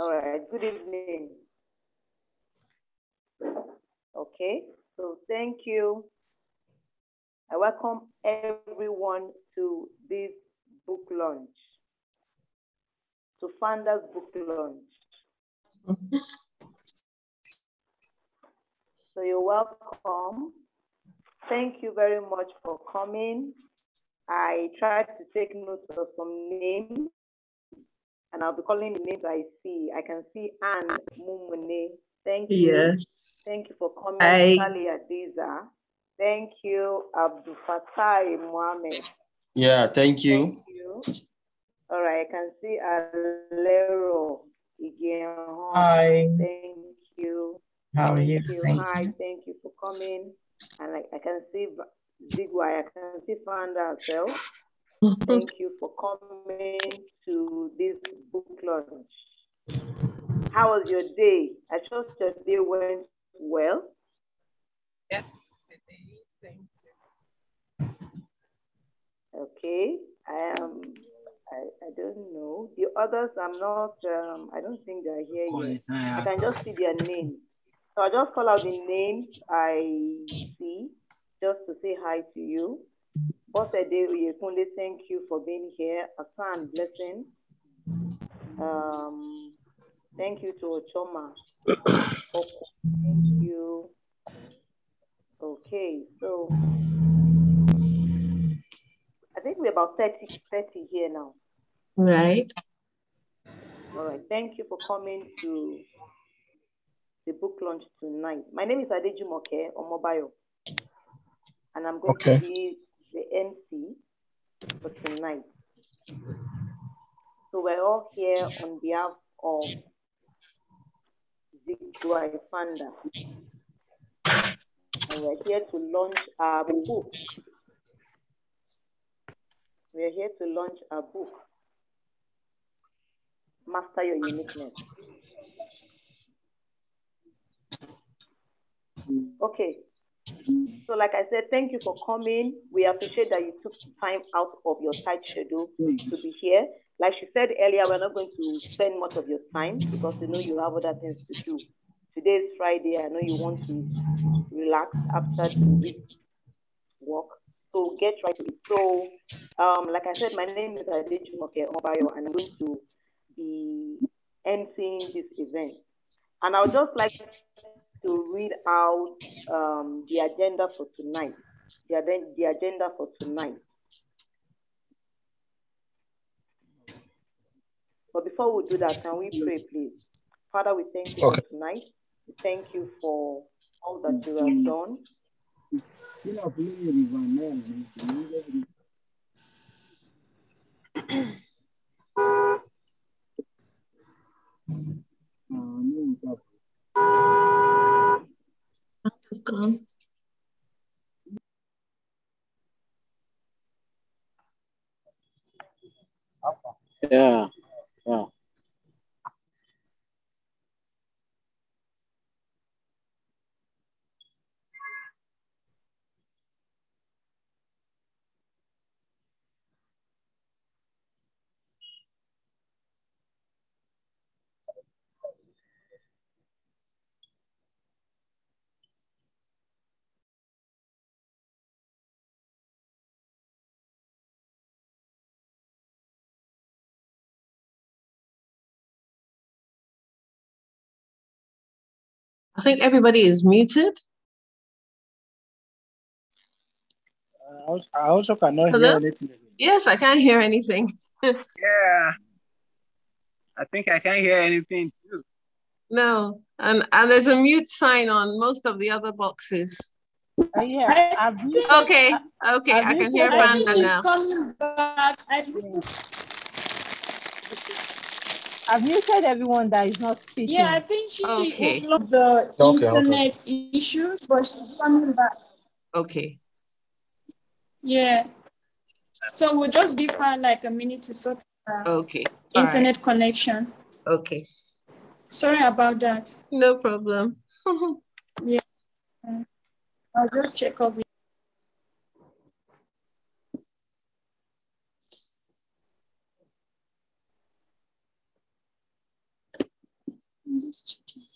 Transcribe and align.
All 0.00 0.14
right, 0.14 0.40
good 0.50 0.64
evening. 0.64 1.28
Okay, 4.16 4.62
so 4.96 5.18
thank 5.28 5.58
you. 5.66 6.06
I 7.52 7.58
welcome 7.58 8.08
everyone 8.24 9.28
to 9.56 9.90
this 10.08 10.30
book 10.86 11.02
launch, 11.10 11.50
to 13.40 13.50
Fanda's 13.60 14.00
Book 14.14 14.32
Launch. 14.48 16.00
So 19.14 19.22
you're 19.22 19.44
welcome. 19.44 20.54
Thank 21.50 21.82
you 21.82 21.92
very 21.94 22.22
much 22.22 22.50
for 22.64 22.80
coming. 22.90 23.52
I 24.30 24.68
tried 24.78 25.08
to 25.18 25.24
take 25.38 25.54
note 25.54 25.84
of 25.90 26.06
some 26.16 26.48
names 26.48 27.10
and 28.32 28.42
I'll 28.42 28.56
be 28.56 28.62
calling 28.62 28.92
the 28.94 29.00
names 29.00 29.22
I 29.26 29.42
see. 29.62 29.90
I 29.96 30.02
can 30.02 30.24
see 30.32 30.50
Anne 30.62 30.98
Mumune. 31.18 31.88
Thank 32.24 32.50
you. 32.50 32.72
Yes. 32.74 33.06
Thank 33.44 33.68
you 33.68 33.74
for 33.78 33.90
coming, 33.94 34.20
Hi. 34.20 34.56
Sally 34.56 34.86
Adiza. 34.86 35.62
Thank 36.18 36.52
you, 36.62 37.04
Abdul 37.18 37.56
Fatai 37.66 38.38
Mohammed. 38.40 39.00
Yeah, 39.54 39.86
thank 39.86 40.22
you. 40.22 40.38
Thank 40.38 40.58
you. 40.68 41.02
All 41.90 42.02
right, 42.02 42.26
I 42.28 42.30
can 42.30 42.50
see 42.60 42.78
Alero 42.78 44.40
Igenho. 44.80 45.72
Hi, 45.74 46.28
Thank 46.38 46.76
you. 47.16 47.60
how 47.96 48.14
are 48.14 48.20
you? 48.20 48.40
Thank 48.46 48.64
you. 48.64 48.80
Hi, 48.80 49.02
thank 49.18 49.46
you 49.46 49.56
for 49.62 49.72
coming. 49.82 50.32
And 50.78 50.94
I, 50.96 51.16
I 51.16 51.18
can 51.18 51.40
see 51.52 51.66
Zigwai, 52.36 52.80
I 52.80 52.82
can 52.82 53.26
see 53.26 53.34
Fanda 53.44 53.96
herself. 53.96 54.30
Thank 55.00 55.50
you 55.58 55.72
for 55.80 55.90
coming 55.98 56.78
to 57.24 57.70
this 57.78 57.96
book 58.32 58.46
launch. 58.62 59.06
How 60.52 60.68
was 60.70 60.90
your 60.90 61.02
day? 61.16 61.50
I 61.70 61.78
trust 61.88 62.14
your 62.20 62.32
day 62.44 62.58
went 62.58 63.06
well. 63.38 63.82
Yes, 65.10 65.68
it 65.70 65.80
is. 65.88 66.20
Thank 66.42 66.58
Okay. 69.34 69.98
I 70.28 70.54
am. 70.58 70.82
I, 71.50 71.86
I 71.86 71.90
don't 71.96 72.32
know. 72.34 72.70
The 72.76 72.86
others, 73.00 73.30
I'm 73.40 73.58
not. 73.58 73.94
Um, 74.04 74.50
I 74.54 74.60
don't 74.60 74.84
think 74.84 75.04
they're 75.04 75.24
here 75.24 75.46
yet. 75.46 75.80
I 75.90 76.24
can 76.24 76.40
just 76.40 76.62
see 76.62 76.72
their 76.72 76.94
names. 76.94 77.38
So 77.94 78.02
I'll 78.02 78.10
just 78.10 78.34
call 78.34 78.48
out 78.48 78.62
the 78.62 78.70
names 78.70 79.40
I 79.48 79.80
see, 80.58 80.88
just 81.42 81.60
to 81.66 81.74
say 81.82 81.96
hi 82.00 82.20
to 82.34 82.40
you. 82.40 82.80
Bosede 83.52 84.06
Oyekunle, 84.08 84.64
thank 84.76 85.02
you 85.08 85.24
for 85.28 85.40
being 85.40 85.72
here. 85.76 86.06
Asan, 86.18 86.70
blessing. 86.72 87.24
Um, 88.60 89.52
thank 90.16 90.42
you 90.42 90.54
to 90.60 90.66
Ochoma. 90.66 91.32
Oko, 92.34 92.66
Thank 93.02 93.24
you. 93.40 93.90
Okay, 95.42 96.02
so 96.20 96.48
I 99.36 99.40
think 99.40 99.56
we're 99.58 99.72
about 99.72 99.96
30, 99.96 100.28
30 100.50 100.86
here 100.92 101.08
now. 101.10 101.34
Right. 101.96 102.52
All 103.96 104.04
right, 104.04 104.20
thank 104.28 104.58
you 104.58 104.64
for 104.68 104.78
coming 104.86 105.26
to 105.40 105.80
the 107.26 107.32
book 107.32 107.56
launch 107.62 107.82
tonight. 107.98 108.44
My 108.52 108.64
name 108.64 108.80
is 108.80 108.88
Adejumoke 108.88 109.70
Omobayo, 109.76 110.30
and 111.74 111.86
I'm 111.86 112.00
going 112.00 112.14
Okay. 112.14 112.34
to 112.34 112.40
be 112.40 112.76
the 113.12 113.22
MC 113.32 113.96
for 114.80 114.90
tonight. 114.90 115.42
So 117.50 117.62
we're 117.62 117.82
all 117.82 118.10
here 118.14 118.36
on 118.64 118.78
behalf 118.80 119.12
of 119.42 119.64
the 121.66 121.74
Zigwai 121.74 122.38
Fanda. 122.50 122.90
And 125.12 125.22
we're 125.22 125.36
here 125.46 125.60
to 125.70 125.76
launch 125.76 126.18
our 126.38 126.64
book. 126.64 127.14
We're 129.92 130.12
here 130.12 130.30
to 130.38 130.46
launch 130.46 130.78
our 130.92 131.02
book, 131.02 131.32
Master 133.66 134.04
Your 134.04 134.16
Uniqueness. 134.16 134.72
Okay. 139.42 139.89
So, 140.86 140.96
like 140.96 141.12
I 141.14 141.22
said, 141.30 141.44
thank 141.52 141.72
you 141.72 141.80
for 141.84 141.94
coming. 142.04 142.54
We 142.72 142.84
appreciate 142.86 143.30
that 143.30 143.40
you 143.40 143.54
took 143.62 143.74
time 144.00 144.22
out 144.34 144.58
of 144.66 144.78
your 144.82 144.94
tight 145.04 145.20
schedule 145.30 145.70
to 145.78 146.16
be 146.16 146.34
here. 146.40 146.66
Like 146.98 147.14
she 147.20 147.26
said 147.32 147.50
earlier, 147.62 147.86
we're 147.88 147.98
not 147.98 148.14
going 148.14 148.30
to 148.36 148.60
spend 148.74 148.98
much 148.98 149.16
of 149.16 149.28
your 149.28 149.38
time 149.54 149.86
because 149.90 150.14
we 150.20 150.26
know 150.26 150.40
you 150.40 150.58
have 150.58 150.74
other 150.74 150.94
things 151.00 151.18
to 151.28 151.34
do. 151.46 151.58
Today 152.14 152.42
is 152.42 152.50
Friday. 152.58 152.98
I 152.98 153.08
know 153.08 153.20
you 153.20 153.36
want 153.36 153.64
to 153.68 153.88
relax 154.50 154.90
after 155.14 155.48
week 155.80 155.96
work. 157.00 157.28
So 157.72 157.96
get 157.98 158.14
right 158.24 158.36
to 158.36 158.42
it. 158.46 158.54
So, 158.68 159.06
um, 159.58 159.88
like 159.92 160.06
I 160.06 160.12
said, 160.14 160.32
my 160.34 160.44
name 160.44 160.76
is 160.76 160.86
Adejumoke 160.88 161.70
Obayo, 161.72 162.16
and 162.16 162.26
I'm 162.26 162.32
going 162.32 162.50
to 162.58 162.80
be 163.36 163.98
emceeing 164.46 165.12
this 165.12 165.26
event. 165.38 165.74
And 166.42 166.56
I 166.56 166.62
would 166.62 166.72
just 166.72 166.96
like 166.96 167.12
to 168.02 168.32
read 168.34 168.52
out 168.66 169.16
um, 169.52 170.04
the 170.08 170.18
agenda 170.20 170.68
for 170.76 170.86
tonight. 170.96 171.34
The, 171.88 171.96
aden- 171.98 172.34
the 172.36 172.44
agenda 172.44 172.88
for 172.96 173.08
tonight. 173.18 173.56
But 178.12 178.24
before 178.24 178.54
we 178.56 178.68
do 178.68 178.78
that, 178.78 179.02
can 179.02 179.18
we 179.18 179.30
pray, 179.30 179.58
please? 179.58 179.92
Father, 180.52 180.74
we 180.74 180.84
thank 180.92 181.16
you 181.16 181.24
Okay. 181.28 181.40
for 181.42 181.48
tonight. 181.54 181.84
We 182.26 182.34
thank 182.42 182.74
you 182.74 182.90
for 183.00 183.44
all 183.82 184.00
that 184.02 184.26
you 184.26 184.36
have 184.36 184.64
done. 184.64 184.98
Welcome. 199.50 199.89
I 242.60 242.62
think 242.62 242.82
everybody 242.82 243.22
is 243.22 243.42
muted. 243.42 243.98
I 247.48 247.62
also, 247.66 247.86
I 247.94 248.08
also 248.08 248.36
cannot 248.36 248.70
Hello? 248.72 248.98
hear 248.98 249.06
anything. 249.08 249.28
Yes, 249.56 249.86
I 249.86 249.96
can't 249.96 250.20
hear 250.20 250.40
anything. 250.40 250.92
Yeah. 251.22 252.12
I 253.58 253.64
think 253.70 253.88
I 253.88 253.98
can't 253.98 254.20
hear 254.20 254.40
anything 254.40 254.90
too. 255.02 255.22
No. 255.90 256.40
And 256.58 256.86
and 256.92 257.10
there's 257.10 257.26
a 257.26 257.36
mute 257.36 257.68
sign 257.68 258.08
on 258.08 258.38
most 258.38 258.64
of 258.66 258.78
the 258.78 258.90
other 258.90 259.12
boxes. 259.12 259.92
Uh, 260.38 260.62
yeah, 260.62 261.14
I've 261.18 261.36
Okay, 261.82 262.14
okay, 262.58 262.72
I 262.72 262.94
can 262.94 263.12
hear 263.12 263.30
I 263.30 263.52
think 263.54 263.68
Fanda 263.68 263.72
she's 263.74 263.82
now. 263.82 264.02
coming 264.02 264.54
back. 264.58 265.18
I 265.28 265.42
I've 268.70 268.82
muted 268.84 269.24
everyone 269.24 269.68
that 269.70 269.88
is 269.88 269.98
not 270.00 270.18
speaking. 270.18 270.54
Yeah, 270.56 270.74
I 270.74 270.80
think 270.80 271.10
she 271.10 271.24
Okay. 271.24 271.78
unlocked 271.78 272.10
the 272.10 272.54
Okay, 272.60 272.86
okay. 272.86 272.98
internet 272.98 273.38
issues, 273.46 274.20
but 274.20 274.44
she's 274.44 274.78
coming 274.80 275.12
back. 275.12 275.36
Okay. 275.94 276.38
Yeah. 277.82 278.26
So 279.28 279.58
we'll 279.58 279.70
just 279.70 279.96
give 279.96 280.12
her 280.12 280.36
like 280.38 280.64
a 280.64 280.70
minute 280.70 281.02
to 281.02 281.14
sort 281.14 281.40
her 281.66 281.82
Okay. 281.86 282.24
All 282.54 282.62
right. 282.62 282.74
internet 282.74 283.02
connection. 283.02 283.72
Okay. 284.06 284.46
Sorry 285.28 285.62
about 285.64 285.98
that. 286.00 286.34
No 286.52 286.76
problem. 286.76 287.36
Yeah. 288.44 288.58
I'll 290.16 290.28
just 290.42 290.56
check 290.56 290.80
up 290.80 290.94
with 290.96 291.04
this 300.60 300.82
chicken. 300.82 301.29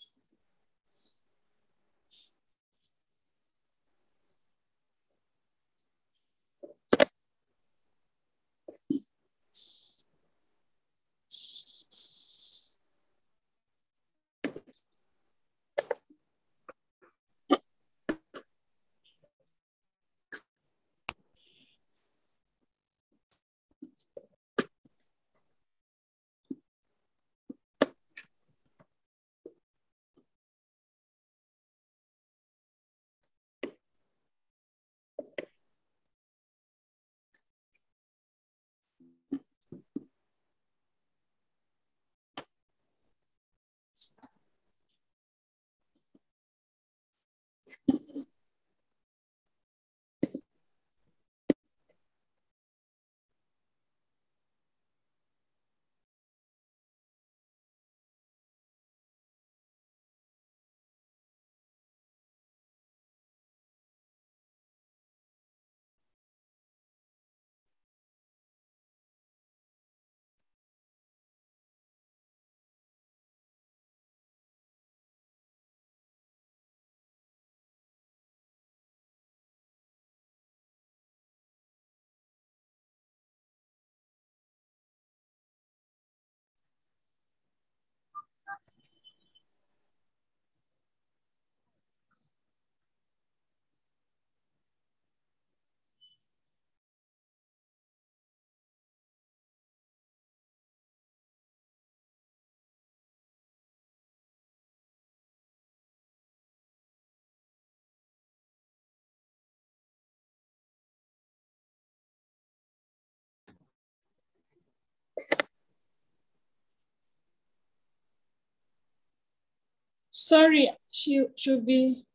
Sorry, 120.15 120.71
she 120.91 121.25
should 121.35 121.65
be 121.65 122.05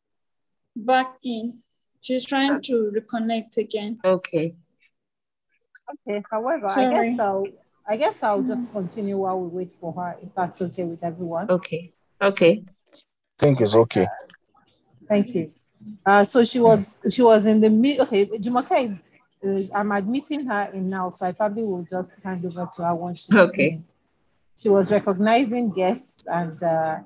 back 0.75 1.17
in. 1.23 1.59
She's 2.01 2.25
trying 2.25 2.59
to 2.63 2.91
reconnect 2.95 3.57
again. 3.57 3.99
Okay. 4.03 4.55
Okay. 5.93 6.23
However, 6.31 6.65
I 6.67 6.89
guess 6.89 7.19
I'll 7.19 7.45
I 7.87 7.97
guess 7.97 8.23
I'll 8.23 8.41
just 8.41 8.71
continue 8.71 9.17
while 9.17 9.39
we 9.39 9.49
wait 9.49 9.75
for 9.79 9.93
her, 9.93 10.17
if 10.19 10.33
that's 10.33 10.63
okay 10.63 10.83
with 10.83 11.03
everyone. 11.03 11.51
Okay. 11.51 11.91
Okay. 12.19 12.63
think 13.37 13.61
it's 13.61 13.75
okay. 13.75 14.07
Thank 15.07 15.35
you. 15.35 15.51
Uh, 16.03 16.25
so 16.25 16.43
she 16.43 16.59
was 16.59 16.97
she 17.11 17.21
was 17.21 17.45
in 17.45 17.61
the 17.61 17.69
mid. 17.69 17.99
Okay, 17.99 18.25
Jumoke 18.25 18.83
is. 18.83 19.03
Uh, 19.45 19.77
I'm 19.77 19.91
admitting 19.91 20.47
her 20.47 20.71
in 20.73 20.89
now, 20.89 21.11
so 21.11 21.27
I 21.27 21.33
probably 21.33 21.63
will 21.63 21.83
just 21.83 22.13
hand 22.23 22.43
over 22.45 22.67
to 22.77 22.83
her 22.83 22.95
once 22.95 23.25
she. 23.25 23.37
Okay. 23.37 23.69
in. 23.69 23.83
She 24.57 24.69
was 24.69 24.89
recognizing 24.89 25.69
guests, 25.69 26.25
and 26.25 26.61
uh, 26.63 26.99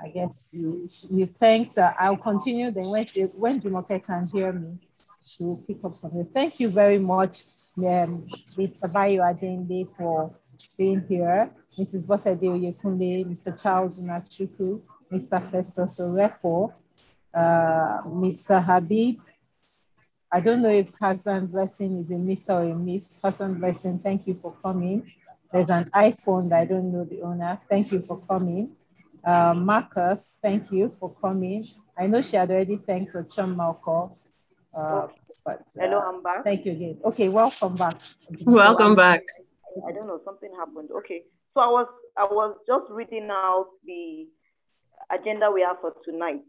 I 0.00 0.08
guess 0.08 0.48
we 0.52 0.88
we 1.10 1.24
thanked. 1.26 1.78
Uh, 1.78 1.92
I'll 1.98 2.16
continue. 2.16 2.70
Then 2.70 2.88
when 2.88 3.06
she, 3.06 3.22
when 3.22 3.60
Jumoke 3.60 4.04
can 4.04 4.26
hear 4.26 4.52
me, 4.52 4.78
she 5.22 5.42
will 5.44 5.56
pick 5.56 5.78
up 5.84 5.98
from 5.98 6.12
here. 6.12 6.26
Thank 6.32 6.60
you 6.60 6.68
very 6.68 6.98
much, 6.98 7.42
um, 7.78 8.26
Mr. 8.58 8.92
Bayo 8.92 9.22
Adende, 9.22 9.88
for 9.96 10.34
being 10.76 11.04
here. 11.08 11.50
Mrs. 11.78 12.04
Bosede 12.04 12.42
Oyekunle, 12.42 13.26
Mr. 13.26 13.60
Charles 13.60 13.98
Unachukwu, 13.98 14.80
Mr. 15.10 15.42
Festus 15.50 15.98
Orepo, 15.98 16.72
uh, 17.34 18.02
Mr. 18.04 18.62
Habib. 18.62 19.20
I 20.30 20.40
don't 20.40 20.62
know 20.62 20.70
if 20.70 20.92
Hassan 21.00 21.46
Blessing 21.46 21.98
is 22.00 22.10
a 22.10 22.14
Mr. 22.14 22.50
or 22.50 22.70
a 22.70 22.74
Miss. 22.74 23.18
Hassan 23.22 23.54
Blessing, 23.54 23.98
thank 23.98 24.26
you 24.26 24.38
for 24.40 24.52
coming. 24.62 25.10
There's 25.52 25.70
an 25.70 25.84
iPhone 25.94 26.50
that 26.50 26.60
I 26.60 26.64
don't 26.66 26.92
know 26.92 27.04
the 27.04 27.22
owner. 27.22 27.58
Thank 27.70 27.92
you 27.92 28.02
for 28.02 28.18
coming. 28.28 28.75
Uh, 29.26 29.54
Marcus, 29.54 30.34
thank 30.40 30.70
you 30.70 30.94
for 31.00 31.12
coming. 31.20 31.64
I 31.98 32.06
know 32.06 32.22
she 32.22 32.36
had 32.36 32.48
already 32.48 32.76
thanked 32.76 33.12
Ochum 33.12 33.56
Malco, 33.56 34.16
uh, 34.72 35.08
but 35.44 35.60
uh, 35.60 35.80
Hello, 35.80 35.98
I'm 35.98 36.22
back. 36.22 36.44
thank 36.44 36.64
you 36.64 36.72
again. 36.72 36.98
Okay, 37.04 37.28
welcome 37.28 37.74
back. 37.74 38.00
Welcome 38.44 38.94
back. 38.94 39.24
I 39.86 39.90
don't 39.90 40.06
know, 40.06 40.20
something 40.24 40.52
happened. 40.56 40.90
Okay. 40.98 41.24
So 41.54 41.60
I 41.60 41.66
was 41.66 41.88
I 42.16 42.22
was 42.22 42.56
just 42.68 42.84
reading 42.88 43.28
out 43.32 43.66
the 43.84 44.28
agenda 45.10 45.50
we 45.50 45.62
have 45.62 45.80
for 45.80 45.92
tonight. 46.04 46.42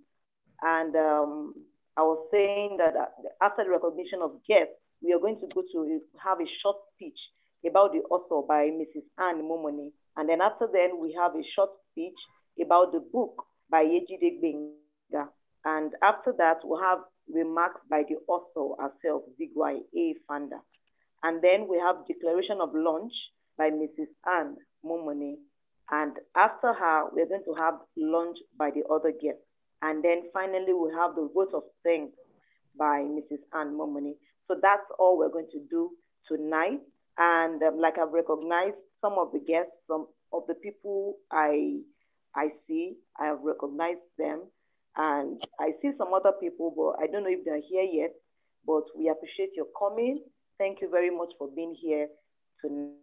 And 0.61 0.95
um, 0.95 1.53
I 1.97 2.01
was 2.01 2.27
saying 2.31 2.77
that 2.77 2.95
uh, 2.95 3.05
after 3.41 3.63
the 3.63 3.71
recognition 3.71 4.19
of 4.21 4.37
guests, 4.47 4.73
we 5.01 5.13
are 5.13 5.19
going 5.19 5.39
to 5.39 5.47
go 5.53 5.63
to 5.73 5.99
have 6.23 6.39
a 6.39 6.47
short 6.61 6.77
speech 6.93 7.17
about 7.65 7.91
the 7.93 7.99
author 8.09 8.45
by 8.47 8.69
Mrs. 8.69 9.05
Anne 9.17 9.41
Momoni. 9.41 9.91
And 10.15 10.29
then 10.29 10.41
after 10.41 10.67
then, 10.71 10.99
we 11.01 11.17
have 11.19 11.33
a 11.33 11.43
short 11.55 11.71
speech 11.91 12.17
about 12.61 12.91
the 12.91 12.99
book 12.99 13.45
by 13.69 13.83
Yejide 13.83 14.41
Benga. 14.41 15.29
And 15.65 15.93
after 16.01 16.33
that, 16.37 16.59
we'll 16.63 16.81
have 16.81 16.99
remarks 17.33 17.81
by 17.89 18.03
the 18.07 18.15
author 18.27 18.81
herself, 18.81 19.23
Zigwai 19.37 19.79
A. 19.97 20.15
Fanda. 20.27 20.61
And 21.23 21.41
then 21.43 21.67
we 21.67 21.77
have 21.77 22.07
declaration 22.07 22.59
of 22.61 22.69
launch 22.73 23.11
by 23.57 23.69
Mrs. 23.69 24.07
Anne 24.25 24.55
Momoni. 24.85 25.35
And 25.89 26.13
after 26.35 26.73
her, 26.73 27.05
we're 27.11 27.27
going 27.27 27.43
to 27.45 27.53
have 27.55 27.75
lunch 27.97 28.37
by 28.57 28.71
the 28.71 28.83
other 28.93 29.11
guests. 29.11 29.41
And 29.81 30.03
then 30.03 30.23
finally, 30.33 30.73
we 30.73 30.91
have 30.95 31.15
the 31.15 31.29
vote 31.33 31.51
of 31.53 31.63
thanks 31.83 32.17
by 32.77 33.01
Mrs. 33.01 33.39
Anne 33.53 33.73
Momoni. 33.73 34.13
So 34.47 34.55
that's 34.61 34.87
all 34.99 35.17
we're 35.17 35.29
going 35.31 35.49
to 35.51 35.59
do 35.69 35.91
tonight. 36.27 36.81
And 37.17 37.61
um, 37.63 37.79
like 37.79 37.97
I've 37.97 38.11
recognized 38.11 38.77
some 39.01 39.13
of 39.17 39.31
the 39.31 39.39
guests, 39.39 39.71
some 39.87 40.07
of 40.31 40.43
the 40.47 40.55
people 40.55 41.15
I 41.31 41.79
I 42.35 42.49
see, 42.67 42.95
I 43.19 43.27
have 43.27 43.39
recognized 43.43 44.05
them. 44.17 44.43
And 44.95 45.41
I 45.59 45.73
see 45.81 45.91
some 45.97 46.13
other 46.13 46.31
people, 46.39 46.73
but 46.75 47.03
I 47.03 47.07
don't 47.07 47.23
know 47.23 47.29
if 47.29 47.45
they're 47.45 47.61
here 47.69 47.83
yet. 47.83 48.13
But 48.65 48.83
we 48.97 49.09
appreciate 49.09 49.51
your 49.55 49.67
coming. 49.77 50.23
Thank 50.57 50.81
you 50.81 50.89
very 50.89 51.09
much 51.09 51.29
for 51.37 51.47
being 51.47 51.75
here 51.79 52.07
tonight. 52.61 52.95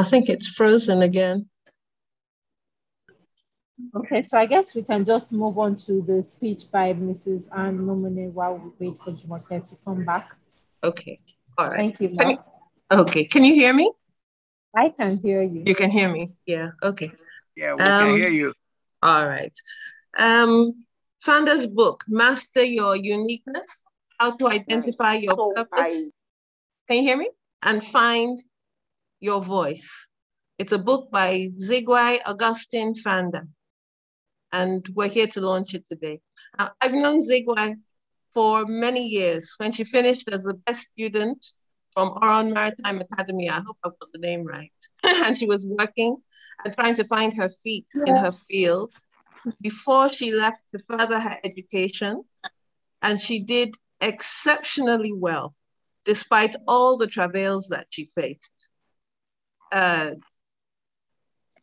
I 0.00 0.02
think 0.02 0.30
it's 0.30 0.46
frozen 0.48 1.02
again. 1.02 1.46
Okay, 3.94 4.22
so 4.22 4.38
I 4.38 4.46
guess 4.46 4.74
we 4.74 4.82
can 4.82 5.04
just 5.04 5.30
move 5.32 5.58
on 5.58 5.76
to 5.86 6.00
the 6.00 6.24
speech 6.24 6.62
by 6.72 6.94
Mrs. 6.94 7.48
Anne 7.54 7.78
Momone 7.78 8.32
while 8.32 8.54
we 8.78 8.88
wait 8.88 8.98
for 9.02 9.10
Jumoke 9.12 9.68
to 9.68 9.76
come 9.84 10.04
back. 10.06 10.34
Okay. 10.82 11.18
All 11.58 11.66
right. 11.68 11.76
Thank 11.76 12.00
you, 12.00 12.08
Can 12.16 12.30
you- 12.30 12.38
Okay. 12.90 13.24
Can 13.24 13.44
you 13.44 13.54
hear 13.54 13.74
me? 13.74 13.92
I 14.74 14.88
can 14.88 15.18
hear 15.18 15.42
you. 15.42 15.64
You 15.66 15.74
can 15.74 15.90
hear 15.90 16.08
me. 16.10 16.28
Yeah. 16.46 16.70
Okay. 16.82 17.12
Yeah, 17.54 17.74
we 17.74 17.82
Um, 17.82 17.98
can 18.00 18.22
hear 18.22 18.32
you. 18.32 18.54
All 19.02 19.28
right. 19.28 19.52
Um, 20.18 20.86
Fanda's 21.18 21.66
book, 21.66 22.04
Master 22.08 22.64
Your 22.64 22.96
Uniqueness, 22.96 23.84
How 24.18 24.30
to 24.38 24.48
Identify 24.48 25.14
Your 25.26 25.36
Purpose. 25.54 26.08
Can 26.88 26.96
you 26.98 27.02
hear 27.02 27.18
me? 27.18 27.28
And 27.62 27.84
find 27.84 28.42
your 29.20 29.42
voice. 29.42 30.08
It's 30.58 30.72
a 30.72 30.78
book 30.78 31.10
by 31.10 31.50
Zigwai 31.58 32.20
Augustine 32.26 32.94
Fanda, 32.94 33.46
and 34.52 34.86
we're 34.94 35.08
here 35.08 35.26
to 35.28 35.40
launch 35.40 35.74
it 35.74 35.86
today. 35.86 36.20
Now, 36.58 36.72
I've 36.80 36.92
known 36.92 37.20
Zigwai 37.22 37.76
for 38.32 38.66
many 38.66 39.06
years. 39.06 39.54
When 39.58 39.72
she 39.72 39.84
finished 39.84 40.28
as 40.32 40.44
the 40.44 40.54
best 40.54 40.90
student 40.92 41.44
from 41.92 42.10
Oron 42.22 42.52
Maritime 42.52 43.00
Academy, 43.00 43.48
I 43.48 43.60
hope 43.60 43.78
I've 43.84 43.98
got 43.98 44.12
the 44.12 44.20
name 44.20 44.44
right, 44.44 44.72
and 45.04 45.36
she 45.36 45.46
was 45.46 45.66
working 45.66 46.16
and 46.64 46.74
trying 46.74 46.94
to 46.96 47.04
find 47.04 47.32
her 47.34 47.48
feet 47.48 47.86
in 48.06 48.16
her 48.16 48.32
field 48.32 48.92
before 49.60 50.08
she 50.08 50.32
left 50.32 50.62
to 50.72 50.82
further 50.82 51.20
her 51.20 51.38
education. 51.44 52.22
And 53.02 53.20
she 53.20 53.40
did 53.40 53.76
exceptionally 54.00 55.12
well, 55.12 55.54
despite 56.04 56.54
all 56.66 56.96
the 56.96 57.06
travails 57.06 57.68
that 57.68 57.86
she 57.90 58.04
faced. 58.04 58.69
Uh, 59.70 60.12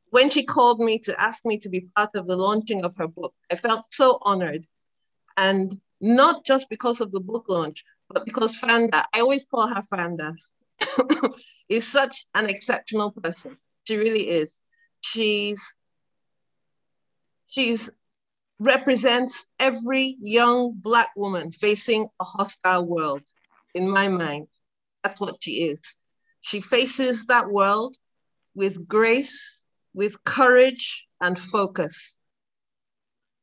when 0.09 0.29
she 0.29 0.43
called 0.43 0.79
me 0.79 0.99
to 0.99 1.19
ask 1.19 1.45
me 1.45 1.57
to 1.59 1.69
be 1.69 1.87
part 1.95 2.11
of 2.15 2.27
the 2.27 2.35
launching 2.35 2.85
of 2.85 2.95
her 2.97 3.07
book, 3.07 3.33
I 3.51 3.55
felt 3.55 3.87
so 3.91 4.19
honored. 4.21 4.65
And 5.35 5.79
not 5.99 6.45
just 6.45 6.69
because 6.69 7.01
of 7.01 7.11
the 7.11 7.19
book 7.19 7.45
launch, 7.49 7.83
but 8.09 8.25
because 8.25 8.55
Fanda, 8.55 9.05
I 9.13 9.19
always 9.19 9.45
call 9.45 9.67
her 9.67 9.81
Fanda, 9.81 10.33
is 11.69 11.85
such 11.85 12.25
an 12.33 12.49
exceptional 12.49 13.11
person. 13.11 13.57
She 13.85 13.97
really 13.97 14.29
is. 14.29 14.59
She's 15.01 15.75
she's 17.47 17.89
represents 18.59 19.47
every 19.59 20.17
young 20.19 20.73
black 20.73 21.09
woman 21.15 21.51
facing 21.51 22.07
a 22.19 22.23
hostile 22.23 22.85
world 22.85 23.21
in 23.75 23.87
my 23.89 24.07
mind 24.07 24.47
that's 25.03 25.19
what 25.19 25.35
she 25.41 25.63
is 25.63 25.79
she 26.47 26.61
faces 26.61 27.25
that 27.25 27.51
world 27.51 27.97
with 28.55 28.87
grace 28.87 29.63
with 29.93 30.23
courage 30.23 31.05
and 31.19 31.37
focus. 31.37 32.19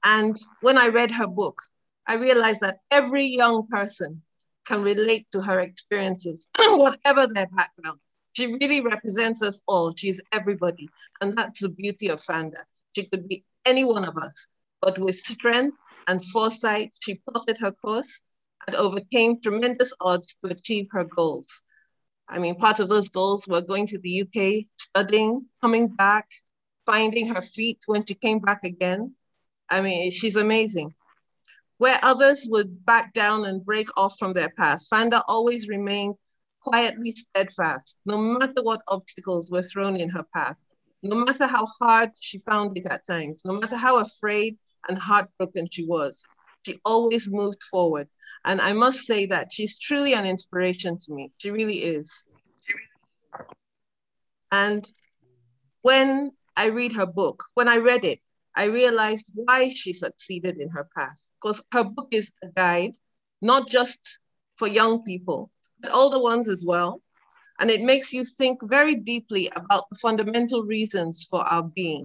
And 0.04 0.40
when 0.62 0.78
I 0.78 0.88
read 0.88 1.11
her 1.11 1.26
book, 1.26 1.61
I 2.06 2.14
realized 2.14 2.61
that 2.61 2.78
every 2.90 3.26
young 3.26 3.66
person 3.66 4.23
can 4.64 4.82
relate 4.82 5.26
to 5.32 5.42
her 5.42 5.61
experiences, 5.61 6.46
whatever 6.58 7.26
their 7.26 7.49
background. 7.49 7.99
She 8.32 8.46
really 8.46 8.80
represents 8.80 9.42
us 9.42 9.61
all. 9.66 9.94
She's 9.94 10.20
everybody. 10.32 10.88
And 11.20 11.37
that's 11.37 11.61
the 11.61 11.68
beauty 11.68 12.08
of 12.08 12.23
Fanda. 12.23 12.64
She 12.96 13.04
could 13.04 13.28
be 13.28 13.44
any 13.66 13.84
one 13.84 14.04
of 14.04 14.16
us, 14.16 14.49
but 14.80 14.99
with 14.99 15.16
strength 15.16 15.76
and 16.06 16.25
foresight, 16.25 16.92
she 17.00 17.20
plotted 17.28 17.58
her 17.58 17.73
course 17.73 18.23
and 18.66 18.76
overcame 18.76 19.40
tremendous 19.40 19.92
odds 20.00 20.37
to 20.42 20.50
achieve 20.52 20.87
her 20.92 21.04
goals. 21.04 21.62
I 22.28 22.38
mean, 22.38 22.57
part 22.57 22.81
of 22.81 22.88
those 22.88 23.09
goals 23.09 23.47
were 23.47 23.61
going 23.61 23.87
to 23.88 23.99
the 23.99 24.23
UK, 24.23 24.64
studying, 24.78 25.47
coming 25.61 25.88
back, 25.88 26.31
finding 26.87 27.28
her 27.28 27.43
feet 27.43 27.81
when 27.87 28.04
she 28.04 28.14
came 28.14 28.38
back 28.38 28.64
again. 28.64 29.14
I 29.71 29.81
mean, 29.81 30.11
she's 30.11 30.37
amazing. 30.37 30.95
Where 31.78 31.99
others 32.02 32.47
would 32.50 32.85
back 32.87 33.12
down 33.12 33.45
and 33.45 33.64
break 33.64 33.88
off 33.97 34.19
from 34.19 34.33
their 34.33 34.50
path, 34.50 34.87
Fanda 34.88 35.23
always 35.28 35.69
remained 35.69 36.14
quietly 36.61 37.12
steadfast, 37.14 37.99
no 38.07 38.16
matter 38.16 38.62
what 38.62 38.81
obstacles 38.88 39.50
were 39.50 39.62
thrown 39.62 39.97
in 39.97 40.09
her 40.09 40.25
path, 40.35 40.59
no 41.02 41.16
matter 41.16 41.47
how 41.47 41.66
hard 41.66 42.11
she 42.19 42.38
found 42.38 42.76
it 42.78 42.87
at 42.87 43.07
times, 43.07 43.43
no 43.45 43.52
matter 43.52 43.76
how 43.76 43.99
afraid 43.99 44.57
and 44.88 44.99
heartbroken 44.99 45.69
she 45.71 45.85
was. 45.85 46.26
She 46.64 46.80
always 46.85 47.28
moved 47.28 47.62
forward. 47.62 48.09
And 48.44 48.61
I 48.61 48.73
must 48.73 49.00
say 49.00 49.26
that 49.26 49.52
she's 49.52 49.78
truly 49.78 50.14
an 50.14 50.26
inspiration 50.26 50.99
to 50.99 51.12
me. 51.12 51.33
She 51.38 51.50
really 51.50 51.78
is. 51.78 52.25
And 54.50 54.88
when 55.83 56.33
I 56.56 56.66
read 56.66 56.92
her 56.92 57.06
book. 57.06 57.44
When 57.54 57.68
I 57.68 57.78
read 57.78 58.04
it, 58.04 58.21
I 58.54 58.64
realized 58.64 59.30
why 59.35 59.71
she 59.71 59.92
succeeded 59.92 60.59
in 60.59 60.71
her 60.71 60.88
path. 60.97 61.30
Because 61.40 61.62
her 61.73 61.85
book 61.85 62.09
is 62.12 62.33
a 62.42 62.49
guide, 62.49 62.97
not 63.42 63.68
just 63.68 64.21
for 64.56 64.68
young 64.68 65.02
people, 65.02 65.50
but 65.80 65.92
older 65.92 66.21
ones 66.21 66.49
as 66.49 66.64
well. 66.64 67.02
And 67.59 67.71
it 67.71 67.83
makes 67.83 68.12
you 68.12 68.25
think 68.25 68.61
very 68.62 68.94
deeply 68.94 69.50
about 69.54 69.88
the 69.90 69.97
fundamental 69.97 70.62
reasons 70.62 71.25
for 71.28 71.40
our 71.40 71.62
being, 71.62 72.04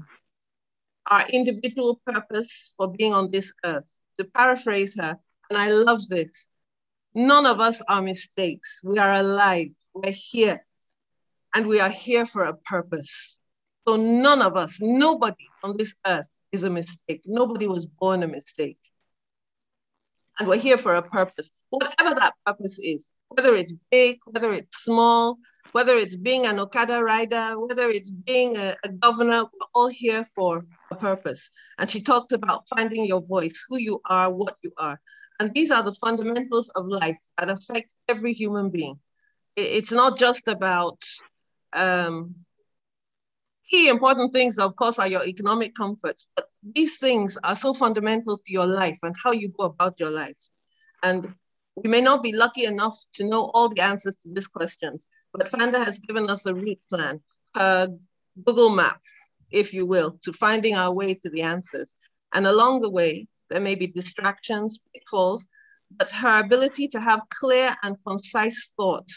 our 1.10 1.28
individual 1.30 2.02
purpose 2.06 2.74
for 2.78 2.88
being 2.88 3.14
on 3.14 3.32
this 3.32 3.52
earth. 3.66 3.99
To 4.20 4.26
paraphrase 4.26 5.00
her, 5.00 5.18
and 5.50 5.58
I 5.58 5.72
love 5.72 6.08
this 6.10 6.50
none 7.16 7.46
of 7.46 7.62
us 7.62 7.82
are 7.88 8.02
mistakes. 8.02 8.82
We 8.84 9.00
are 9.00 9.14
alive, 9.14 9.70
we're 9.94 10.12
here, 10.12 10.66
and 11.56 11.66
we 11.66 11.80
are 11.80 11.90
here 11.90 12.26
for 12.26 12.44
a 12.44 12.54
purpose. 12.54 13.40
So 13.88 13.96
none 13.96 14.42
of 14.42 14.58
us, 14.58 14.80
nobody 14.82 15.48
on 15.64 15.78
this 15.78 15.96
earth 16.06 16.28
is 16.52 16.66
a 16.66 16.70
mistake. 16.70 17.22
Nobody 17.26 17.68
was 17.68 17.86
born 17.86 18.22
a 18.24 18.28
mistake. 18.28 18.78
And 20.38 20.50
we're 20.50 20.58
here 20.58 20.78
for 20.78 20.96
a 20.96 21.02
purpose, 21.02 21.52
whatever 21.70 22.14
that 22.16 22.34
purpose 22.46 22.78
is, 22.80 23.10
whether 23.30 23.56
it's 23.56 23.74
big, 23.90 24.20
whether 24.26 24.52
it's 24.52 24.84
small, 24.84 25.38
whether 25.72 25.96
it's 25.96 26.16
being 26.16 26.46
an 26.46 26.60
Okada 26.60 27.04
rider, 27.04 27.60
whether 27.60 27.90
it's 27.90 28.10
being 28.10 28.58
a, 28.58 28.76
a, 28.84 28.90
governor, 28.90 29.44
we're 29.44 29.68
all 29.76 29.88
here 29.88 30.26
for 30.26 30.66
a 30.92 30.96
purpose. 30.96 31.50
And 31.78 31.90
she 31.90 32.02
talked 32.02 32.32
about 32.32 32.68
finding 32.76 33.06
your 33.06 33.22
voice, 33.22 33.66
who 33.70 33.78
you 33.78 34.02
are, 34.06 34.32
what 34.32 34.56
you 34.64 34.72
are. 34.78 35.00
And 35.40 35.54
these 35.54 35.72
are 35.72 35.84
the 35.84 35.94
fundamentals 35.94 36.70
of 36.70 36.86
life 36.88 37.22
that 37.38 37.50
affect 37.50 37.94
every 38.08 38.34
human 38.34 38.70
being. 38.70 39.00
It's 39.56 39.92
not 39.92 40.18
just 40.18 40.48
about 40.48 41.02
um, 41.74 42.36
key 43.70 43.88
important 43.88 44.34
things, 44.34 44.58
of 44.58 44.76
course, 44.76 45.00
are 45.00 45.08
your 45.08 45.26
economic 45.26 45.76
comforts, 45.76 46.28
but 46.36 46.46
these 46.64 46.98
things 46.98 47.38
are 47.44 47.56
so 47.56 47.74
fundamental 47.74 48.38
to 48.38 48.52
your 48.52 48.68
life 48.68 49.00
and 49.04 49.16
how 49.24 49.32
you 49.32 49.50
go 49.50 49.66
about 49.66 50.00
your 50.00 50.12
life. 50.12 50.38
And 51.04 51.34
we 51.84 51.90
may 51.90 52.02
not 52.02 52.24
be 52.24 52.32
lucky 52.32 52.66
enough 52.66 52.98
to 53.14 53.24
know 53.24 53.52
all 53.54 53.70
the 53.70 53.82
answers 53.82 54.16
to 54.18 54.30
these 54.30 54.48
questions, 54.48 55.08
but 55.34 55.50
Fanda 55.50 55.84
has 55.84 56.00
given 56.00 56.30
us 56.30 56.46
a 56.46 56.54
route 56.54 56.82
plan, 56.90 57.22
a 57.56 57.90
Google 58.46 58.70
map, 58.70 59.02
if 59.52 59.74
you 59.74 59.86
will, 59.86 60.18
to 60.24 60.34
finding 60.34 60.76
our 60.76 60.94
way 60.94 61.14
to 61.14 61.30
the 61.30 61.42
answers. 61.42 61.96
And 62.34 62.46
along 62.46 62.82
the 62.82 62.90
way, 62.90 63.28
there 63.50 63.62
may 63.62 63.76
be 63.76 63.88
distractions, 63.88 64.80
pitfalls, 64.94 65.48
but 65.92 66.12
her 66.12 66.40
ability 66.40 66.88
to 66.90 67.00
have 67.00 67.22
clear 67.30 67.76
and 67.84 67.98
concise 68.06 68.74
thought, 68.78 69.10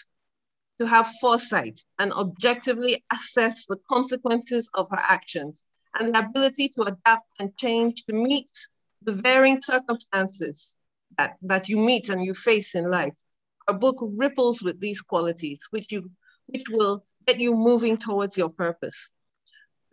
to 0.78 0.86
have 0.86 1.06
foresight 1.20 1.80
and 1.98 2.12
objectively 2.12 3.04
assess 3.12 3.66
the 3.66 3.78
consequences 3.88 4.70
of 4.74 4.88
her 4.90 5.00
actions 5.00 5.64
and 5.98 6.14
the 6.14 6.20
ability 6.20 6.68
to 6.70 6.82
adapt 6.82 7.28
and 7.38 7.56
change 7.56 8.04
to 8.04 8.14
meet 8.14 8.50
the 9.02 9.12
varying 9.12 9.60
circumstances 9.60 10.78
that, 11.18 11.36
that 11.42 11.68
you 11.68 11.76
meet 11.76 12.08
and 12.08 12.24
you 12.24 12.34
face 12.34 12.74
in 12.74 12.90
life. 12.90 13.14
Her 13.68 13.74
book 13.74 13.96
ripples 14.00 14.62
with 14.62 14.80
these 14.80 15.00
qualities, 15.00 15.60
which, 15.70 15.92
you, 15.92 16.10
which 16.46 16.64
will 16.70 17.04
get 17.26 17.38
you 17.38 17.54
moving 17.54 17.96
towards 17.96 18.36
your 18.36 18.50
purpose. 18.50 19.10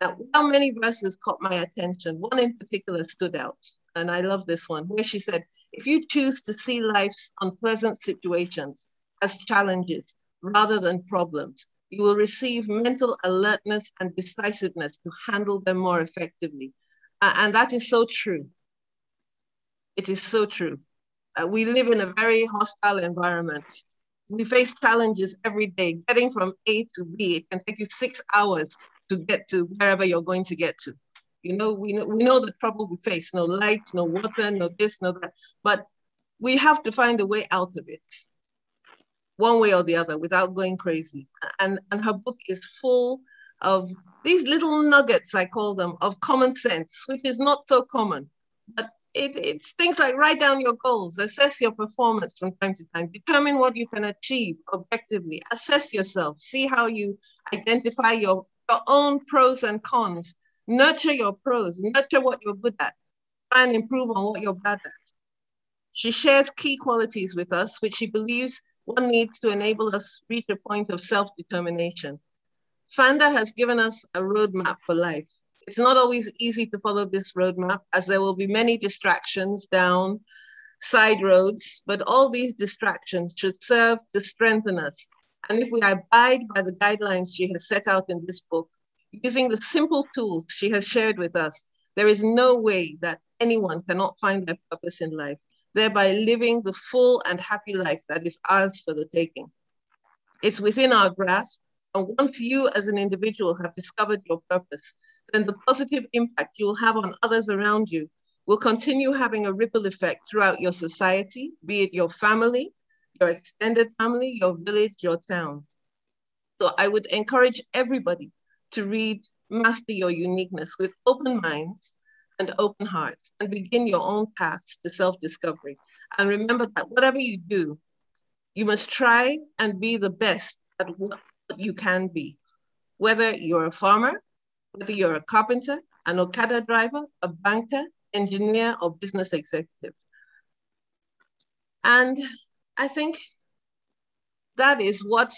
Now, 0.00 0.16
while 0.18 0.48
many 0.48 0.72
verses 0.72 1.16
caught 1.22 1.38
my 1.40 1.54
attention, 1.56 2.16
one 2.16 2.38
in 2.38 2.56
particular 2.56 3.04
stood 3.04 3.36
out, 3.36 3.58
and 3.94 4.10
I 4.10 4.20
love 4.22 4.46
this 4.46 4.68
one, 4.68 4.84
where 4.84 5.04
she 5.04 5.18
said, 5.18 5.44
if 5.72 5.86
you 5.86 6.06
choose 6.06 6.42
to 6.42 6.52
see 6.52 6.80
life's 6.80 7.32
unpleasant 7.40 8.00
situations 8.00 8.88
as 9.22 9.38
challenges 9.38 10.16
rather 10.42 10.78
than 10.78 11.02
problems. 11.04 11.66
You 11.90 12.02
will 12.02 12.14
receive 12.14 12.68
mental 12.68 13.18
alertness 13.24 13.90
and 14.00 14.14
decisiveness 14.14 14.98
to 14.98 15.10
handle 15.26 15.60
them 15.60 15.78
more 15.78 16.00
effectively. 16.00 16.72
Uh, 17.20 17.34
and 17.36 17.54
that 17.54 17.72
is 17.72 17.88
so 17.90 18.06
true. 18.08 18.48
It 19.96 20.08
is 20.08 20.22
so 20.22 20.46
true. 20.46 20.78
Uh, 21.36 21.46
we 21.46 21.64
live 21.64 21.88
in 21.88 22.00
a 22.00 22.06
very 22.06 22.44
hostile 22.46 22.98
environment. 22.98 23.64
We 24.28 24.44
face 24.44 24.74
challenges 24.78 25.36
every 25.44 25.66
day. 25.66 25.98
Getting 26.06 26.30
from 26.30 26.54
A 26.66 26.84
to 26.94 27.04
B, 27.04 27.36
it 27.36 27.50
can 27.50 27.60
take 27.64 27.78
you 27.78 27.86
six 27.90 28.22
hours 28.34 28.76
to 29.08 29.16
get 29.16 29.48
to 29.48 29.64
wherever 29.64 30.04
you're 30.04 30.22
going 30.22 30.44
to 30.44 30.56
get 30.56 30.78
to. 30.78 30.94
You 31.42 31.56
know, 31.56 31.72
we 31.72 31.92
know, 31.92 32.04
we 32.04 32.22
know 32.22 32.38
the 32.38 32.52
trouble 32.60 32.86
we 32.86 32.96
face, 32.98 33.32
no 33.32 33.44
light, 33.44 33.82
no 33.94 34.04
water, 34.04 34.50
no 34.50 34.68
this, 34.78 35.00
no 35.00 35.12
that, 35.12 35.32
but 35.64 35.86
we 36.38 36.56
have 36.56 36.82
to 36.82 36.92
find 36.92 37.20
a 37.20 37.26
way 37.26 37.46
out 37.50 37.76
of 37.76 37.84
it 37.88 38.02
one 39.40 39.58
way 39.58 39.74
or 39.74 39.82
the 39.82 39.96
other 39.96 40.18
without 40.18 40.54
going 40.54 40.76
crazy. 40.76 41.26
And, 41.58 41.80
and 41.90 42.04
her 42.04 42.12
book 42.12 42.38
is 42.48 42.64
full 42.64 43.20
of 43.62 43.90
these 44.22 44.44
little 44.44 44.82
nuggets, 44.82 45.34
I 45.34 45.46
call 45.46 45.74
them, 45.74 45.96
of 46.00 46.20
common 46.20 46.54
sense, 46.54 47.04
which 47.08 47.22
is 47.24 47.38
not 47.38 47.66
so 47.66 47.82
common. 47.82 48.30
But 48.74 48.90
it, 49.14 49.36
it's 49.36 49.72
things 49.72 49.98
like 49.98 50.14
write 50.16 50.40
down 50.40 50.60
your 50.60 50.74
goals, 50.74 51.18
assess 51.18 51.60
your 51.60 51.72
performance 51.72 52.38
from 52.38 52.52
time 52.60 52.74
to 52.74 52.84
time, 52.94 53.08
determine 53.12 53.58
what 53.58 53.76
you 53.76 53.86
can 53.88 54.04
achieve 54.04 54.56
objectively, 54.72 55.42
assess 55.52 55.92
yourself, 55.92 56.40
see 56.40 56.66
how 56.66 56.86
you 56.86 57.18
identify 57.52 58.12
your, 58.12 58.46
your 58.68 58.80
own 58.86 59.20
pros 59.26 59.62
and 59.62 59.82
cons, 59.82 60.36
nurture 60.66 61.12
your 61.12 61.32
pros, 61.32 61.80
nurture 61.80 62.20
what 62.20 62.38
you're 62.44 62.54
good 62.54 62.74
at, 62.78 62.94
and 63.56 63.74
improve 63.74 64.10
on 64.10 64.24
what 64.24 64.40
you're 64.40 64.54
bad 64.54 64.80
at. 64.84 64.92
She 65.92 66.12
shares 66.12 66.50
key 66.50 66.76
qualities 66.76 67.34
with 67.34 67.52
us, 67.52 67.82
which 67.82 67.96
she 67.96 68.06
believes 68.06 68.62
one 68.84 69.08
needs 69.08 69.40
to 69.40 69.50
enable 69.50 69.94
us 69.94 70.22
reach 70.30 70.46
a 70.50 70.56
point 70.56 70.90
of 70.90 71.02
self-determination. 71.02 72.20
Fanda 72.88 73.30
has 73.30 73.52
given 73.52 73.78
us 73.78 74.04
a 74.14 74.20
roadmap 74.20 74.76
for 74.82 74.94
life. 74.94 75.30
It's 75.66 75.78
not 75.78 75.96
always 75.96 76.30
easy 76.38 76.66
to 76.66 76.78
follow 76.78 77.04
this 77.04 77.32
roadmap 77.34 77.80
as 77.92 78.06
there 78.06 78.20
will 78.20 78.34
be 78.34 78.46
many 78.46 78.76
distractions 78.76 79.66
down 79.66 80.20
side 80.80 81.22
roads, 81.22 81.82
but 81.86 82.02
all 82.06 82.28
these 82.30 82.54
distractions 82.54 83.34
should 83.36 83.62
serve 83.62 83.98
to 84.14 84.20
strengthen 84.20 84.78
us. 84.78 85.08
And 85.48 85.62
if 85.62 85.68
we 85.70 85.80
abide 85.80 86.48
by 86.54 86.62
the 86.62 86.72
guidelines 86.72 87.30
she 87.34 87.50
has 87.52 87.68
set 87.68 87.86
out 87.86 88.06
in 88.08 88.24
this 88.26 88.40
book, 88.40 88.68
using 89.10 89.48
the 89.48 89.60
simple 89.60 90.06
tools 90.14 90.46
she 90.48 90.70
has 90.70 90.86
shared 90.86 91.18
with 91.18 91.36
us, 91.36 91.64
there 91.96 92.06
is 92.06 92.22
no 92.22 92.56
way 92.56 92.96
that 93.00 93.20
anyone 93.40 93.82
cannot 93.82 94.18
find 94.20 94.46
their 94.46 94.58
purpose 94.70 95.00
in 95.00 95.16
life, 95.16 95.38
thereby 95.74 96.12
living 96.12 96.62
the 96.62 96.72
full 96.72 97.22
and 97.26 97.40
happy 97.40 97.74
life 97.74 98.02
that 98.08 98.26
is 98.26 98.38
ours 98.48 98.80
for 98.84 98.94
the 98.94 99.06
taking. 99.12 99.50
It's 100.42 100.60
within 100.60 100.92
our 100.92 101.10
grasp. 101.10 101.60
And 101.94 102.06
once 102.18 102.38
you 102.38 102.68
as 102.68 102.86
an 102.86 102.98
individual 102.98 103.56
have 103.56 103.74
discovered 103.74 104.22
your 104.26 104.40
purpose, 104.48 104.94
then 105.32 105.46
the 105.46 105.56
positive 105.66 106.04
impact 106.12 106.58
you 106.58 106.66
will 106.66 106.76
have 106.76 106.96
on 106.96 107.14
others 107.22 107.48
around 107.48 107.88
you 107.90 108.08
will 108.46 108.56
continue 108.56 109.12
having 109.12 109.46
a 109.46 109.52
ripple 109.52 109.86
effect 109.86 110.28
throughout 110.28 110.60
your 110.60 110.72
society, 110.72 111.52
be 111.64 111.82
it 111.82 111.94
your 111.94 112.10
family, 112.10 112.72
your 113.20 113.30
extended 113.30 113.88
family, 113.98 114.38
your 114.40 114.56
village, 114.58 114.94
your 115.00 115.18
town. 115.28 115.64
So 116.60 116.72
I 116.78 116.88
would 116.88 117.06
encourage 117.06 117.62
everybody 117.74 118.32
to 118.72 118.86
read 118.86 119.22
Master 119.50 119.92
Your 119.92 120.10
Uniqueness 120.10 120.76
with 120.78 120.92
open 121.06 121.40
minds 121.40 121.96
and 122.38 122.54
open 122.58 122.86
hearts 122.86 123.32
and 123.40 123.50
begin 123.50 123.86
your 123.86 124.02
own 124.02 124.26
path 124.36 124.62
to 124.84 124.92
self-discovery. 124.92 125.76
And 126.18 126.28
remember 126.28 126.66
that 126.76 126.88
whatever 126.88 127.18
you 127.18 127.38
do, 127.38 127.78
you 128.54 128.64
must 128.64 128.90
try 128.90 129.38
and 129.58 129.80
be 129.80 129.96
the 129.96 130.10
best 130.10 130.58
at 130.78 130.98
what 130.98 131.20
you 131.56 131.74
can 131.74 132.08
be. 132.08 132.36
Whether 132.96 133.34
you're 133.34 133.66
a 133.66 133.72
farmer, 133.72 134.22
whether 134.72 134.92
you're 134.92 135.14
a 135.14 135.22
carpenter, 135.22 135.78
an 136.06 136.18
Okada 136.18 136.60
driver, 136.60 137.02
a 137.22 137.28
banker, 137.28 137.84
engineer, 138.12 138.76
or 138.80 138.94
business 138.94 139.32
executive. 139.32 139.94
And 141.84 142.18
I 142.76 142.88
think 142.88 143.18
that 144.56 144.80
is 144.80 145.04
what 145.06 145.32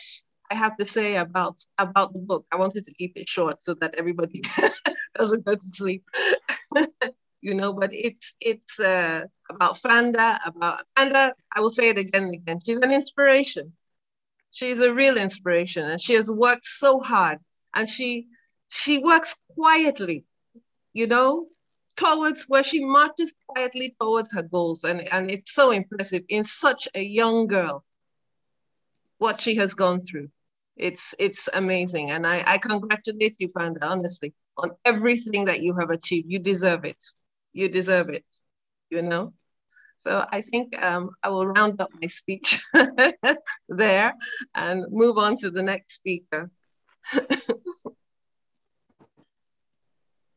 I 0.50 0.54
have 0.54 0.76
to 0.76 0.86
say 0.86 1.16
about 1.16 1.60
about 1.78 2.12
the 2.12 2.18
book. 2.18 2.46
I 2.52 2.56
wanted 2.56 2.84
to 2.84 2.92
keep 2.92 3.16
it 3.16 3.28
short 3.28 3.62
so 3.62 3.74
that 3.74 3.94
everybody 3.96 4.42
doesn't 5.18 5.44
go 5.44 5.54
to 5.54 5.68
sleep. 5.72 6.04
you 7.40 7.54
know, 7.54 7.72
but 7.72 7.90
it's 7.92 8.36
it's 8.40 8.78
uh, 8.78 9.24
about 9.50 9.78
Fanda, 9.78 10.38
about 10.44 10.82
Fanda. 10.96 11.34
I 11.54 11.60
will 11.60 11.72
say 11.72 11.88
it 11.90 11.98
again 11.98 12.24
and 12.24 12.34
again. 12.34 12.60
She's 12.64 12.78
an 12.78 12.92
inspiration. 12.92 13.72
She's 14.50 14.80
a 14.80 14.92
real 14.94 15.16
inspiration, 15.16 15.84
and 15.88 16.00
she 16.00 16.14
has 16.14 16.30
worked 16.30 16.66
so 16.66 17.00
hard, 17.00 17.38
and 17.74 17.88
she 17.88 18.26
she 18.72 18.98
works 18.98 19.36
quietly, 19.54 20.24
you 20.92 21.06
know, 21.06 21.46
towards 21.96 22.44
where 22.48 22.64
she 22.64 22.84
marches 22.84 23.34
quietly 23.46 23.94
towards 24.00 24.32
her 24.34 24.42
goals, 24.42 24.84
and 24.84 25.00
and 25.12 25.30
it's 25.30 25.52
so 25.52 25.70
impressive 25.70 26.22
in 26.28 26.44
such 26.44 26.88
a 26.94 27.02
young 27.02 27.46
girl. 27.46 27.84
What 29.18 29.40
she 29.40 29.54
has 29.56 29.74
gone 29.74 30.00
through, 30.00 30.28
it's 30.76 31.14
it's 31.18 31.48
amazing, 31.52 32.10
and 32.10 32.26
I 32.26 32.42
I 32.46 32.58
congratulate 32.58 33.36
you, 33.38 33.48
Fanda, 33.48 33.86
honestly, 33.86 34.32
on 34.56 34.70
everything 34.84 35.44
that 35.44 35.62
you 35.62 35.74
have 35.78 35.90
achieved. 35.90 36.30
You 36.30 36.38
deserve 36.38 36.84
it 36.84 37.02
you 37.52 37.68
deserve 37.68 38.08
it, 38.08 38.24
you 38.90 39.02
know? 39.02 39.32
So 39.96 40.24
I 40.30 40.40
think 40.40 40.82
um, 40.82 41.10
I 41.22 41.28
will 41.28 41.46
round 41.46 41.80
up 41.80 41.90
my 42.00 42.08
speech 42.08 42.60
there 43.68 44.14
and 44.54 44.84
move 44.90 45.18
on 45.18 45.36
to 45.38 45.50
the 45.50 45.62
next 45.62 45.94
speaker. 45.94 46.50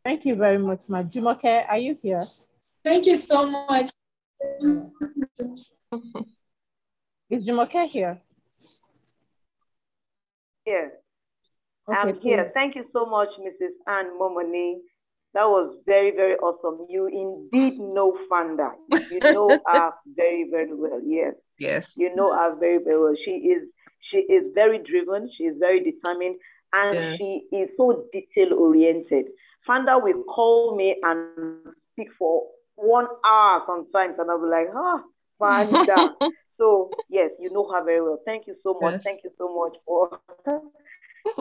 Thank 0.05 0.23
you 0.23 0.35
very 0.35 0.59
much, 0.59 0.81
Ma. 0.87 1.01
Jumoke, 1.01 1.65
are 1.67 1.79
you 1.79 1.97
here? 1.99 2.23
Thank 2.83 3.07
you 3.07 3.15
so 3.15 3.49
much. 3.49 3.89
Is 7.27 7.47
Jumoke 7.47 7.87
here? 7.87 8.21
Yes. 10.63 10.91
Okay, 11.89 11.97
I'm 11.97 12.07
please. 12.17 12.21
here. 12.21 12.51
Thank 12.53 12.75
you 12.75 12.85
so 12.93 13.07
much, 13.07 13.29
Mrs. 13.39 13.73
Anne 13.87 14.11
Momoni. 14.19 14.75
That 15.33 15.45
was 15.45 15.75
very, 15.87 16.11
very 16.11 16.35
awesome. 16.35 16.85
You 16.87 17.07
indeed 17.07 17.79
know 17.79 18.15
Fanda. 18.29 18.73
You 19.09 19.19
know 19.19 19.49
her 19.67 19.91
very, 20.15 20.47
very 20.51 20.73
well. 20.73 21.01
Yes. 21.03 21.33
Yes. 21.57 21.97
You 21.97 22.15
know 22.15 22.31
her 22.31 22.55
very, 22.59 22.77
very 22.77 22.99
well. 23.01 23.15
She 23.25 23.31
is 23.31 23.63
she 24.11 24.17
is 24.17 24.51
very 24.53 24.77
driven, 24.77 25.31
she 25.35 25.45
is 25.45 25.55
very 25.59 25.79
determined, 25.83 26.35
and 26.73 26.93
yes. 26.93 27.17
she 27.17 27.47
is 27.51 27.69
so 27.75 28.05
detail 28.13 28.53
oriented. 28.53 29.25
Fanda 29.65 29.97
will 29.97 30.23
call 30.23 30.75
me 30.75 30.95
and 31.03 31.73
speak 31.91 32.09
for 32.17 32.43
one 32.75 33.07
hour 33.25 33.63
sometimes, 33.65 34.15
and 34.19 34.29
I'll 34.29 34.41
be 34.41 34.47
like, 34.47 34.67
ah, 34.75 35.01
Fanda. 35.39 36.13
so 36.57 36.97
yes, 37.09 37.31
you 37.39 37.51
know 37.51 37.69
her 37.71 37.83
very 37.83 38.01
well. 38.01 38.19
Thank 38.25 38.47
you 38.47 38.55
so 38.63 38.77
much. 38.79 38.93
Yes. 38.93 39.03
Thank 39.03 39.23
you 39.23 39.31
so 39.37 39.53
much 39.55 39.77
for 39.85 40.19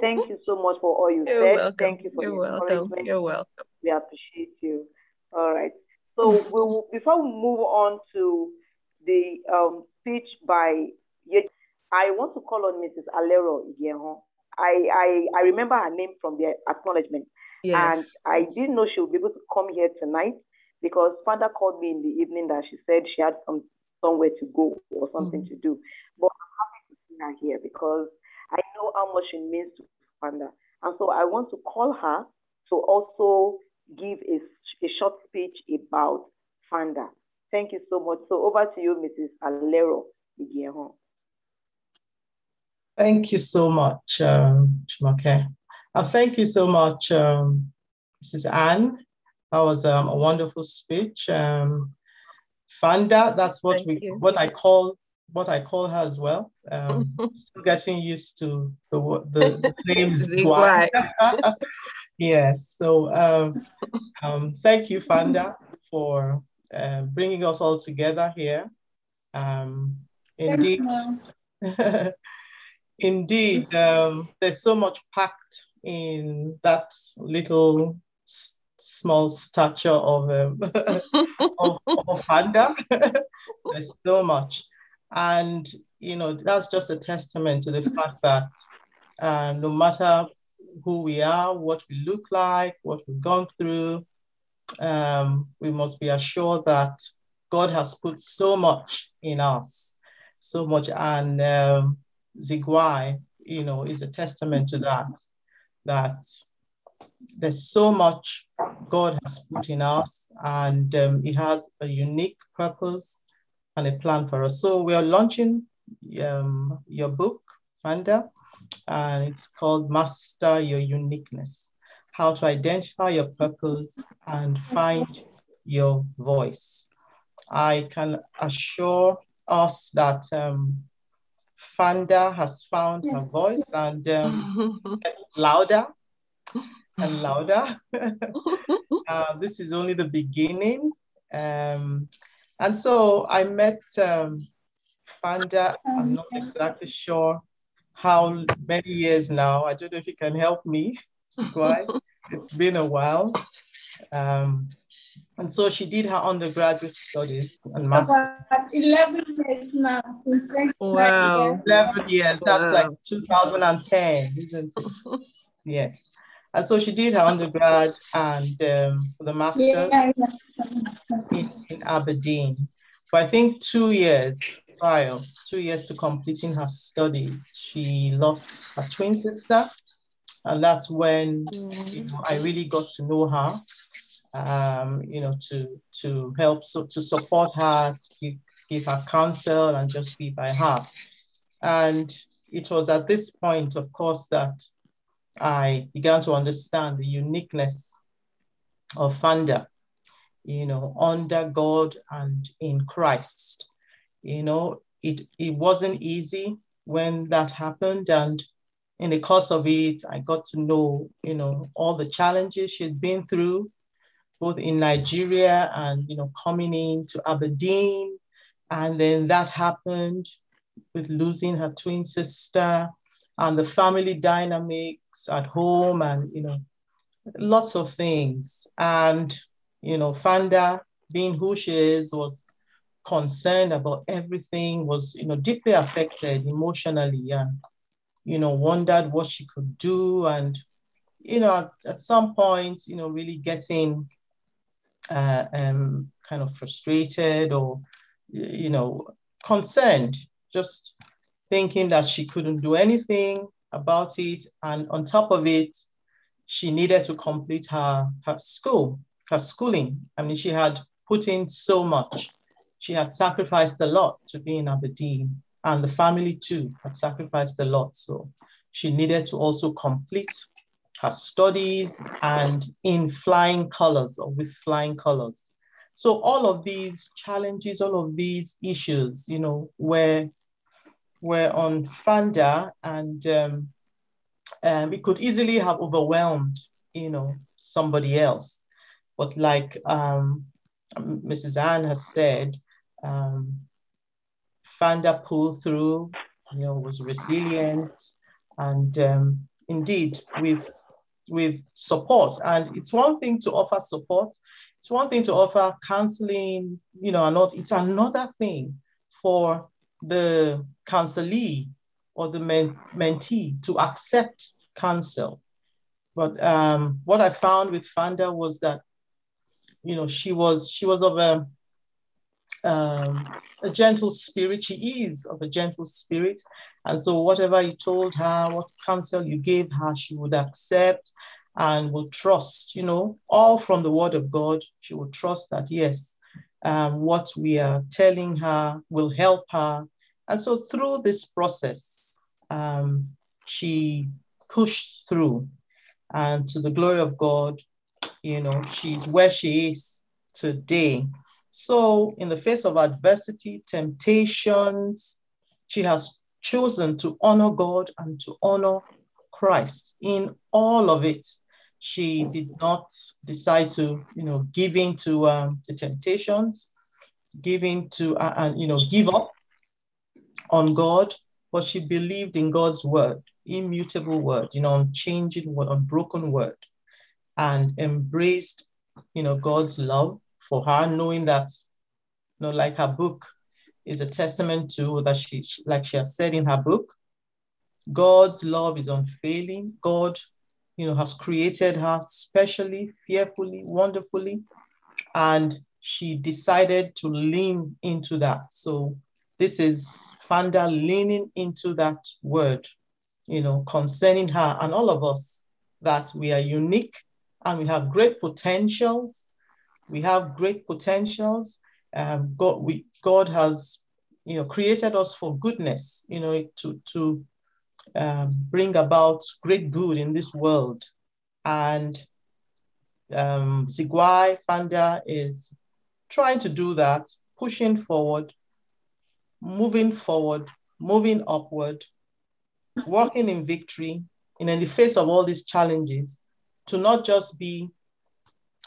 Thank 0.01 0.29
you 0.29 0.39
so 0.43 0.57
much 0.61 0.77
for 0.81 0.97
all 0.97 1.11
you 1.11 1.25
You're 1.29 1.41
said. 1.41 1.55
Welcome. 1.57 1.77
Thank 1.79 2.03
you 2.05 2.11
for 2.15 2.23
You're 2.23 2.39
welcome. 2.39 2.93
You're 3.05 3.21
welcome. 3.21 3.67
We 3.83 3.91
appreciate 3.91 4.55
you. 4.61 4.87
All 5.33 5.55
right. 5.55 5.73
So 6.17 6.45
we'll, 6.51 6.87
before 6.93 7.23
we 7.23 7.29
move 7.29 7.61
on 7.61 7.99
to 8.15 8.51
the 9.07 9.37
um, 9.53 9.85
speech 10.01 10.29
by 10.47 10.87
I 11.93 12.11
want 12.11 12.35
to 12.35 12.41
call 12.41 12.67
on 12.67 12.83
Mrs. 12.83 13.07
Alero 13.15 13.63
Igehon. 13.71 14.19
I, 14.59 14.89
I, 14.93 15.27
I 15.39 15.43
remember 15.43 15.77
her 15.77 15.95
name 15.95 16.11
from 16.21 16.39
the 16.39 16.55
acknowledgement. 16.69 17.27
Yes. 17.65 18.15
And 18.27 18.35
I 18.35 18.47
didn't 18.55 18.77
know 18.77 18.87
she 18.87 19.01
would 19.01 19.11
be 19.11 19.19
able 19.19 19.31
to 19.31 19.41
come 19.53 19.73
here 19.73 19.89
tonight 19.99 20.35
because 20.83 21.13
Fanda 21.25 21.49
called 21.49 21.81
me 21.81 21.93
in 21.93 22.03
the 22.03 22.11
evening 22.11 22.47
that 22.49 22.63
she 22.69 22.77
said 22.85 23.05
she 23.17 23.23
had 23.23 23.35
some 23.47 23.65
somewhere 24.05 24.29
to 24.39 24.47
go 24.55 24.83
or 24.91 25.09
something 25.15 25.41
mm-hmm. 25.41 25.55
to 25.55 25.61
do. 25.63 25.79
But 26.21 26.29
I'm 26.29 26.53
happy 26.61 26.83
to 26.91 26.97
see 27.09 27.17
her 27.21 27.33
here 27.41 27.59
because 27.63 28.09
I 28.51 28.61
know 28.77 28.93
how 28.95 29.15
much 29.15 29.25
it 29.33 29.51
means 29.51 29.73
to 29.79 29.85
Fanda. 30.21 30.51
And 30.83 30.95
so 30.99 31.11
I 31.11 31.25
want 31.25 31.49
to 31.51 31.57
call 31.65 31.95
her 31.95 32.25
to 32.69 32.75
also 32.75 33.57
give 33.99 34.19
a, 34.29 34.41
a 34.85 34.89
short 34.99 35.15
speech 35.27 35.57
about 35.73 36.27
Fanda. 36.69 37.09
Thank 37.51 37.73
you 37.73 37.81
so 37.89 37.99
much. 37.99 38.19
So 38.29 38.45
over 38.45 38.67
to 38.75 38.81
you, 38.81 38.97
Mrs. 39.01 39.31
Alero. 39.43 40.03
Thank 42.99 43.33
you 43.33 43.39
so 43.39 43.71
much, 43.71 44.21
um. 44.21 44.85
Uh, 45.95 46.03
thank 46.03 46.37
you 46.37 46.45
so 46.45 46.67
much, 46.67 47.13
um, 47.13 47.73
Mrs. 48.25 48.53
Anne. 48.53 48.99
That 49.53 49.61
was 49.61 49.85
um, 49.85 50.09
a 50.09 50.17
wonderful 50.17 50.65
speech. 50.65 51.29
Um, 51.29 51.95
Fanda, 52.81 53.33
that's 53.37 53.63
what 53.63 53.77
thank 53.77 53.87
we 53.87 53.99
you. 54.03 54.17
what 54.19 54.37
I 54.37 54.49
call 54.49 54.99
what 55.33 55.49
I 55.49 55.61
call 55.61 55.87
her 55.87 56.01
as 56.01 56.19
well. 56.19 56.53
Um, 56.71 57.15
still 57.35 57.63
getting 57.63 57.99
used 57.99 58.39
to 58.41 58.73
the 58.91 58.99
the, 59.31 59.75
the 59.87 59.95
name 59.95 60.15
Zigwai. 60.15 60.89
yes. 62.19 62.75
So 62.77 63.15
um, 63.15 63.65
um, 64.21 64.57
thank 64.65 64.91
you, 64.91 65.01
Fanda, 65.01 65.57
for 65.91 66.43
uh, 66.75 67.03
bringing 67.03 67.45
us 67.45 67.61
all 67.61 67.79
together 67.79 68.33
here. 68.37 68.69
Um, 69.33 69.99
indeed, 70.37 70.83
indeed, 72.99 73.73
um, 73.77 74.29
there's 74.41 74.61
so 74.61 74.75
much 74.75 75.01
packed 75.15 75.67
in 75.85 76.59
that 76.63 76.93
little 77.17 77.97
small 78.79 79.31
stature 79.31 79.91
of 79.91 80.31
um, 80.31 80.61
of, 81.59 81.79
of 81.87 82.25
Fanda. 82.25 82.75
there's 83.73 83.93
so 84.05 84.23
much. 84.23 84.65
And, 85.15 85.67
you 86.01 86.17
know, 86.17 86.35
that's 86.35 86.69
just 86.69 86.91
a 86.91 86.97
testament 86.97 87.63
to 87.65 87.71
the 87.71 87.83
fact 87.83 88.19
that 88.23 88.49
uh, 89.21 89.53
no 89.53 89.71
matter 89.71 90.27
who 90.85 91.03
we 91.03 91.23
are, 91.23 91.57
what 91.57 91.83
we 91.89 92.03
look 92.05 92.27
like, 92.31 92.77
what 92.83 93.01
we've 93.07 93.21
gone 93.21 93.47
through, 93.59 94.05
um, 94.81 95.49
we 95.61 95.71
must 95.71 96.01
be 96.01 96.09
assured 96.09 96.65
that 96.65 96.99
God 97.51 97.71
has 97.71 97.95
put 97.95 98.19
so 98.21 98.57
much 98.57 99.11
in 99.23 99.39
us, 99.39 99.97
so 100.41 100.67
much. 100.67 100.89
And 100.89 101.41
um, 101.41 101.99
Zigwai, 102.41 103.19
you 103.39 103.65
know, 103.65 103.85
is 103.85 104.03
a 104.03 104.09
testament 104.09 104.69
to 104.71 104.79
that, 104.79 105.07
that 105.85 106.25
there's 107.37 107.71
so 107.71 107.93
much 107.93 108.47
God 108.89 109.19
has 109.25 109.41
put 109.53 109.69
in 109.69 109.83
us 109.83 110.29
and 110.45 110.95
um, 110.95 111.23
it 111.25 111.35
has 111.35 111.69
a 111.81 111.87
unique 111.87 112.39
purpose 112.57 113.23
and 113.77 113.87
a 113.87 113.93
plan 113.93 114.29
for 114.29 114.45
us. 114.45 114.61
So 114.61 114.83
we 114.83 114.95
are 114.95 115.03
launching 115.03 115.65
um, 116.23 116.79
your 116.87 117.09
book, 117.09 117.43
Fanda, 117.83 118.31
and 118.87 119.25
it's 119.25 119.49
called 119.49 119.91
Master 119.91 120.61
Your 120.61 120.79
Uniqueness, 120.79 121.71
how 122.13 122.35
to 122.35 122.47
identify 122.47 123.11
your 123.11 123.27
purpose 123.27 123.99
and 124.27 124.59
find 124.73 125.07
your 125.65 126.05
voice. 126.19 126.87
I 127.51 127.89
can 127.91 128.21
assure 128.41 129.19
us 129.47 129.91
that 129.91 130.25
um, 130.33 130.85
Fanda 131.77 132.33
has 132.33 132.65
found 132.65 133.05
her 133.11 133.21
voice 133.21 133.63
and 133.73 134.09
um, 134.09 134.81
louder 135.37 135.87
and 136.99 137.23
louder. 137.23 137.81
uh, 139.09 139.37
this 139.39 139.61
is 139.61 139.73
only 139.73 139.95
the 139.95 140.05
beginning. 140.05 140.93
Um, 141.33 142.09
and 142.61 142.79
so 142.79 143.27
I 143.29 143.45
met 143.45 143.83
um, 144.01 144.39
Fanda, 145.21 145.77
I'm 145.87 146.15
not 146.15 146.27
exactly 146.33 146.89
sure 146.89 147.41
how 147.95 148.45
many 148.67 148.91
years 148.91 149.31
now. 149.31 149.65
I 149.65 149.75
don't 149.75 149.93
know 149.93 149.99
if 149.99 150.07
you 150.07 150.17
can 150.17 150.39
help 150.39 150.65
me. 150.67 150.99
it's 152.31 152.57
been 152.57 152.77
a 152.77 152.85
while. 152.85 153.33
Um, 154.13 154.71
and 155.37 155.53
so 155.53 155.69
she 155.69 155.87
did 155.87 156.07
her 156.07 156.17
undergraduate 156.17 156.95
studies 156.95 157.59
and 157.75 157.89
master. 157.89 158.39
11 158.73 159.25
years 159.37 159.75
now. 159.75 160.03
Wow. 160.81 161.61
11 161.67 162.09
years. 162.09 162.41
That's 162.45 162.63
wow. 162.63 162.73
like 162.73 162.91
2010, 163.03 164.17
isn't 164.37 164.73
it? 164.77 165.21
yes. 165.65 166.09
And 166.53 166.65
so 166.65 166.79
she 166.79 166.93
did 166.93 167.15
her 167.15 167.21
undergrad 167.21 167.91
and 168.15 168.63
um, 168.63 169.15
the 169.19 169.35
master 169.35 169.63
yeah. 169.63 170.13
in, 171.33 171.51
in 171.69 171.83
Aberdeen. 171.83 172.69
But 173.11 173.25
I 173.25 173.27
think 173.27 173.61
two 173.61 173.91
years 173.91 174.39
prior, 174.79 175.19
two 175.51 175.61
years 175.61 175.87
to 175.87 175.95
completing 175.95 176.55
her 176.55 176.69
studies, 176.69 177.59
she 177.59 178.13
lost 178.13 178.77
her 178.77 178.83
twin 178.95 179.15
sister. 179.15 179.65
And 180.45 180.63
that's 180.63 180.91
when 180.91 181.47
you 181.53 182.05
know, 182.05 182.21
I 182.29 182.37
really 182.43 182.67
got 182.67 182.87
to 182.97 183.03
know 183.03 183.27
her 183.27 183.51
um, 184.35 185.03
you 185.05 185.21
know, 185.21 185.35
to 185.49 185.81
to 186.03 186.35
help 186.37 186.65
so 186.65 186.85
to 186.91 187.01
support 187.01 187.53
her, 187.55 187.95
to 187.95 188.17
give, 188.21 188.35
give 188.69 188.85
her 188.87 189.03
counsel 189.09 189.75
and 189.75 189.89
just 189.89 190.19
be 190.19 190.31
by 190.31 190.51
her. 190.51 190.85
And 191.63 192.15
it 192.53 192.71
was 192.71 192.89
at 192.89 193.07
this 193.07 193.31
point, 193.31 193.77
of 193.77 193.91
course, 193.93 194.27
that 194.31 194.55
I 195.41 195.89
began 195.95 196.21
to 196.23 196.33
understand 196.33 196.99
the 196.99 197.07
uniqueness 197.07 197.99
of 198.97 199.17
Fanda, 199.19 199.69
you 200.45 200.67
know, 200.67 200.95
under 200.99 201.49
God 201.49 201.97
and 202.11 202.49
in 202.61 202.85
Christ. 202.87 203.67
You 204.23 204.43
know, 204.43 204.83
it, 205.03 205.27
it 205.39 205.55
wasn't 205.55 206.03
easy 206.03 206.57
when 206.85 207.29
that 207.29 207.51
happened. 207.51 208.11
And 208.11 208.43
in 208.99 209.11
the 209.11 209.19
course 209.19 209.51
of 209.51 209.67
it, 209.67 210.03
I 210.09 210.19
got 210.21 210.45
to 210.47 210.61
know, 210.61 211.11
you 211.23 211.35
know, 211.35 211.71
all 211.75 211.97
the 211.97 212.07
challenges 212.07 212.71
she'd 212.71 213.01
been 213.01 213.27
through, 213.27 213.71
both 214.41 214.59
in 214.59 214.79
Nigeria 214.79 215.71
and 215.75 216.05
you 216.09 216.17
know 216.17 216.31
coming 216.43 216.75
into 216.75 217.23
Aberdeen, 217.27 218.19
and 218.71 219.01
then 219.01 219.29
that 219.29 219.51
happened 219.51 220.29
with 220.95 221.09
losing 221.09 221.57
her 221.57 221.71
twin 221.71 222.05
sister 222.05 222.89
and 223.39 223.59
the 223.59 223.65
family 223.65 224.15
dynamics 224.15 225.29
at 225.29 225.47
home 225.47 226.03
and 226.03 226.31
you 226.35 226.43
know 226.43 226.59
lots 227.39 227.75
of 227.77 227.93
things. 227.93 228.67
And 228.79 229.39
you 229.83 229.99
know 229.99 230.15
Fanda 230.15 230.83
being 231.11 231.35
who 231.35 231.55
she 231.57 231.77
is 231.77 232.13
was 232.13 232.45
concerned 233.05 233.73
about 233.73 234.05
everything 234.09 234.87
was 234.87 235.15
you 235.15 235.27
know 235.27 235.37
deeply 235.37 235.73
affected 235.73 236.47
emotionally 236.47 237.31
and 237.31 237.59
you 238.25 238.39
know 238.39 238.51
wondered 238.51 239.13
what 239.13 239.27
she 239.27 239.47
could 239.53 239.77
do. 239.79 240.27
And 240.27 240.59
you 241.21 241.41
know 241.41 241.57
at, 241.57 241.71
at 241.87 242.01
some 242.01 242.35
point 242.35 242.87
you 242.87 242.97
know 242.97 243.09
really 243.09 243.37
getting 243.37 244.09
uh, 245.11 245.45
um, 245.59 246.11
kind 246.29 246.43
of 246.43 246.57
frustrated 246.57 247.53
or, 247.53 247.81
you 248.29 248.71
know, 248.71 249.09
concerned, 249.45 250.17
just 250.53 250.95
thinking 251.51 251.89
that 251.91 252.07
she 252.07 252.27
couldn't 252.27 252.61
do 252.61 252.75
anything 252.75 253.47
about 253.73 254.19
it. 254.19 254.47
And 254.63 254.89
on 254.91 255.05
top 255.05 255.31
of 255.31 255.47
it, 255.47 255.77
she 256.47 256.71
needed 256.71 257.05
to 257.05 257.15
complete 257.15 257.67
her, 257.71 258.09
her 258.25 258.39
school, 258.39 259.01
her 259.31 259.39
schooling. 259.39 260.09
I 260.17 260.23
mean, 260.23 260.37
she 260.37 260.51
had 260.51 260.81
put 261.07 261.29
in 261.29 261.49
so 261.49 261.85
much. 261.85 262.31
She 262.79 262.93
had 262.93 263.13
sacrificed 263.13 263.81
a 263.81 263.87
lot 263.87 264.19
to 264.29 264.39
be 264.39 264.59
in 264.59 264.69
Aberdeen, 264.69 265.43
and 265.65 265.83
the 265.83 265.89
family 265.89 266.35
too 266.35 266.73
had 266.83 266.95
sacrificed 266.95 267.59
a 267.61 267.65
lot. 267.65 267.97
So 267.97 268.31
she 268.73 268.91
needed 268.91 269.27
to 269.27 269.37
also 269.37 269.73
complete 269.73 270.35
her 271.01 271.11
studies 271.11 272.03
and 272.23 272.65
in 272.83 273.11
flying 273.11 273.69
colors 273.69 274.19
or 274.19 274.31
with 274.31 274.53
flying 274.65 274.97
colors. 274.97 275.49
So 275.97 276.21
all 276.21 276.47
of 276.47 276.65
these 276.65 277.09
challenges, 277.17 277.81
all 277.81 278.05
of 278.05 278.17
these 278.17 278.57
issues, 278.63 279.29
you 279.29 279.39
know, 279.39 279.71
were, 279.79 280.29
were 281.21 281.51
on 281.51 281.89
Fanda 282.05 282.73
and 282.83 283.25
um, 283.27 283.69
um, 284.63 284.93
it 284.93 285.03
could 285.03 285.21
easily 285.21 285.59
have 285.59 285.81
overwhelmed, 285.81 286.59
you 286.95 287.11
know, 287.11 287.35
somebody 287.57 288.19
else. 288.19 288.63
But 289.17 289.37
like 289.37 289.77
um, 289.87 290.47
Mrs. 290.97 291.57
Anne 291.57 291.85
has 291.85 292.07
said, 292.07 292.57
um, 293.03 293.61
Fanda 294.79 295.23
pulled 295.25 295.63
through, 295.63 296.11
you 296.53 296.59
know, 296.59 296.75
was 296.75 297.01
resilient. 297.01 297.93
And 298.59 298.97
um, 298.99 299.49
indeed, 299.69 300.21
with 300.41 300.69
with 301.29 301.61
support. 301.73 302.37
And 302.45 302.77
it's 302.77 302.93
one 302.93 303.19
thing 303.19 303.41
to 303.43 303.51
offer 303.53 303.81
support, 303.81 304.37
it's 304.79 304.91
one 304.91 305.09
thing 305.09 305.23
to 305.25 305.33
offer 305.33 305.75
counseling, 305.87 306.79
you 307.01 307.13
know, 307.13 307.31
not, 307.31 307.55
it's 307.55 307.73
another 307.73 308.29
thing 308.39 308.81
for 309.23 309.69
the 310.03 310.65
counselee 310.87 311.69
or 312.15 312.29
the 312.29 312.41
men, 312.41 312.77
mentee 312.95 313.63
to 313.63 313.79
accept 313.79 314.53
counsel. 314.77 315.41
But 316.15 316.41
um, 316.43 317.01
what 317.05 317.21
I 317.21 317.31
found 317.31 317.71
with 317.71 317.87
Fanda 317.87 318.31
was 318.31 318.61
that, 318.61 318.81
you 319.83 319.97
know, 319.97 320.07
she 320.07 320.33
was 320.33 320.71
she 320.71 320.87
was 320.87 321.03
of 321.03 321.19
a 321.19 321.47
um, 322.63 323.29
a 323.63 323.71
gentle 323.71 324.11
spirit. 324.11 324.63
She 324.63 325.05
is 325.05 325.27
of 325.27 325.43
a 325.43 325.49
gentle 325.49 325.87
spirit. 325.87 326.41
And 326.85 326.99
so 326.99 327.21
whatever 327.21 327.63
you 327.63 327.73
told 327.73 328.15
her, 328.15 328.49
what 328.51 328.67
counsel 328.85 329.25
you 329.25 329.39
gave 329.39 329.71
her, 329.73 329.95
she 329.97 330.15
would 330.15 330.35
accept 330.35 331.13
and 331.57 331.93
will 331.93 332.09
trust, 332.09 332.75
you 332.75 332.83
know, 332.83 333.19
all 333.29 333.59
from 333.59 333.83
the 333.83 333.91
word 333.91 334.15
of 334.15 334.31
God. 334.31 334.63
She 334.81 334.95
will 334.95 335.11
trust 335.11 335.51
that, 335.51 335.71
yes, 335.71 336.19
um, 336.65 337.01
what 337.01 337.29
we 337.37 337.59
are 337.59 337.85
telling 337.91 338.37
her 338.37 338.81
will 338.91 339.11
help 339.11 339.45
her. 339.51 339.87
And 340.29 340.41
so 340.41 340.59
through 340.59 341.03
this 341.05 341.25
process, 341.25 342.01
um, 342.51 343.09
she 343.47 344.09
pushed 344.49 345.09
through. 345.09 345.49
And 346.13 346.49
to 346.51 346.61
the 346.61 346.71
glory 346.71 347.01
of 347.01 347.17
God, 347.17 347.61
you 348.23 348.41
know, 348.41 348.63
she's 348.73 349.07
where 349.07 349.31
she 349.31 349.71
is 349.71 350.03
today. 350.35 351.07
So, 351.51 352.15
in 352.19 352.29
the 352.29 352.37
face 352.37 352.65
of 352.65 352.77
adversity, 352.77 353.63
temptations, 353.67 355.19
she 355.69 355.83
has 355.83 356.11
chosen 356.45 356.97
to 356.99 357.17
honor 357.23 357.51
God 357.51 357.91
and 357.99 358.21
to 358.21 358.37
honor 358.43 358.81
Christ 359.33 359.97
in 360.01 360.37
all 360.53 360.91
of 360.91 361.05
it. 361.05 361.27
She 361.79 362.25
did 362.25 362.51
not 362.61 362.93
decide 363.25 363.71
to, 363.71 364.05
you 364.15 364.23
know, 364.23 364.47
give 364.53 364.77
in 364.77 364.95
to 364.99 365.29
um, 365.29 365.61
the 365.67 365.75
temptations, 365.75 366.71
give 367.41 367.65
in 367.65 367.89
to, 367.91 368.17
uh, 368.17 368.35
and, 368.37 368.61
you 368.61 368.67
know, 368.67 368.81
give 368.89 369.09
up 369.09 369.33
on 370.51 370.75
God, 370.75 371.15
but 371.51 371.65
she 371.65 371.81
believed 371.81 372.37
in 372.37 372.51
God's 372.51 372.85
word, 372.85 373.23
immutable 373.47 374.21
word, 374.21 374.49
you 374.53 374.61
know, 374.61 374.75
unchanging 374.75 375.55
word, 375.55 375.69
unbroken 375.69 376.31
word, 376.31 376.57
and 377.37 377.79
embraced, 377.79 378.67
you 379.15 379.23
know, 379.23 379.37
God's 379.37 379.79
love 379.79 380.21
for 380.49 380.63
her, 380.65 380.87
knowing 380.87 381.25
that, 381.25 381.49
you 382.39 382.47
know, 382.47 382.51
like 382.51 382.77
her 382.77 382.89
book 382.89 383.25
is 383.85 384.01
a 384.01 384.07
testament 384.07 384.73
to 384.75 385.03
that 385.03 385.17
she, 385.17 385.45
like 385.67 385.85
she 385.85 385.97
has 385.97 386.17
said 386.17 386.35
in 386.35 386.47
her 386.47 386.57
book, 386.57 386.95
God's 387.93 388.45
love 388.45 388.79
is 388.79 388.89
unfailing. 388.89 389.75
God, 389.83 390.19
you 390.77 390.87
know, 390.87 390.95
has 390.95 391.15
created 391.15 391.77
her 391.77 392.01
specially, 392.03 392.93
fearfully, 393.07 393.63
wonderfully, 393.65 394.41
and 395.15 395.59
she 395.81 396.17
decided 396.17 396.97
to 396.97 397.09
lean 397.09 397.77
into 397.83 398.17
that. 398.19 398.47
So 398.51 398.97
this 399.39 399.61
is 399.61 400.11
Fanda 400.27 400.67
leaning 400.67 401.31
into 401.37 401.75
that 401.75 401.99
word, 402.23 402.67
you 403.27 403.43
know, 403.43 403.65
concerning 403.67 404.29
her 404.29 404.59
and 404.61 404.73
all 404.73 404.89
of 404.89 405.05
us 405.05 405.43
that 405.83 406.11
we 406.15 406.33
are 406.33 406.41
unique 406.41 406.97
and 407.45 407.59
we 407.59 407.67
have 407.67 407.91
great 407.91 408.21
potentials 408.21 409.29
we 409.89 410.03
have 410.03 410.37
great 410.37 410.67
potentials. 410.67 411.59
Um, 411.95 412.35
God, 412.37 412.61
we, 412.63 412.87
God 413.03 413.29
has, 413.29 413.79
you 414.25 414.37
know, 414.37 414.45
created 414.45 414.97
us 414.97 415.15
for 415.15 415.39
goodness, 415.39 416.05
you 416.09 416.21
know, 416.21 416.45
to, 416.57 416.81
to 416.93 417.25
um, 417.95 418.35
bring 418.51 418.77
about 418.77 419.23
great 419.43 419.71
good 419.71 419.97
in 419.99 420.13
this 420.13 420.35
world. 420.35 420.85
And 421.45 422.03
um, 423.13 423.69
Zigwai 423.71 424.39
Fanda 424.47 425.03
is 425.07 425.53
trying 426.09 426.41
to 426.41 426.49
do 426.49 426.75
that, 426.75 427.09
pushing 427.39 427.83
forward, 427.83 428.33
moving 429.41 429.93
forward, 429.93 430.49
moving 430.81 431.23
upward, 431.29 431.85
walking 432.87 433.29
in 433.29 433.47
victory, 433.47 434.03
and 434.41 434.51
in 434.51 434.59
the 434.59 434.67
face 434.67 434.97
of 434.97 435.09
all 435.09 435.25
these 435.25 435.45
challenges, 435.45 436.19
to 436.67 436.79
not 436.79 437.05
just 437.05 437.39
be, 437.39 437.69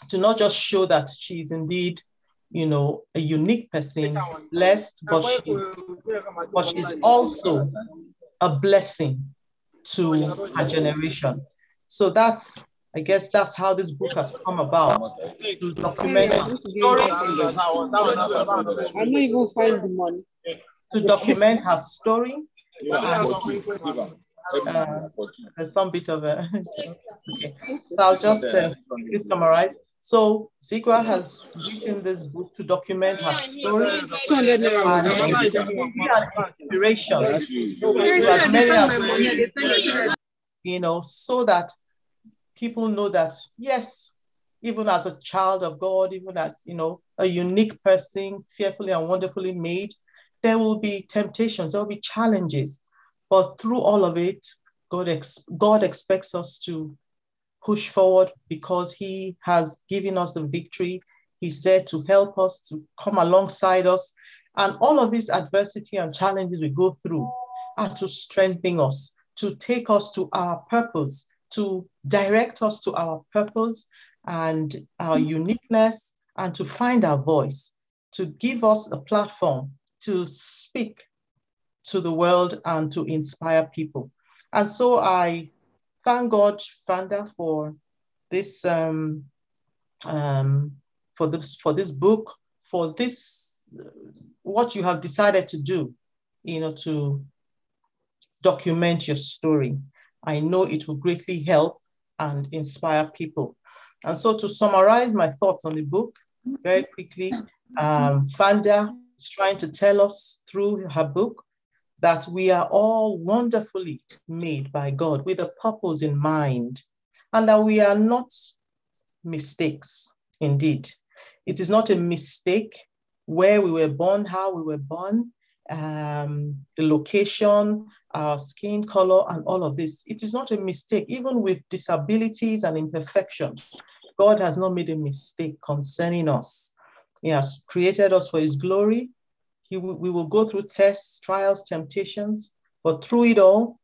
to 0.09 0.17
not 0.17 0.37
just 0.37 0.55
show 0.55 0.85
that 0.85 1.09
she 1.09 1.41
is 1.41 1.51
indeed, 1.51 2.01
you 2.49 2.65
know, 2.65 3.03
a 3.13 3.19
unique 3.19 3.71
person, 3.71 4.17
blessed, 4.51 5.03
but 5.09 5.21
she's, 5.23 5.61
but 6.53 6.65
she's 6.65 6.93
also 7.01 7.69
a 8.41 8.49
blessing 8.49 9.33
to 9.83 10.13
her 10.55 10.67
generation. 10.67 11.41
So 11.87 12.09
that's, 12.09 12.63
I 12.95 13.01
guess 13.01 13.29
that's 13.29 13.55
how 13.55 13.73
this 13.73 13.91
book 13.91 14.13
has 14.13 14.33
come 14.45 14.59
about 14.59 15.19
to 15.59 15.73
document 15.73 16.33
her 16.33 16.55
story. 16.55 17.03
I'm 17.03 17.37
not 17.91 19.07
even 19.07 19.49
find 19.49 19.83
the 19.83 19.89
money. 19.89 20.23
To 20.93 21.01
document 21.01 21.61
her 21.61 21.77
story. 21.77 22.35
Uh, 24.65 25.09
there's 25.57 25.73
some 25.73 25.91
bit 25.91 26.07
of 26.07 26.23
a 26.23 26.49
okay. 27.33 27.53
So 27.89 27.95
I'll 27.99 28.17
just 28.17 28.45
uh, 28.45 28.73
quickly 28.89 29.19
summarize. 29.19 29.75
So 29.99 30.51
Zigwai 30.63 31.03
has 31.05 31.41
written 31.55 32.01
this 32.01 32.23
book 32.23 32.53
to 32.55 32.63
document 32.63 33.19
her 33.19 33.33
story. 33.35 33.99
And 33.99 35.07
inspiration. 36.59 37.21
You 40.63 40.79
know, 40.79 41.01
so 41.01 41.43
that 41.45 41.71
people 42.55 42.87
know 42.87 43.09
that 43.09 43.33
yes, 43.57 44.11
even 44.61 44.89
as 44.89 45.05
a 45.05 45.17
child 45.19 45.63
of 45.63 45.79
God, 45.79 46.13
even 46.13 46.37
as 46.37 46.55
you 46.65 46.75
know, 46.75 47.01
a 47.17 47.25
unique 47.25 47.81
person, 47.83 48.45
fearfully 48.55 48.91
and 48.91 49.07
wonderfully 49.07 49.53
made, 49.53 49.93
there 50.43 50.57
will 50.57 50.79
be 50.79 51.05
temptations, 51.07 51.73
there 51.73 51.81
will 51.81 51.87
be 51.87 51.99
challenges, 51.99 52.79
but 53.29 53.59
through 53.59 53.79
all 53.79 54.05
of 54.05 54.17
it, 54.17 54.45
God, 54.89 55.09
ex- 55.09 55.43
God 55.57 55.83
expects 55.83 56.33
us 56.33 56.57
to 56.59 56.97
push 57.67 57.89
forward 57.89 58.31
because 58.47 58.93
He 58.93 59.35
has 59.41 59.83
given 59.89 60.17
us 60.17 60.31
the 60.33 60.43
victory. 60.43 61.01
He's 61.41 61.61
there 61.61 61.83
to 61.83 62.01
help 62.07 62.39
us, 62.39 62.61
to 62.69 62.81
come 62.97 63.17
alongside 63.17 63.85
us. 63.85 64.13
And 64.55 64.77
all 64.79 65.01
of 65.01 65.11
these 65.11 65.29
adversity 65.29 65.97
and 65.97 66.15
challenges 66.15 66.61
we 66.61 66.69
go 66.69 66.97
through 67.03 67.29
are 67.77 67.93
to 67.95 68.07
strengthen 68.07 68.79
us, 68.79 69.11
to 69.35 69.55
take 69.55 69.89
us 69.89 70.13
to 70.13 70.29
our 70.31 70.63
purpose, 70.69 71.25
to 71.55 71.85
direct 72.07 72.61
us 72.61 72.81
to 72.83 72.93
our 72.93 73.21
purpose 73.33 73.85
and 74.25 74.87
our 74.97 75.19
uniqueness, 75.19 76.13
and 76.37 76.55
to 76.55 76.63
find 76.63 77.03
our 77.03 77.21
voice, 77.21 77.73
to 78.13 78.27
give 78.27 78.63
us 78.63 78.89
a 78.91 78.97
platform 78.97 79.71
to 79.99 80.25
speak 80.25 81.03
to 81.83 81.99
the 81.99 82.11
world 82.11 82.61
and 82.63 82.91
to 82.93 83.03
inspire 83.03 83.65
people. 83.75 84.09
And 84.53 84.69
so 84.69 84.99
I 84.99 85.49
thank 86.07 86.31
God, 86.31 86.63
Fanda, 86.87 87.29
for 87.35 87.75
this 88.31 88.63
um, 88.63 89.25
um, 90.05 90.71
for 91.15 91.27
this 91.27 91.55
for 91.55 91.73
this 91.73 91.91
book, 91.91 92.33
for 92.71 92.93
this 92.93 93.61
what 94.43 94.73
you 94.73 94.83
have 94.83 95.01
decided 95.01 95.49
to 95.49 95.57
do, 95.57 95.93
you 96.43 96.61
know, 96.61 96.71
to 96.71 97.25
document 98.41 99.07
your 99.07 99.17
story. 99.17 99.77
I 100.23 100.39
know 100.39 100.63
it 100.63 100.87
will 100.87 100.95
greatly 100.95 101.43
help 101.43 101.81
and 102.17 102.47
inspire 102.53 103.07
people. 103.07 103.57
And 104.05 104.17
so 104.17 104.37
to 104.37 104.47
summarize 104.47 105.13
my 105.13 105.31
thoughts 105.39 105.65
on 105.65 105.75
the 105.75 105.81
book 105.81 106.15
very 106.63 106.83
quickly, 106.83 107.33
um, 107.77 108.27
Fanda 108.27 108.93
is 109.19 109.29
trying 109.29 109.57
to 109.57 109.67
tell 109.67 110.01
us 110.01 110.41
through 110.49 110.87
her 110.87 111.03
book 111.03 111.43
that 111.99 112.27
we 112.27 112.51
are 112.51 112.65
all 112.65 113.17
wonderfully 113.17 114.01
made 114.27 114.71
by 114.71 114.91
God 114.91 115.25
with 115.25 115.39
a 115.39 115.51
purpose 115.61 116.01
in 116.01 116.17
mind, 116.17 116.83
and 117.33 117.49
that 117.49 117.63
we 117.63 117.79
are 117.79 117.97
not 117.97 118.31
mistakes, 119.23 120.13
indeed. 120.39 120.89
It 121.45 121.59
is 121.59 121.69
not 121.69 121.89
a 121.89 121.95
mistake 121.95 122.77
where 123.25 123.61
we 123.61 123.71
were 123.71 123.87
born, 123.87 124.25
how 124.25 124.53
we 124.53 124.61
were 124.61 124.77
born, 124.77 125.31
um, 125.69 126.65
the 126.77 126.83
location, 126.83 127.87
our 128.11 128.39
skin 128.39 128.85
color, 128.85 129.25
and 129.29 129.43
all 129.45 129.63
of 129.63 129.75
this. 129.75 130.03
It 130.05 130.23
is 130.23 130.33
not 130.33 130.51
a 130.51 130.57
mistake, 130.57 131.05
even 131.07 131.41
with 131.41 131.61
disabilities 131.69 132.63
and 132.63 132.77
imperfections. 132.77 133.73
God 134.17 134.39
has 134.39 134.57
not 134.57 134.73
made 134.73 134.89
a 134.89 134.95
mistake 134.95 135.57
concerning 135.61 136.29
us. 136.29 136.73
He 137.21 137.29
has 137.29 137.59
created 137.67 138.13
us 138.13 138.29
for 138.29 138.39
His 138.39 138.55
glory 138.55 139.09
he 139.69 139.77
we 139.77 140.09
will 140.09 140.27
go 140.27 140.45
through 140.45 140.63
tests, 140.63 141.19
trials, 141.19 141.67
temptations, 141.67 142.51
but 142.83 143.03
through 143.03 143.25
it 143.25 143.39
all, 143.39 143.79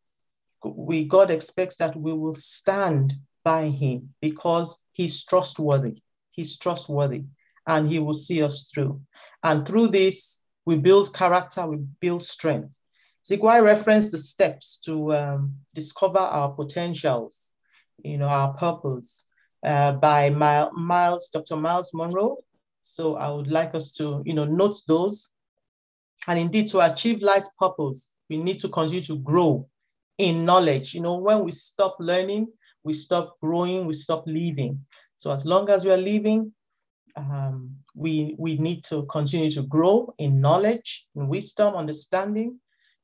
we 0.63 1.03
God 1.03 1.29
expects 1.29 1.75
that 1.77 1.95
we 1.95 2.13
will 2.13 2.35
stand 2.35 3.13
by 3.43 3.67
him 3.69 4.13
because 4.21 4.77
he's 4.93 5.23
trustworthy. 5.23 6.01
He's 6.31 6.57
trustworthy 6.57 7.25
and 7.67 7.89
he 7.89 7.99
will 7.99 8.13
see 8.13 8.41
us 8.41 8.69
through. 8.73 9.01
And 9.43 9.67
through 9.67 9.89
this, 9.89 10.39
we 10.65 10.77
build 10.77 11.13
character, 11.13 11.65
we 11.67 11.77
build 11.99 12.23
strength. 12.23 12.75
Zigwai 13.27 13.59
referenced 13.59 14.11
the 14.11 14.17
steps 14.17 14.79
to 14.85 15.13
um, 15.13 15.55
discover 15.73 16.19
our 16.19 16.49
potentials, 16.49 17.53
you 18.03 18.17
know, 18.17 18.27
our 18.27 18.53
purpose 18.53 19.25
uh, 19.65 19.93
by 19.93 20.29
Myles, 20.29 21.29
Dr. 21.31 21.55
Myles 21.55 21.91
Munroe. 21.93 22.37
So 22.81 23.15
I 23.15 23.29
would 23.29 23.47
like 23.47 23.75
us 23.75 23.91
to, 23.93 24.21
you 24.25 24.33
know, 24.33 24.45
note 24.45 24.81
those 24.87 25.29
and 26.27 26.39
indeed, 26.39 26.67
to 26.69 26.79
achieve 26.79 27.21
life's 27.21 27.49
purpose, 27.59 28.13
we 28.29 28.37
need 28.37 28.59
to 28.59 28.69
continue 28.69 29.03
to 29.03 29.17
grow 29.19 29.67
in 30.17 30.45
knowledge. 30.45 30.93
You 30.93 31.01
know, 31.01 31.15
when 31.15 31.43
we 31.43 31.51
stop 31.51 31.97
learning, 31.99 32.47
we 32.83 32.93
stop 32.93 33.37
growing, 33.41 33.85
we 33.85 33.93
stop 33.93 34.23
living. 34.25 34.85
So 35.15 35.31
as 35.31 35.45
long 35.45 35.69
as 35.69 35.85
we 35.85 35.91
are 35.91 35.97
living, 35.97 36.53
um, 37.15 37.75
we, 37.95 38.35
we 38.37 38.57
need 38.57 38.83
to 38.85 39.03
continue 39.03 39.51
to 39.51 39.63
grow 39.63 40.13
in 40.17 40.41
knowledge, 40.41 41.05
in 41.15 41.27
wisdom, 41.27 41.75
understanding, 41.75 42.59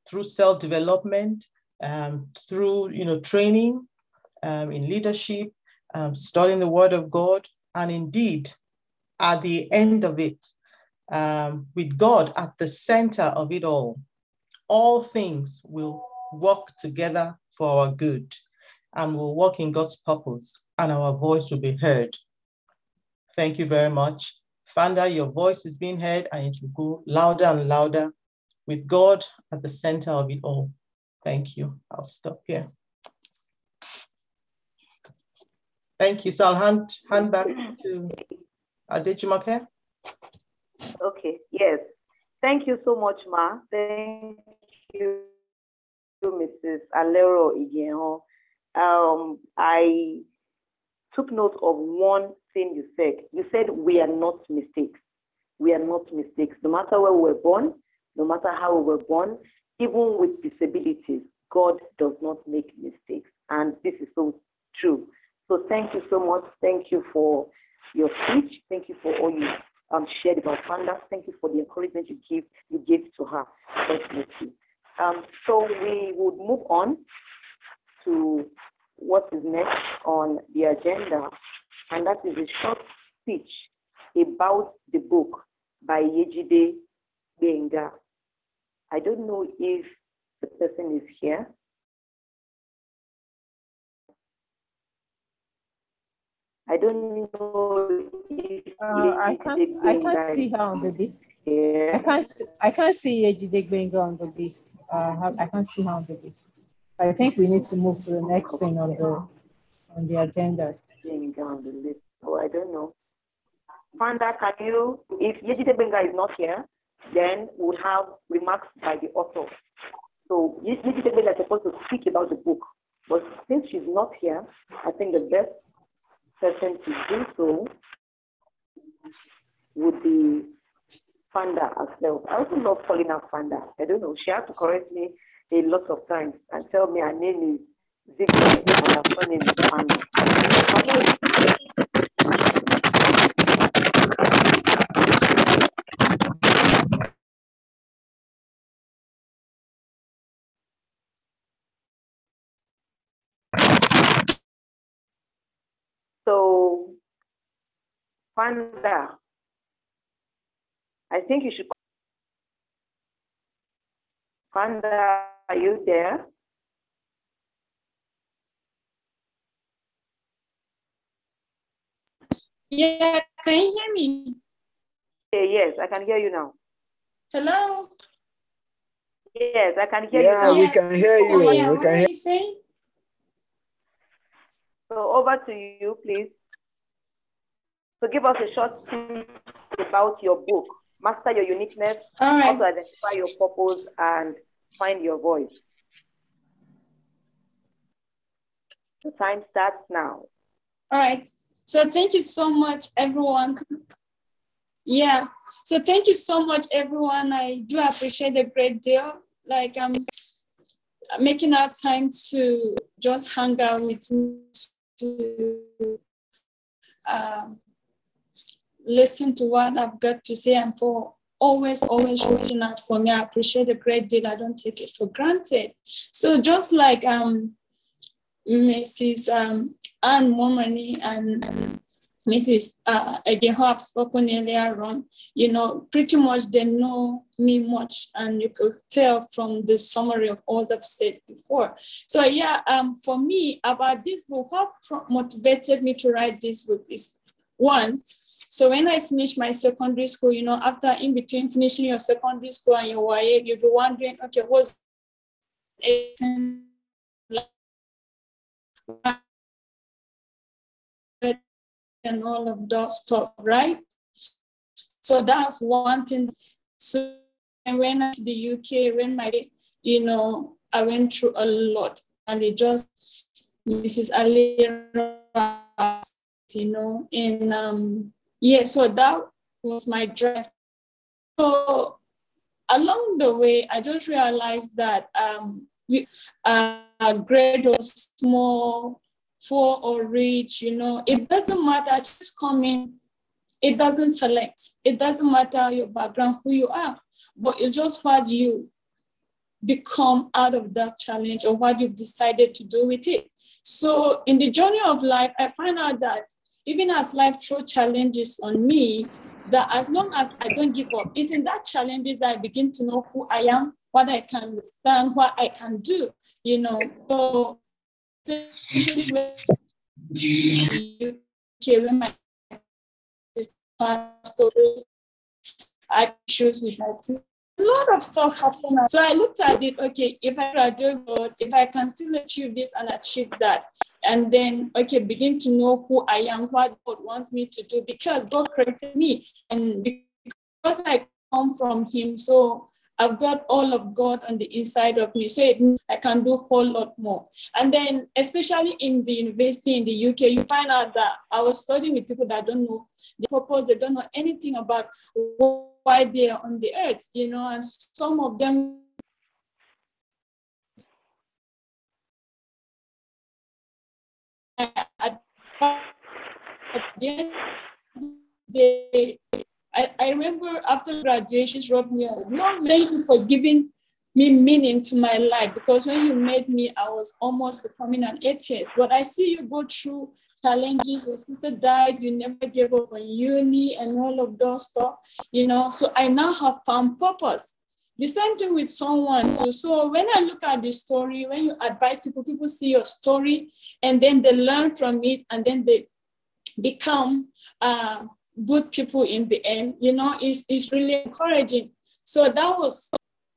through 0.07 0.23
self-development, 0.23 1.45
um, 1.83 2.27
through 2.49 2.91
you 2.91 3.05
know 3.05 3.19
training, 3.19 3.87
um, 4.43 4.71
in 4.71 4.87
leadership, 4.87 5.51
um, 5.93 6.15
studying 6.15 6.59
the 6.59 6.67
Word 6.67 6.93
of 6.93 7.11
God, 7.11 7.47
and 7.75 7.91
indeed, 7.91 8.51
at 9.19 9.41
the 9.41 9.71
end 9.71 10.03
of 10.03 10.19
it, 10.19 10.45
um, 11.11 11.67
with 11.75 11.97
God 11.97 12.33
at 12.35 12.53
the 12.57 12.67
center 12.67 13.23
of 13.23 13.51
it 13.51 13.63
all, 13.63 13.99
all 14.67 15.01
things 15.01 15.61
will 15.63 16.03
work 16.33 16.67
together 16.79 17.37
for 17.57 17.85
our 17.85 17.91
good 17.91 18.35
and 18.95 19.15
will 19.15 19.35
work 19.35 19.59
in 19.59 19.71
God's 19.71 19.95
purpose 19.95 20.61
and 20.77 20.91
our 20.91 21.13
voice 21.13 21.49
will 21.51 21.59
be 21.59 21.77
heard. 21.77 22.15
Thank 23.35 23.59
you 23.59 23.65
very 23.65 23.89
much. 23.89 24.35
Fanda, 24.65 25.07
your 25.07 25.31
voice 25.31 25.65
is 25.65 25.77
being 25.77 25.99
heard 25.99 26.27
and 26.31 26.47
it 26.47 26.57
will 26.61 26.69
go 26.69 27.03
louder 27.07 27.45
and 27.45 27.67
louder 27.67 28.11
with 28.67 28.85
God 28.85 29.25
at 29.51 29.61
the 29.63 29.69
center 29.69 30.11
of 30.11 30.29
it 30.29 30.39
all. 30.43 30.71
Thank 31.25 31.57
you. 31.57 31.79
I'll 31.91 32.05
stop 32.05 32.41
here. 32.45 32.67
Thank 35.99 36.23
you. 36.23 36.31
So 36.31 36.45
I'll 36.45 36.55
hand, 36.55 36.89
hand 37.11 37.31
back 37.31 37.47
to 37.83 38.09
Adejumoke. 38.89 39.65
Okay, 41.03 41.39
yes. 41.51 41.79
Thank 42.41 42.67
you 42.67 42.79
so 42.85 42.95
much, 42.95 43.17
Ma. 43.29 43.59
Thank 43.71 44.37
you, 44.93 45.21
Mrs. 46.23 46.79
Alero 46.95 47.51
Igenho. 47.57 48.21
Um, 48.75 49.39
I 49.57 50.19
took 51.15 51.31
note 51.31 51.57
of 51.61 51.75
one 51.77 52.29
thing 52.53 52.73
you 52.75 52.85
said. 52.95 53.23
You 53.31 53.45
said 53.51 53.69
we 53.69 53.99
are 53.99 54.07
not 54.07 54.39
mistakes. 54.49 54.99
We 55.59 55.73
are 55.73 55.85
not 55.85 56.13
mistakes. 56.13 56.55
No 56.63 56.71
matter 56.71 56.99
where 57.01 57.13
we 57.13 57.21
were 57.21 57.39
born, 57.41 57.73
no 58.15 58.25
matter 58.25 58.51
how 58.51 58.77
we 58.77 58.83
were 58.83 59.03
born, 59.03 59.37
even 59.79 60.17
with 60.19 60.41
disabilities, 60.41 61.21
God 61.51 61.75
does 61.97 62.13
not 62.21 62.37
make 62.47 62.71
mistakes. 62.81 63.29
And 63.49 63.73
this 63.83 63.93
is 64.01 64.07
so 64.15 64.35
true. 64.79 65.07
So 65.47 65.63
thank 65.67 65.93
you 65.93 66.01
so 66.09 66.19
much. 66.19 66.43
Thank 66.61 66.91
you 66.91 67.03
for 67.11 67.47
your 67.95 68.09
speech. 68.27 68.61
Thank 68.69 68.87
you 68.87 68.95
for 69.01 69.15
all 69.17 69.31
you 69.31 69.47
um, 69.91 70.05
shared 70.21 70.37
about 70.37 70.59
Fanda. 70.67 70.99
Thank 71.09 71.27
you 71.27 71.33
for 71.39 71.49
the 71.49 71.59
encouragement 71.59 72.09
you 72.09 72.17
give 72.29 72.43
you 72.69 72.83
gave 72.87 73.05
to 73.17 73.25
her. 73.25 73.43
Definitely. 73.87 74.53
Um, 75.01 75.23
so 75.47 75.65
we 75.81 76.13
would 76.15 76.37
move 76.37 76.65
on 76.69 76.97
to 78.05 78.45
what 78.97 79.29
is 79.31 79.41
next 79.43 79.79
on 80.05 80.39
the 80.53 80.63
agenda, 80.63 81.29
and 81.91 82.05
that 82.05 82.17
is 82.25 82.37
a 82.37 82.47
short 82.61 82.79
speech 83.21 83.49
about 84.15 84.73
the 84.91 84.99
book 84.99 85.43
by 85.87 86.01
Yejide 86.01 86.73
Benga. 87.39 87.91
I 88.91 88.99
don't 88.99 89.25
know 89.25 89.47
if 89.59 89.85
the 90.41 90.47
person 90.47 90.97
is 90.97 91.07
here. 91.21 91.47
I 96.69 96.77
don't 96.77 97.27
know 97.33 98.09
if 98.29 98.63
uh, 98.79 99.17
I 99.19 99.35
can't 99.43 99.69
I 99.83 99.97
can't 99.99 100.35
see 100.35 100.49
her 100.49 100.61
on 100.61 100.81
the 100.83 100.91
list. 100.91 101.17
here. 101.43 101.95
I 101.95 101.99
can't 101.99 102.27
see, 102.27 102.45
I 102.61 102.71
can't 102.71 102.95
see 102.95 103.23
Yejide 103.23 103.67
Gbenga 103.67 103.95
on 103.95 104.17
the 104.17 104.31
list. 104.37 104.65
Uh, 104.93 105.33
I 105.39 105.47
can't 105.47 105.67
see 105.67 105.81
her 105.81 105.89
on 105.89 106.05
the 106.05 106.19
list. 106.23 106.45
I 106.99 107.11
think 107.13 107.37
we 107.37 107.47
need 107.47 107.65
to 107.65 107.75
move 107.75 107.97
to 108.05 108.11
the 108.11 108.21
next 108.21 108.59
thing 108.59 108.77
on 108.77 108.89
the 108.89 109.27
on 109.95 110.07
the 110.07 110.21
agenda. 110.21 110.75
On 111.09 111.63
the 111.63 111.71
list. 111.71 112.01
Oh, 112.23 112.37
I 112.37 112.47
don't 112.49 112.71
know. 112.71 112.93
Fanda, 113.97 114.35
can 114.39 114.53
you, 114.59 114.99
if 115.19 115.41
Yejide 115.41 115.75
Gbenga 115.75 116.07
is 116.07 116.13
not 116.13 116.31
here, 116.37 116.65
then 117.15 117.49
we'll 117.57 117.77
have 117.77 118.05
remarks 118.29 118.67
by 118.81 118.97
the 119.01 119.07
author. 119.15 119.49
So 120.27 120.61
Yejide 120.63 121.01
Gbenga 121.03 121.31
is 121.31 121.37
supposed 121.37 121.63
to 121.63 121.71
speak 121.85 122.05
about 122.07 122.29
the 122.29 122.35
book. 122.35 122.59
But 123.07 123.23
since 123.47 123.65
she's 123.71 123.87
not 123.87 124.11
here, 124.21 124.43
I 124.85 124.91
think 124.91 125.13
the 125.13 125.27
best 125.31 125.49
person 126.39 126.77
to 126.85 126.91
do 127.09 127.25
so 127.37 127.67
would 129.75 130.01
be 130.03 130.43
Fanda 131.33 131.69
herself. 131.75 132.21
I 132.29 132.37
also 132.37 132.55
love 132.55 132.77
calling 132.87 133.09
her 133.09 133.21
Fanda. 133.31 133.59
I 133.79 133.85
don't 133.85 134.01
know. 134.01 134.15
She 134.23 134.31
had 134.31 134.45
to 134.47 134.53
correct 134.53 134.91
me 134.91 135.11
a 135.51 135.61
lot 135.63 135.89
of 135.89 136.07
times 136.07 136.33
and 136.51 136.63
tell 136.71 136.87
me 136.91 137.01
her 137.01 137.13
name 137.13 137.43
is 137.43 137.59
and 138.19 138.95
her 138.95 139.03
is 139.43 139.53
Fanda. 139.69 139.99
So, 156.29 156.93
Fanda, 158.35 159.17
I 161.11 161.21
think 161.21 161.43
you 161.43 161.49
should. 161.57 161.65
Fanda, 164.53 165.25
are 165.49 165.57
you 165.57 165.81
there? 165.87 166.27
Yeah, 172.69 173.21
can 173.43 173.53
you 173.57 173.73
hear 173.73 173.93
me? 173.95 174.35
Yeah, 175.33 175.41
yes, 175.49 175.73
I 175.81 175.87
can 175.87 176.05
hear 176.05 176.19
you 176.19 176.29
now. 176.29 176.53
Hello? 177.33 177.89
Yes, 179.33 179.73
I 179.81 179.87
can 179.87 180.07
hear 180.11 180.21
Yeah, 180.21 180.51
you 180.51 180.53
now. 180.53 180.61
we 180.61 180.67
can 180.67 180.93
hear 180.93 181.17
you. 181.17 181.41
Oh, 181.41 181.51
yeah, 181.51 181.71
We 181.71 181.77
what 181.77 181.81
can 181.81 181.89
are 181.89 181.97
hear 181.97 182.07
you 182.07 182.13
saying? 182.13 182.55
So 184.89 185.11
over 185.13 185.37
to 185.45 185.53
you, 185.53 185.97
please. 186.03 186.29
So 188.01 188.07
give 188.11 188.25
us 188.25 188.35
a 188.39 188.53
short 188.55 188.73
about 189.87 190.17
your 190.23 190.37
book, 190.37 190.65
Master 191.01 191.31
Your 191.31 191.43
Uniqueness, 191.43 191.97
All 192.19 192.37
right. 192.37 192.49
also 192.49 192.63
identify 192.63 193.11
your 193.15 193.27
purpose 193.39 193.85
and 193.97 194.35
find 194.77 195.03
your 195.03 195.19
voice. 195.19 195.61
The 199.03 199.11
time 199.11 199.43
starts 199.51 199.83
now. 199.89 200.23
All 200.91 200.99
right. 200.99 201.27
So 201.65 201.89
thank 201.89 202.13
you 202.13 202.21
so 202.21 202.49
much, 202.49 202.87
everyone. 202.97 203.59
Yeah. 204.85 205.27
So 205.65 205.79
thank 205.79 206.07
you 206.07 206.13
so 206.13 206.45
much, 206.45 206.65
everyone. 206.71 207.31
I 207.31 207.63
do 207.67 207.79
appreciate 207.79 208.35
a 208.37 208.43
great 208.43 208.81
deal. 208.81 209.13
Like 209.45 209.77
I'm 209.77 210.05
making 211.19 211.53
out 211.53 211.73
time 211.81 212.09
to 212.29 212.75
just 212.99 213.29
hang 213.35 213.61
out 213.61 213.81
with 213.81 214.09
me 214.09 214.39
to 214.99 215.99
um, 217.07 217.57
listen 218.85 219.35
to 219.35 219.45
what 219.45 219.77
I've 219.77 219.99
got 219.99 220.23
to 220.25 220.35
say 220.35 220.55
and 220.55 220.77
for 220.77 221.13
always, 221.39 221.81
always 221.83 222.25
reaching 222.25 222.61
out 222.61 222.79
for 222.79 222.99
me. 222.99 223.11
I 223.11 223.21
appreciate 223.21 223.69
a 223.69 223.73
great 223.73 224.09
deal. 224.09 224.27
I 224.27 224.35
don't 224.35 224.57
take 224.57 224.81
it 224.81 224.91
for 224.91 225.07
granted. 225.07 225.71
So 225.85 226.41
just 226.41 226.71
like 226.71 227.03
um, 227.05 227.53
Mrs. 228.47 229.29
Um, 229.29 229.75
Anne 230.03 230.33
Momani 230.33 230.97
and 231.01 231.78
Mrs. 232.29 232.75
Uh, 232.85 233.17
again, 233.25 233.55
who 233.55 233.63
have 233.63 233.81
spoken 233.81 234.29
earlier 234.29 234.83
on, 234.83 235.05
you 235.33 235.51
know, 235.51 235.87
pretty 235.91 236.17
much 236.17 236.49
they 236.51 236.63
know 236.63 237.25
me 237.37 237.59
much, 237.59 238.09
and 238.15 238.41
you 238.41 238.49
could 238.49 238.75
tell 238.91 239.25
from 239.33 239.65
the 239.65 239.77
summary 239.77 240.29
of 240.29 240.39
all 240.45 240.65
that 240.65 240.77
I've 240.77 240.83
said 240.83 241.19
before. 241.27 241.75
So 242.07 242.23
yeah, 242.23 242.61
um, 242.67 242.95
for 242.95 243.17
me 243.17 243.59
about 243.63 244.03
this 244.05 244.23
book, 244.25 244.51
what 244.51 244.71
motivated 245.09 245.83
me 245.83 245.93
to 245.95 246.11
write 246.11 246.39
this 246.39 246.65
book 246.65 246.85
is 246.89 247.17
one. 247.57 248.01
So 248.51 248.69
when 248.69 248.87
I 248.87 248.99
finished 248.99 249.37
my 249.37 249.51
secondary 249.51 250.07
school, 250.07 250.33
you 250.33 250.43
know, 250.43 250.59
after 250.63 250.91
in 250.99 251.13
between 251.13 251.49
finishing 251.49 251.85
your 251.85 251.99
secondary 251.99 252.51
school 252.51 252.77
and 252.77 252.89
your 252.89 253.15
YA, 253.15 253.41
you'll 253.43 253.57
be 253.57 253.69
wondering, 253.69 254.17
okay, 254.25 254.41
what's 254.47 254.75
and 262.09 262.23
all 262.23 262.49
of 262.49 262.67
that 262.69 262.91
stuff, 262.91 263.31
right? 263.37 263.77
So 265.01 265.21
that's 265.21 265.61
one 265.61 266.05
thing. 266.05 266.29
So 266.77 267.15
and 267.65 267.77
when 267.77 268.01
I 268.01 268.11
to 268.13 268.23
the 268.23 268.53
UK, 268.53 268.95
when 268.95 269.15
my, 269.15 269.31
you 269.83 270.03
know, 270.03 270.57
I 270.73 270.81
went 270.81 271.13
through 271.13 271.33
a 271.35 271.45
lot 271.45 271.99
and 272.27 272.41
it 272.41 272.57
just, 272.57 272.89
Mrs. 273.67 274.09
Ali, 274.11 274.57
you 276.55 276.65
know, 276.65 277.07
and 277.13 277.53
um, 277.53 278.13
yeah, 278.41 278.63
so 278.63 278.87
that 278.87 279.21
was 279.61 279.87
my 279.87 280.07
drive. 280.07 280.49
So 281.39 281.99
along 282.71 283.19
the 283.19 283.35
way, 283.35 283.67
I 283.69 283.81
just 283.81 284.07
realized 284.07 284.75
that 284.77 285.09
um, 285.13 285.67
we, 285.87 286.07
uh, 286.45 287.13
grade 287.25 287.67
or 287.67 287.77
small, 287.81 288.99
poor 289.47 289.79
or 289.81 290.07
rich, 290.07 290.61
you 290.61 290.75
know, 290.75 291.03
it 291.07 291.29
doesn't 291.29 291.63
matter, 291.65 291.97
just 291.97 292.37
come 292.39 292.63
in. 292.63 292.93
It 293.61 293.77
doesn't 293.77 294.11
select. 294.11 294.61
It 294.83 294.99
doesn't 294.99 295.29
matter 295.29 295.69
your 295.71 295.87
background, 295.87 296.37
who 296.43 296.53
you 296.53 296.67
are, 296.69 296.97
but 297.35 297.55
it's 297.59 297.75
just 297.75 298.03
what 298.03 298.27
you 298.29 298.69
become 299.65 300.29
out 300.33 300.55
of 300.55 300.73
that 300.73 300.97
challenge 300.97 301.43
or 301.45 301.55
what 301.55 301.79
you've 301.79 301.95
decided 301.95 302.55
to 302.55 302.63
do 302.63 302.87
with 302.87 303.07
it. 303.07 303.29
So 303.63 304.23
in 304.25 304.37
the 304.37 304.49
journey 304.49 304.79
of 304.85 305.03
life, 305.03 305.31
I 305.37 305.49
find 305.49 305.77
out 305.77 305.99
that 305.99 306.23
even 306.65 306.89
as 306.89 307.13
life 307.13 307.35
throws 307.41 307.71
challenges 307.71 308.39
on 308.41 308.65
me, 308.65 309.07
that 309.49 309.69
as 309.73 309.89
long 309.89 310.11
as 310.15 310.33
I 310.39 310.49
don't 310.49 310.73
give 310.73 310.93
up, 310.97 311.11
it's 311.15 311.31
in 311.31 311.43
that 311.45 311.65
challenges 311.65 312.17
that 312.19 312.37
I 312.37 312.39
begin 312.39 312.71
to 312.73 312.85
know 312.85 313.05
who 313.11 313.27
I 313.29 313.39
am, 313.39 313.73
what 313.91 314.07
I 314.07 314.21
can 314.21 314.55
withstand, 314.55 315.15
what 315.15 315.33
I 315.37 315.49
can 315.49 315.77
do, 315.77 316.11
you 316.43 316.59
know. 316.59 316.79
So 317.09 317.59
when 321.79 321.99
my 321.99 322.13
pastor 323.79 324.49
I 325.89 326.13
issues 326.27 326.61
with 326.61 326.77
my. 326.79 326.85
A 326.87 327.63
lot 327.63 327.93
of 327.93 328.01
stuff 328.01 328.39
happened. 328.39 328.79
So 328.89 329.03
I 329.03 329.11
looked 329.13 329.41
at 329.41 329.61
it, 329.61 329.77
okay, 329.77 330.17
if 330.21 330.39
I 330.39 330.53
graduate, 330.53 331.33
if 331.39 331.53
I 331.53 331.65
can 331.65 331.89
still 331.89 332.15
achieve 332.15 332.55
this 332.55 332.71
and 332.79 332.89
achieve 332.89 333.29
that, 333.41 333.65
and 334.05 334.31
then 334.31 334.71
okay, 334.77 334.99
begin 334.99 335.37
to 335.39 335.49
know 335.49 335.85
who 335.89 336.05
I 336.07 336.19
am, 336.31 336.43
what 336.43 336.77
God 336.87 337.03
wants 337.03 337.33
me 337.33 337.47
to 337.47 337.63
do, 337.63 337.83
because 337.85 338.23
God 338.25 338.49
created 338.51 338.95
me, 338.95 339.27
and 339.49 339.83
because 339.83 340.81
I 340.85 341.05
come 341.33 341.53
from 341.53 341.85
Him, 341.91 342.15
so 342.15 342.69
I've 342.99 343.17
got 343.17 343.45
all 343.47 343.73
of 343.73 343.93
God 343.93 344.19
on 344.27 344.37
the 344.37 344.45
inside 344.57 344.97
of 344.97 345.15
me, 345.15 345.29
so 345.29 345.41
I 345.89 345.95
can 345.95 346.23
do 346.23 346.33
a 346.33 346.37
whole 346.37 346.69
lot 346.69 346.99
more. 346.99 347.27
And 347.55 347.73
then, 347.73 348.07
especially 348.17 348.75
in 348.79 349.05
the 349.05 349.13
university 349.13 349.77
in 349.77 349.85
the 349.85 350.07
UK, 350.09 350.31
you 350.31 350.43
find 350.43 350.69
out 350.69 350.93
that 350.95 351.13
I 351.31 351.41
was 351.41 351.61
studying 351.61 351.93
with 351.93 352.09
people 352.09 352.27
that 352.27 352.45
don't 352.45 352.65
know 352.65 352.87
the 353.17 353.27
purpose, 353.29 353.65
they 353.67 353.75
don't 353.75 353.93
know 353.93 354.07
anything 354.13 354.57
about 354.57 354.87
why 355.83 356.03
they 356.03 356.29
are 356.29 356.41
on 356.43 356.59
the 356.59 356.73
earth, 356.75 357.09
you 357.13 357.29
know, 357.29 357.47
and 357.49 357.63
some 357.63 358.19
of 358.19 358.37
them 358.37 358.79
at, 364.57 365.21
the 366.99 367.07
end 367.07 367.31
they, 368.51 369.19
I, 369.79 369.91
I 369.99 370.09
remember 370.09 370.61
after 370.67 371.01
graduation, 371.01 371.61
she 371.61 371.73
wrote 371.73 371.91
me, 371.91 372.09
Lord, 372.29 372.67
thank 372.67 372.91
you 372.91 373.01
for 373.03 373.23
giving 373.23 373.69
me 374.13 374.31
meaning 374.31 374.81
to 374.81 374.95
my 374.97 375.13
life 375.13 375.53
because 375.53 375.85
when 375.85 376.05
you 376.05 376.15
made 376.15 376.49
me, 376.49 376.73
I 376.75 376.89
was 376.89 377.13
almost 377.21 377.63
becoming 377.63 378.03
an 378.03 378.19
atheist. 378.21 378.73
But 378.75 378.91
I 378.91 379.01
see 379.01 379.31
you 379.31 379.43
go 379.43 379.63
through 379.63 380.11
challenges. 380.41 381.07
Your 381.07 381.15
sister 381.15 381.51
died, 381.51 382.03
you 382.03 382.11
never 382.11 382.47
gave 382.47 382.73
up 382.73 382.91
on 382.91 383.07
uni 383.07 383.77
and 383.77 383.97
all 383.97 384.19
of 384.19 384.37
those 384.37 384.65
stuff, 384.65 384.95
you 385.31 385.47
know. 385.47 385.69
So 385.69 385.93
I 385.95 386.09
now 386.09 386.33
have 386.33 386.59
found 386.65 386.99
purpose. 386.99 387.55
The 387.97 388.07
same 388.07 388.37
thing 388.37 388.53
with 388.53 388.69
someone 388.69 389.37
too. 389.37 389.51
So 389.53 389.89
when 389.89 390.07
I 390.13 390.21
look 390.21 390.43
at 390.43 390.61
the 390.61 390.71
story, 390.73 391.25
when 391.25 391.45
you 391.45 391.55
advise 391.61 392.01
people, 392.01 392.23
people 392.23 392.47
see 392.47 392.69
your 392.69 392.85
story 392.85 393.53
and 393.81 394.01
then 394.01 394.21
they 394.21 394.33
learn 394.33 394.75
from 394.75 395.03
it 395.03 395.25
and 395.29 395.45
then 395.45 395.65
they 395.65 395.87
become 396.59 397.29
uh, 397.61 398.05
good 398.45 398.71
people 398.71 399.03
in 399.03 399.27
the 399.27 399.45
end, 399.45 399.75
you 399.79 399.93
know, 399.93 400.17
is, 400.21 400.45
is 400.49 400.71
really 400.71 401.01
encouraging. 401.03 401.71
So 402.03 402.25
that 402.25 402.35
was 402.57 402.89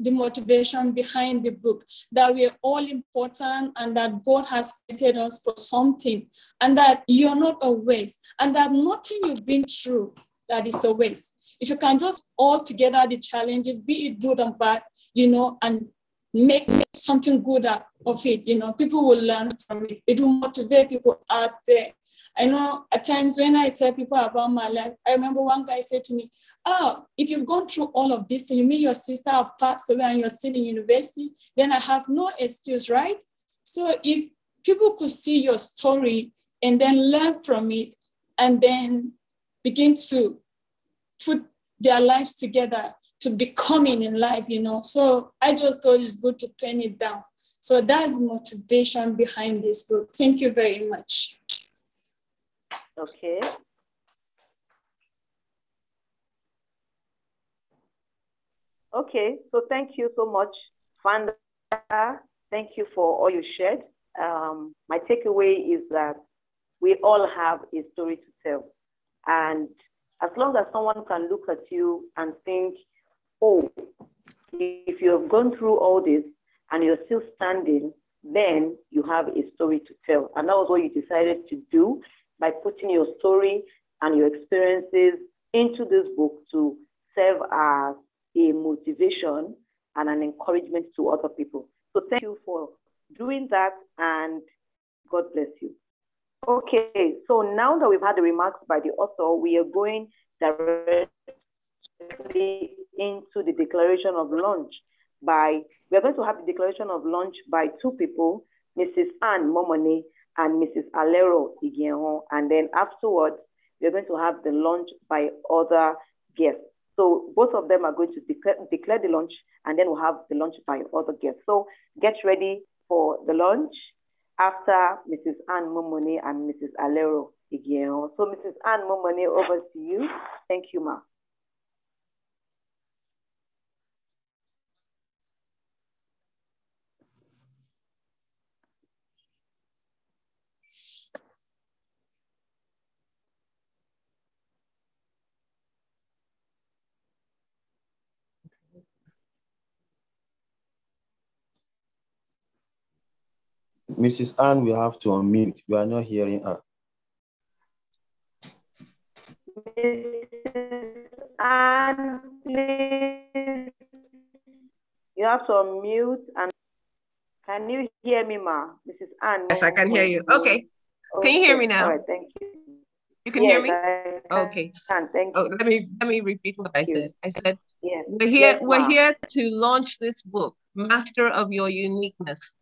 the 0.03 0.11
motivation 0.11 0.92
behind 0.92 1.44
the 1.44 1.50
book, 1.50 1.84
that 2.11 2.34
we're 2.34 2.57
all 2.62 2.84
important 2.84 3.72
and 3.76 3.96
that 3.96 4.24
God 4.24 4.46
has 4.46 4.72
created 4.88 5.16
us 5.16 5.40
for 5.40 5.55
something 5.57 6.26
and 6.61 6.76
that 6.76 7.05
you're 7.07 7.36
not 7.36 7.59
a 7.62 7.70
waste 7.70 8.18
and 8.40 8.55
that 8.57 8.72
nothing 8.72 9.20
you've 9.24 9.46
been 9.46 9.64
through 9.64 10.14
that 10.48 10.66
is 10.66 10.82
a 10.84 10.92
waste. 10.92 11.34
If 11.61 11.68
you 11.68 11.76
can 11.76 11.98
just 11.98 12.24
all 12.36 12.61
together 12.61 13.05
the 13.09 13.18
challenges, 13.18 13.80
be 13.80 14.09
it 14.09 14.20
good 14.20 14.40
and 14.40 14.59
bad, 14.59 14.82
you 15.14 15.28
know, 15.28 15.59
and 15.62 15.86
make, 16.34 16.68
make 16.68 16.86
something 16.94 17.42
good 17.42 17.66
out 17.66 17.86
of 18.05 18.24
it, 18.26 18.46
you 18.48 18.59
know, 18.59 18.72
people 18.72 19.07
will 19.07 19.22
learn 19.22 19.50
from 19.66 19.84
it. 19.84 20.03
It 20.07 20.20
will 20.20 20.28
motivate 20.28 20.88
people 20.88 21.22
out 21.30 21.53
there 21.68 21.92
I 22.39 22.47
know 22.47 22.85
at 22.93 23.05
times 23.05 23.39
when 23.39 23.57
I 23.57 23.69
tell 23.71 23.93
people 23.93 24.19
about 24.19 24.53
my 24.53 24.69
life, 24.69 24.93
I 25.07 25.13
remember 25.13 25.43
one 25.43 25.65
guy 25.65 25.81
said 25.81 26.05
to 26.05 26.15
me, 26.15 26.31
Oh, 26.65 27.05
if 27.17 27.29
you've 27.29 27.47
gone 27.47 27.67
through 27.67 27.87
all 27.95 28.13
of 28.13 28.29
this 28.29 28.51
and 28.51 28.59
you 28.59 28.65
mean 28.65 28.83
your 28.83 28.95
sister 28.95 29.31
have 29.31 29.53
passed 29.59 29.91
away 29.91 30.05
and 30.05 30.21
you're 30.21 30.29
still 30.29 30.55
in 30.55 30.65
university, 30.65 31.33
then 31.57 31.73
I 31.73 31.79
have 31.79 32.05
no 32.09 32.31
excuse, 32.39 32.89
right? 32.89 33.23
So 33.65 33.97
if 34.05 34.31
people 34.65 34.93
could 34.93 35.11
see 35.11 35.43
your 35.43 35.59
story 35.59 36.33
and 36.63 36.81
then 36.81 37.11
learn 37.11 37.39
from 37.39 37.71
it 37.73 37.95
and 38.39 38.61
then 38.61 39.13
begin 39.65 39.95
to 40.09 40.39
put 41.25 41.45
their 41.81 42.01
lives 42.01 42.35
together 42.35 42.95
to 43.21 43.31
becoming 43.31 44.03
in 44.03 44.19
life, 44.19 44.49
you 44.49 44.61
know. 44.61 44.83
So 44.83 45.33
I 45.41 45.55
just 45.55 45.83
thought 45.83 46.01
it's 46.01 46.17
good 46.17 46.39
to 46.41 46.49
pen 46.61 46.81
it 46.81 46.99
down. 46.99 47.23
So 47.61 47.81
that's 47.81 48.19
motivation 48.19 49.15
behind 49.15 49.63
this 49.63 49.85
book. 49.85 50.15
Thank 50.17 50.41
you 50.41 50.53
very 50.53 50.89
much. 50.89 51.39
Okay. 53.03 53.40
Okay, 58.94 59.36
so 59.50 59.62
thank 59.68 59.92
you 59.96 60.11
so 60.14 60.30
much, 60.30 60.55
Fanda. 61.03 61.34
Thank 62.50 62.70
you 62.76 62.86
for 62.94 63.18
all 63.18 63.30
you 63.30 63.42
shared. 63.57 63.80
Um, 64.22 64.74
my 64.88 64.98
takeaway 64.98 65.74
is 65.74 65.80
that 65.90 66.16
we 66.80 66.96
all 67.03 67.28
have 67.34 67.61
a 67.74 67.82
story 67.92 68.16
to 68.16 68.22
tell. 68.44 68.66
And 69.26 69.68
as 70.22 70.30
long 70.36 70.55
as 70.57 70.66
someone 70.72 71.05
can 71.09 71.28
look 71.28 71.46
at 71.50 71.72
you 71.72 72.05
and 72.16 72.34
think, 72.44 72.76
oh, 73.40 73.68
if 74.53 75.00
you 75.00 75.11
have 75.18 75.28
gone 75.28 75.57
through 75.57 75.78
all 75.78 76.00
this 76.05 76.22
and 76.70 76.84
you're 76.84 77.05
still 77.07 77.22
standing, 77.34 77.92
then 78.22 78.76
you 78.90 79.03
have 79.03 79.26
a 79.28 79.42
story 79.55 79.80
to 79.80 79.94
tell. 80.07 80.30
And 80.36 80.48
that 80.48 80.55
was 80.55 80.68
what 80.68 80.82
you 80.82 80.90
decided 80.90 81.48
to 81.48 81.61
do 81.72 82.00
by 82.43 82.51
putting 82.51 82.90
your 82.90 83.07
story 83.20 83.62
and 84.03 84.18
your 84.18 84.26
experiences 84.34 85.20
into 85.55 85.84
this 85.84 86.09
book 86.16 86.32
to 86.51 86.76
serve 87.14 87.40
as 87.53 87.95
a 88.36 88.51
motivation 88.53 89.55
and 89.95 90.09
an 90.09 90.22
encouragement 90.24 90.86
to 90.97 91.09
other 91.11 91.28
people. 91.28 91.68
So 91.93 92.03
thank 92.11 92.20
you 92.20 92.36
for 92.45 92.70
doing 93.16 93.47
that 93.53 93.74
and 93.97 94.43
God 95.09 95.24
bless 95.32 95.47
you. 95.61 95.70
Okay, 96.49 97.14
so 97.28 97.43
now 97.43 97.78
that 97.78 97.88
we've 97.88 98.01
had 98.01 98.16
the 98.16 98.22
remarks 98.22 98.59
by 98.68 98.80
the 98.80 98.90
author, 98.90 99.40
we 99.40 99.57
are 99.57 99.70
going 99.72 100.09
directly 100.40 101.09
into 102.99 103.45
the 103.47 103.53
declaration 103.57 104.14
of 104.16 104.30
launch 104.32 104.74
by, 105.22 105.61
we're 105.90 106.01
going 106.01 106.16
to 106.16 106.24
have 106.24 106.38
the 106.38 106.53
declaration 106.53 106.88
of 106.90 107.03
launch 107.05 107.36
by 107.49 107.66
two 107.80 107.93
people, 107.93 108.45
Mrs. 108.76 109.11
Anne 109.22 109.45
Momone 109.45 110.03
and 110.39 110.62
Mrs. 110.62 110.85
Alero 110.95 111.51
Igihon. 111.62 112.20
And 112.30 112.51
then 112.51 112.68
afterwards, 112.74 113.37
we're 113.80 113.91
going 113.91 114.07
to 114.07 114.16
have 114.16 114.43
the 114.45 114.53
launch 114.53 114.89
by 115.09 115.28
other 115.53 115.95
guests. 116.37 116.61
So 116.97 117.33
both 117.35 117.55
of 117.55 117.68
them 117.68 117.85
are 117.85 117.93
going 117.93 118.12
to 118.12 118.20
declare, 118.20 118.57
declare 118.70 118.99
the 119.03 119.09
launch, 119.09 119.33
and 119.64 119.78
then 119.78 119.87
we'll 119.89 120.03
have 120.03 120.16
the 120.30 120.37
launch 120.37 120.55
by 120.66 120.80
other 120.97 121.14
guests. 121.20 121.41
So 121.47 121.66
get 122.01 122.14
ready 122.24 122.62
for 122.89 123.18
the 123.26 123.33
launch 123.33 123.74
after 124.39 124.99
Mrs. 125.09 125.37
Anne 125.49 125.68
Momone 125.68 126.18
and 126.24 126.51
Mrs. 126.51 126.72
Alero 126.80 127.30
Igihon. 127.53 128.11
So 128.16 128.26
Mrs. 128.26 128.55
Anne 128.66 128.83
Momone, 128.89 129.26
over 129.26 129.61
to 129.72 129.78
you. 129.78 130.09
Thank 130.49 130.66
you, 130.72 130.85
ma. 130.85 130.99
Mrs. 154.03 154.34
Ann, 154.42 154.64
we 154.64 154.72
have 154.72 154.98
to 154.98 155.11
unmute. 155.11 155.62
We 155.68 155.76
are 155.76 155.86
not 155.86 156.03
hearing 156.03 156.42
her. 156.42 156.59
Mrs. 159.46 161.07
Anne, 161.38 162.20
please. 162.42 163.70
You 165.14 165.24
have 165.24 165.46
to 165.46 165.53
unmute 165.53 166.24
and 166.34 166.50
can 167.46 167.70
you 167.70 167.88
hear 168.03 168.26
me, 168.26 168.38
ma? 168.38 168.74
Mrs. 168.88 169.11
Anne. 169.22 169.46
Yes, 169.50 169.62
I 169.62 169.70
can 169.70 169.88
hear 169.88 170.05
you. 170.05 170.24
Okay. 170.32 170.66
okay. 171.16 171.22
Can 171.22 171.32
you 171.38 171.46
hear 171.46 171.57
me 171.57 171.68
now? 171.68 171.84
All 171.84 171.90
right, 171.90 172.00
thank 172.05 172.26
you. 172.40 172.48
You 173.24 173.30
can 173.30 173.44
yes, 173.44 173.53
hear 173.53 173.62
me? 173.62 173.70
I 173.70 174.40
okay. 174.46 174.72
Can, 174.90 175.07
thank 175.12 175.36
oh, 175.36 175.44
you. 175.44 175.57
let 175.61 175.66
me 175.66 175.88
let 176.00 176.09
me 176.09 176.20
repeat 176.22 176.59
what 176.59 176.72
I 176.74 176.84
said. 176.84 177.11
I 177.22 177.30
said 177.30 177.57
yes. 177.82 178.05
we're 178.09 178.28
here 178.28 178.59
yes, 178.59 178.62
we're 178.62 178.88
here 178.88 179.14
to 179.28 179.50
launch 179.50 180.00
this 180.00 180.22
book, 180.22 180.57
Master 180.74 181.28
of 181.28 181.53
Your 181.53 181.68
Uniqueness 181.68 182.57
how 182.57 182.62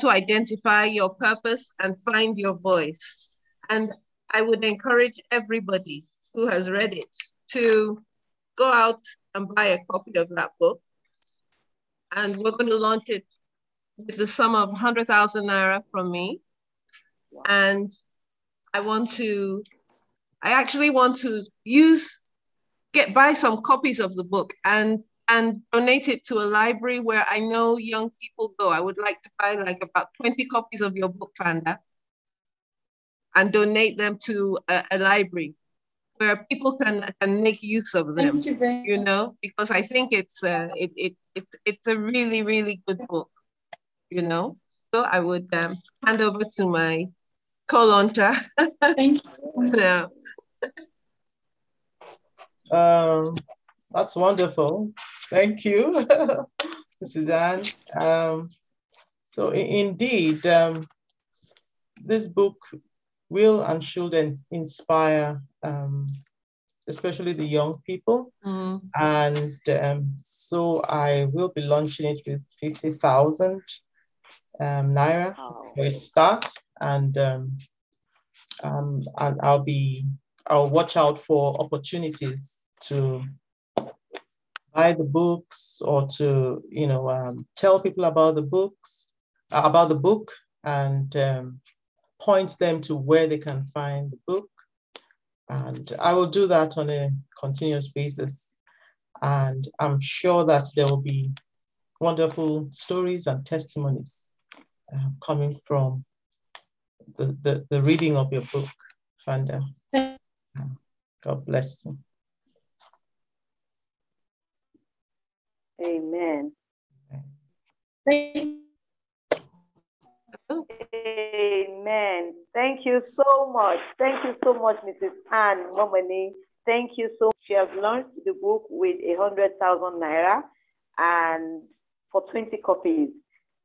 to 0.00 0.10
identify 0.10 0.84
your 0.84 1.10
purpose 1.10 1.72
and 1.80 1.98
find 2.02 2.36
your 2.36 2.54
voice. 2.54 3.36
And 3.70 3.92
I 4.30 4.42
would 4.42 4.64
encourage 4.64 5.20
everybody 5.30 6.04
who 6.34 6.46
has 6.48 6.70
read 6.70 6.94
it 6.94 7.14
to 7.52 8.02
go 8.56 8.72
out 8.72 9.00
and 9.34 9.54
buy 9.54 9.66
a 9.66 9.84
copy 9.90 10.16
of 10.16 10.28
that 10.30 10.52
book. 10.58 10.80
And 12.14 12.36
we're 12.36 12.52
going 12.52 12.70
to 12.70 12.76
launch 12.76 13.08
it 13.08 13.24
with 13.96 14.16
the 14.16 14.26
sum 14.26 14.54
of 14.54 14.70
100,000 14.70 15.48
Naira 15.48 15.82
from 15.90 16.10
me. 16.10 16.40
And 17.46 17.92
I 18.74 18.80
want 18.80 19.10
to, 19.12 19.62
I 20.42 20.52
actually 20.52 20.90
want 20.90 21.18
to 21.18 21.44
use, 21.64 22.20
get, 22.92 23.14
buy 23.14 23.32
some 23.32 23.62
copies 23.62 24.00
of 24.00 24.14
the 24.14 24.24
book 24.24 24.52
and 24.64 25.02
and 25.28 25.62
donate 25.72 26.08
it 26.08 26.24
to 26.26 26.34
a 26.34 26.46
library 26.46 27.00
where 27.00 27.24
I 27.28 27.40
know 27.40 27.76
young 27.76 28.10
people 28.20 28.54
go. 28.58 28.70
I 28.70 28.80
would 28.80 28.98
like 28.98 29.22
to 29.22 29.30
buy 29.38 29.54
like 29.54 29.82
about 29.82 30.08
20 30.20 30.46
copies 30.46 30.80
of 30.80 30.96
your 30.96 31.08
book, 31.08 31.32
Fanda, 31.36 31.78
and 33.34 33.52
donate 33.52 33.98
them 33.98 34.18
to 34.24 34.58
a, 34.68 34.84
a 34.90 34.98
library 34.98 35.54
where 36.16 36.46
people 36.50 36.76
can, 36.76 37.04
can 37.20 37.42
make 37.42 37.62
use 37.62 37.94
of 37.94 38.14
them, 38.14 38.42
Thank 38.42 38.46
you, 38.46 38.84
you 38.84 38.98
know, 38.98 39.34
because 39.42 39.70
I 39.70 39.82
think 39.82 40.12
it's, 40.12 40.44
uh, 40.44 40.68
it, 40.76 40.92
it, 40.96 41.16
it, 41.34 41.46
it's 41.64 41.86
a 41.86 41.98
really, 41.98 42.42
really 42.42 42.82
good 42.86 43.00
book, 43.08 43.30
you 44.10 44.22
know. 44.22 44.56
So 44.94 45.02
I 45.02 45.20
would 45.20 45.52
um, 45.54 45.74
hand 46.06 46.20
over 46.20 46.40
to 46.56 46.66
my 46.66 47.06
co-launcher. 47.66 48.32
Thank 48.82 49.22
you. 49.24 49.68
so. 49.74 50.12
Um, 52.70 53.36
that's 53.94 54.16
wonderful. 54.16 54.92
Thank 55.30 55.64
you, 55.64 56.06
Suzanne. 57.04 57.64
Um, 57.98 58.50
so 59.22 59.50
indeed, 59.50 60.44
um, 60.46 60.86
this 62.04 62.26
book 62.26 62.56
will 63.28 63.62
and 63.62 63.82
should 63.82 64.14
inspire 64.50 65.40
um, 65.62 66.12
especially 66.88 67.32
the 67.32 67.44
young 67.44 67.80
people. 67.86 68.32
Mm. 68.44 68.80
And 68.96 69.58
um, 69.68 70.16
so 70.20 70.80
I 70.80 71.28
will 71.32 71.48
be 71.48 71.62
launching 71.62 72.06
it 72.06 72.20
with 72.26 72.42
50,000 72.60 73.62
um, 74.60 74.94
Naira 74.94 75.34
for 75.36 75.84
a 75.84 75.90
start. 75.90 76.52
And, 76.80 77.16
um, 77.18 77.58
um, 78.62 79.04
and 79.18 79.40
I'll 79.42 79.64
be, 79.64 80.06
I'll 80.46 80.70
watch 80.70 80.96
out 80.96 81.24
for 81.24 81.60
opportunities 81.60 82.66
to 82.88 83.22
buy 84.74 84.92
the 84.92 85.04
books 85.04 85.80
or 85.84 86.06
to, 86.16 86.62
you 86.68 86.86
know, 86.86 87.10
um, 87.10 87.46
tell 87.56 87.80
people 87.80 88.04
about 88.04 88.34
the 88.34 88.42
books, 88.42 89.12
uh, 89.50 89.62
about 89.64 89.88
the 89.88 89.94
book 89.94 90.32
and 90.64 91.14
um, 91.16 91.60
point 92.20 92.56
them 92.58 92.80
to 92.82 92.94
where 92.94 93.26
they 93.26 93.38
can 93.38 93.68
find 93.74 94.10
the 94.10 94.18
book. 94.26 94.48
And 95.48 95.92
I 95.98 96.14
will 96.14 96.28
do 96.28 96.46
that 96.46 96.78
on 96.78 96.88
a 96.88 97.10
continuous 97.38 97.88
basis. 97.88 98.56
And 99.20 99.68
I'm 99.78 100.00
sure 100.00 100.44
that 100.46 100.68
there 100.74 100.86
will 100.86 101.02
be 101.02 101.32
wonderful 102.00 102.68
stories 102.72 103.26
and 103.26 103.44
testimonies 103.44 104.26
uh, 104.92 105.08
coming 105.20 105.56
from 105.64 106.04
the, 107.18 107.36
the, 107.42 107.66
the 107.70 107.82
reading 107.82 108.16
of 108.16 108.32
your 108.32 108.42
book, 108.52 108.68
Fanda. 109.24 109.62
God 111.22 111.46
bless 111.46 111.84
you. 111.84 111.98
Amen. 115.84 116.52
Amen. 120.94 122.34
Thank 122.54 122.84
you 122.84 123.02
so 123.04 123.50
much. 123.52 123.78
Thank 123.98 124.24
you 124.24 124.34
so 124.44 124.54
much, 124.54 124.76
Mrs. 124.84 125.12
Anne 125.32 125.64
Momani. 125.74 126.32
Thank 126.66 126.92
you 126.96 127.10
so 127.18 127.26
much. 127.26 127.36
She 127.46 127.54
has 127.54 127.68
launched 127.76 128.16
the 128.24 128.34
book 128.40 128.66
with 128.70 128.96
a 129.02 129.16
hundred 129.18 129.58
thousand 129.58 130.00
naira 130.00 130.42
and 130.98 131.62
for 132.10 132.22
20 132.30 132.56
copies. 132.58 133.08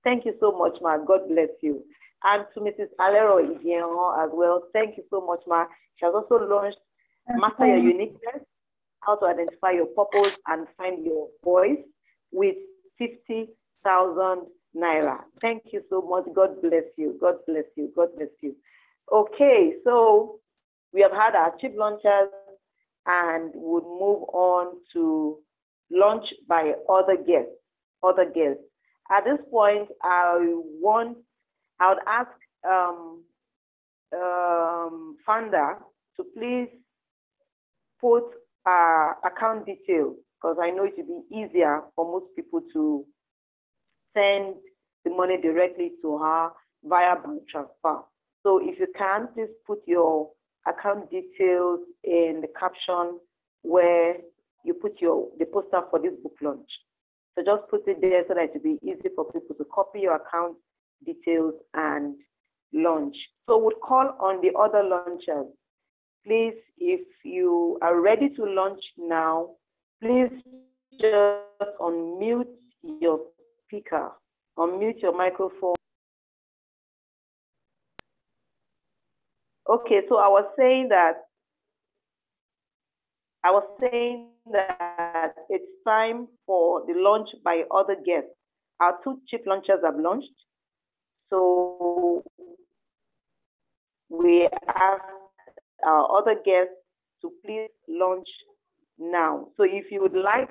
Thank 0.04 0.26
you 0.26 0.34
so 0.40 0.52
much, 0.58 0.74
Ma. 0.82 0.98
God 0.98 1.28
bless 1.28 1.50
you. 1.62 1.84
And 2.24 2.46
to 2.54 2.62
Mrs. 2.62 2.90
Alero 3.00 3.40
Igienho 3.44 4.24
as 4.24 4.32
well. 4.34 4.64
Thank 4.74 4.98
you 4.98 5.04
so 5.10 5.22
much, 5.22 5.42
Ma. 5.48 5.66
She 5.98 6.06
has 6.06 6.14
also 6.16 6.38
launched 6.48 6.80
Master 7.30 7.68
Your 7.68 7.78
Uniqueness, 7.78 8.44
How 9.02 9.18
to 9.18 9.26
Identify 9.26 9.72
Your 9.72 9.88
Purpose 9.88 10.38
and 10.48 10.68
Find 10.78 11.06
Your 11.06 11.28
Voice 11.44 11.84
with 12.32 12.56
50,000 12.98 14.48
naira. 14.76 15.18
Thank 15.42 15.64
you 15.72 15.82
so 15.90 16.02
much. 16.02 16.26
God 16.34 16.62
bless 16.62 16.84
you. 16.98 17.18
God 17.20 17.36
bless 17.48 17.66
you. 17.76 17.92
God 17.96 18.10
bless 18.16 18.30
you. 18.42 18.56
Okay, 19.12 19.74
so 19.84 20.40
we 20.94 21.02
have 21.02 21.12
had 21.12 21.36
our 21.36 21.54
chief 21.60 21.72
launchers 21.76 22.30
and 23.06 23.52
would 23.56 23.84
move 23.84 24.24
on 24.34 24.76
to 24.94 25.38
launch 25.92 26.26
by 26.48 26.74
other 26.90 27.16
guests. 27.16 27.52
Other 28.04 28.26
guests. 28.26 28.62
At 29.10 29.24
this 29.24 29.40
point, 29.50 29.88
I 30.04 30.38
want, 30.82 31.18
I 31.80 31.90
would 31.90 32.04
ask 32.06 32.30
um, 32.70 33.24
um, 34.14 35.18
Fanda 35.26 35.78
to 36.18 36.24
please 36.38 36.70
put 38.02 38.24
uh, 38.66 39.14
account 39.26 39.66
details 39.66 40.18
because 40.40 40.58
I 40.62 40.70
know 40.70 40.86
it 40.86 40.94
will 40.98 41.24
be 41.30 41.36
easier 41.36 41.82
for 41.96 42.06
most 42.06 42.36
people 42.36 42.62
to 42.74 43.06
send 44.16 44.56
the 45.04 45.12
money 45.12 45.38
directly 45.42 45.92
to 46.02 46.18
her 46.18 46.50
via 46.84 47.16
bank 47.16 47.44
transfer. 47.50 48.02
So 48.44 48.60
if 48.62 48.80
you 48.80 48.88
can, 48.98 49.28
please 49.34 49.50
put 49.66 49.80
your 49.86 50.30
account 50.68 51.10
details 51.10 51.80
in 52.04 52.42
the 52.42 52.48
caption 52.60 53.20
where 53.62 54.16
you 54.64 54.74
put 54.74 55.02
your 55.02 55.28
the 55.40 55.46
poster 55.46 55.82
for 55.90 56.00
this 56.00 56.14
book 56.22 56.36
launch. 56.42 56.70
So 57.36 57.44
just 57.44 57.70
put 57.70 57.88
it 57.88 58.02
there 58.02 58.24
so 58.28 58.34
that 58.34 58.46
it 58.46 58.52
will 58.56 58.76
be 58.76 58.80
easy 58.84 59.10
for 59.16 59.26
people 59.32 59.56
to 59.56 59.66
copy 59.74 60.02
your 60.02 60.16
account 60.16 60.58
details 61.06 61.54
and 61.74 62.16
launch. 62.74 63.16
So 63.48 63.58
we'll 63.58 63.78
call 63.78 64.16
on 64.20 64.42
the 64.42 64.58
other 64.58 64.84
launchers. 64.84 65.52
Please, 66.26 66.56
if 66.78 67.02
you 67.24 67.78
are 67.82 68.02
ready 68.02 68.30
to 68.30 68.44
launch 68.44 68.82
now, 68.98 69.52
please 70.02 70.32
just 71.00 71.78
unmute 71.80 72.48
your 72.84 73.20
speaker, 73.66 74.12
unmute 74.58 75.02
your 75.02 75.16
microphone. 75.16 75.76
Okay, 79.70 80.02
so 80.08 80.18
I 80.18 80.28
was 80.28 80.46
saying 80.58 80.90
that 80.90 81.24
I 83.44 83.52
was 83.52 83.64
saying 83.80 84.30
that 84.52 85.34
it's 85.50 85.66
time 85.86 86.28
for 86.46 86.84
the 86.86 86.94
launch 86.96 87.30
by 87.44 87.64
other 87.72 87.96
guests. 87.96 88.30
Our 88.80 88.98
two 89.04 89.20
chief 89.28 89.42
launchers 89.46 89.80
have 89.84 89.96
launched. 89.98 90.34
So 91.30 92.24
we 94.10 94.48
ask 94.68 95.04
our 95.86 96.18
other 96.18 96.36
guests 96.46 96.74
to 97.22 97.32
please 97.46 97.70
launch 97.88 98.28
now. 99.00 99.48
So 99.58 99.64
if 99.64 99.92
you 99.92 100.02
would 100.02 100.14
like 100.14 100.50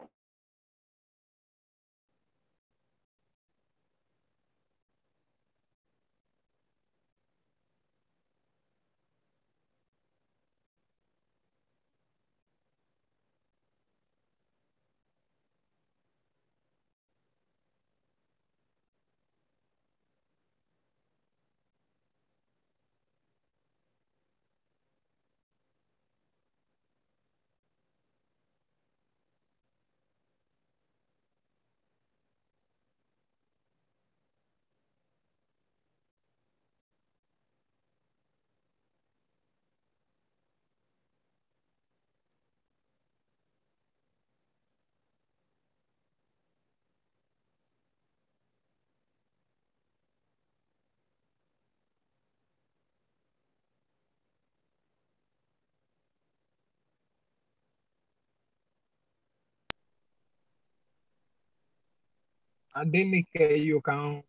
And 62.76 62.92
then 62.92 63.24
uh, 63.40 63.44
you 63.54 63.80
can 63.80 64.22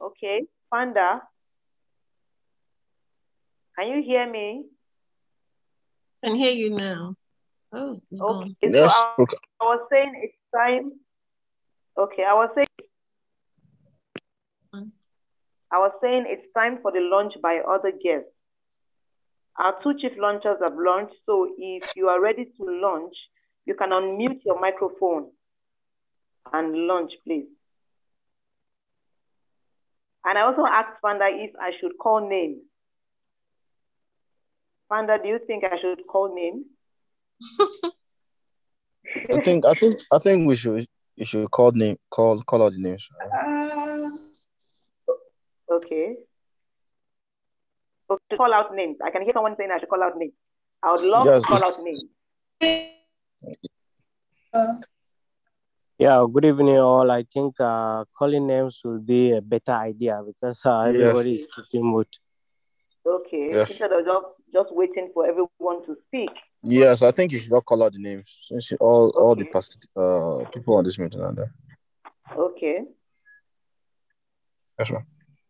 Okay, 0.00 0.42
Panda, 0.72 1.22
can 3.78 3.88
you 3.88 4.02
hear 4.02 4.28
me? 4.28 4.64
I 6.24 6.28
can 6.28 6.36
hear 6.36 6.52
you 6.52 6.70
now. 6.70 7.14
Oh, 7.72 8.00
Okay, 8.12 8.72
gone. 8.72 8.74
so 8.74 8.84
I, 8.84 9.14
okay. 9.20 9.36
I 9.60 9.64
was 9.64 9.86
saying 9.92 10.12
it's 10.24 10.34
time. 10.52 10.92
Okay, 11.96 12.24
I 12.24 12.34
was 12.34 12.50
saying 12.56 12.66
I 15.72 15.78
was 15.78 15.92
saying 16.02 16.24
it's 16.26 16.52
time 16.54 16.78
for 16.82 16.90
the 16.90 17.00
launch 17.00 17.34
by 17.42 17.58
other 17.58 17.92
guests. 17.92 18.30
Our 19.58 19.74
two 19.82 19.94
chief 19.98 20.12
launchers 20.18 20.58
have 20.62 20.74
launched, 20.76 21.14
so 21.26 21.48
if 21.58 21.84
you 21.94 22.08
are 22.08 22.20
ready 22.20 22.44
to 22.44 22.64
launch, 22.64 23.14
you 23.66 23.74
can 23.74 23.90
unmute 23.90 24.40
your 24.44 24.60
microphone 24.60 25.30
and 26.52 26.74
launch, 26.86 27.12
please. 27.24 27.46
And 30.24 30.38
I 30.38 30.42
also 30.42 30.64
asked 30.66 31.00
Fanda 31.02 31.28
if 31.30 31.50
I 31.60 31.72
should 31.80 31.92
call 32.00 32.28
names. 32.28 32.58
Fanda, 34.88 35.18
do 35.22 35.28
you 35.28 35.38
think 35.46 35.64
I 35.64 35.78
should 35.80 36.06
call 36.06 36.34
names? 36.34 36.66
I 39.32 39.40
think 39.42 39.64
I 39.64 39.74
think 39.74 39.96
I 40.12 40.18
think 40.18 40.46
we 40.46 40.54
should 40.54 40.86
you 41.16 41.24
should 41.24 41.50
call 41.50 41.72
name 41.72 41.96
call 42.10 42.42
call 42.42 42.62
out 42.62 42.72
the 42.72 42.78
names. 42.78 43.08
Uh, 43.20 43.68
Okay. 45.80 46.16
Okay, 48.10 48.36
call 48.36 48.52
out 48.52 48.74
names. 48.74 48.96
I 49.04 49.10
can 49.10 49.22
hear 49.22 49.32
someone 49.32 49.54
saying 49.56 49.70
I 49.72 49.78
should 49.78 49.88
call 49.88 50.02
out 50.02 50.16
names. 50.18 50.32
I 50.82 50.92
would 50.92 51.02
love 51.02 51.24
Yes, 51.24 51.42
to 51.42 51.48
call 51.48 51.64
out 51.64 51.82
names. 51.82 52.02
Yeah, 55.98 56.26
good 56.32 56.44
evening, 56.44 56.78
all. 56.78 57.10
I 57.10 57.24
think 57.32 57.54
uh, 57.60 58.04
calling 58.18 58.46
names 58.46 58.80
will 58.84 58.98
be 59.00 59.32
a 59.32 59.40
better 59.40 59.72
idea 59.72 60.22
because 60.26 60.60
uh, 60.64 60.84
Yes. 60.86 60.94
everybody 60.96 61.34
is 61.36 61.46
keeping 61.54 61.86
mood. 61.86 62.08
Okay. 63.06 63.50
Yes. 63.52 63.70
Instead 63.70 63.92
of 63.92 64.04
just, 64.04 64.26
just 64.52 64.74
waiting 64.74 65.10
for 65.14 65.26
everyone 65.26 65.84
to 65.86 65.96
speak. 66.06 66.30
Yes, 66.62 67.02
I 67.02 67.10
think 67.12 67.32
you 67.32 67.38
should 67.38 67.52
not 67.52 67.64
call 67.64 67.82
out 67.82 67.92
the 67.92 67.98
names 67.98 68.38
since 68.42 68.70
you- 68.70 68.76
all 68.80 69.10
all 69.16 69.34
the 69.34 69.46
past 69.46 69.88
uh 69.96 70.44
people 70.52 70.74
on 70.76 70.84
this 70.84 70.98
meeting 70.98 71.20
are 71.20 71.32
there. 71.32 71.52
Okay. 72.36 72.84
Yes, 74.78 74.90
ma'am. 74.90 75.06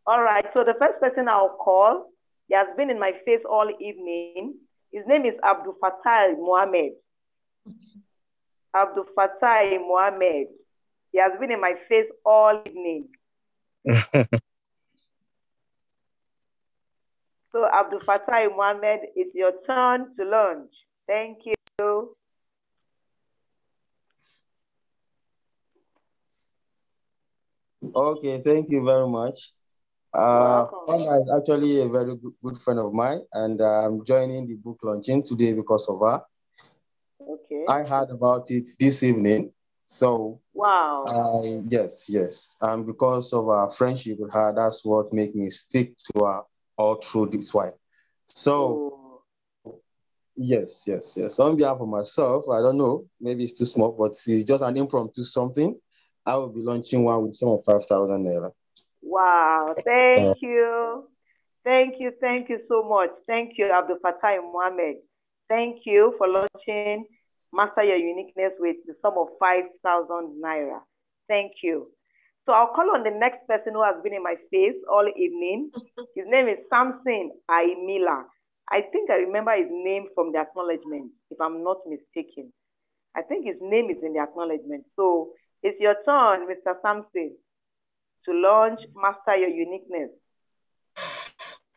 All 0.07 0.23
right. 0.23 0.45
So 0.57 0.65
the 0.65 0.75
first 0.79 1.01
person 1.01 1.29
I'll 1.29 1.57
call, 1.61 2.07
he 2.49 2.55
has 2.55 2.67
been 2.77 2.91
in 2.91 2.99
my 2.99 3.13
face 3.25 3.41
all 3.49 3.71
evening. 3.81 4.55
His 4.93 5.05
name 5.07 5.25
is 5.25 5.35
Abdul 5.45 5.77
Fattah 5.83 6.37
Mohammed. 6.39 6.93
Abdul 8.75 9.07
Fattah 9.17 9.79
Mohammed. 9.87 10.49
He 11.13 11.19
has 11.19 11.33
been 11.39 11.51
in 11.51 11.61
my 11.61 11.75
face 11.89 12.07
all 12.25 12.61
evening. 12.67 13.09
So 17.53 17.67
Abdul 17.67 18.01
Fattah 18.01 18.49
Mohammed, 18.57 19.01
it's 19.17 19.35
your 19.35 19.53
turn 19.67 20.15
to 20.17 20.25
launch. 20.25 20.71
Thank 21.07 21.39
you. 21.47 22.15
Okay, 27.95 28.41
thank 28.45 28.71
you 28.71 28.85
very 28.85 29.09
much. 29.09 29.53
Uh, 30.13 30.67
Fanda 30.87 31.21
is 31.23 31.31
actually 31.37 31.81
a 31.81 31.89
very 31.89 32.17
good, 32.17 32.33
good 32.43 32.59
friend 32.59 32.81
of 32.81 32.93
mine, 32.93 33.21
and 33.33 33.61
uh, 33.61 33.87
I'm 33.87 34.05
joining 34.05 34.47
the 34.47 34.57
book 34.57 34.79
launching 34.83 35.23
today 35.23 35.53
because 35.55 35.87
of 35.89 36.01
her. 36.01 36.23
Okay. 37.21 37.65
I 37.69 37.83
heard 37.85 38.11
about 38.11 38.51
it 38.51 38.69
this 38.79 39.03
evening, 39.03 39.53
so 39.87 40.41
Wow. 40.55 41.05
uh, 41.07 41.43
yes, 41.69 42.07
yes, 42.09 42.57
and 42.61 42.87
because 42.87 43.33
of 43.33 43.49
our 43.49 43.71
friendship 43.71 44.19
with 44.19 44.33
her, 44.33 44.53
that's 44.55 44.85
what 44.85 45.13
made 45.13 45.35
me 45.35 45.49
stick 45.51 45.95
to 46.13 46.25
her 46.25 46.43
all 46.77 46.97
through 46.97 47.27
this 47.31 47.55
while. 47.55 47.79
So 48.29 48.93
yes, 50.37 50.85
yes, 50.87 51.15
yes. 51.17 51.39
On 51.39 51.57
behalf 51.57 51.79
of 51.81 51.89
myself, 51.89 52.45
I 52.51 52.61
don't 52.61 52.79
know, 52.79 53.05
maybe 53.21 53.45
it's 53.45 53.53
too 53.59 53.65
small, 53.65 53.93
but 53.93 54.13
it's 54.27 54.27
just 54.27 54.63
an 54.63 54.77
impromptu 54.77 55.23
something. 55.23 55.79
I 56.27 56.37
will 56.37 56.49
be 56.51 56.61
launching 56.61 57.05
one 57.05 57.23
with 57.25 57.35
some 57.35 57.49
of 57.49 57.65
five 57.65 57.85
thousand 57.87 58.25
naira. 58.25 58.51
Wow. 59.03 59.75
Thank 59.85 60.39
you. 60.43 61.09
Thank 61.65 61.95
you. 61.99 62.13
Thank 62.21 62.49
you 62.49 62.61
so 62.69 62.83
much. 62.83 63.11
Thank 63.27 63.53
you, 63.59 63.71
Abdul 63.71 63.99
Fattah 64.05 64.41
Mohammed. 64.53 64.97
Thank 65.49 65.81
you 65.85 66.15
for 66.17 66.29
launching 66.29 67.07
Master 67.53 67.83
Your 67.83 67.97
Uniqueness 67.97 68.53
with 68.59 68.77
the 68.87 68.95
sum 69.03 69.15
of 69.19 69.29
5,000 69.39 70.41
Naira. 70.43 70.81
Thank 71.29 71.53
you. 71.63 71.89
So 72.47 72.53
I'll 72.53 72.75
call 72.75 72.95
on 72.95 73.05
the 73.05 73.11
next 73.11 73.47
person 73.47 73.75
who 73.75 73.83
has 73.83 73.97
been 74.03 74.15
in 74.15 74.23
my 74.23 74.35
space 74.47 74.77
all 74.91 75.07
evening. 75.07 75.71
His 76.17 76.25
name 76.27 76.49
is 76.49 76.59
Samson 76.71 77.33
Aimila. 77.51 78.25
I 78.71 78.83
think 78.93 79.11
I 79.11 79.15
remember 79.27 79.51
his 79.57 79.67
name 79.69 80.07
from 80.15 80.31
the 80.31 80.39
acknowledgement, 80.39 81.11
if 81.31 81.41
I'm 81.41 81.65
not 81.65 81.79
mistaken. 81.87 82.53
I 83.17 83.23
think 83.23 83.45
his 83.45 83.57
name 83.61 83.91
is 83.91 83.99
in 84.03 84.13
the 84.13 84.21
acknowledgement. 84.21 84.85
So 84.95 85.31
it's 85.63 85.81
your 85.81 85.97
turn, 86.07 86.47
Mr. 86.47 86.75
Samson, 86.81 87.35
to 88.27 88.33
launch 88.33 88.81
Master 88.95 89.37
Your 89.37 89.49
Uniqueness. 89.49 90.11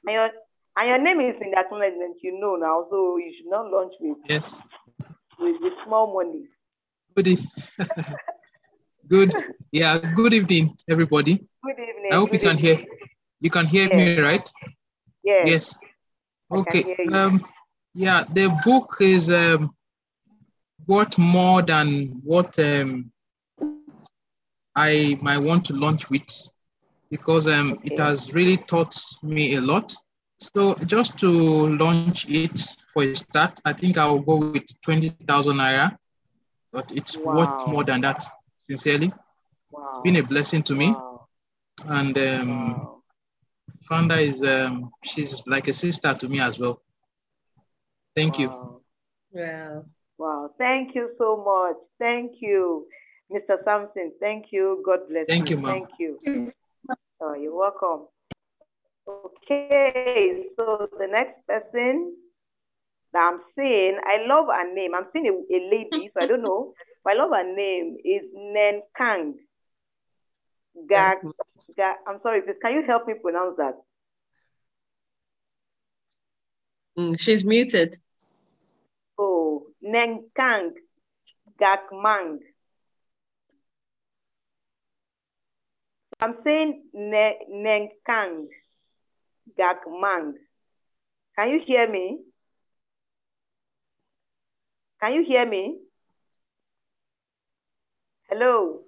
And 0.05 0.13
your, 0.13 0.29
and 0.75 0.89
your 0.89 1.01
name 1.01 1.19
is 1.21 1.35
in 1.41 1.51
the 1.51 1.57
acknowledgement, 1.59 2.17
you 2.21 2.39
know 2.39 2.55
now, 2.55 2.85
so 2.89 3.17
you 3.17 3.33
should 3.37 3.49
not 3.49 3.71
launch 3.71 3.93
with, 3.99 4.17
Yes. 4.27 4.59
with, 5.39 5.55
with 5.61 5.73
small 5.85 6.13
money. 6.13 6.45
Good. 7.15 7.37
good. 9.07 9.33
Yeah. 9.71 9.97
Good 10.15 10.33
evening, 10.33 10.77
everybody. 10.89 11.45
Good 11.63 11.79
evening. 11.79 12.09
I 12.11 12.15
hope 12.15 12.33
you 12.33 12.39
good 12.39 12.47
can 12.49 12.57
hear. 12.57 12.83
You 13.39 13.49
can 13.49 13.65
hear 13.67 13.87
me, 13.89 14.19
right? 14.19 14.49
Yes. 15.23 15.47
Yes. 15.47 15.77
Okay. 16.51 16.95
Um. 17.11 17.45
Yeah. 17.93 18.23
The 18.33 18.49
book 18.65 18.97
is 18.99 19.29
um. 19.29 19.75
What 20.85 21.17
more 21.17 21.61
than 21.61 22.21
what 22.25 22.57
um. 22.59 23.12
I 24.75 25.17
might 25.21 25.39
want 25.39 25.65
to 25.65 25.73
launch 25.73 26.09
with, 26.09 26.29
because 27.09 27.47
um 27.47 27.79
it 27.83 27.97
has 27.97 28.33
really 28.33 28.57
taught 28.57 28.95
me 29.23 29.55
a 29.55 29.61
lot. 29.61 29.93
So 30.39 30.75
just 30.85 31.17
to 31.19 31.29
launch 31.77 32.25
it 32.27 32.59
for 32.93 33.03
a 33.03 33.15
start, 33.15 33.59
I 33.65 33.73
think 33.73 33.97
I 33.97 34.07
will 34.09 34.21
go 34.21 34.35
with 34.39 34.65
twenty 34.81 35.09
thousand 35.09 35.57
naira, 35.57 35.97
but 36.71 36.91
it's 36.91 37.17
worth 37.17 37.65
more 37.65 37.83
than 37.83 38.01
that. 38.01 38.23
Sincerely, 38.67 39.11
Wow. 39.71 39.83
it's 39.87 39.97
been 39.97 40.15
a 40.17 40.23
blessing 40.23 40.63
to 40.63 40.75
me, 40.75 40.95
Wow. 40.95 41.27
and 41.85 42.17
um, 42.17 42.87
Fanda 43.87 44.17
is 44.17 44.43
um, 44.43 44.91
she's 45.03 45.43
like 45.47 45.67
a 45.67 45.73
sister 45.73 46.13
to 46.13 46.27
me 46.29 46.39
as 46.39 46.59
well. 46.59 46.81
Thank 48.15 48.39
you. 48.39 48.49
Wow. 48.49 48.81
Wow. 49.31 49.85
Wow. 50.17 50.49
Thank 50.57 50.95
you 50.95 51.09
so 51.17 51.37
much. 51.43 51.77
Thank 51.99 52.41
you, 52.41 52.87
Mr. 53.33 53.63
Samson. 53.65 54.11
Thank 54.19 54.45
you. 54.51 54.83
God 54.85 54.99
bless 55.09 55.25
Thank 55.27 55.49
you. 55.49 55.57
you, 55.57 55.61
ma'am. 55.61 55.71
Thank 55.71 55.89
you. 55.99 56.51
Oh, 57.19 57.33
you're 57.33 57.55
welcome. 57.55 58.07
Okay, 59.07 60.45
so 60.59 60.87
the 60.97 61.07
next 61.07 61.45
person 61.47 62.15
that 63.11 63.19
I'm 63.19 63.39
seeing, 63.55 63.97
I 64.05 64.25
love 64.27 64.47
her 64.47 64.73
name. 64.73 64.91
I'm 64.95 65.07
seeing 65.11 65.27
a, 65.27 65.31
a 65.31 65.59
lady, 65.69 66.09
so 66.13 66.21
I 66.21 66.25
don't 66.25 66.41
know, 66.41 66.73
but 67.03 67.13
I 67.13 67.15
love 67.17 67.31
her 67.31 67.55
name 67.55 67.97
is 68.03 68.23
Nen 68.33 68.81
Kang. 68.97 69.35
Ga, 70.89 71.15
Ga, 71.77 71.93
I'm 72.07 72.19
sorry, 72.23 72.41
please, 72.41 72.55
can 72.61 72.73
you 72.73 72.83
help 72.85 73.07
me 73.07 73.13
pronounce 73.21 73.57
that? 73.57 73.75
Mm, 76.97 77.19
she's 77.19 77.43
muted. 77.43 77.97
Oh, 79.17 79.67
Nen 79.81 80.29
Kang 80.35 80.73
Gakmang. 81.59 82.39
I'm 86.23 86.35
saying 86.45 86.83
Ne- 86.93 87.45
Nen 87.49 87.89
Kang 88.05 88.47
Gakmang. 89.59 90.39
Can 91.35 91.49
you 91.49 91.59
hear 91.67 91.91
me? 91.91 92.19
Can 95.01 95.15
you 95.15 95.25
hear 95.27 95.45
me? 95.45 95.79
Hello. 98.29 98.83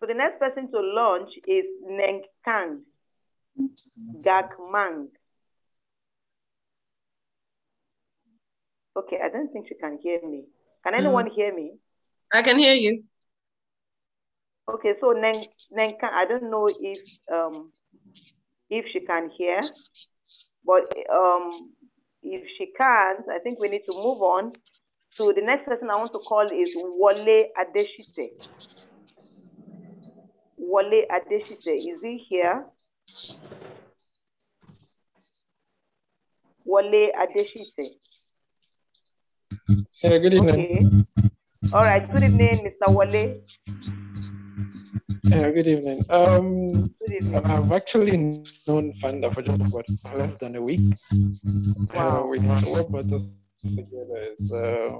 So 0.00 0.06
the 0.08 0.14
next 0.14 0.40
person 0.40 0.68
to 0.72 0.80
launch 0.80 1.30
is 1.46 1.64
Neng 1.86 2.22
Kang 2.44 2.82
Gakmang. 4.18 5.10
Okay, 8.96 9.18
I 9.24 9.28
don't 9.28 9.52
think 9.52 9.68
she 9.68 9.76
can 9.76 10.00
hear 10.02 10.18
me. 10.28 10.42
Can 10.82 10.94
hmm. 10.94 10.98
anyone 10.98 11.30
hear 11.30 11.54
me? 11.54 11.74
I 12.34 12.42
can 12.42 12.58
hear 12.58 12.74
you. 12.74 13.04
Okay, 14.72 14.94
so 15.00 15.12
Neng 15.12 15.44
I 16.02 16.24
don't 16.24 16.50
know 16.50 16.66
if 16.66 16.98
um 17.30 17.72
if 18.70 18.86
she 18.92 19.00
can 19.00 19.28
hear, 19.36 19.60
but 20.64 20.84
um 21.12 21.72
if 22.22 22.42
she 22.56 22.72
can't, 22.76 23.28
I 23.30 23.38
think 23.40 23.60
we 23.60 23.68
need 23.68 23.82
to 23.90 23.94
move 23.94 24.22
on. 24.22 24.52
So 25.10 25.30
the 25.32 25.42
next 25.42 25.66
person 25.66 25.90
I 25.90 25.96
want 25.96 26.12
to 26.12 26.20
call 26.20 26.46
is 26.46 26.74
Wale 26.74 27.44
Adeshite. 27.60 28.30
Wale 30.56 31.04
Adeshite, 31.10 31.76
is 31.76 32.00
he 32.02 32.24
here? 32.30 32.64
Wale 36.64 37.10
Adeshite. 37.20 37.90
Yeah, 40.02 40.18
good 40.18 40.32
evening. 40.32 40.54
Okay. 40.54 40.86
All 41.74 41.82
right. 41.82 42.10
Good 42.10 42.24
evening, 42.24 42.70
Mr. 42.80 42.94
Wale. 42.94 43.42
Yeah, 45.24 45.50
good 45.50 45.68
evening. 45.68 46.04
Um, 46.10 46.94
Good 47.00 47.12
evening. 47.12 47.44
I've 47.44 47.70
actually 47.72 48.16
known 48.16 48.92
Fanda 48.94 49.30
for 49.30 49.42
just 49.42 49.60
about 49.60 49.86
less 50.16 50.36
than 50.38 50.56
a 50.56 50.62
week. 50.62 50.80
Uh, 51.94 52.22
we 52.28 52.38
what 52.40 52.90
brought 52.90 53.12
us 53.12 53.22
together 53.62 54.34
is 54.38 54.52
uh, 54.52 54.98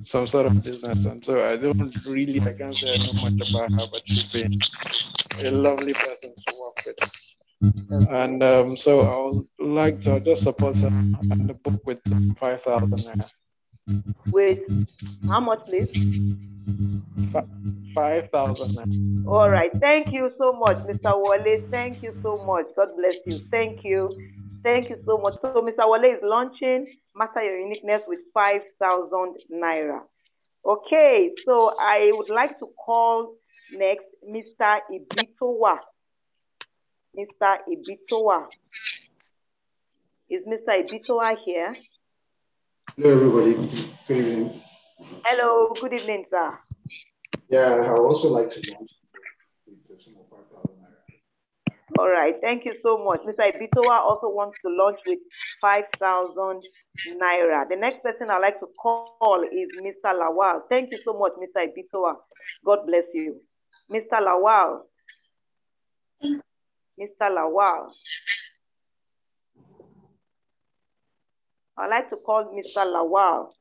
some 0.00 0.26
sort 0.26 0.46
of 0.46 0.62
business, 0.62 1.04
and 1.06 1.24
so 1.24 1.42
I 1.48 1.56
don't 1.56 1.94
really, 2.06 2.40
I 2.40 2.52
can't 2.52 2.74
say 2.74 2.92
I 2.92 2.96
know 2.98 3.12
much 3.22 3.50
about 3.50 3.72
her, 3.72 3.86
but 3.90 4.02
she's 4.04 4.32
been 4.32 4.60
a 5.46 5.50
lovely 5.50 5.94
person 5.94 6.34
to 6.36 6.54
work 6.60 6.78
with. 6.86 8.08
And 8.10 8.42
um, 8.42 8.76
so 8.76 9.00
I 9.00 9.34
would 9.34 9.46
like 9.58 10.00
to 10.02 10.20
just 10.20 10.42
support 10.42 10.76
her 10.78 10.88
and 10.88 11.48
the 11.48 11.54
book 11.54 11.80
with 11.86 12.00
five 12.36 12.60
thousand 12.60 12.90
naira. 12.92 13.32
Wait, 14.32 14.64
how 15.26 15.40
much, 15.40 15.64
please? 15.64 15.92
Five 17.94 18.30
thousand 18.30 18.76
naira. 18.76 19.26
All 19.26 19.50
right. 19.50 19.70
Thank 19.80 20.12
you 20.12 20.30
so 20.38 20.52
much, 20.52 20.76
Mr. 20.86 21.12
Wale. 21.16 21.62
Thank 21.70 22.02
you 22.02 22.14
so 22.22 22.36
much. 22.46 22.66
God 22.76 22.88
bless 22.96 23.16
you. 23.26 23.38
Thank 23.50 23.84
you. 23.84 24.10
Thank 24.62 24.90
you 24.90 24.98
so 25.06 25.18
much. 25.18 25.34
So 25.42 25.54
Mr. 25.60 25.88
Wale 25.88 26.04
is 26.04 26.20
launching 26.22 26.86
Master 27.16 27.42
Your 27.42 27.58
Uniqueness 27.58 28.02
with 28.06 28.20
5,000 28.34 29.36
Naira. 29.52 30.00
Okay, 30.64 31.30
so 31.44 31.74
I 31.78 32.10
would 32.12 32.30
like 32.30 32.58
to 32.58 32.66
call 32.84 33.34
next 33.72 34.04
Mr. 34.28 34.78
Ibitowa. 34.92 35.78
Mr. 37.16 37.56
Ibitowa. 37.70 38.46
Is 40.28 40.44
Mr. 40.46 40.84
Ibitowa 40.84 41.36
here? 41.44 41.74
Hello, 42.96 43.10
everybody. 43.10 43.54
Good 44.06 44.16
evening. 44.16 44.60
Hello, 45.08 45.72
good 45.80 45.94
evening, 45.94 46.24
sir. 46.30 46.50
Yeah, 47.48 47.82
I 47.86 47.90
would 47.92 48.00
also 48.00 48.28
like 48.28 48.50
to 48.50 48.72
launch 48.72 48.90
with 49.66 49.88
the 49.88 49.98
sum 49.98 50.14
of 50.20 50.28
5,000 50.28 50.76
naira. 50.76 51.98
All 51.98 52.10
right, 52.10 52.34
thank 52.42 52.66
you 52.66 52.74
so 52.82 52.98
much. 53.02 53.22
Mr. 53.22 53.50
Ibitowa 53.50 54.00
also 54.00 54.28
wants 54.28 54.58
to 54.60 54.68
launch 54.68 54.98
with 55.06 55.18
5,000 55.62 56.62
Naira. 57.20 57.68
The 57.68 57.76
next 57.76 58.02
person 58.02 58.30
I'd 58.30 58.40
like 58.40 58.60
to 58.60 58.66
call 58.80 59.44
is 59.50 59.80
Mr. 59.80 60.12
Lawal. 60.12 60.60
Thank 60.68 60.92
you 60.92 60.98
so 61.02 61.18
much, 61.18 61.32
Mr. 61.40 61.66
Ibitowa. 61.66 62.16
God 62.64 62.86
bless 62.86 63.04
you. 63.14 63.40
Mr. 63.90 64.20
Lawal. 64.20 64.82
Mr. 66.22 67.30
Lawal. 67.30 67.92
I'd 71.78 71.88
like 71.88 72.10
to 72.10 72.16
call 72.16 72.44
Mr. 72.54 72.84
Lawal. 72.84 73.52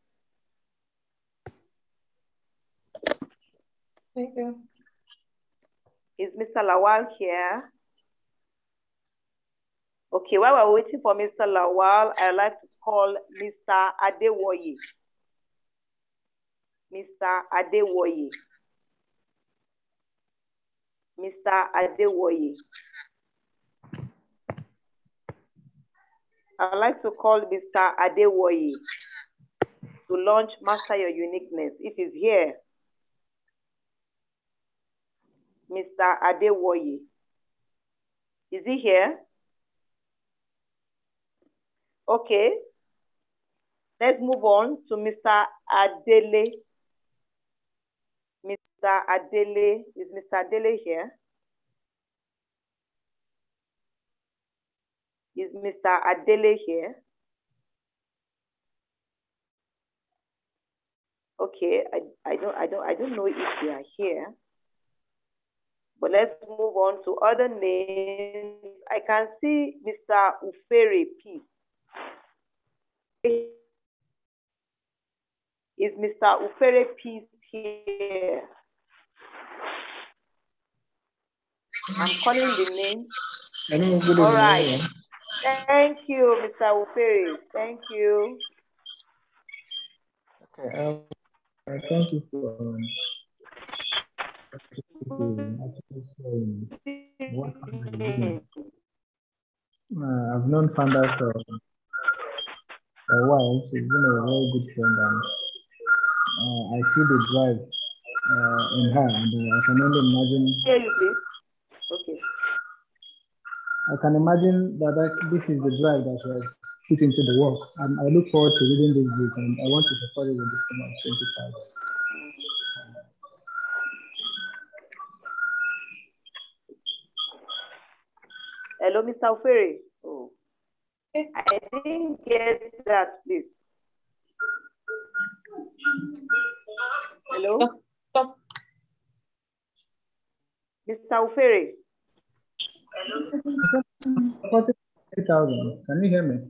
Thank 4.18 4.34
you. 4.36 4.58
Is 6.18 6.32
Mr. 6.34 6.64
Lawal 6.64 7.06
here? 7.20 7.72
Okay, 10.12 10.40
while 10.40 10.56
we're 10.56 10.82
waiting 10.82 11.02
for 11.04 11.14
Mr. 11.14 11.46
Lawal, 11.46 12.14
I'd 12.18 12.32
like 12.32 12.60
to 12.60 12.68
call 12.84 13.16
Mr. 13.40 13.90
Adewoye. 14.02 14.76
Mr. 16.92 17.42
Adewoye. 17.54 18.30
Mr. 21.20 21.66
Adewoye. 21.76 22.56
I'd 26.60 26.78
like 26.80 27.04
to 27.04 27.12
call 27.12 27.42
Mr. 27.42 27.92
Adewoye 28.00 28.72
to 30.08 30.16
launch 30.16 30.50
Master 30.64 30.96
Your 30.96 31.10
Uniqueness. 31.10 31.74
If 31.80 31.94
he's 31.98 32.20
here, 32.20 32.56
Mr. 35.72 36.16
Adewoye. 36.24 37.00
Is 38.52 38.64
he 38.66 38.80
here? 38.80 39.18
Okay. 42.08 42.52
Let's 44.00 44.20
move 44.22 44.44
on 44.44 44.78
to 44.90 44.96
Mr. 44.96 45.46
Adele. 45.72 46.46
Mr. 48.46 49.02
Adele, 49.10 49.84
is 49.96 50.08
Mr. 50.14 50.46
Adele 50.46 50.78
here? 50.84 51.12
Is 55.36 55.52
Mr. 55.54 56.00
Adele 56.12 56.58
here? 56.66 56.96
Okay, 61.40 61.84
I, 61.94 62.32
I 62.32 62.36
don't 62.36 62.56
I 62.56 62.66
don't 62.68 62.84
I 62.84 62.94
don't 62.96 63.16
know 63.16 63.28
if 63.28 63.36
they 63.62 63.70
are 63.70 63.84
here. 63.96 64.34
But 66.00 66.12
let's 66.12 66.34
move 66.48 66.76
on 66.76 67.04
to 67.06 67.18
other 67.18 67.48
names. 67.48 68.64
I 68.90 69.00
can 69.06 69.28
see 69.42 69.78
Mr. 69.86 70.32
Ufere 70.44 71.06
P. 71.22 71.42
Is 75.80 75.94
Mr. 76.00 76.48
Ufere 76.48 76.86
P 77.02 77.22
here? 77.52 78.42
I'm 81.98 82.10
calling 82.24 82.42
the 82.42 82.72
name. 82.76 83.06
Hello, 83.70 84.00
good 84.00 84.20
All 84.20 84.34
Thank 85.44 85.98
you, 86.08 86.42
Mr. 86.44 86.86
Ufere. 86.86 87.36
Thank 87.54 87.80
you. 87.92 88.38
Okay, 90.60 90.78
um, 90.80 91.02
thank 91.90 92.14
you 92.14 92.24
for 92.32 92.58
um, 92.60 92.78
uh, 95.08 95.24
I've 100.36 100.48
known 100.48 100.68
Fanda 100.76 101.02
for 101.18 101.32
a 101.32 103.28
while. 103.28 103.64
She's 103.72 103.88
been 103.88 104.04
a 104.04 104.14
very 104.20 104.52
good 104.52 104.68
friend, 104.76 104.96
and 105.08 105.18
uh, 106.44 106.64
I 106.76 106.80
see 106.92 107.04
the 107.08 107.20
drive 107.32 107.60
uh, 107.64 108.64
in 108.80 108.86
her, 108.92 109.08
and 109.08 109.32
uh, 109.32 109.56
I 109.56 109.60
can 109.64 109.80
only 109.80 110.00
imagine. 110.12 110.44
Here 110.66 110.76
you 110.76 110.92
please. 110.92 111.20
Okay. 111.88 112.20
I 113.94 113.96
can 114.02 114.16
imagine 114.16 114.78
that, 114.80 114.92
that 114.92 115.12
this 115.32 115.44
is 115.48 115.56
the 115.64 115.72
drive 115.80 116.04
that 116.04 116.20
was 116.20 116.44
put 116.90 117.00
into 117.00 117.24
the 117.24 117.40
work. 117.40 117.60
and 117.78 118.00
I 118.02 118.12
look 118.12 118.28
forward 118.28 118.52
to 118.60 118.64
reading 118.66 118.92
this 118.92 119.08
book, 119.08 119.34
and 119.40 119.56
I 119.56 119.68
want 119.72 119.88
to 119.88 119.96
support 120.04 120.28
it 120.28 120.36
with 120.36 120.52
this 120.52 120.64
25. 121.48 121.78
Hello, 128.88 129.04
Mr. 129.04 129.36
Ufere. 129.36 129.80
Oh. 130.06 130.32
Eh. 131.14 131.26
I 131.36 131.44
didn't 131.84 132.24
get 132.24 132.72
that, 132.86 133.20
please. 133.28 133.44
Hello? 137.32 137.60
Stop. 138.12 138.40
Mr. 140.88 141.28
Ufere. 141.28 141.74
Forty 144.50 144.72
thousand. 145.28 145.84
Can 145.86 146.04
you 146.04 146.10
hear 146.10 146.24
me? 146.24 146.48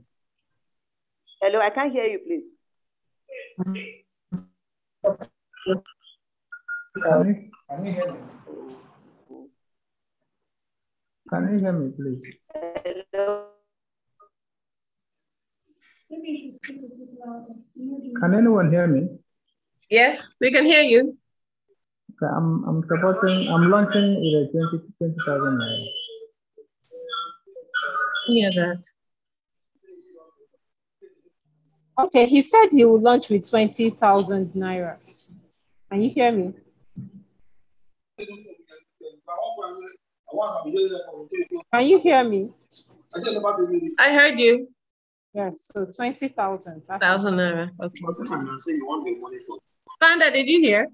Hello, 1.42 1.58
I 1.58 1.70
can't 1.70 1.90
hear 1.90 2.04
you, 2.04 2.20
please. 2.20 2.44
Can 3.64 3.74
you, 7.26 7.50
can 7.68 7.84
you 7.84 7.92
hear 7.92 8.12
me? 8.12 8.37
Can 11.28 11.52
you 11.52 11.58
hear 11.58 11.72
me, 11.72 11.92
please? 11.96 12.22
Hello. 12.84 13.48
Can 18.20 18.34
anyone 18.34 18.70
hear 18.70 18.86
me? 18.86 19.08
Yes, 19.90 20.36
we 20.40 20.50
can 20.50 20.64
hear 20.64 20.82
you. 20.82 21.18
Okay, 22.10 22.32
I'm 22.34 22.64
I'm 22.64 22.82
supporting. 22.88 23.48
I'm 23.48 23.70
launching 23.70 24.16
with 24.16 24.48
a 24.48 24.52
20 24.52 24.86
20,000 24.98 25.58
naira. 25.58 25.86
Hear 28.26 28.50
that. 28.50 28.82
Okay, 31.98 32.26
he 32.26 32.42
said 32.42 32.68
he 32.70 32.84
will 32.84 33.00
launch 33.00 33.28
with 33.28 33.48
20,000 33.50 34.52
naira. 34.54 34.96
Can 35.90 36.00
you 36.02 36.10
hear 36.10 36.32
me? 36.32 36.54
Can 41.72 41.86
you 41.86 41.98
hear 41.98 42.24
me? 42.24 42.52
I 43.98 44.12
heard 44.14 44.38
you. 44.38 44.68
Yes, 45.32 45.70
so 45.72 45.86
20,000. 45.86 46.82
Thousand 47.00 47.34
naira. 47.34 47.70
Okay. 47.80 48.04
Fanda, 50.00 50.30
did 50.30 50.46
you 50.46 50.60
hear? 50.60 50.86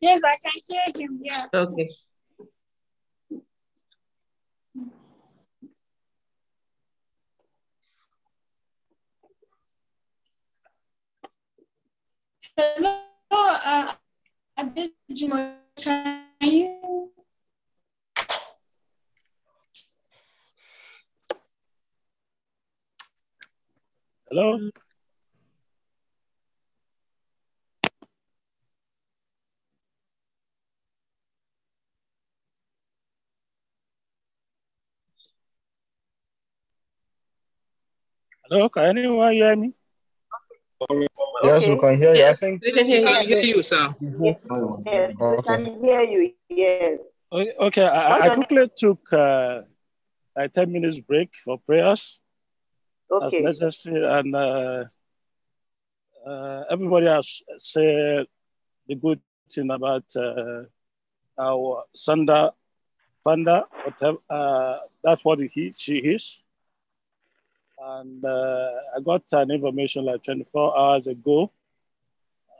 Yes, 0.00 0.22
I 0.24 0.36
can 0.42 0.52
hear 0.66 1.06
him. 1.06 1.20
Yeah. 1.22 1.46
Okay. 1.54 1.88
Hello, 12.58 12.90
uh, 13.30 13.94
Adejimo, 14.58 15.54
can 15.76 16.26
you? 16.42 17.12
Hello? 24.28 24.58
Hello, 38.50 38.68
can 38.68 38.98
anyone 38.98 39.32
hear 39.32 39.54
me? 39.54 39.77
Yes, 41.42 41.66
we 41.66 41.78
can 41.78 41.98
hear 41.98 42.14
you. 42.14 42.24
I 42.24 42.32
think. 42.32 42.62
We 42.62 42.72
can 42.72 42.86
hear 42.86 42.98
you. 42.98 43.04
can 43.04 43.24
hear 43.24 43.42
you, 43.42 43.62
sir. 43.62 43.94
Yes, 44.00 44.46
yes, 44.50 45.14
we 45.18 45.24
Okay. 45.26 45.42
can 45.44 45.82
hear 45.82 46.02
you. 46.02 46.32
Yes. 46.48 46.98
Okay, 47.32 47.84
I, 47.84 48.10
What's 48.10 48.24
I 48.24 48.34
quickly 48.34 48.70
took 48.76 49.12
uh, 49.12 49.62
a 50.36 50.48
10 50.48 50.72
minutes 50.72 51.00
break 51.00 51.30
for 51.44 51.58
prayers 51.58 52.20
okay. 53.10 53.44
as 53.44 53.60
necessary, 53.60 54.04
and 54.04 54.34
uh, 54.34 54.84
uh, 56.26 56.64
everybody 56.70 57.06
has 57.06 57.42
said 57.58 58.26
the 58.86 58.94
good 58.94 59.20
thing 59.50 59.70
about 59.70 60.04
uh, 60.16 60.62
our 61.38 61.84
Sanda, 61.96 62.52
Fanda, 63.22 63.66
whatever, 63.84 64.18
uh, 64.30 64.78
that's 65.04 65.24
what 65.24 65.38
he, 65.40 65.72
she 65.76 65.98
is. 65.98 66.42
And 67.80 68.24
uh, 68.24 68.70
I 68.96 69.00
got 69.04 69.22
an 69.32 69.50
information 69.50 70.04
like 70.04 70.22
24 70.24 70.78
hours 70.78 71.06
ago, 71.06 71.50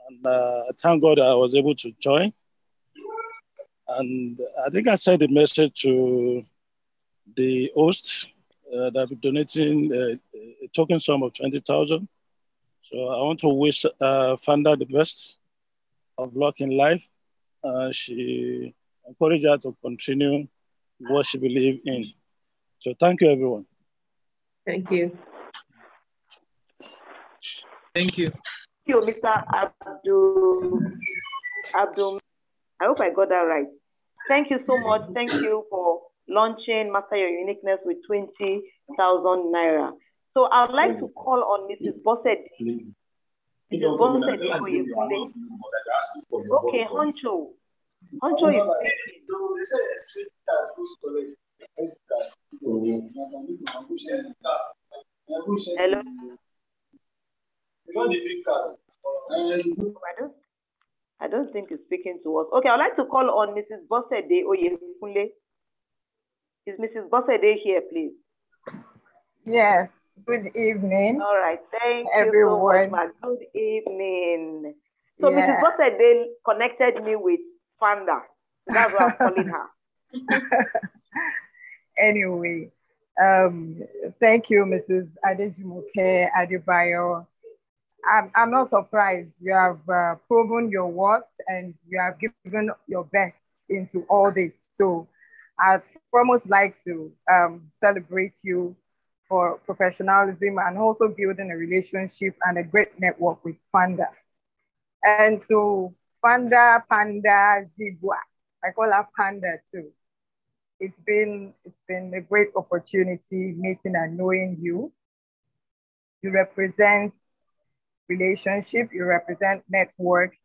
and 0.07 0.25
uh, 0.25 0.63
thank 0.81 1.01
God 1.01 1.19
I 1.19 1.33
was 1.33 1.55
able 1.55 1.75
to 1.75 1.91
join. 1.99 2.33
And 3.87 4.39
I 4.65 4.69
think 4.69 4.87
I 4.87 4.95
sent 4.95 5.21
a 5.23 5.27
message 5.27 5.81
to 5.81 6.43
the 7.35 7.71
host 7.75 8.29
uh, 8.73 8.89
that 8.91 9.09
be 9.09 9.15
donating 9.15 9.91
uh, 9.91 10.37
a 10.63 10.67
token 10.75 10.99
sum 10.99 11.23
of 11.23 11.33
20,000. 11.33 12.07
So 12.83 12.97
I 13.07 13.21
want 13.23 13.39
to 13.41 13.49
wish 13.49 13.85
uh, 13.99 14.35
Fanda 14.37 14.75
the 14.75 14.85
best 14.85 15.39
of 16.17 16.35
luck 16.35 16.55
in 16.59 16.77
life. 16.77 17.03
Uh, 17.63 17.91
she 17.91 18.73
encouraged 19.07 19.45
her 19.45 19.57
to 19.57 19.75
continue 19.83 20.47
what 20.99 21.25
she 21.25 21.37
believes 21.39 21.81
in. 21.85 22.05
So 22.79 22.93
thank 22.99 23.21
you, 23.21 23.29
everyone. 23.29 23.65
Thank 24.69 24.91
you. 24.91 25.17
Thank 27.95 28.17
you. 28.19 28.29
Thank 28.29 28.85
you, 28.85 29.01
Mr. 29.01 29.43
Abdul. 29.51 30.79
Abdul. 31.75 32.19
I 32.79 32.85
hope 32.85 32.99
I 32.99 33.09
got 33.09 33.29
that 33.29 33.49
right. 33.49 33.65
Thank 34.27 34.51
you 34.51 34.59
so 34.69 34.79
much. 34.81 35.09
Thank 35.15 35.33
you 35.33 35.65
for 35.71 36.01
launching 36.27 36.91
Master 36.91 37.15
Your 37.15 37.29
Uniqueness 37.29 37.79
with 37.83 37.97
20,000 38.05 38.61
Naira. 39.51 39.91
So 40.35 40.45
I'd 40.45 40.69
like 40.69 40.99
to 40.99 41.07
call 41.07 41.43
on 41.43 41.67
Mrs. 41.67 42.03
Bossett. 42.03 42.45
Mrs. 42.61 43.97
Bossett. 43.97 44.39
Okay, 46.67 46.85
Honcho. 46.85 47.53
Honcho 48.21 48.49
is 48.53 49.73
Hello. 55.77 56.01
I 60.01 60.13
don't, 60.17 60.33
I 61.19 61.27
don't 61.27 61.51
think 61.51 61.69
he's 61.69 61.79
speaking 61.85 62.19
to 62.23 62.37
us. 62.37 62.47
Okay, 62.53 62.69
I'd 62.69 62.77
like 62.77 62.95
to 62.97 63.05
call 63.05 63.29
on 63.29 63.55
Mrs. 63.55 63.87
Bossede 63.89 64.43
Oyekunle. 64.45 65.31
Is 66.65 66.79
Mrs. 66.79 67.09
Bossede 67.09 67.55
here, 67.63 67.81
please? 67.89 68.13
Yes. 69.45 69.89
Good 70.25 70.55
evening. 70.55 71.21
All 71.21 71.35
right. 71.35 71.59
Thank 71.71 72.07
everyone. 72.13 72.75
you 72.75 72.83
so 72.85 72.89
much. 72.89 73.09
Good 73.21 73.59
evening. 73.59 74.75
So 75.19 75.29
Yeah. 75.29 75.47
Mrs. 75.47 75.61
Bossede 75.63 76.25
connected 76.45 77.03
me 77.03 77.15
with 77.15 77.39
Fanda. 77.79 78.21
That's 78.67 78.93
what 78.93 79.01
I'm 79.01 79.17
calling 79.17 79.47
her. 79.47 79.69
anyway, 81.99 82.71
um, 83.21 83.81
thank 84.19 84.49
you, 84.49 84.65
Mrs. 84.65 85.09
Adejumoke 85.25 86.29
Adebayo. 86.37 87.25
I'm, 88.09 88.31
I'm 88.35 88.51
not 88.51 88.69
surprised. 88.69 89.35
You 89.41 89.53
have 89.53 89.79
uh, 89.89 90.15
proven 90.27 90.69
your 90.71 90.87
worth 90.87 91.23
and 91.47 91.73
you 91.87 91.99
have 91.99 92.19
given 92.19 92.55
your 92.69 92.85
best 92.89 93.17
into 93.51 93.87
all 93.91 94.15
this. 94.31 94.55
So 94.71 95.07
I'd 95.59 95.81
almost 96.13 96.47
like 96.49 96.75
to 96.85 97.11
um, 97.31 97.69
celebrate 97.79 98.37
you 98.43 98.75
for 99.27 99.57
professionalism 99.65 100.57
and 100.59 100.77
also 100.77 101.07
building 101.09 101.51
a 101.51 101.57
relationship 101.57 102.35
and 102.45 102.57
a 102.57 102.63
great 102.63 102.99
network 102.99 103.43
with 103.45 103.55
Fanda. 103.71 104.09
And 105.03 105.41
so 105.43 105.93
Fanda, 106.21 106.83
Panda, 106.89 107.65
Zigwai, 107.77 108.17
I 108.63 108.71
call 108.71 108.91
her 108.91 109.07
Panda 109.17 109.59
too 109.71 109.91
it's 110.79 110.99
been 111.01 111.53
it's 111.65 111.79
been 111.87 112.13
a 112.15 112.21
great 112.21 112.49
opportunity 112.55 113.53
meeting 113.57 113.95
and 113.95 114.17
knowing 114.17 114.57
you. 114.59 114.91
You 116.21 116.31
represent 116.31 117.13
relationship, 118.07 118.89
you 118.91 119.05
represent 119.05 119.63
network, 119.69 120.35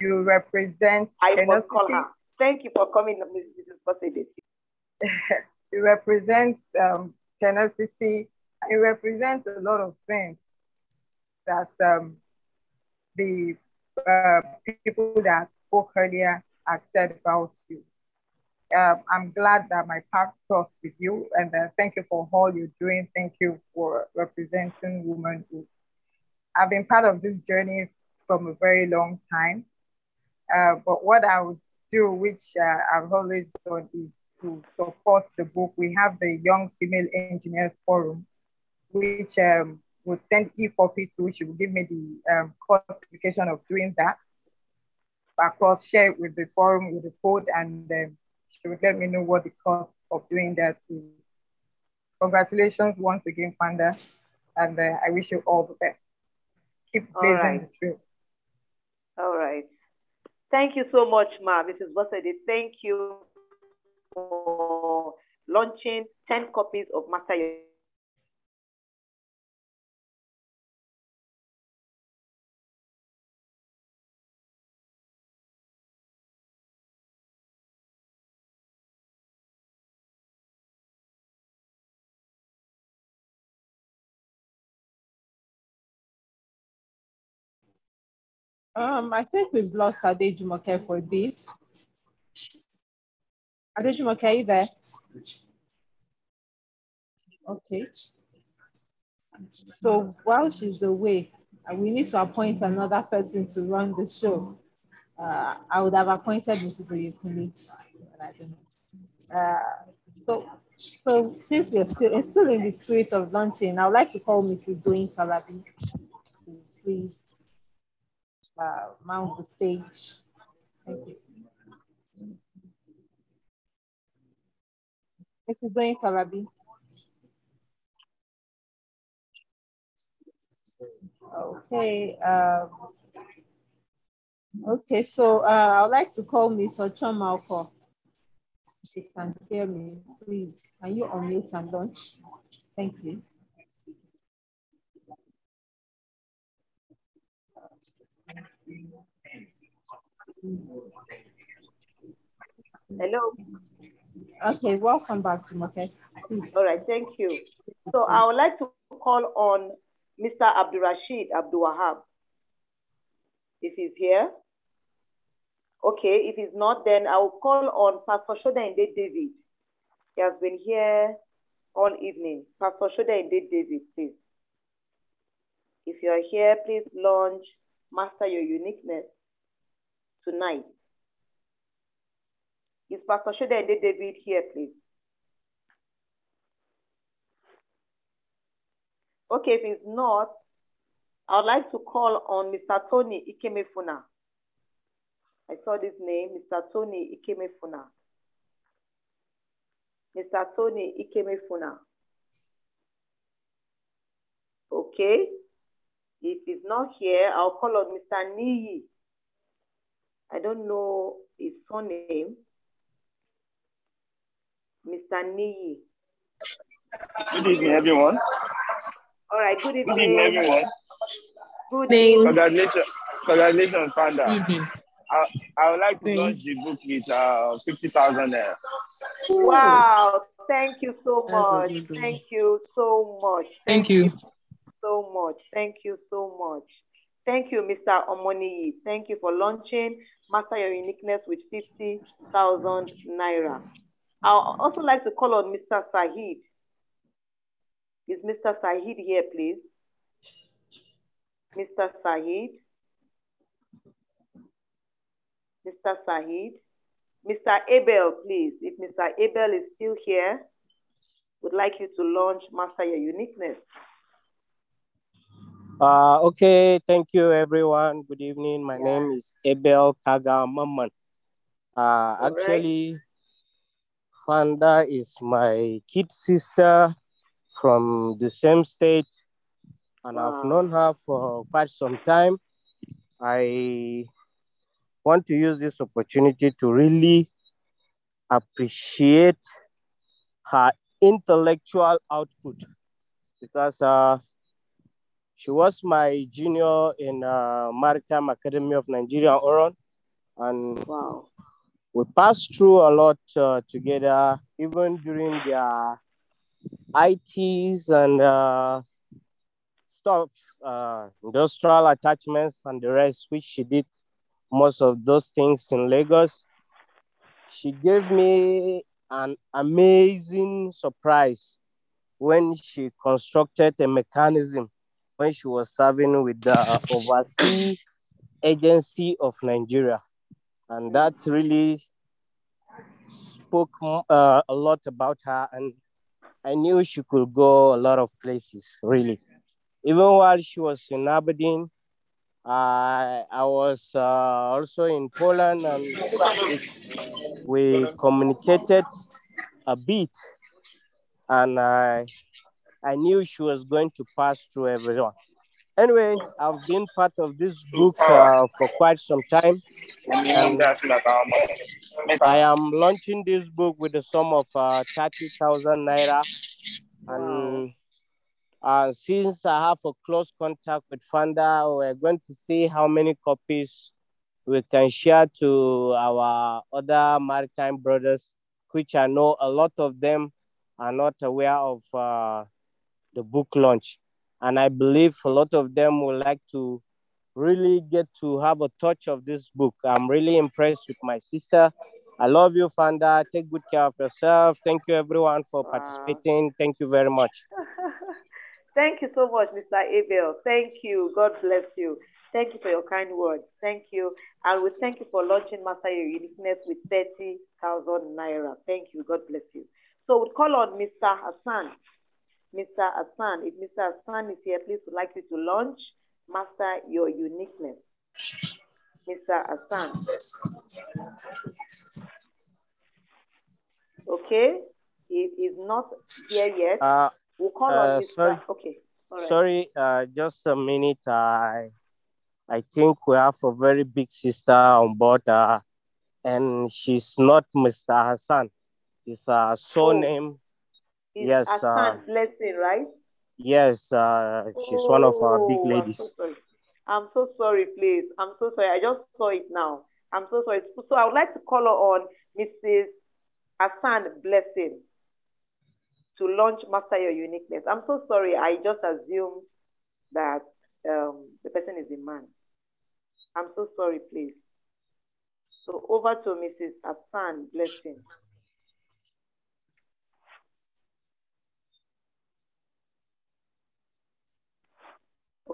you 0.00 0.22
represent 0.22 1.10
I 1.20 1.44
must 1.44 1.68
call 1.68 1.88
her. 1.90 2.06
Thank 2.38 2.64
you 2.64 2.70
for 2.74 2.90
coming, 2.90 3.20
Mrs. 3.20 3.76
Bossede. 3.86 4.26
you 5.72 5.82
represent 5.82 6.58
um, 6.80 7.14
tenacity, 7.40 8.28
you 8.70 8.80
represent 8.80 9.46
a 9.46 9.60
lot 9.60 9.80
of 9.80 9.94
things 10.06 10.38
that 11.46 11.68
um, 11.84 12.16
the 13.16 13.56
uh, 14.06 14.40
people 14.84 15.14
that 15.22 15.48
spoke 15.66 15.90
earlier 15.96 16.42
have 16.66 16.80
said 16.94 17.18
about 17.24 17.52
you. 17.68 17.82
Um, 18.74 19.02
I'm 19.10 19.32
glad 19.32 19.66
that 19.70 19.86
my 19.86 20.00
path 20.12 20.32
crossed 20.48 20.74
with 20.82 20.94
you, 20.98 21.28
and 21.34 21.52
uh, 21.54 21.68
thank 21.76 21.96
you 21.96 22.04
for 22.08 22.28
all 22.32 22.54
you're 22.54 22.72
doing. 22.80 23.08
Thank 23.14 23.34
you 23.40 23.60
for 23.74 24.08
representing 24.14 25.06
womanhood. 25.06 25.66
I've 26.56 26.70
been 26.70 26.84
part 26.84 27.04
of 27.04 27.20
this 27.22 27.38
journey 27.40 27.88
from 28.26 28.46
a 28.46 28.54
very 28.54 28.86
long 28.86 29.20
time, 29.30 29.64
uh, 30.54 30.76
but 30.86 31.04
what 31.04 31.24
I 31.24 31.40
would 31.40 31.60
do, 31.90 32.10
which 32.12 32.42
uh, 32.60 32.78
I've 32.94 33.12
always 33.12 33.46
done, 33.66 33.88
is 33.94 34.12
to 34.42 34.62
support 34.76 35.24
the 35.36 35.44
book. 35.44 35.72
We 35.76 35.94
have 36.02 36.18
the 36.20 36.40
Young 36.42 36.70
Female 36.78 37.08
Engineers 37.14 37.72
Forum, 37.84 38.26
which 38.92 39.38
um, 39.38 39.80
would 40.04 40.20
send 40.32 40.50
e-copy 40.58 41.10
to, 41.16 41.22
will 41.22 41.54
give 41.54 41.72
me 41.72 41.86
the 41.88 42.32
um, 42.34 42.54
qualification 42.66 43.48
of 43.48 43.60
doing 43.68 43.94
that. 43.98 44.16
Across 45.38 45.86
share 45.86 46.10
it 46.12 46.20
with 46.20 46.34
the 46.36 46.46
forum 46.54 46.92
with 46.94 47.04
the 47.04 47.12
code, 47.22 47.48
and 47.54 47.90
um, 47.90 48.16
she 48.60 48.68
would 48.68 48.80
let 48.82 48.96
me 48.96 49.06
know 49.06 49.22
what 49.22 49.44
the 49.44 49.52
cost 49.64 49.90
of 50.10 50.28
doing 50.28 50.54
that 50.56 50.76
is. 50.88 51.02
Congratulations 52.20 52.94
once 52.98 53.24
again, 53.26 53.54
Fanda, 53.58 53.96
and 54.56 54.78
uh, 54.78 54.98
I 55.04 55.10
wish 55.10 55.30
you 55.30 55.42
all 55.46 55.64
the 55.66 55.74
best. 55.74 56.04
Keep 56.92 57.12
blazing 57.14 57.38
right. 57.38 57.60
the 57.60 57.68
trail. 57.78 58.00
All 59.18 59.36
right. 59.36 59.64
Thank 60.50 60.76
you 60.76 60.84
so 60.92 61.08
much, 61.08 61.28
Ma. 61.42 61.62
Mrs. 61.62 61.92
Bossede. 61.94 62.32
Thank 62.46 62.74
you 62.82 63.16
for 64.14 65.14
launching 65.48 66.04
10 66.28 66.48
copies 66.54 66.86
of 66.94 67.04
Master 67.10 67.34
Um, 88.74 89.12
I 89.12 89.24
think 89.24 89.52
we've 89.52 89.74
lost 89.74 90.00
Adejumoke 90.02 90.86
for 90.86 90.96
a 90.96 91.02
bit. 91.02 91.44
Adejumoke, 93.78 94.24
are 94.24 94.32
you 94.32 94.44
there? 94.44 94.68
Okay. 97.46 97.86
So 99.50 100.14
while 100.24 100.48
she's 100.48 100.82
away, 100.82 101.32
uh, 101.70 101.74
we 101.74 101.90
need 101.90 102.08
to 102.10 102.22
appoint 102.22 102.62
another 102.62 103.02
person 103.02 103.46
to 103.48 103.62
run 103.62 103.94
the 103.96 104.08
show. 104.08 104.58
Uh, 105.18 105.56
I 105.70 105.82
would 105.82 105.94
have 105.94 106.08
appointed 106.08 106.58
Mrs. 106.60 106.88
Oyekunle, 106.88 107.52
but 108.10 108.20
I 108.20 108.32
don't 108.38 108.50
know. 108.50 109.38
Uh, 109.38 109.92
so, 110.26 110.48
so 110.76 111.36
since 111.40 111.70
we 111.70 111.78
are 111.78 111.88
still, 111.88 112.22
still 112.22 112.48
in 112.48 112.64
the 112.64 112.72
spirit 112.72 113.12
of 113.12 113.32
launching, 113.32 113.78
I 113.78 113.86
would 113.86 113.94
like 113.94 114.10
to 114.12 114.20
call 114.20 114.42
Mrs. 114.42 114.82
Doyin 114.82 115.14
Kalabi 115.14 115.62
to 116.46 116.52
please 116.82 117.26
uh, 118.58 118.88
mount 119.04 119.38
the 119.38 119.44
stage. 119.44 120.14
Thank 120.86 121.06
you. 121.06 121.16
Mrs. 125.48 125.72
Doyin 125.72 125.96
Kalabi. 126.02 126.46
Okay. 131.34 132.18
Um, 132.18 132.68
okay, 134.68 135.02
so 135.02 135.38
uh, 135.40 135.48
I 135.48 135.82
would 135.82 135.90
like 135.90 136.12
to 136.14 136.22
call 136.22 136.50
Miss 136.50 136.78
Ochoma 136.78 137.34
Oko. 137.34 137.70
If 138.84 138.96
you 138.96 139.04
can 139.16 139.34
hear 139.48 139.66
me, 139.66 139.98
please. 140.24 140.62
Can 140.82 140.96
you 140.96 141.04
unmute 141.04 141.52
and 141.54 141.72
launch? 141.72 142.16
Thank 142.76 142.94
you. 143.02 143.22
Hello. 150.42 150.82
Okay, 154.44 154.74
welcome 154.74 155.22
back, 155.22 155.48
Jumoke. 155.48 155.92
Please. 156.26 156.56
All 156.56 156.64
right, 156.64 156.82
thank 156.84 157.16
you. 157.16 157.30
So 157.92 158.02
I 158.10 158.26
would 158.26 158.34
like 158.34 158.58
to 158.58 158.72
call 158.88 159.32
on 159.36 159.70
Mr. 160.18 160.42
Abdurrashid 160.42 161.28
Abdul 161.36 161.62
Wahab. 161.62 161.98
If 163.60 163.74
he's 163.76 163.92
here. 163.96 164.30
Okay, 165.84 166.26
if 166.26 166.34
he's 166.34 166.54
not, 166.56 166.84
then 166.84 167.06
I 167.06 167.18
will 167.18 167.38
call 167.40 167.68
on 167.68 168.00
Pastor 168.08 168.34
Shodainde 168.44 168.96
David. 168.96 169.30
He 170.16 170.22
has 170.22 170.32
been 170.40 170.58
here 170.64 171.14
all 171.72 171.94
evening. 172.02 172.46
Pastor 172.60 172.90
Shodainde 172.98 173.48
David, 173.48 173.82
please. 173.94 174.16
If 175.86 176.02
you 176.02 176.10
are 176.10 176.22
here, 176.32 176.56
please 176.66 176.82
launch 176.96 177.44
Master 177.92 178.26
Your 178.26 178.42
Uniqueness 178.42 179.04
tonight. 180.24 180.64
Is 182.90 183.00
Pastor 183.08 183.32
Shodainde 183.40 183.80
David 183.80 184.16
here, 184.24 184.42
please? 184.52 184.74
Okay, 189.30 189.52
if 189.52 189.62
he's 189.62 189.86
not, 189.86 190.28
I 191.28 191.36
would 191.40 191.46
like 191.46 191.70
to 191.70 191.78
call 191.78 192.22
on 192.28 192.52
Mr. 192.52 192.78
Tony 192.90 193.24
Ikemefuna. 193.26 194.02
I 195.50 195.54
saw 195.64 195.78
this 195.80 195.94
name, 196.00 196.30
Mr. 196.36 196.60
Tony 196.72 197.18
Ikemefuna. 197.18 197.84
Mr. 200.16 200.44
Tony 200.54 200.94
Ikemefuna. 201.00 201.78
Okay. 204.70 205.26
If 206.20 206.38
he's 206.46 206.62
not 206.64 206.90
here, 206.98 207.32
I'll 207.34 207.52
call 207.58 207.76
on 207.76 207.86
Mr. 207.86 208.36
Niyi. 208.36 208.82
I 210.32 210.38
don't 210.38 210.66
know 210.66 211.16
his 211.38 211.52
surname. 211.70 212.36
Mr. 214.86 215.22
Niyi. 215.24 215.76
Good 217.32 217.46
evening, 217.46 217.72
everyone. 217.72 218.18
All 219.30 219.38
right, 219.38 219.60
good 219.62 219.76
evening. 219.76 219.96
Good 219.96 220.02
evening, 220.02 220.36
everyone. 220.36 220.64
Good 221.70 221.92
evening. 221.92 222.26
Congratulations, 222.26 222.90
congratulations, 223.26 223.92
Fanda. 223.92 224.24
Good 224.26 224.40
evening. 224.40 224.68
I, 225.10 225.26
I 225.58 225.70
would 225.70 225.80
like 225.80 226.00
to 226.00 226.14
launch 226.14 226.42
the 226.42 226.54
book 226.54 226.78
with 226.86 227.10
uh, 227.10 227.54
50,000 227.64 228.32
naira. 228.32 228.54
Wow, 229.28 230.22
thank 230.48 230.76
you 230.80 230.94
so 231.04 231.26
much. 231.30 231.70
Thank 231.94 232.22
you 232.30 232.60
so 232.74 233.20
much. 233.22 233.46
Thank 233.66 233.90
you. 233.90 234.12
so 234.80 235.10
much. 235.14 235.36
Thank 235.52 235.76
you 235.84 235.98
so 236.10 236.36
much. 236.38 236.68
Thank 237.24 237.52
you, 237.52 237.62
Mr. 237.62 238.06
Omoniyi. 238.08 238.74
Thank 238.84 239.08
you 239.08 239.16
for 239.20 239.32
launching 239.32 240.02
Master 240.30 240.56
Your 240.56 240.72
Uniqueness 240.72 241.20
with 241.26 241.38
50,000 241.50 242.92
Naira. 243.08 243.62
I'd 244.24 244.56
also 244.58 244.80
like 244.80 245.04
to 245.04 245.12
call 245.12 245.34
on 245.34 245.54
Mr. 245.54 245.82
Sahid. 245.94 246.38
Is 248.08 248.18
Mr. 248.24 248.56
Sahid 248.60 248.96
here, 248.96 249.22
please? 249.32 249.58
Mr. 251.56 251.90
Sahid? 252.04 252.58
Mr. 255.64 255.94
Sahid? 256.08 256.52
Mr. 257.28 257.58
Abel, 257.68 258.16
please. 258.24 258.54
If 258.60 258.78
Mr. 258.80 259.10
Abel 259.16 259.54
is 259.54 259.64
still 259.76 259.94
here, 260.04 260.42
would 261.42 261.52
like 261.52 261.74
you 261.78 261.88
to 261.96 262.02
launch 262.02 262.42
Master 262.52 262.84
Your 262.84 262.96
Uniqueness. 262.96 263.58
Uh, 265.82 266.20
okay, 266.20 266.78
thank 266.86 267.08
you 267.10 267.32
everyone. 267.32 268.02
Good 268.02 268.20
evening. 268.20 268.62
My 268.62 268.78
name 268.78 269.18
is 269.18 269.32
Abel 269.44 269.98
Kaga 270.06 270.46
Maman. 270.46 270.90
Uh, 271.76 272.14
actually, 272.22 273.00
Fanda 274.24 274.86
is 274.88 275.16
my 275.20 275.80
kid 275.92 276.12
sister 276.12 276.94
from 277.60 278.16
the 278.20 278.30
same 278.30 278.64
state, 278.64 279.10
and 280.04 280.20
I've 280.20 280.44
known 280.44 280.70
her 280.70 280.94
for 281.04 281.46
quite 281.50 281.70
some 281.70 281.98
time. 282.06 282.38
I 283.20 284.04
want 285.02 285.26
to 285.26 285.34
use 285.34 285.58
this 285.58 285.80
opportunity 285.80 286.54
to 286.60 286.72
really 286.72 287.28
appreciate 288.30 289.42
her 290.46 290.70
intellectual 291.00 291.98
output 292.08 292.62
because 293.40 293.82
uh, 293.82 294.18
she 295.42 295.50
was 295.50 295.80
my 295.82 296.24
junior 296.30 296.92
in 297.00 297.24
uh, 297.24 297.68
Maritime 297.74 298.28
Academy 298.28 298.74
of 298.76 298.84
Nigeria, 298.86 299.30
Oron, 299.30 299.74
and 300.38 300.78
wow. 300.86 301.26
we 301.92 302.04
passed 302.16 302.54
through 302.56 302.78
a 302.78 302.90
lot 302.94 303.18
uh, 303.34 303.60
together, 303.68 304.38
even 304.60 304.98
during 304.98 305.40
their 305.44 306.00
ITs 306.94 307.88
and 307.88 308.20
uh, 308.20 308.82
stuff, 309.88 310.30
uh, 310.64 311.08
industrial 311.24 311.88
attachments 311.88 312.60
and 312.64 312.80
the 312.80 312.92
rest, 312.92 313.26
which 313.30 313.42
she 313.42 313.64
did 313.64 313.86
most 314.52 314.80
of 314.80 315.04
those 315.04 315.32
things 315.34 315.66
in 315.72 315.90
Lagos. 315.90 316.44
She 317.50 317.72
gave 317.72 318.08
me 318.12 318.84
an 319.10 319.34
amazing 319.52 320.72
surprise 320.76 321.56
when 322.18 322.54
she 322.54 322.92
constructed 323.02 323.74
a 323.80 323.88
mechanism 323.88 324.70
when 325.22 325.32
she 325.32 325.46
was 325.46 325.70
serving 325.70 326.20
with 326.24 326.40
the 326.40 326.58
Overseas 326.90 327.78
Agency 328.42 329.16
of 329.20 329.36
Nigeria. 329.40 330.02
And 330.68 330.92
that 330.96 331.14
really 331.26 331.80
spoke 333.06 333.70
uh, 333.80 334.42
a 334.48 334.54
lot 334.54 334.80
about 334.84 335.18
her. 335.24 335.48
And 335.52 335.74
I 336.44 336.56
knew 336.56 336.82
she 336.82 337.02
could 337.08 337.32
go 337.32 337.72
a 337.72 337.76
lot 337.76 338.00
of 338.00 338.10
places, 338.20 338.66
really. 338.82 339.20
Even 339.84 340.10
while 340.20 340.40
she 340.40 340.58
was 340.58 340.84
in 340.90 341.06
Aberdeen, 341.06 341.70
uh, 342.44 343.22
I 343.30 343.44
was 343.44 343.90
uh, 343.94 344.00
also 344.00 344.86
in 344.86 345.08
Poland 345.08 345.60
and 345.64 345.84
we 347.46 347.86
communicated 347.96 348.84
a 349.68 349.76
bit. 349.86 350.10
And 351.28 351.60
I, 351.60 352.06
I 352.84 352.96
knew 352.96 353.24
she 353.24 353.42
was 353.42 353.64
going 353.64 353.90
to 353.96 354.04
pass 354.16 354.44
through 354.52 354.68
everyone. 354.68 355.12
Anyway, 355.78 356.16
I've 356.38 356.66
been 356.66 356.86
part 356.94 357.12
of 357.18 357.38
this 357.38 357.64
book 357.72 357.96
uh, 357.98 358.46
for 358.58 358.68
quite 358.76 359.00
some 359.00 359.22
time. 359.30 359.62
And 362.08 362.22
I 362.22 362.38
am 362.38 362.72
launching 362.72 363.22
this 363.24 363.48
book 363.48 363.76
with 363.78 363.94
a 363.94 364.02
sum 364.02 364.34
of 364.34 364.46
uh, 364.54 364.84
30,000 364.94 365.64
naira. 365.86 366.22
And 367.08 367.72
uh, 368.62 368.92
since 368.92 369.46
I 369.46 369.68
have 369.68 369.78
a 369.84 369.92
close 370.04 370.30
contact 370.38 370.84
with 370.90 371.00
Fanda, 371.10 371.64
we're 371.66 371.94
going 371.94 372.20
to 372.28 372.34
see 372.34 372.66
how 372.66 372.86
many 372.86 373.16
copies 373.24 373.92
we 374.44 374.62
can 374.70 374.90
share 374.90 375.26
to 375.38 375.94
our 375.96 376.62
other 376.72 377.18
maritime 377.20 377.78
brothers, 377.78 378.32
which 378.72 378.94
I 378.94 379.06
know 379.06 379.36
a 379.40 379.48
lot 379.48 379.72
of 379.78 380.00
them 380.00 380.32
are 380.78 380.92
not 380.92 381.14
aware 381.22 381.54
of 381.54 381.82
uh, 381.94 382.44
the 383.14 383.22
book 383.22 383.48
launch. 383.54 383.98
And 384.40 384.58
I 384.58 384.68
believe 384.68 385.16
a 385.24 385.30
lot 385.30 385.54
of 385.54 385.74
them 385.74 386.04
would 386.04 386.24
like 386.24 386.40
to 386.52 386.82
really 387.34 387.80
get 387.90 388.06
to 388.20 388.40
have 388.40 388.60
a 388.60 388.68
touch 388.80 389.08
of 389.08 389.24
this 389.24 389.48
book. 389.54 389.74
I'm 389.84 390.08
really 390.08 390.36
impressed 390.36 390.84
with 390.88 390.98
my 391.02 391.18
sister. 391.20 391.70
I 392.18 392.26
love 392.26 392.54
you, 392.54 392.68
Fanda. 392.68 393.24
Take 393.32 393.50
good 393.50 393.62
care 393.72 393.84
of 393.84 393.94
yourself. 393.98 394.58
Thank 394.64 394.82
you, 394.86 394.94
everyone, 394.94 395.44
for 395.50 395.64
participating. 395.64 396.52
Thank 396.58 396.76
you 396.80 396.88
very 396.88 397.10
much. 397.10 397.30
Thank 398.74 399.02
you 399.02 399.08
so 399.14 399.28
much, 399.28 399.48
Mr. 399.50 399.82
Abel. 399.82 400.36
Thank 400.44 400.82
you. 400.82 401.12
God 401.14 401.32
bless 401.42 401.64
you. 401.76 401.98
Thank 402.32 402.54
you 402.54 402.60
for 402.62 402.70
your 402.70 402.82
kind 402.82 403.10
words. 403.16 403.44
Thank 403.62 403.84
you. 403.92 404.14
And 404.44 404.62
we 404.62 404.70
thank 404.80 404.98
you 404.98 405.06
for 405.10 405.24
launching 405.24 405.62
Master 405.62 405.90
Your 405.90 406.06
Uniqueness 406.06 406.58
with 406.66 406.78
30,000 406.88 408.16
Naira. 408.16 408.54
Thank 408.66 408.88
you. 408.94 409.04
God 409.06 409.20
bless 409.28 409.42
you. 409.52 409.66
So 410.06 410.18
we'll 410.18 410.30
call 410.30 410.56
on 410.56 410.78
Mr. 410.80 411.16
Hassan. 411.20 411.72
Mr. 412.54 412.84
Hassan, 412.94 413.46
if 413.46 413.54
Mr. 413.54 413.92
Hassan 413.92 414.30
is 414.30 414.38
here, 414.44 414.58
please 414.66 414.80
would 414.86 414.94
like 414.94 415.10
you 415.16 415.22
to 415.22 415.36
launch 415.36 415.78
Master 416.28 416.80
Your 416.88 417.08
Uniqueness. 417.08 417.78
Mr. 419.08 419.42
Hassan. 419.48 420.02
Okay. 424.08 424.60
He 425.08 425.28
is 425.44 425.56
not 425.58 425.86
here 426.30 426.56
yet. 426.56 426.82
Uh, 426.82 427.10
we'll 427.38 427.50
call 427.50 427.70
uh, 427.70 427.96
on 427.96 428.02
Mr. 428.02 428.14
sorry. 428.14 428.38
Okay. 428.48 428.76
Right. 429.10 429.28
Sorry, 429.28 429.68
uh, 429.76 430.06
just 430.06 430.46
a 430.46 430.56
minute. 430.56 431.06
I, 431.06 431.70
I 432.48 432.62
think 432.72 433.06
we 433.06 433.16
have 433.16 433.36
a 433.42 433.52
very 433.52 433.82
big 433.84 434.10
sister 434.10 434.52
on 434.52 434.94
board, 434.94 435.28
uh, 435.28 435.60
and 436.24 436.72
she's 436.72 437.14
not 437.18 437.44
Mr. 437.54 438.10
Hassan. 438.10 438.50
It's 439.04 439.28
a 439.28 439.54
surname. 439.58 440.38
It's 441.14 441.28
yes, 441.28 441.48
uh, 441.62 441.96
Blessing, 442.06 442.56
right? 442.60 442.86
yes, 443.36 443.92
uh, 443.92 444.44
she's 444.68 444.80
one 444.88 445.04
of 445.04 445.14
our 445.22 445.46
big 445.46 445.58
Oh, 445.60 445.68
ladies. 445.68 446.00
I'm 446.00 446.06
so 446.06 446.10
sorry. 446.16 446.34
I'm 446.86 447.08
so 447.14 447.28
sorry, 447.36 447.66
please. 447.78 448.04
I'm 448.18 448.32
so 448.38 448.50
sorry. 448.54 448.68
I 448.68 448.78
just 448.80 449.00
saw 449.16 449.28
it 449.28 449.44
now. 449.50 449.82
I'm 450.12 450.26
so 450.30 450.42
sorry. 450.44 450.60
So 450.88 450.94
I 450.94 451.04
would 451.04 451.14
like 451.14 451.32
to 451.34 451.40
call 451.40 451.66
on 451.68 452.06
Mrs. 452.38 452.86
Hassan 453.60 454.20
Blessing 454.22 454.80
to 456.18 456.26
launch 456.26 456.60
Master 456.70 456.98
Your 456.98 457.12
Uniqueness. 457.12 457.62
I'm 457.70 457.82
so 457.86 458.02
sorry. 458.08 458.36
I 458.36 458.56
just 458.64 458.80
assumed 458.82 459.42
that 460.12 460.40
um, 460.88 461.28
the 461.44 461.50
person 461.50 461.76
is 461.78 461.86
a 461.92 462.04
man. 462.04 462.26
I'm 463.36 463.48
so 463.54 463.68
sorry, 463.76 463.98
please. 464.12 464.34
So 465.64 465.86
over 465.88 466.14
to 466.24 466.30
Mrs. 466.30 466.72
Hassan 466.84 467.48
Blessing. 467.54 468.02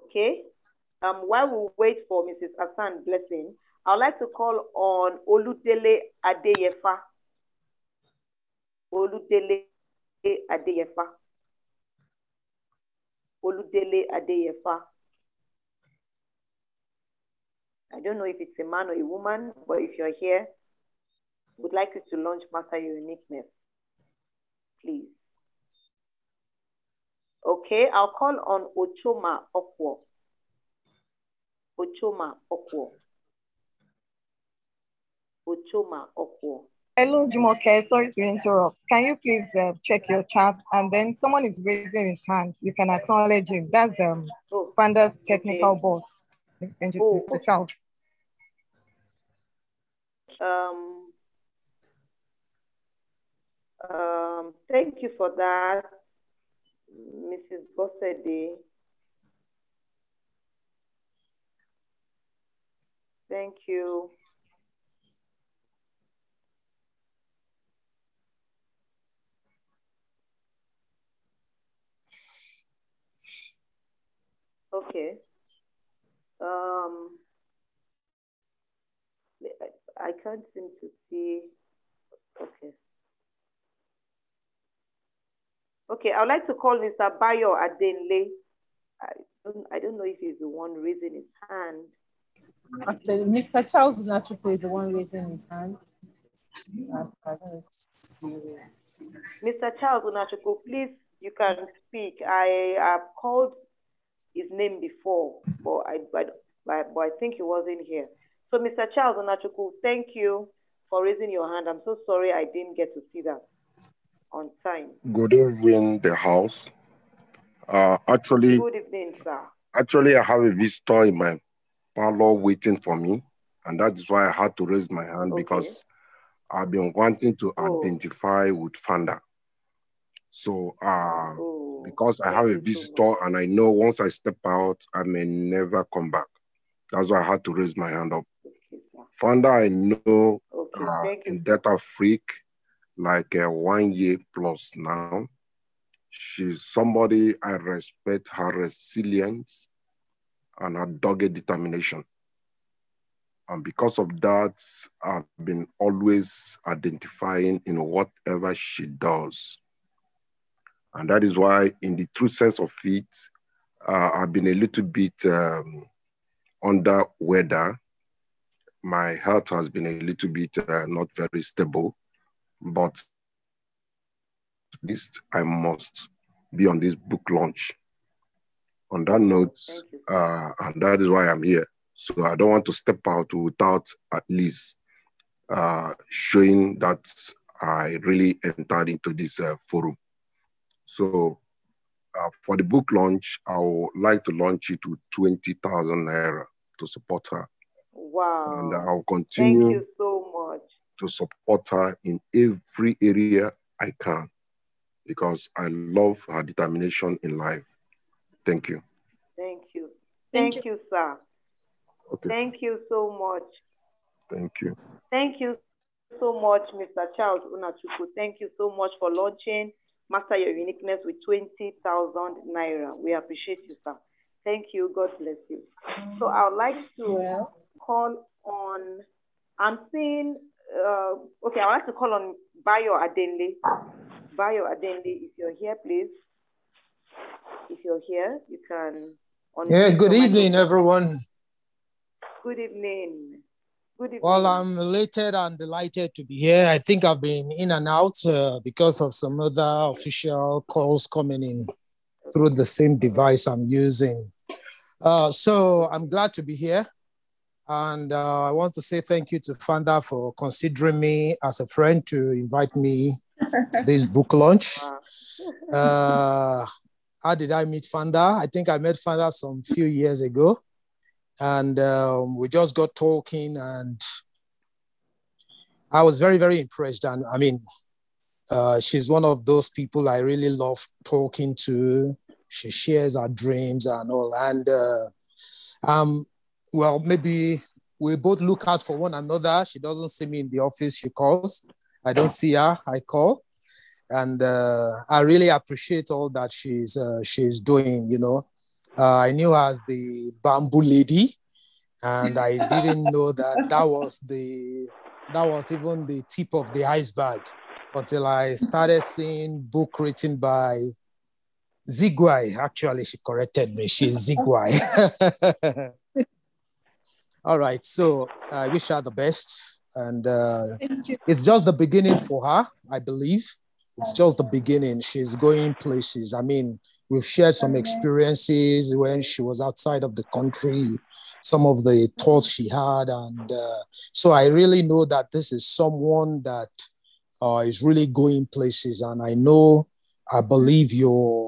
Okay. 0.09 0.43
Um, 1.03 1.29
while 1.29 1.49
we 1.49 1.69
wait 1.77 1.99
for 2.09 2.25
Mrs. 2.25 2.57
Hassan 2.59 3.05
Blessing, 3.05 3.55
I'd 3.87 3.97
like 3.97 4.19
to 4.19 4.27
call 4.27 4.65
on 4.75 5.19
Oludele 5.29 5.99
Adeyefa. 6.25 6.99
Oludele 8.93 9.65
Adeyefa. 10.51 11.05
Oludele 13.45 14.05
Adeyefa. 14.11 14.81
I 17.93 18.01
don't 18.01 18.19
know 18.19 18.25
if 18.25 18.37
it's 18.41 18.59
a 18.61 18.65
man 18.65 18.89
or 18.89 18.95
a 18.95 19.07
woman, 19.07 19.53
but 19.67 19.79
if 19.79 19.97
you're 19.99 20.13
here, 20.19 20.47
would 21.59 21.73
like 21.73 21.91
you 21.95 22.03
to 22.11 22.23
launch 22.23 22.43
Master 22.53 22.79
Your 22.79 22.99
Uniqueness, 22.99 23.47
please. 24.83 25.18
Okay, 27.49 27.87
I'll 27.95 28.13
call 28.13 28.39
on 28.47 28.69
Ochoma 28.77 29.41
Okwo. 29.57 30.01
Ochoma 31.81 32.35
Okwo. 32.53 32.91
Ochoma 35.49 36.09
Okwo. 36.15 36.65
Hello, 36.95 37.27
Jumoke. 37.27 37.89
Sorry 37.89 38.13
to 38.13 38.21
interrupt. 38.21 38.83
Can 38.91 39.05
you 39.07 39.17
please 39.17 39.47
uh, 39.59 39.73
check 39.83 40.03
your 40.11 40.25
chat? 40.25 40.61
And 40.75 40.93
then 40.93 41.17
someone 41.23 41.47
is 41.47 41.59
raising 41.65 42.11
his 42.11 42.21
hand. 42.29 42.55
You 42.61 42.75
can 42.75 42.91
acknowledge 42.91 43.49
him. 43.49 43.71
That's 43.73 43.95
um, 43.99 44.27
Oh, 44.53 44.73
Fanda's 44.77 45.17
technical 45.27 45.71
okay. 45.71 45.81
boss, 45.81 46.03
Mr. 46.63 47.01
Oh, 47.01 47.25
Mr. 47.31 47.43
Charles. 47.45 47.71
Um, 50.41 51.13
um, 53.89 54.55
thank 54.71 54.97
you 55.03 55.11
for 55.17 55.33
that, 55.37 55.85
Mrs. 56.99 57.65
Bossede. 57.77 58.57
Thank 63.31 63.57
you. 63.69 64.11
Okay. 74.75 75.15
Um, 76.41 77.11
I, 79.43 80.05
I 80.09 80.13
can't 80.23 80.43
seem 80.55 80.69
to 80.81 80.89
see. 81.11 81.43
Okay. 82.41 82.75
Okay, 85.91 86.13
I 86.13 86.21
would 86.21 86.29
like 86.29 86.47
to 86.47 86.55
call 86.55 86.79
Mr. 86.79 87.19
Bayo 87.19 87.55
Adenle. 87.55 88.27
I 89.01 89.09
don't, 89.45 89.67
I 89.73 89.79
don't 89.79 89.97
know 89.97 90.05
if 90.05 90.19
he's 90.21 90.39
the 90.39 90.49
one 90.49 90.75
raising 90.75 91.15
his 91.15 91.25
hand. 91.49 91.85
Actually, 92.87 93.25
Mr. 93.25 93.71
Charles 93.71 94.07
Nachupo 94.07 94.53
is 94.53 94.61
the 94.61 94.69
one 94.69 94.93
raising 94.93 95.31
his 95.31 95.47
hand. 95.51 95.77
I 96.55 97.37
don't 97.37 97.41
know. 97.41 97.65
Mr. 99.43 99.71
Charles 99.79 100.05
Unachukwu, 100.05 100.65
please, 100.67 100.91
you 101.21 101.31
can 101.37 101.57
speak. 101.87 102.21
I 102.27 102.75
have 102.79 103.01
called 103.21 103.53
his 104.35 104.47
name 104.51 104.81
before, 104.81 105.41
but 105.65 105.85
I, 105.87 105.99
but, 106.13 106.43
but, 106.67 106.95
but 106.95 107.01
I 107.01 107.11
think 107.21 107.37
he 107.37 107.43
wasn't 107.43 107.87
here. 107.87 108.07
So, 108.51 108.59
Mr. 108.59 108.87
Charles 108.95 109.17
Unachukwu, 109.17 109.71
thank 109.83 110.09
you 110.15 110.49
for 110.91 111.05
raising 111.05 111.31
your 111.31 111.49
hand. 111.49 111.69
I'm 111.69 111.81
so 111.85 111.99
sorry 112.07 112.33
I 112.33 112.45
didn't 112.45 112.77
get 112.77 112.95
to 112.95 113.01
see 113.13 113.23
that 113.23 113.43
on 114.33 114.51
time. 114.63 114.91
Good 115.13 115.33
evening, 115.35 116.01
the 116.01 116.15
house. 116.15 116.69
Uh, 117.69 117.99
actually, 118.09 118.59
Good 118.59 118.77
evening, 118.77 119.15
sir. 119.23 119.41
actually, 119.75 120.17
I 120.17 120.23
have 120.23 120.43
a 120.43 120.51
visitor 120.53 121.05
in 121.05 121.17
my 121.17 121.41
parlor 121.95 122.33
waiting 122.35 122.79
for 122.79 122.97
me, 122.97 123.23
and 123.65 123.79
that 123.81 123.95
is 123.97 124.09
why 124.09 124.29
I 124.29 124.33
had 124.33 124.57
to 124.57 124.67
raise 124.67 124.91
my 124.91 125.05
hand 125.05 125.35
because 125.35 125.85
I've 126.51 126.71
been 126.71 126.93
wanting 126.95 127.37
to 127.37 127.53
identify 127.59 128.51
with 128.51 128.77
Fanda. 128.77 129.21
So, 130.31 130.75
uh, 130.83 131.35
because 131.83 132.21
I 132.21 132.33
have 132.33 132.47
a 132.47 132.59
visitor 132.59 133.15
and 133.23 133.37
I 133.37 133.47
know 133.47 133.71
once 133.71 134.01
I 134.01 134.09
step 134.09 134.37
out, 134.47 134.85
I 134.95 135.03
may 135.05 135.25
never 135.25 135.85
come 135.93 136.11
back. 136.11 136.27
That's 136.93 137.11
why 137.11 137.21
I 137.21 137.25
had 137.27 137.45
to 137.45 137.55
raise 137.55 137.77
my 137.77 137.91
hand 137.91 138.13
up. 138.13 138.25
Fanda, 139.21 139.49
I 139.49 139.69
know 139.69 140.25
uh, 140.75 141.07
in 141.25 141.43
data 141.43 141.79
freak 141.79 142.23
like 142.99 143.35
uh, 143.37 143.51
one 143.51 143.93
year 143.93 144.19
plus 144.35 144.71
now. 144.75 145.29
She's 146.11 146.67
somebody 146.73 147.35
I 147.43 147.51
respect 147.51 148.29
her 148.33 148.49
resilience 148.49 149.69
and 150.59 150.77
her 150.77 150.87
dogged 150.87 151.33
determination. 151.35 152.05
And 153.49 153.65
because 153.65 153.99
of 153.99 154.21
that, 154.21 154.55
I've 155.03 155.25
been 155.43 155.67
always 155.79 156.59
identifying 156.67 157.63
in 157.65 157.83
whatever 157.83 158.55
she 158.55 158.87
does. 158.87 159.59
And 160.95 161.09
that 161.09 161.25
is 161.25 161.39
why, 161.39 161.73
in 161.81 161.97
the 161.97 162.07
true 162.15 162.29
sense 162.29 162.59
of 162.59 162.73
it, 162.85 163.07
uh, 163.87 164.11
I've 164.15 164.33
been 164.33 164.49
a 164.49 164.55
little 164.55 164.85
bit 164.85 165.15
um, 165.25 165.87
under 166.63 167.05
weather. 167.21 167.79
My 168.83 169.15
health 169.15 169.49
has 169.51 169.69
been 169.69 169.87
a 169.87 170.05
little 170.05 170.29
bit 170.29 170.57
uh, 170.59 170.85
not 170.87 171.09
very 171.17 171.43
stable, 171.43 171.97
but 172.61 172.95
at 174.75 174.89
least 174.89 175.21
I 175.33 175.43
must 175.43 176.09
be 176.55 176.67
on 176.67 176.81
this 176.81 176.95
book 176.95 177.23
launch. 177.31 177.73
On 178.91 179.05
that 179.05 179.21
note, 179.21 179.59
uh, 180.09 180.51
and 180.61 180.83
that 180.83 181.03
is 181.03 181.09
why 181.09 181.29
I'm 181.29 181.43
here. 181.43 181.67
So 181.95 182.25
I 182.25 182.37
don't 182.37 182.51
want 182.51 182.65
to 182.67 182.73
step 182.73 183.01
out 183.07 183.33
without 183.35 183.87
at 184.15 184.23
least 184.31 184.79
uh, 185.51 185.93
showing 186.09 186.79
that 186.79 187.07
I 187.61 187.99
really 188.03 188.39
entered 188.45 188.89
into 188.89 189.13
this 189.13 189.41
uh, 189.41 189.57
forum. 189.65 189.97
So 190.87 191.39
uh, 192.19 192.31
for 192.43 192.57
the 192.57 192.63
book 192.65 192.87
launch, 192.93 193.41
I 193.47 193.59
would 193.59 193.91
like 193.95 194.25
to 194.25 194.33
launch 194.33 194.71
it 194.71 194.81
with 194.87 195.01
20,000 195.13 196.07
naira 196.07 196.45
to 196.79 196.87
support 196.87 197.29
her. 197.31 197.47
Wow. 197.93 198.59
And 198.59 198.75
I'll 198.75 199.05
Thank 199.09 199.27
continue 199.29 199.71
you 199.71 199.87
so 199.97 200.05
much. 200.05 200.08
To 200.99 201.09
support 201.09 201.69
her 201.69 201.97
in 202.03 202.21
every 202.35 202.97
area 203.01 203.53
I 203.81 203.93
can 204.01 204.29
because 205.07 205.49
I 205.57 205.69
love 205.69 206.21
her 206.29 206.43
determination 206.43 207.19
in 207.23 207.39
life. 207.39 207.65
Thank 208.45 208.69
you. 208.69 208.83
Thank 209.37 209.63
you. 209.75 209.91
Thank, 210.33 210.65
you. 210.65 210.79
sir. 210.91 211.17
Okay. 212.13 212.29
Thank 212.29 212.57
you 212.61 212.81
so 212.89 213.11
much. 213.11 213.49
Thank 214.31 214.53
you. 214.61 214.77
Thank 215.11 215.41
you 215.41 215.57
so 216.21 216.41
much, 216.41 216.63
Mr. 216.75 217.07
Charles 217.17 217.43
Unachukwu. 217.53 218.07
Thank 218.15 218.37
you 218.41 218.51
so 218.59 218.75
much 218.77 218.91
for 218.99 219.11
launching 219.15 219.73
Master 220.11 220.37
Your 220.37 220.57
Uniqueness 220.57 221.01
with 221.05 221.17
20,000 221.25 221.75
Naira. 222.55 222.97
We 222.97 223.15
appreciate 223.15 223.61
you, 223.69 223.77
sir. 223.85 223.95
Thank 224.45 224.67
you. 224.73 224.91
God 224.95 225.11
bless 225.19 225.37
you. 225.49 225.63
So 226.19 226.27
I 226.27 226.49
would 226.49 226.57
like 226.57 226.83
to 226.97 227.47
call 227.79 228.29
on, 228.45 229.01
I'm 229.59 229.79
seeing, 229.93 230.37
uh, 230.75 231.15
okay, 231.47 231.61
I 231.61 231.67
want 231.67 231.87
to 231.87 231.93
call 231.93 232.13
on 232.13 232.35
Bayo 232.65 232.95
Adenle. 232.95 233.57
Bayo 234.37 234.65
Adenle, 234.65 235.03
if 235.05 235.33
you're 235.37 235.55
here, 235.61 235.77
please. 235.85 236.09
If 237.71 237.79
you're 237.85 238.01
here, 238.07 238.41
you 238.49 238.59
can. 238.67 239.15
Yeah, 239.69 239.91
good 239.91 240.13
evening, 240.13 240.55
everyone. 240.55 241.19
Good 242.45 242.61
evening. 242.61 243.43
Good 243.99 244.07
evening. 244.07 244.21
Well, 244.23 244.47
I'm 244.47 244.79
elated 244.79 245.35
and 245.35 245.59
delighted 245.59 246.15
to 246.15 246.25
be 246.25 246.37
here. 246.37 246.67
I 246.69 246.79
think 246.79 247.05
I've 247.05 247.21
been 247.21 247.51
in 247.59 247.73
and 247.73 247.89
out 247.89 248.25
uh, 248.25 248.61
because 248.63 249.01
of 249.01 249.13
some 249.13 249.41
other 249.41 249.91
official 249.91 250.65
calls 250.69 251.09
coming 251.09 251.43
in 251.43 251.67
through 252.33 252.51
the 252.51 252.65
same 252.65 252.97
device 252.99 253.47
I'm 253.47 253.65
using. 253.67 254.31
Uh, 255.01 255.31
so 255.31 255.89
I'm 255.91 256.09
glad 256.09 256.33
to 256.35 256.43
be 256.43 256.55
here. 256.55 256.87
And 257.69 258.13
uh, 258.13 258.45
I 258.45 258.51
want 258.51 258.75
to 258.75 258.83
say 258.83 259.01
thank 259.01 259.31
you 259.31 259.41
to 259.41 259.55
Fanda 259.55 260.01
for 260.01 260.33
considering 260.35 260.99
me 260.99 261.37
as 261.43 261.61
a 261.61 261.67
friend 261.67 262.05
to 262.07 262.31
invite 262.31 262.75
me 262.75 263.19
to 263.41 263.83
this 263.87 264.05
book 264.05 264.33
launch. 264.33 264.79
Uh, 265.73 266.65
how 267.23 267.35
did 267.35 267.53
I 267.53 267.65
meet 267.67 267.85
Fanda? 267.85 268.39
I 268.41 268.47
think 268.47 268.69
I 268.69 268.79
met 268.79 268.97
Fanda 268.97 269.31
some 269.31 269.63
few 269.63 269.85
years 269.87 270.23
ago 270.23 270.63
and 271.41 271.79
um, 271.79 272.37
we 272.37 272.49
just 272.49 272.75
got 272.75 272.95
talking 272.95 273.57
and 273.57 274.01
i 275.93 276.03
was 276.03 276.19
very 276.19 276.39
very 276.39 276.61
impressed 276.61 277.05
and 277.05 277.25
i 277.33 277.39
mean 277.39 277.61
uh, 278.51 278.81
she's 278.81 279.11
one 279.11 279.25
of 279.25 279.45
those 279.45 279.71
people 279.71 280.09
i 280.09 280.19
really 280.19 280.49
love 280.49 280.87
talking 281.05 281.55
to 281.55 282.17
she 282.49 282.71
shares 282.71 283.15
her 283.15 283.29
dreams 283.29 283.87
and 283.87 284.11
all 284.11 284.35
and 284.35 284.69
uh, 284.69 285.07
um, 285.85 286.25
well 286.73 286.99
maybe 286.99 287.61
we 287.99 288.17
both 288.17 288.41
look 288.41 288.67
out 288.67 288.83
for 288.83 288.97
one 288.97 289.15
another. 289.15 289.65
She 289.65 289.79
doesn't 289.79 290.09
see 290.09 290.27
me 290.27 290.41
in 290.41 290.49
the 290.49 290.61
office. 290.61 290.99
She 290.99 291.11
calls. 291.11 291.67
I 292.05 292.13
don't 292.13 292.29
see 292.29 292.53
her. 292.53 292.77
I 292.87 293.01
call. 293.01 293.43
And 294.11 294.41
uh, 294.43 294.91
i 295.11 295.21
really 295.21 295.49
appreciate 295.49 296.11
all 296.11 296.31
that 296.31 296.51
she's 296.51 296.97
uh, 296.97 297.23
she's 297.23 297.61
doing 297.61 298.11
you 298.11 298.19
know. 298.19 298.47
Uh, 298.97 299.19
I 299.19 299.33
knew 299.33 299.53
her 299.53 299.71
as 299.71 299.81
the 299.87 300.33
bamboo 300.43 300.81
lady, 300.81 301.35
and 302.03 302.39
I 302.39 302.57
didn't 302.69 303.05
know 303.13 303.33
that 303.33 303.67
that 303.69 303.83
was 303.83 304.19
the 304.21 304.87
that 305.35 305.43
was 305.43 305.71
even 305.71 306.07
the 306.07 306.23
tip 306.29 306.55
of 306.55 306.73
the 306.73 306.87
iceberg 306.87 307.43
until 307.95 308.27
I 308.27 308.55
started 308.55 309.03
seeing 309.03 309.61
book 309.61 310.01
written 310.01 310.37
by 310.37 310.79
Zigwai. 311.89 312.57
Actually, 312.59 313.05
she 313.05 313.19
corrected 313.25 313.75
me. 313.75 313.89
She's 313.89 314.27
Zigwai. 314.27 314.73
All 317.49 317.59
right, 317.59 317.83
so 317.83 318.29
I 318.53 318.69
wish 318.69 318.89
her 318.89 319.01
the 319.01 319.11
best, 319.11 319.81
and 319.97 320.27
uh, 320.27 320.67
it's 321.27 321.47
just 321.47 321.65
the 321.65 321.73
beginning 321.73 322.19
for 322.19 322.45
her. 322.47 322.67
I 322.91 322.99
believe 322.99 323.51
it's 323.97 324.13
just 324.13 324.37
the 324.37 324.45
beginning. 324.45 325.01
She's 325.01 325.35
going 325.35 325.73
places. 325.73 326.35
I 326.35 326.43
mean, 326.43 326.79
we've 327.09 327.25
shared 327.25 327.55
some 327.55 327.75
experiences 327.75 328.95
when 328.95 329.23
she 329.23 329.41
was 329.41 329.63
outside 329.63 330.05
of 330.05 330.15
the 330.15 330.25
country 330.25 330.99
some 331.41 331.67
of 331.67 331.83
the 331.85 332.11
thoughts 332.19 332.51
she 332.51 332.69
had. 332.69 333.09
And 333.09 333.51
uh, 333.51 333.79
so 334.13 334.33
I 334.33 334.47
really 334.47 334.83
know 334.83 335.05
that 335.07 335.31
this 335.33 335.53
is 335.53 335.67
someone 335.67 336.43
that 336.43 336.69
uh, 337.41 337.65
is 337.67 337.83
really 337.83 338.07
going 338.07 338.47
places. 338.47 339.01
And 339.01 339.23
I 339.23 339.35
know, 339.35 339.87
I 340.31 340.41
believe 340.41 340.93
your 340.93 341.48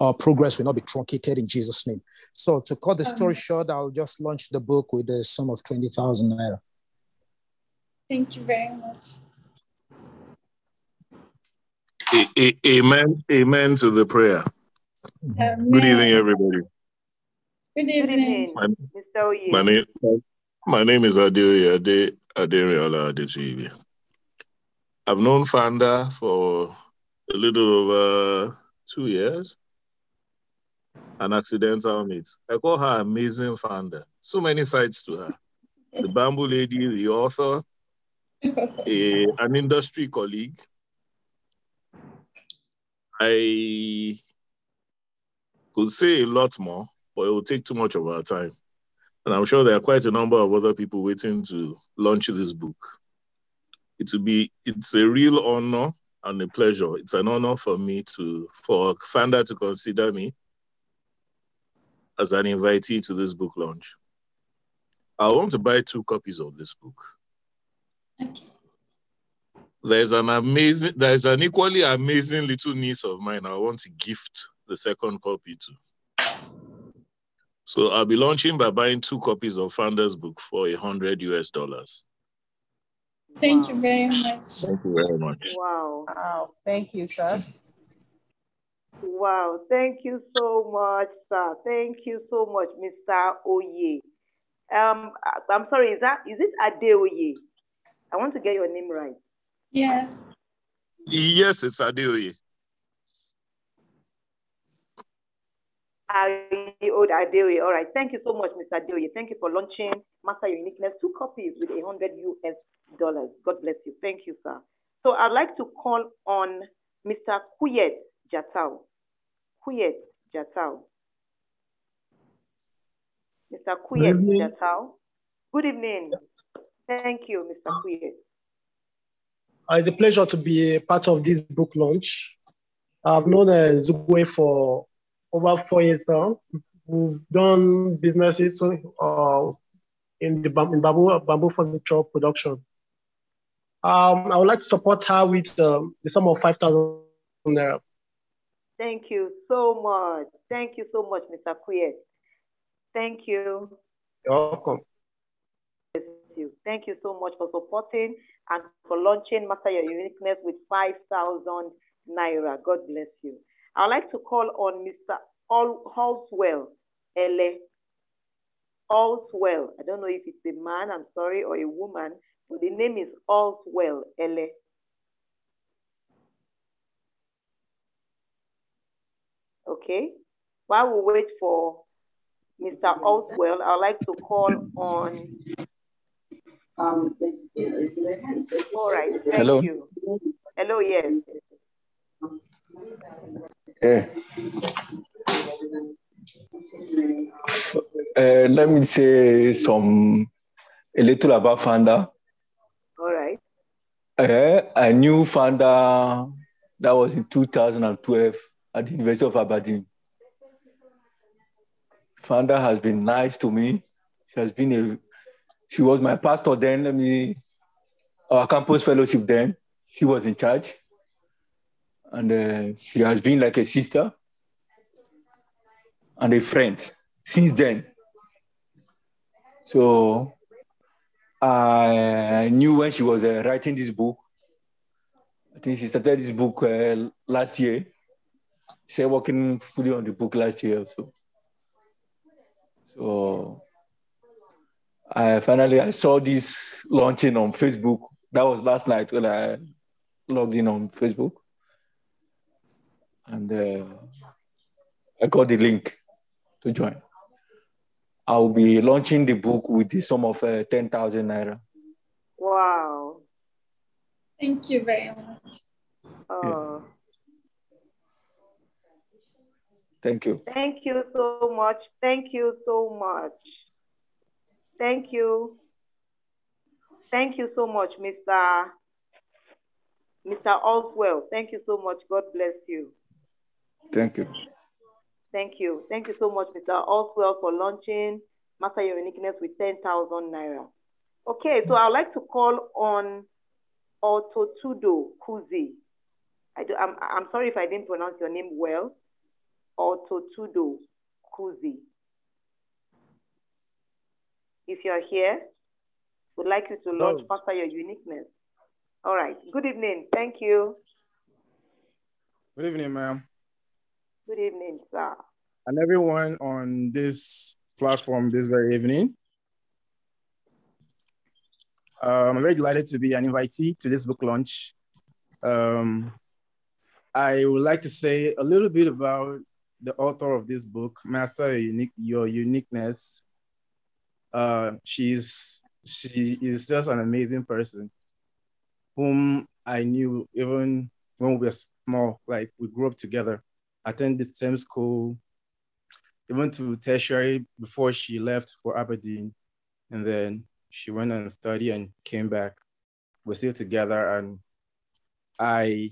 uh, 0.00 0.12
progress 0.12 0.58
will 0.58 0.64
not 0.64 0.74
be 0.74 0.80
truncated 0.80 1.38
in 1.38 1.46
Jesus' 1.46 1.86
name. 1.86 2.02
So 2.32 2.60
to 2.66 2.76
cut 2.76 2.98
the 2.98 3.04
story 3.04 3.34
short, 3.34 3.70
I'll 3.70 3.90
just 3.90 4.20
launch 4.20 4.48
the 4.50 4.60
book 4.60 4.92
with 4.92 5.08
a 5.10 5.24
sum 5.24 5.50
of 5.50 5.62
20,000 5.64 6.30
naira. 6.30 6.58
Thank 8.08 8.36
you 8.36 8.42
very 8.42 8.74
much. 8.76 9.06
A- 12.12 12.28
a- 12.38 12.58
amen. 12.66 13.24
Amen 13.30 13.76
to 13.76 13.90
the 13.90 14.04
prayer. 14.04 14.44
Amen. 15.24 15.70
Good 15.70 15.84
evening, 15.84 16.12
everybody. 16.12 16.60
Good 17.76 17.90
evening. 17.90 18.52
My, 18.54 18.66
Mr. 18.66 19.24
Oye. 19.24 19.48
my 19.50 19.62
name, 19.62 19.84
my 20.66 20.84
name 20.84 21.04
is 21.04 21.16
Adeoye 21.16 21.74
Ade 21.74 22.16
Aderiola 22.36 23.12
Adetuyibi. 23.12 23.70
I've 25.06 25.18
known 25.18 25.44
Fanda 25.44 26.08
for 26.18 26.74
a 27.32 27.36
little 27.36 27.90
over 27.90 28.56
two 28.92 29.06
years. 29.06 29.56
An 31.20 31.32
accidental 31.32 32.04
meet. 32.04 32.28
I 32.50 32.56
call 32.56 32.76
her 32.76 33.00
amazing 33.00 33.56
Fanda. 33.56 34.04
So 34.20 34.40
many 34.40 34.64
sides 34.64 35.02
to 35.04 35.16
her. 35.16 35.34
The 35.92 36.08
bamboo 36.08 36.48
lady, 36.48 36.88
the 36.88 37.08
author, 37.08 37.62
a, 38.42 39.26
an 39.38 39.54
industry 39.54 40.08
colleague. 40.08 40.58
I 43.20 44.18
could 45.72 45.90
say 45.90 46.22
a 46.22 46.26
lot 46.26 46.58
more, 46.58 46.86
but 47.14 47.22
it 47.22 47.30
will 47.30 47.44
take 47.44 47.64
too 47.64 47.74
much 47.74 47.94
of 47.94 48.06
our 48.08 48.22
time. 48.22 48.50
And 49.24 49.34
I'm 49.34 49.44
sure 49.44 49.62
there 49.62 49.76
are 49.76 49.80
quite 49.80 50.04
a 50.04 50.10
number 50.10 50.36
of 50.36 50.52
other 50.52 50.74
people 50.74 51.02
waiting 51.02 51.44
to 51.44 51.76
launch 51.96 52.26
this 52.26 52.52
book. 52.52 52.76
It 54.00 54.10
will 54.12 54.20
be, 54.20 54.50
it's 54.66 54.94
a 54.94 55.06
real 55.06 55.38
honor 55.38 55.92
and 56.24 56.42
a 56.42 56.48
pleasure. 56.48 56.96
It's 56.96 57.14
an 57.14 57.28
honor 57.28 57.56
for 57.56 57.78
me 57.78 58.02
to, 58.16 58.48
for 58.66 58.96
Fanda 59.00 59.44
to 59.44 59.54
consider 59.54 60.12
me 60.12 60.34
as 62.18 62.32
an 62.32 62.46
invitee 62.46 63.04
to 63.06 63.14
this 63.14 63.34
book 63.34 63.52
launch. 63.56 63.94
I 65.18 65.28
want 65.28 65.52
to 65.52 65.58
buy 65.58 65.80
two 65.82 66.02
copies 66.04 66.40
of 66.40 66.56
this 66.56 66.74
book. 66.74 67.00
There's 69.82 70.12
an 70.12 70.28
amazing, 70.28 70.94
there's 70.96 71.24
an 71.26 71.42
equally 71.42 71.82
amazing 71.82 72.46
little 72.46 72.74
niece 72.74 73.04
of 73.04 73.20
mine 73.20 73.44
I 73.44 73.54
want 73.54 73.80
to 73.80 73.90
gift 73.90 74.48
the 74.66 74.76
second 74.76 75.20
copy 75.20 75.56
to. 75.56 75.72
So 77.66 77.88
I'll 77.88 78.06
be 78.06 78.16
launching 78.16 78.56
by 78.58 78.70
buying 78.70 79.00
two 79.00 79.18
copies 79.20 79.58
of 79.58 79.72
Fanda's 79.74 80.16
book 80.16 80.40
for 80.40 80.68
a 80.68 80.74
hundred 80.74 81.22
US 81.22 81.50
dollars. 81.50 82.04
Thank 83.38 83.68
you 83.68 83.80
very 83.80 84.08
much. 84.08 84.44
Thank 84.44 84.84
you 84.84 84.94
very 84.94 85.18
much. 85.18 85.44
Wow. 85.54 86.04
Wow. 86.08 86.50
Thank 86.64 86.94
you, 86.94 87.06
sir. 87.06 87.38
Wow. 89.02 89.60
Thank 89.68 90.00
you 90.04 90.20
so 90.36 90.70
much, 90.72 91.08
sir. 91.28 91.54
Thank 91.64 91.98
you 92.06 92.20
so 92.30 92.46
much, 92.46 92.68
Mr. 92.78 93.34
Oye. 93.46 94.00
Um, 94.72 95.12
I- 95.24 95.40
I'm 95.52 95.66
sorry, 95.70 95.88
is 95.92 96.00
that 96.00 96.20
is 96.26 96.38
it 96.40 96.50
Adeoye? 96.60 97.34
I 98.12 98.16
want 98.16 98.32
to 98.34 98.40
get 98.40 98.54
your 98.54 98.72
name 98.72 98.90
right. 98.90 99.14
Yeah. 99.70 100.10
Yes, 101.06 101.62
it's 101.64 101.80
Adeoye. 101.80 102.34
Adeoye, 106.10 107.10
Adeoye. 107.10 107.62
All 107.62 107.72
right. 107.72 107.86
Thank 107.92 108.12
you 108.12 108.20
so 108.24 108.32
much, 108.32 108.50
Mr. 108.52 108.80
Adeoye. 108.80 109.08
Thank 109.14 109.30
you 109.30 109.36
for 109.40 109.50
launching 109.50 109.92
Master 110.24 110.48
Your 110.48 110.58
Uniqueness. 110.58 110.92
Two 111.00 111.12
copies 111.18 111.52
with 111.58 111.70
a 111.70 111.84
hundred 111.84 112.12
US 112.16 112.54
dollars. 112.98 113.30
God 113.44 113.56
bless 113.62 113.76
you. 113.84 113.94
Thank 114.00 114.26
you, 114.26 114.36
sir. 114.42 114.60
So 115.02 115.12
I'd 115.12 115.32
like 115.32 115.56
to 115.56 115.66
call 115.82 116.10
on 116.26 116.60
Mr. 117.06 117.40
Kuyet 117.60 117.96
Jatau. 118.32 118.80
Kuyet 119.66 119.94
Jatau. 120.34 120.82
Mr. 123.52 123.76
Kuyet 123.88 124.10
evening. 124.10 124.40
Jatau. 124.40 124.92
Good 125.52 125.66
evening. 125.66 126.12
Thank 126.88 127.28
you, 127.28 127.48
Mr. 127.50 127.72
Kuyet. 127.82 128.14
Uh, 129.68 129.76
it's 129.76 129.88
a 129.88 129.92
pleasure 129.92 130.26
to 130.26 130.36
be 130.36 130.76
a 130.76 130.80
part 130.80 131.08
of 131.08 131.24
this 131.24 131.40
book 131.40 131.72
launch. 131.74 132.36
I've 133.04 133.26
known 133.26 133.48
uh, 133.48 133.80
Zigwai 133.80 134.26
for 134.26 134.86
over 135.32 135.56
four 135.62 135.82
years 135.82 136.04
now. 136.08 136.40
We've 136.86 137.18
done 137.30 137.96
businesses 137.96 138.60
uh, 138.60 139.52
in 140.20 140.42
the 140.42 140.48
in 140.72 140.80
bamboo, 140.80 141.20
bamboo 141.20 141.50
furniture 141.50 142.02
production. 142.02 142.64
Um, 143.82 144.32
I 144.32 144.36
would 144.36 144.48
like 144.48 144.60
to 144.60 144.64
support 144.64 145.04
her 145.04 145.26
with 145.26 145.58
um, 145.60 145.94
the 146.02 146.10
sum 146.10 146.28
of 146.28 146.40
5,000 146.40 147.00
naira. 147.46 147.80
Thank 148.78 149.04
you 149.10 149.30
so 149.48 149.80
much. 149.82 150.26
Thank 150.50 150.76
you 150.76 150.86
so 150.92 151.08
much, 151.08 151.22
Mr. 151.30 151.54
Kuyet. 151.66 151.92
Thank 152.92 153.20
you. 153.26 153.70
You're 154.26 154.34
welcome. 154.34 154.80
Thank 156.64 156.86
you 156.86 156.96
so 157.02 157.18
much 157.20 157.34
for 157.38 157.48
supporting 157.52 158.16
and 158.50 158.62
for 158.88 158.98
launching 158.98 159.46
Master 159.46 159.70
Your 159.70 159.84
Uniqueness 159.84 160.38
with 160.42 160.56
5,000 160.68 161.70
Naira. 162.10 162.56
God 162.64 162.78
bless 162.88 163.06
you. 163.22 163.36
I'd 163.76 163.86
like 163.86 164.10
to 164.10 164.18
call 164.18 164.50
on 164.58 164.84
Mr. 164.84 165.16
Al- 165.50 165.82
Halswell, 165.96 166.68
Ele. 167.16 167.58
Allswell. 168.90 169.68
I 169.78 169.82
don't 169.86 170.00
know 170.00 170.08
if 170.08 170.22
it's 170.26 170.44
a 170.46 170.52
man, 170.62 170.90
I'm 170.90 171.06
sorry, 171.14 171.42
or 171.42 171.56
a 171.56 171.68
woman, 171.68 172.12
but 172.50 172.60
the 172.60 172.70
name 172.70 172.98
is 172.98 173.08
Allswell, 173.28 174.02
Ele. 174.18 174.48
Okay. 179.66 180.10
While 180.66 180.94
we 180.94 181.12
wait 181.12 181.26
for 181.38 181.82
Mr. 182.60 183.00
Allswell, 183.00 183.60
I'd 183.60 183.80
like 183.80 183.98
to 184.00 184.14
call 184.14 184.54
on 184.76 185.28
um, 186.76 187.16
all 188.74 188.90
right, 188.92 189.12
thank 189.24 189.36
Hello. 189.36 189.62
you. 189.62 189.88
Hello, 190.56 190.80
yes. 190.80 191.12
Yeah. 193.80 194.06
Uh, 198.16 198.48
let 198.48 198.68
me 198.68 198.84
say 198.84 199.54
some 199.54 200.26
a 200.96 201.02
little 201.02 201.32
about 201.32 201.60
Fanda. 201.60 202.10
All 202.98 203.12
right. 203.12 203.38
Uh, 204.18 204.62
I 204.74 204.92
knew 204.92 205.24
Fanda 205.24 206.26
that 206.80 206.92
was 206.92 207.14
in 207.14 207.24
2012 207.24 208.36
at 208.74 208.86
the 208.86 208.92
University 208.92 209.24
of 209.24 209.36
Aberdeen. 209.36 209.86
Fanda 212.22 212.60
has 212.60 212.80
been 212.80 213.04
nice 213.04 213.36
to 213.38 213.50
me. 213.50 213.82
She 214.32 214.40
has 214.40 214.50
been 214.50 214.72
a 214.72 214.98
she 215.68 215.82
was 215.82 216.00
my 216.00 216.16
pastor 216.16 216.56
then. 216.56 216.84
Let 216.84 216.94
me 216.94 217.36
our 218.30 218.46
campus 218.46 218.82
fellowship 218.82 219.26
then. 219.26 219.56
She 219.86 220.04
was 220.04 220.26
in 220.26 220.34
charge. 220.34 220.74
And 222.10 222.30
uh, 222.30 222.78
she 222.78 223.00
has 223.00 223.20
been 223.20 223.40
like 223.40 223.56
a 223.56 223.64
sister 223.64 224.12
and 226.18 226.34
a 226.34 226.40
friend 226.40 226.92
since 227.24 227.52
then. 227.52 227.86
So 229.64 230.32
I 231.42 232.48
knew 232.52 232.76
when 232.76 232.92
she 232.92 233.02
was 233.02 233.24
uh, 233.24 233.42
writing 233.44 233.74
this 233.74 233.90
book. 233.90 234.16
I 235.54 235.58
think 235.58 235.78
she 235.78 235.86
started 235.86 236.20
this 236.20 236.30
book 236.30 236.62
uh, 236.62 237.10
last 237.26 237.58
year. 237.58 237.86
She 238.86 238.94
started 238.94 239.12
working 239.12 239.60
fully 239.60 239.92
on 239.92 240.04
the 240.04 240.12
book 240.12 240.34
last 240.34 240.62
year 240.62 240.78
also. 240.78 241.12
So 242.94 243.62
I 245.10 245.40
finally 245.40 245.80
I 245.80 245.90
saw 245.90 246.20
this 246.20 246.84
launching 246.90 247.36
on 247.36 247.52
Facebook. 247.52 248.00
That 248.32 248.42
was 248.42 248.62
last 248.62 248.86
night 248.88 249.12
when 249.12 249.26
I 249.26 249.58
logged 250.28 250.54
in 250.54 250.68
on 250.68 250.88
Facebook, 250.88 251.32
and 253.26 253.52
uh, 253.52 253.86
I 255.22 255.26
got 255.26 255.48
the 255.48 255.56
link 255.56 255.96
to 256.62 256.72
join. 256.72 257.00
I'll 258.26 258.48
be 258.48 258.80
launching 258.80 259.26
the 259.26 259.34
book 259.34 259.68
with 259.68 259.88
the 259.90 260.00
sum 260.00 260.24
of 260.24 260.42
uh, 260.42 260.64
ten 260.64 260.88
thousand 260.88 261.28
naira. 261.28 261.60
Wow. 262.38 263.20
Thank 264.40 264.70
you 264.70 264.84
very 264.84 265.10
much. 265.10 265.60
Oh, 266.28 266.82
Thank 270.04 270.26
you. 270.26 270.42
Thank 270.52 270.84
you 270.84 271.02
so 271.14 271.50
much. 271.56 271.78
Thank 272.02 272.26
you 272.34 272.56
so 272.66 272.94
much. 273.00 273.32
Thank 274.78 275.06
you. 275.10 275.56
Thank 277.10 277.38
you 277.38 277.48
so 277.56 277.66
much, 277.66 277.92
Mr. 277.98 278.64
Mr. 280.26 280.62
Oswell. 280.62 281.22
Thank 281.30 281.52
you 281.52 281.60
so 281.64 281.78
much. 281.78 281.96
God 282.10 282.24
bless 282.34 282.52
you. 282.68 282.88
Thank 283.94 284.18
you. 284.18 284.28
Thank 285.32 285.54
you. 285.58 285.84
Thank 285.88 286.08
you 286.08 286.14
so 286.18 286.30
much, 286.30 286.48
Mr. 286.48 286.86
Oswell, 286.86 287.38
for 287.40 287.50
launching 287.50 288.20
Master 288.60 288.82
Your 288.82 288.98
Uniqueness 288.98 289.36
with 289.40 289.56
10,000 289.56 289.80
Naira. 290.30 290.66
Okay, 291.26 291.62
so 291.66 291.76
I'd 291.76 291.88
like 291.88 292.12
to 292.12 292.20
call 292.20 292.68
on 292.76 293.24
Ototudo 294.04 295.12
Kuzi. 295.26 295.70
I 296.58 296.64
do, 296.64 296.74
I'm, 296.78 296.96
I'm 297.00 297.26
sorry 297.32 297.48
if 297.48 297.56
I 297.56 297.66
didn't 297.66 297.88
pronounce 297.88 298.16
your 298.20 298.28
name 298.28 298.50
well. 298.52 298.94
Ototudo 299.78 300.78
Kuzi. 301.32 301.76
If 304.66 304.84
you're 304.84 305.02
here, 305.10 305.40
would 306.36 306.46
like 306.46 306.64
you 306.70 306.78
to 306.84 306.96
launch 306.96 307.22
Master 307.28 307.52
Your 307.52 307.66
Uniqueness. 307.66 308.26
All 309.04 309.14
right. 309.14 309.36
Good 309.52 309.66
evening. 309.66 310.06
Thank 310.12 310.36
you. 310.40 310.76
Good 312.56 312.66
evening, 312.66 312.92
ma'am. 312.92 313.24
Good 314.26 314.38
evening, 314.38 314.78
sir. 314.90 315.14
And 315.66 315.78
everyone 315.78 316.36
on 316.40 316.92
this 316.92 317.56
platform 317.78 318.30
this 318.30 318.46
very 318.46 318.74
evening. 318.74 319.14
Um, 322.02 322.36
I'm 322.36 322.42
very 322.42 322.54
delighted 322.54 322.86
to 322.88 322.98
be 322.98 323.12
an 323.14 323.26
invitee 323.26 323.78
to 323.80 323.88
this 323.88 324.04
book 324.04 324.22
launch. 324.22 324.74
Um, 325.42 326.12
I 327.14 327.44
would 327.44 327.62
like 327.62 327.82
to 327.82 327.88
say 327.88 328.34
a 328.36 328.44
little 328.44 328.68
bit 328.68 328.88
about 328.88 329.40
the 329.84 329.94
author 329.96 330.34
of 330.34 330.48
this 330.48 330.64
book, 330.64 331.00
Master 331.04 331.48
Your, 331.48 331.58
Unique, 331.58 331.92
Your 331.96 332.26
Uniqueness. 332.26 333.22
Uh, 334.32 334.72
she's 334.82 335.62
she 335.84 336.38
is 336.40 336.66
just 336.66 336.88
an 336.88 336.98
amazing 336.98 337.44
person, 337.44 337.90
whom 338.96 339.46
I 339.64 339.84
knew 339.84 340.26
even 340.34 340.90
when 341.18 341.38
we 341.38 341.46
were 341.46 341.52
small. 341.86 342.20
Like 342.26 342.50
we 342.58 342.68
grew 342.68 342.86
up 342.88 342.96
together, 342.96 343.42
attended 343.84 344.26
the 344.26 344.34
same 344.34 344.56
school, 344.56 345.18
even 346.30 346.50
to 346.52 346.76
tertiary 346.76 347.46
before 347.60 347.92
she 347.92 348.18
left 348.18 348.56
for 348.62 348.78
Aberdeen, 348.78 349.34
and 349.90 350.06
then 350.06 350.44
she 350.70 350.90
went 350.90 351.12
and 351.12 351.30
studied 351.30 351.70
and 351.70 351.90
came 352.04 352.28
back. 352.28 352.54
We're 353.24 353.34
still 353.34 353.52
together, 353.52 354.18
and 354.18 354.38
I, 355.38 355.90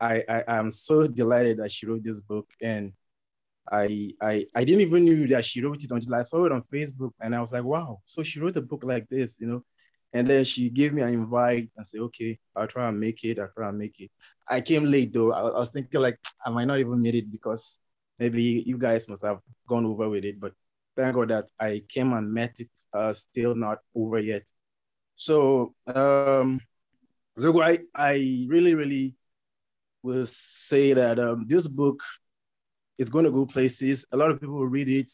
I, 0.00 0.24
I 0.28 0.56
am 0.58 0.70
so 0.70 1.06
delighted 1.06 1.58
that 1.58 1.72
she 1.72 1.86
wrote 1.86 2.02
this 2.02 2.20
book, 2.20 2.48
and 2.60 2.92
I, 3.70 4.12
I, 4.20 4.46
I 4.54 4.64
didn't 4.64 4.80
even 4.82 5.04
knew 5.04 5.26
that 5.28 5.44
she 5.44 5.62
wrote 5.62 5.82
it 5.84 5.90
until 5.90 6.14
I 6.14 6.22
saw 6.22 6.44
it 6.46 6.52
on 6.52 6.62
Facebook, 6.62 7.12
and 7.20 7.34
I 7.34 7.40
was 7.40 7.52
like, 7.52 7.64
wow, 7.64 8.00
so 8.04 8.22
she 8.22 8.40
wrote 8.40 8.56
a 8.56 8.62
book 8.62 8.84
like 8.84 9.08
this, 9.08 9.36
you 9.40 9.46
know. 9.46 9.64
And 10.12 10.26
then 10.28 10.44
she 10.44 10.70
gave 10.70 10.92
me 10.92 11.02
an 11.02 11.14
invite 11.14 11.70
and 11.76 11.86
said, 11.86 12.00
okay, 12.00 12.38
I'll 12.56 12.66
try 12.66 12.88
and 12.88 12.98
make 12.98 13.22
it. 13.22 13.38
I'll 13.38 13.50
try 13.56 13.68
and 13.68 13.78
make 13.78 14.00
it. 14.00 14.10
I 14.48 14.60
came 14.60 14.84
late 14.84 15.12
though. 15.12 15.32
I, 15.32 15.40
I 15.42 15.58
was 15.60 15.70
thinking 15.70 16.00
like 16.00 16.18
I 16.44 16.50
might 16.50 16.64
not 16.64 16.80
even 16.80 17.00
make 17.00 17.14
it 17.14 17.30
because 17.30 17.78
maybe 18.18 18.64
you 18.66 18.76
guys 18.76 19.08
must 19.08 19.24
have 19.24 19.38
gone 19.68 19.86
over 19.86 20.08
with 20.08 20.24
it, 20.24 20.40
but 20.40 20.52
thank 20.96 21.14
God 21.14 21.28
that 21.28 21.48
I 21.58 21.82
came 21.88 22.12
and 22.12 22.32
met 22.32 22.54
it, 22.58 22.70
uh, 22.92 23.12
still 23.12 23.54
not 23.54 23.78
over 23.94 24.18
yet. 24.18 24.50
So, 25.14 25.74
um, 25.86 26.60
so 27.38 27.62
I, 27.62 27.78
I 27.94 28.46
really, 28.48 28.74
really 28.74 29.14
will 30.02 30.26
say 30.26 30.92
that 30.92 31.18
um, 31.18 31.44
this 31.46 31.68
book 31.68 32.02
is 32.98 33.10
going 33.10 33.24
to 33.24 33.30
go 33.30 33.46
places. 33.46 34.04
A 34.12 34.16
lot 34.16 34.30
of 34.30 34.40
people 34.40 34.56
will 34.56 34.66
read 34.66 34.88
it. 34.88 35.10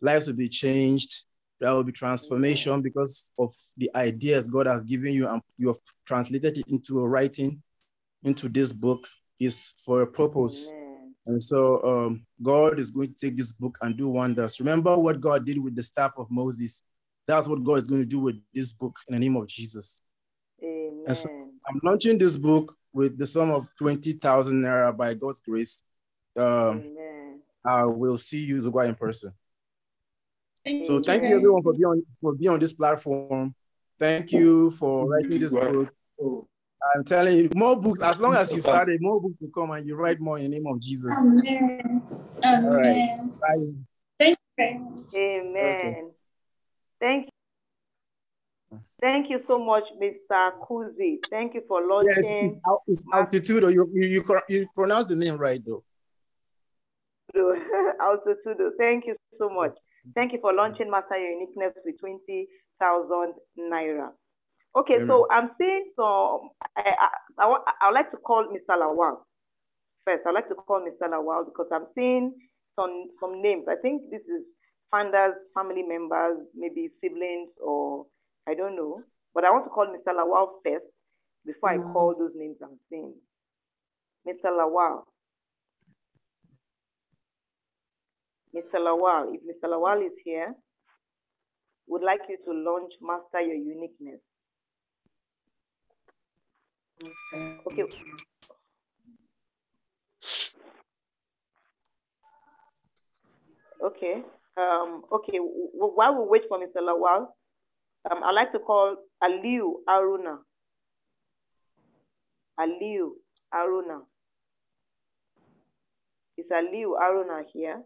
Lives 0.00 0.26
will 0.26 0.34
be 0.34 0.48
changed. 0.48 1.24
There 1.60 1.72
will 1.72 1.84
be 1.84 1.92
transformation 1.92 2.82
because 2.82 3.30
of 3.38 3.54
the 3.76 3.90
ideas 3.94 4.46
God 4.46 4.66
has 4.66 4.84
given 4.84 5.14
you 5.14 5.26
and 5.28 5.40
you 5.56 5.68
have 5.68 5.78
translated 6.06 6.58
it 6.58 6.66
into 6.68 7.00
a 7.00 7.08
writing, 7.08 7.62
into 8.22 8.48
this 8.48 8.72
book 8.72 9.06
is 9.40 9.72
for 9.84 10.02
a 10.02 10.06
purpose. 10.06 10.70
And 11.26 11.42
so 11.42 11.82
um, 11.82 12.26
God 12.42 12.78
is 12.78 12.90
going 12.90 13.08
to 13.08 13.14
take 13.14 13.36
this 13.36 13.52
book 13.52 13.76
and 13.80 13.96
do 13.96 14.08
wonders. 14.08 14.60
Remember 14.60 14.96
what 14.96 15.20
God 15.20 15.44
did 15.44 15.58
with 15.58 15.74
the 15.74 15.82
staff 15.82 16.12
of 16.16 16.30
Moses. 16.30 16.82
That's 17.26 17.48
what 17.48 17.64
God 17.64 17.74
is 17.78 17.86
going 17.86 18.02
to 18.02 18.06
do 18.06 18.20
with 18.20 18.36
this 18.54 18.72
book 18.72 18.96
in 19.08 19.14
the 19.14 19.20
name 19.20 19.36
of 19.36 19.48
Jesus. 19.48 20.00
Amen. 20.62 21.04
And 21.06 21.16
so 21.16 21.28
I'm 21.68 21.80
launching 21.82 22.18
this 22.18 22.38
book 22.38 22.74
with 22.96 23.18
the 23.18 23.26
sum 23.26 23.50
of 23.50 23.68
20,000 23.76 24.62
Naira 24.62 24.96
by 24.96 25.12
God's 25.12 25.40
grace. 25.40 25.82
Um, 26.34 26.82
I 27.64 27.84
will 27.84 28.16
see 28.16 28.38
you 28.38 28.62
Zigwai 28.62 28.88
in 28.88 28.94
person. 28.94 29.32
Thank 30.64 30.86
So 30.86 30.98
thank 30.98 31.22
you 31.22 31.28
very 31.28 31.40
everyone 31.40 31.62
for 31.62 31.72
being 31.74 31.84
on, 31.84 32.02
for 32.20 32.34
being 32.34 32.50
on 32.50 32.58
this 32.58 32.72
platform. 32.72 33.54
Thank 33.98 34.32
you 34.32 34.70
for 34.70 35.08
writing 35.08 35.38
this 35.38 35.52
book. 35.52 35.92
I'm 36.94 37.04
telling 37.04 37.36
you, 37.36 37.50
more 37.54 37.78
books, 37.78 38.00
as 38.00 38.18
long 38.18 38.34
as 38.34 38.52
you 38.54 38.62
started, 38.62 38.98
more 39.02 39.20
books 39.20 39.34
will 39.40 39.50
come 39.50 39.72
and 39.72 39.86
you 39.86 39.94
write 39.94 40.20
more 40.20 40.38
in 40.38 40.44
the 40.44 40.50
name 40.50 40.66
of 40.66 40.80
Jesus. 40.80 41.12
Amen. 41.18 42.02
All 42.44 42.62
right. 42.62 42.86
Amen. 42.86 43.34
Bye. 43.40 43.72
Thank 44.18 44.38
you 44.38 44.54
very 44.56 44.78
much. 44.78 45.14
Amen. 45.14 46.10
Thank 47.00 47.28
Thank 49.00 49.30
you 49.30 49.40
so 49.46 49.58
much, 49.58 49.84
Mr. 50.02 50.50
Kuzi. 50.68 51.18
Thank 51.30 51.54
you 51.54 51.62
for 51.68 51.86
launching. 51.86 52.60
al- 52.66 52.82
it's 52.86 53.02
altitude. 53.12 53.64
Or 53.64 53.70
you, 53.70 53.88
you, 53.94 54.06
you, 54.06 54.40
you 54.48 54.66
pronounce 54.74 55.06
the 55.06 55.16
name 55.16 55.36
right 55.36 55.62
though. 55.64 55.84
Altitudo. 57.36 58.70
Thank 58.78 59.06
you 59.06 59.16
so 59.38 59.48
much. 59.48 59.74
Thank 60.14 60.32
you 60.32 60.38
for 60.40 60.52
launching 60.52 60.90
Master 60.90 61.16
Your 61.18 61.32
Uniqueness 61.32 61.74
with 61.84 61.98
20,000 62.00 63.34
Naira. 63.58 64.08
Okay, 64.76 64.98
so 65.06 65.26
I'm 65.30 65.50
seeing 65.58 65.90
some, 65.96 66.50
I, 66.76 66.82
I, 66.98 67.08
I, 67.38 67.56
I 67.82 67.88
would 67.88 67.94
like 67.94 68.10
to 68.10 68.18
call 68.18 68.44
Mr. 68.44 68.76
Lawal 68.76 69.18
first. 70.04 70.22
I'd 70.26 70.34
like 70.34 70.48
to 70.48 70.54
call 70.54 70.80
Mr. 70.80 71.08
Lawal 71.10 71.44
because 71.46 71.66
I'm 71.72 71.86
seeing 71.94 72.34
some, 72.78 73.06
some 73.20 73.40
names. 73.42 73.64
I 73.68 73.76
think 73.80 74.02
this 74.10 74.20
is 74.22 74.44
Fanda's, 74.92 75.34
family 75.54 75.82
members, 75.82 76.38
maybe 76.54 76.90
siblings, 77.02 77.50
or 77.60 78.06
I 78.48 78.54
don't 78.54 78.76
know. 78.76 79.02
But 79.34 79.44
I 79.44 79.50
want 79.50 79.64
to 79.64 79.70
call 79.70 79.86
Mr. 79.86 80.14
Lawal 80.14 80.48
first 80.64 80.86
before 81.44 81.70
I 81.70 81.78
call 81.92 82.14
those 82.18 82.32
names 82.34 82.56
I'm 82.62 82.78
seeing. 82.88 83.14
Mr. 84.26 84.50
Lawal. 84.50 85.02
Mr. 88.54 88.78
Lawal, 88.80 89.34
if 89.34 89.42
Mr. 89.42 89.70
Lawal 89.70 90.06
is 90.06 90.12
here, 90.24 90.54
would 91.86 92.02
like 92.02 92.20
you 92.28 92.38
to 92.46 92.52
launch 92.52 92.92
Master 93.02 93.40
Your 93.40 93.56
Uniqueness. 93.56 94.20
Okay. 97.66 97.84
Okay. 103.84 104.22
Um, 104.56 105.04
okay. 105.12 105.38
While 105.38 106.22
we 106.22 106.28
wait 106.28 106.42
for 106.48 106.58
Mr. 106.58 106.80
Lawal, 106.80 107.26
um, 108.10 108.22
I'd 108.24 108.32
like 108.32 108.52
to 108.52 108.58
call 108.58 108.96
Aliu 109.22 109.74
Aruna. 109.88 110.38
Aliu 112.58 113.10
Aruna. 113.54 114.00
Is 116.38 116.46
Aliu 116.52 116.98
Aruna 117.00 117.44
here? 117.52 117.82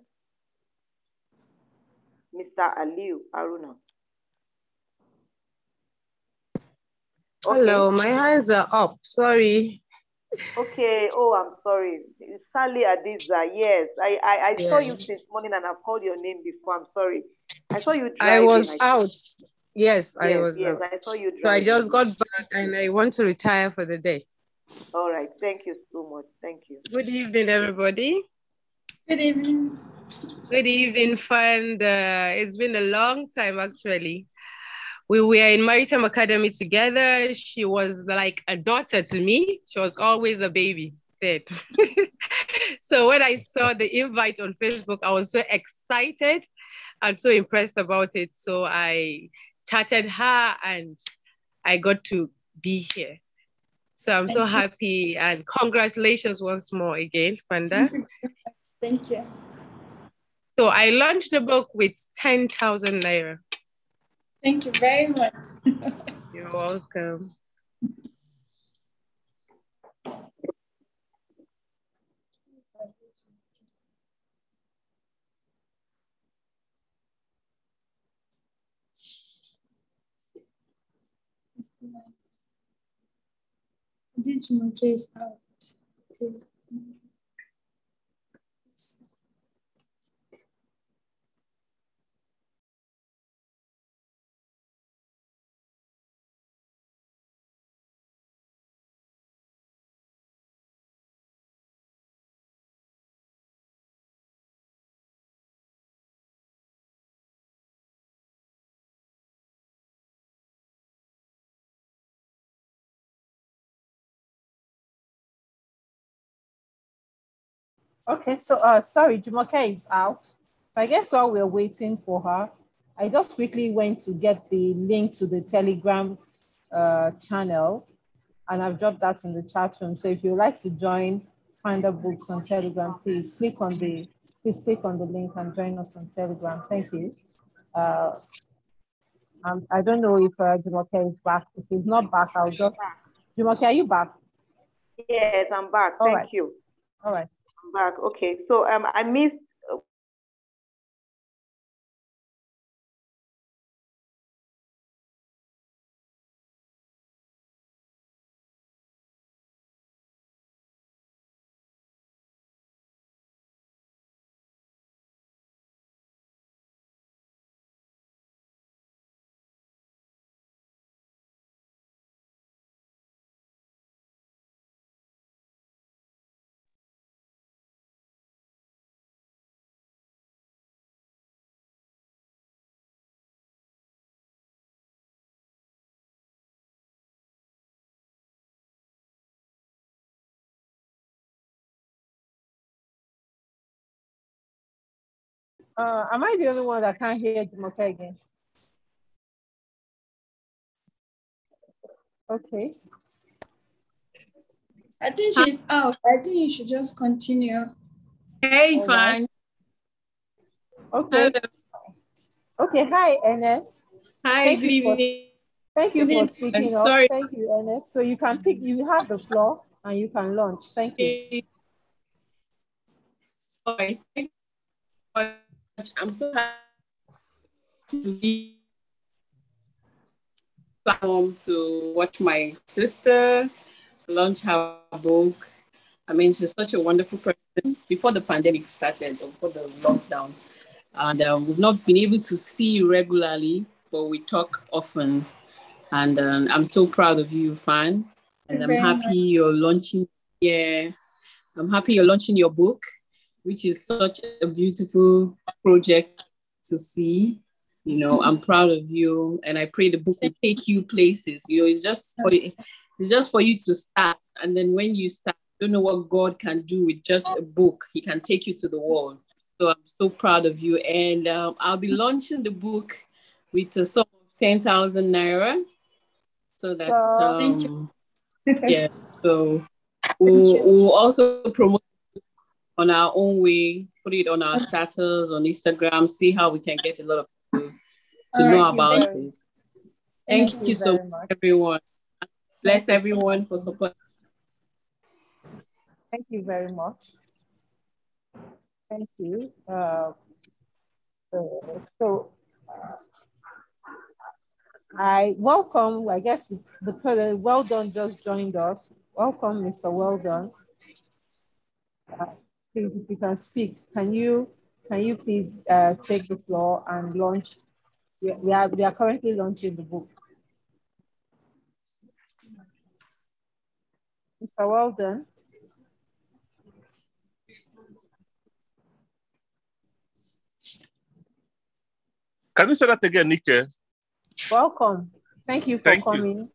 Mr. 2.34 2.78
Aliu 2.78 3.18
Aruna. 3.34 3.74
Hello, 7.44 7.90
my 7.90 8.06
hands 8.06 8.50
are 8.50 8.68
up. 8.70 8.98
Sorry. 9.02 9.82
Okay. 10.56 11.08
Oh, 11.12 11.34
I'm 11.34 11.54
sorry. 11.62 12.00
Sally 12.52 12.82
Adiza. 12.84 13.48
Yes, 13.54 13.88
I 14.00 14.18
I, 14.22 14.50
I 14.50 14.62
saw 14.62 14.78
you 14.78 14.92
Yes. 14.92 15.06
this 15.06 15.22
morning 15.30 15.52
and 15.54 15.64
I've 15.64 15.82
called 15.84 16.02
your 16.02 16.20
name 16.22 16.42
before. 16.44 16.76
I'm 16.76 16.86
sorry. 16.92 17.22
I 17.70 17.80
saw 17.80 17.92
you 17.92 18.10
Driving. 18.18 18.20
I 18.20 18.40
was 18.40 18.76
out. 18.80 19.10
Yes, 19.74 20.16
I 20.20 20.36
was 20.38 20.58
yes, 20.58 20.76
out. 20.80 20.82
I 20.82 20.98
saw 21.00 21.12
you 21.12 21.30
So 21.30 21.48
I 21.48 21.60
just 21.62 21.92
got 21.92 22.06
back 22.06 22.48
and 22.52 22.74
I 22.74 22.88
want 22.88 23.12
to 23.14 23.24
retire 23.24 23.70
for 23.70 23.84
the 23.84 23.98
day. 23.98 24.22
All 24.92 25.12
right. 25.12 25.28
Thank 25.40 25.62
you 25.66 25.76
so 25.92 26.08
much. 26.08 26.24
Thank 26.42 26.62
you. 26.68 26.78
Good 26.92 27.08
evening, 27.08 27.48
everybody. 27.48 28.22
Good 29.08 29.20
evening. 29.20 29.78
Good 30.50 30.66
evening, 30.66 31.16
friend. 31.16 31.80
Uh, 31.80 32.30
it's 32.34 32.56
been 32.56 32.74
a 32.74 32.80
long 32.80 33.28
time, 33.30 33.60
actually. 33.60 34.26
We 35.08 35.20
were 35.20 35.34
in 35.34 35.64
Maritime 35.64 36.04
Academy 36.04 36.50
together. 36.50 37.32
She 37.34 37.64
was 37.64 38.06
like 38.06 38.42
a 38.48 38.56
daughter 38.56 39.02
to 39.02 39.20
me. 39.20 39.60
She 39.68 39.78
was 39.78 39.96
always 39.96 40.40
a 40.40 40.50
baby. 40.50 40.94
Dead. 41.20 41.42
so 42.80 43.08
when 43.08 43.22
I 43.22 43.36
saw 43.36 43.74
the 43.74 43.98
invite 43.98 44.40
on 44.40 44.54
Facebook, 44.54 44.98
I 45.02 45.10
was 45.10 45.30
so 45.30 45.42
excited 45.50 46.46
and 47.02 47.18
so 47.18 47.30
impressed 47.30 47.76
about 47.76 48.10
it. 48.14 48.34
So 48.34 48.64
I 48.64 49.28
chatted 49.70 50.06
her 50.06 50.56
and 50.64 50.98
I 51.64 51.76
got 51.78 52.04
to 52.04 52.30
be 52.60 52.88
here. 52.94 53.18
So 53.96 54.18
I'm 54.18 54.28
so 54.28 54.44
you. 54.44 54.50
happy 54.50 55.16
and 55.16 55.44
congratulations 55.46 56.42
once 56.42 56.72
more 56.72 56.96
again, 56.96 57.36
Fanda. 57.48 57.90
Thank 58.80 59.10
you. 59.10 59.24
So 60.58 60.68
I 60.68 60.90
launched 60.90 61.30
the 61.30 61.40
book 61.40 61.68
with 61.74 61.94
10,000 62.16 63.02
naira. 63.02 63.38
Thank 64.42 64.64
you 64.64 64.72
very 64.72 65.08
much. 65.08 65.34
You're 66.34 66.52
welcome. 66.52 67.36
Did 84.32 84.46
my 84.50 84.70
case 84.70 85.08
Okay. 118.10 118.38
So 118.40 118.56
uh, 118.56 118.80
sorry, 118.80 119.20
Jumoke 119.20 119.72
is 119.72 119.86
out. 119.88 120.26
I 120.74 120.86
guess 120.86 121.12
while 121.12 121.30
we're 121.30 121.46
waiting 121.46 121.96
for 121.96 122.20
her, 122.22 122.50
I 122.98 123.08
just 123.08 123.36
quickly 123.36 123.70
went 123.70 124.00
to 124.04 124.12
get 124.12 124.50
the 124.50 124.74
link 124.74 125.16
to 125.18 125.26
the 125.26 125.42
Telegram 125.42 126.18
uh, 126.72 127.12
channel, 127.12 127.86
and 128.48 128.60
I've 128.62 128.80
dropped 128.80 129.00
that 129.02 129.20
in 129.22 129.32
the 129.32 129.42
chat 129.42 129.76
room. 129.80 129.96
So 129.96 130.08
if 130.08 130.24
you'd 130.24 130.34
like 130.34 130.60
to 130.62 130.70
join 130.70 131.24
Fanda 131.62 131.92
Books 131.92 132.28
on 132.30 132.44
Telegram, 132.44 132.96
please 133.04 133.36
click 133.38 133.60
on 133.60 133.76
the 133.78 134.08
please 134.42 134.58
click 134.64 134.80
on 134.84 134.98
the 134.98 135.04
link 135.04 135.30
and 135.36 135.54
join 135.54 135.78
us 135.78 135.92
on 135.94 136.10
Telegram. 136.16 136.64
Thank 136.68 136.92
you. 136.92 137.14
Uh, 137.74 138.18
um, 139.44 139.66
I 139.70 139.82
don't 139.82 140.00
know 140.00 140.16
if 140.16 140.32
uh, 140.40 140.58
Jumoke 140.58 141.10
is 141.10 141.16
back. 141.24 141.44
If 141.56 141.64
he's 141.70 141.86
not 141.86 142.10
back, 142.10 142.28
I'll 142.34 142.50
just 142.50 142.76
Jumoke, 143.38 143.62
are 143.62 143.72
you 143.72 143.86
back? 143.86 144.12
Yes, 145.08 145.46
I'm 145.54 145.70
back. 145.70 145.92
All 146.00 146.08
Thank 146.08 146.16
right. 146.16 146.28
you. 146.32 146.54
All 147.04 147.12
right. 147.12 147.28
Back. 147.72 147.94
Okay. 147.98 148.38
So 148.48 148.66
um, 148.66 148.86
I 148.94 149.02
missed. 149.02 149.36
Uh, 195.80 196.04
am 196.12 196.22
I 196.22 196.36
the 196.38 196.46
only 196.48 196.60
one 196.60 196.82
that 196.82 196.98
can't 196.98 197.18
hear 197.18 197.42
Jumoke 197.46 197.78
again? 197.78 198.16
Okay. 202.30 202.74
I 205.00 205.10
think 205.10 205.34
she's 205.38 205.64
out. 205.70 205.96
I 206.04 206.18
think 206.22 206.36
you 206.36 206.50
should 206.50 206.68
just 206.68 206.98
continue. 206.98 207.70
Hey, 208.42 208.78
All 208.78 208.86
fine. 208.86 209.26
Okay. 210.92 211.32
Okay. 212.60 212.84
Hi, 212.90 213.16
Enes. 213.24 213.64
Hi, 214.24 214.44
Thank 214.48 214.60
good 214.60 214.70
you 214.70 214.82
for- 214.82 214.92
evening. 214.92 215.26
Thank 215.74 215.94
you 215.94 216.04
Good 216.04 216.12
for 216.12 216.12
evening. 216.12 216.28
speaking 216.28 216.74
up. 216.74 216.86
Sorry. 216.86 217.08
Thank 217.08 217.32
you, 217.32 217.46
Enes. 217.56 217.84
So 217.92 218.00
you 218.00 218.16
can 218.18 218.42
pick. 218.42 218.58
You 218.60 218.86
have 218.86 219.08
the 219.08 219.18
floor 219.18 219.62
and 219.84 219.98
you 219.98 220.08
can 220.10 220.36
launch. 220.36 220.64
Thank 220.74 220.98
you. 220.98 221.42
Sorry. 223.66 223.98
Thank 225.80 225.92
you 225.96 225.96
so 225.96 226.04
much. 226.04 226.08
I'm 226.08 226.14
so 226.14 226.32
happy 226.32 228.02
to 228.02 228.14
be 228.20 228.56
platform 230.84 231.34
to 231.34 231.92
watch 231.94 232.20
my 232.20 232.54
sister 232.66 233.48
launch 234.08 234.40
her 234.40 234.76
book. 235.00 235.46
I 236.08 236.12
mean, 236.12 236.34
she's 236.34 236.52
such 236.52 236.74
a 236.74 236.80
wonderful 236.80 237.18
person. 237.18 237.76
Before 237.88 238.12
the 238.12 238.20
pandemic 238.20 238.66
started, 238.66 239.18
before 239.18 239.50
the 239.50 239.60
lockdown, 239.80 240.32
and 240.94 241.22
um, 241.22 241.46
we've 241.46 241.58
not 241.58 241.84
been 241.86 241.96
able 241.96 242.20
to 242.20 242.36
see 242.36 242.82
regularly, 242.82 243.64
but 243.92 244.04
we 244.04 244.20
talk 244.20 244.62
often. 244.72 245.24
And 245.92 246.18
um, 246.18 246.48
I'm 246.50 246.64
so 246.64 246.86
proud 246.86 247.18
of 247.18 247.32
you, 247.32 247.54
fan. 247.54 248.04
And 248.48 248.62
I'm 248.62 248.70
happy 248.70 249.06
much. 249.06 249.14
you're 249.14 249.52
launching. 249.52 250.08
Yeah, 250.40 250.90
I'm 251.56 251.70
happy 251.70 251.94
you're 251.94 252.04
launching 252.04 252.36
your 252.36 252.50
book, 252.50 252.82
which 253.42 253.64
is 253.64 253.84
such 253.86 254.20
a 254.42 254.46
beautiful 254.46 255.36
project 255.64 256.22
to 256.66 256.78
see. 256.78 257.40
You 257.84 257.96
know, 257.96 258.22
I'm 258.22 258.38
proud 258.38 258.70
of 258.70 258.90
you, 258.90 259.40
and 259.42 259.58
I 259.58 259.66
pray 259.66 259.90
the 259.90 259.96
book 259.96 260.18
will 260.20 260.34
take 260.42 260.68
you 260.68 260.82
places. 260.82 261.42
You 261.48 261.62
know, 261.62 261.68
it's 261.68 261.82
just 261.82 262.14
for 262.16 262.30
it's 262.32 263.10
just 263.10 263.30
for 263.30 263.40
you 263.40 263.56
to 263.58 263.74
start, 263.74 264.18
and 264.42 264.56
then 264.56 264.72
when 264.72 264.94
you 264.94 265.08
start, 265.08 265.36
you 265.58 265.66
don't 265.66 265.72
know 265.72 265.80
what 265.80 266.08
God 266.10 266.38
can 266.38 266.62
do 266.62 266.86
with 266.86 267.02
just 267.02 267.26
a 267.26 267.42
book. 267.42 267.86
He 267.94 268.00
can 268.00 268.20
take 268.20 268.46
you 268.46 268.54
to 268.54 268.68
the 268.68 268.78
world. 268.78 269.20
So 269.58 269.68
I'm 269.68 269.76
so 269.86 270.08
proud 270.08 270.46
of 270.46 270.60
you, 270.60 270.76
and 270.76 271.26
um, 271.26 271.56
I'll 271.58 271.78
be 271.78 271.88
launching 271.88 272.42
the 272.42 272.50
book 272.50 272.96
with 273.52 273.76
a 273.76 273.86
sum 273.86 274.06
of 274.12 274.38
ten 274.38 274.60
thousand 274.60 275.12
naira, 275.12 275.62
so 276.56 276.74
that 276.74 276.92
um, 276.92 277.90
yeah. 278.68 278.88
So 279.22 279.64
we'll, 280.18 280.64
we'll 280.64 280.92
also 280.92 281.42
promote 281.50 281.82
on 282.80 282.88
our 282.88 283.12
own 283.14 283.42
way, 283.42 283.86
put 284.02 284.14
it 284.14 284.26
on 284.26 284.42
our 284.42 284.58
status 284.68 284.98
on 285.30 285.44
Instagram, 285.44 286.08
see 286.08 286.30
how 286.30 286.48
we 286.50 286.58
can 286.58 286.78
get 286.82 286.98
a 286.98 287.02
lot 287.02 287.18
of 287.18 287.26
people 287.52 287.70
to 288.34 288.42
All 288.42 288.48
know 288.48 288.62
right, 288.62 288.74
about 288.74 289.02
it. 289.02 289.08
Thank, 290.26 290.50
Thank 290.50 290.52
you, 290.62 290.68
you 290.68 290.74
so 290.74 290.92
much, 291.04 291.26
everyone. 291.30 291.80
Bless 292.62 292.88
everyone 292.88 293.44
for 293.44 293.58
support. 293.58 293.92
Thank 296.10 296.26
you 296.30 296.42
very 296.42 296.72
much. 296.72 296.96
Thank 298.88 299.08
you. 299.18 299.52
Uh, 299.68 300.12
uh, 301.32 301.38
so 301.98 302.30
uh, 302.68 302.96
I 304.98 305.34
welcome, 305.38 306.08
I 306.08 306.18
guess 306.20 306.46
the, 306.46 306.58
the 306.82 306.92
president, 306.94 307.40
well 307.40 307.62
done, 307.62 307.92
just 307.92 308.24
joined 308.24 308.56
us. 308.56 308.90
Welcome, 309.14 309.64
Mr. 309.64 309.92
Well 309.92 310.16
done. 310.16 310.50
Uh, 312.18 312.26
if 312.74 312.92
you 313.08 313.16
can 313.16 313.36
speak, 313.36 313.76
can 313.94 314.12
you 314.12 314.48
can 314.88 315.02
you 315.02 315.16
please 315.16 315.52
uh, 315.68 315.94
take 316.02 316.26
the 316.26 316.36
floor 316.36 316.84
and 316.88 317.14
launch? 317.14 317.48
We, 318.20 318.32
we 318.32 318.52
are 318.52 318.68
we 318.68 318.84
are 318.84 318.92
currently 318.92 319.34
launching 319.34 319.76
the 319.76 319.82
book. 319.82 320.08
Mr. 324.42 324.68
Well 324.68 324.92
done. 324.92 325.26
Can 332.54 332.68
you 332.68 332.74
say 332.74 332.86
that 332.86 333.04
again, 333.04 333.28
Nike? 333.28 333.62
Welcome. 334.50 335.10
Thank 335.46 335.66
you 335.66 335.78
for 335.78 335.84
Thank 335.84 336.04
you. 336.04 336.12
coming. 336.12 336.48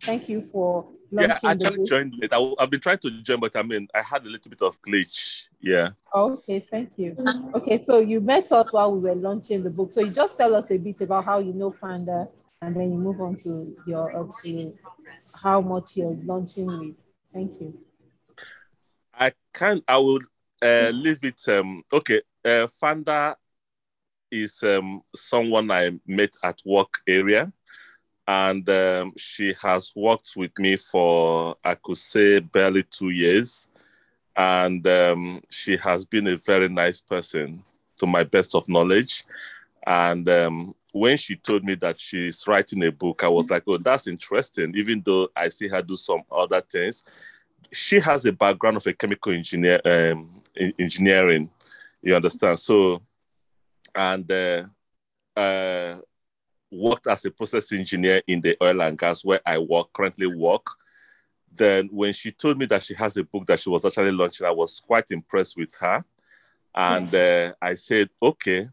Thank 0.00 0.28
you 0.28 0.42
for 0.52 0.88
Yeah, 1.12 1.38
I 1.44 1.50
actually 1.52 1.84
joined 1.86 2.14
late. 2.18 2.32
I, 2.32 2.54
have 2.58 2.70
been 2.70 2.80
trying 2.80 2.98
to 2.98 3.10
join, 3.22 3.38
but 3.38 3.54
I 3.54 3.62
mean, 3.62 3.86
I 3.94 4.00
had 4.00 4.24
a 4.24 4.28
little 4.28 4.48
bit 4.48 4.62
of 4.62 4.80
glitch. 4.80 5.46
Yeah. 5.60 5.90
Okay, 6.14 6.66
thank 6.70 6.92
you. 6.96 7.16
Okay, 7.54 7.82
so 7.82 7.98
you 7.98 8.20
met 8.20 8.50
us 8.50 8.72
while 8.72 8.92
we 8.92 9.10
were 9.10 9.14
launching 9.14 9.62
the 9.62 9.70
book. 9.70 9.92
So 9.92 10.00
you 10.00 10.10
just 10.10 10.38
tell 10.38 10.54
us 10.54 10.70
a 10.70 10.78
bit 10.78 11.00
about 11.02 11.26
how 11.26 11.38
you 11.38 11.52
know 11.52 11.70
Fanda, 11.70 12.28
and 12.62 12.74
then 12.74 12.92
you 12.92 12.98
move 12.98 13.20
on 13.20 13.36
to 13.36 13.76
your 13.86 14.16
uh, 14.16 14.26
to 14.42 14.72
how 15.42 15.60
much 15.60 15.96
you're 15.96 16.18
launching 16.24 16.66
with. 16.66 16.96
Thank 17.32 17.60
you. 17.60 17.78
I 19.14 19.32
can 19.52 19.82
I 19.86 19.98
will 19.98 20.20
uh, 20.62 20.90
leave 20.94 21.22
it. 21.24 21.42
Um, 21.46 21.82
okay, 21.92 22.22
uh, 22.44 22.66
Fanda 22.68 23.36
is 24.30 24.62
um, 24.62 25.02
someone 25.14 25.70
I 25.70 25.90
met 26.06 26.34
at 26.42 26.60
work 26.64 27.00
area, 27.06 27.52
and 28.26 28.68
um, 28.70 29.12
she 29.16 29.54
has 29.60 29.92
worked 29.94 30.32
with 30.36 30.56
me 30.58 30.76
for 30.76 31.56
I 31.64 31.74
could 31.74 31.96
say 31.96 32.40
barely 32.40 32.84
two 32.84 33.10
years, 33.10 33.68
and 34.36 34.86
um, 34.86 35.42
she 35.50 35.76
has 35.76 36.04
been 36.04 36.26
a 36.26 36.36
very 36.36 36.68
nice 36.68 37.00
person 37.00 37.62
to 37.98 38.06
my 38.06 38.24
best 38.24 38.54
of 38.54 38.68
knowledge, 38.68 39.24
and 39.86 40.28
um, 40.28 40.74
when 40.92 41.16
she 41.16 41.36
told 41.36 41.64
me 41.64 41.74
that 41.76 41.98
she's 41.98 42.46
writing 42.46 42.84
a 42.84 42.92
book, 42.92 43.24
I 43.24 43.28
was 43.28 43.50
like, 43.50 43.64
oh, 43.66 43.78
that's 43.78 44.06
interesting. 44.06 44.74
Even 44.76 45.02
though 45.04 45.28
I 45.34 45.48
see 45.48 45.68
her 45.68 45.80
do 45.82 45.96
some 45.96 46.22
other 46.30 46.60
things, 46.60 47.04
she 47.72 47.98
has 47.98 48.26
a 48.26 48.32
background 48.32 48.76
of 48.76 48.86
a 48.86 48.92
chemical 48.92 49.32
engineer, 49.32 49.80
um, 49.84 50.40
engineering. 50.78 51.48
You 52.02 52.14
understand? 52.14 52.58
So, 52.58 53.00
and 53.94 54.30
uh, 54.30 54.64
uh, 55.34 55.96
worked 56.72 57.06
as 57.06 57.24
a 57.24 57.30
process 57.30 57.72
engineer 57.72 58.22
in 58.26 58.40
the 58.40 58.56
oil 58.62 58.82
and 58.82 58.98
gas 58.98 59.24
where 59.24 59.40
I 59.44 59.58
work 59.58 59.92
currently 59.92 60.26
work. 60.26 60.66
Then 61.54 61.88
when 61.92 62.14
she 62.14 62.32
told 62.32 62.58
me 62.58 62.66
that 62.66 62.82
she 62.82 62.94
has 62.94 63.16
a 63.18 63.24
book 63.24 63.46
that 63.46 63.60
she 63.60 63.68
was 63.68 63.84
actually 63.84 64.12
launching, 64.12 64.46
I 64.46 64.50
was 64.50 64.80
quite 64.80 65.10
impressed 65.10 65.56
with 65.56 65.74
her. 65.80 66.02
And 66.74 67.14
uh, 67.14 67.52
I 67.60 67.74
said, 67.74 68.08
okay, 68.22 68.66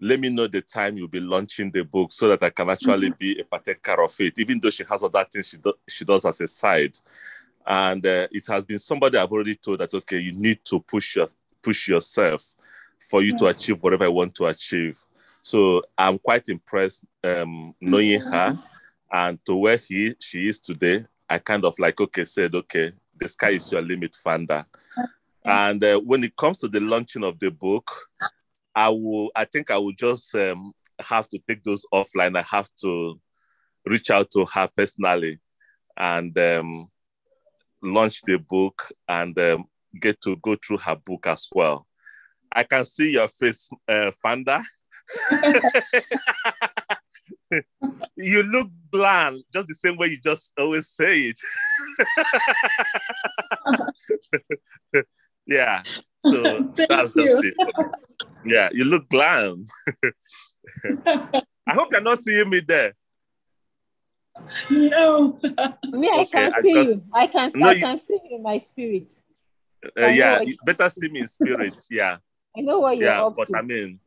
let 0.00 0.20
me 0.20 0.28
know 0.28 0.46
the 0.46 0.60
time 0.60 0.96
you'll 0.96 1.08
be 1.08 1.20
launching 1.20 1.70
the 1.70 1.84
book 1.84 2.12
so 2.12 2.28
that 2.28 2.42
I 2.42 2.50
can 2.50 2.68
actually 2.68 3.08
mm-hmm. 3.08 3.18
be 3.18 3.40
a 3.40 3.44
partaker 3.44 4.02
of 4.02 4.14
it, 4.20 4.34
even 4.36 4.60
though 4.60 4.70
she 4.70 4.84
has 4.84 5.02
other 5.02 5.24
things 5.24 5.48
she, 5.48 5.56
do, 5.56 5.72
she 5.88 6.04
does 6.04 6.24
as 6.26 6.40
a 6.42 6.46
side. 6.46 6.96
And 7.66 8.04
uh, 8.04 8.28
it 8.30 8.44
has 8.48 8.64
been 8.64 8.78
somebody 8.78 9.18
I've 9.18 9.32
already 9.32 9.56
told 9.56 9.80
that, 9.80 9.92
okay, 9.94 10.18
you 10.18 10.32
need 10.32 10.64
to 10.66 10.80
push, 10.80 11.16
your, 11.16 11.26
push 11.62 11.88
yourself 11.88 12.54
for 12.98 13.22
you 13.22 13.36
to 13.38 13.46
achieve 13.46 13.82
whatever 13.82 14.04
I 14.04 14.08
want 14.08 14.34
to 14.36 14.46
achieve. 14.46 15.00
So 15.48 15.80
I'm 15.96 16.18
quite 16.18 16.50
impressed 16.50 17.04
um, 17.24 17.74
knowing 17.80 18.20
her 18.20 18.58
and 19.10 19.38
to 19.46 19.56
where 19.56 19.78
he, 19.78 20.14
she 20.20 20.46
is 20.46 20.60
today. 20.60 21.06
I 21.26 21.38
kind 21.38 21.64
of 21.64 21.74
like, 21.78 21.98
okay, 21.98 22.26
said, 22.26 22.54
okay, 22.54 22.92
the 23.18 23.28
sky 23.28 23.52
is 23.52 23.72
your 23.72 23.80
limit, 23.80 24.14
Fanda. 24.14 24.66
And 25.42 25.82
uh, 25.82 26.00
when 26.00 26.22
it 26.22 26.36
comes 26.36 26.58
to 26.58 26.68
the 26.68 26.80
launching 26.80 27.24
of 27.24 27.38
the 27.38 27.50
book, 27.50 27.90
I 28.74 28.90
will, 28.90 29.30
I 29.34 29.46
think 29.46 29.70
I 29.70 29.78
will 29.78 29.94
just 29.94 30.34
um, 30.34 30.74
have 31.00 31.30
to 31.30 31.38
take 31.48 31.64
those 31.64 31.86
offline. 31.94 32.36
I 32.36 32.42
have 32.42 32.68
to 32.82 33.18
reach 33.86 34.10
out 34.10 34.30
to 34.32 34.44
her 34.44 34.68
personally 34.76 35.38
and 35.96 36.38
um, 36.38 36.90
launch 37.82 38.20
the 38.26 38.36
book 38.36 38.92
and 39.08 39.38
um, 39.38 39.64
get 39.98 40.20
to 40.20 40.36
go 40.36 40.56
through 40.56 40.78
her 40.78 40.96
book 40.96 41.26
as 41.26 41.48
well. 41.54 41.86
I 42.52 42.64
can 42.64 42.84
see 42.84 43.12
your 43.12 43.28
face, 43.28 43.70
uh, 43.88 44.10
Fanda. 44.22 44.62
you 48.16 48.42
look 48.42 48.68
bland, 48.90 49.42
just 49.52 49.68
the 49.68 49.74
same 49.74 49.96
way 49.96 50.08
you 50.08 50.18
just 50.20 50.52
always 50.58 50.88
say 50.88 51.32
it. 51.32 51.38
yeah, 55.46 55.82
so 56.24 56.72
that's 56.88 57.14
just 57.14 57.44
it. 57.44 57.54
Yeah, 58.44 58.68
you 58.72 58.84
look 58.84 59.08
bland. 59.08 59.68
I 60.96 61.74
hope 61.74 61.88
you're 61.92 62.00
not 62.00 62.18
seeing 62.18 62.50
me 62.50 62.60
there. 62.60 62.94
No. 64.70 65.38
Me, 65.90 66.08
I 66.08 66.20
okay, 66.20 66.26
can 66.30 66.62
see 66.62 66.70
I 66.70 66.84
just, 66.84 66.90
you. 66.90 67.04
I 67.12 67.26
can, 67.26 67.52
no, 67.54 67.68
I 67.68 67.80
can 67.80 67.98
see 67.98 68.18
you 68.24 68.36
in 68.36 68.42
my 68.42 68.58
spirit. 68.58 69.14
Uh, 69.96 70.06
yeah, 70.06 70.40
you 70.40 70.56
better 70.64 70.88
see 70.90 71.08
me 71.08 71.20
in 71.20 71.28
spirit. 71.28 71.80
Yeah. 71.90 72.18
I 72.56 72.60
know 72.60 72.80
what 72.80 72.96
you're 72.96 73.08
yeah, 73.08 73.24
up 73.24 73.36
but 73.36 73.48
to. 73.48 73.56
I 73.56 73.62
mean, 73.62 74.00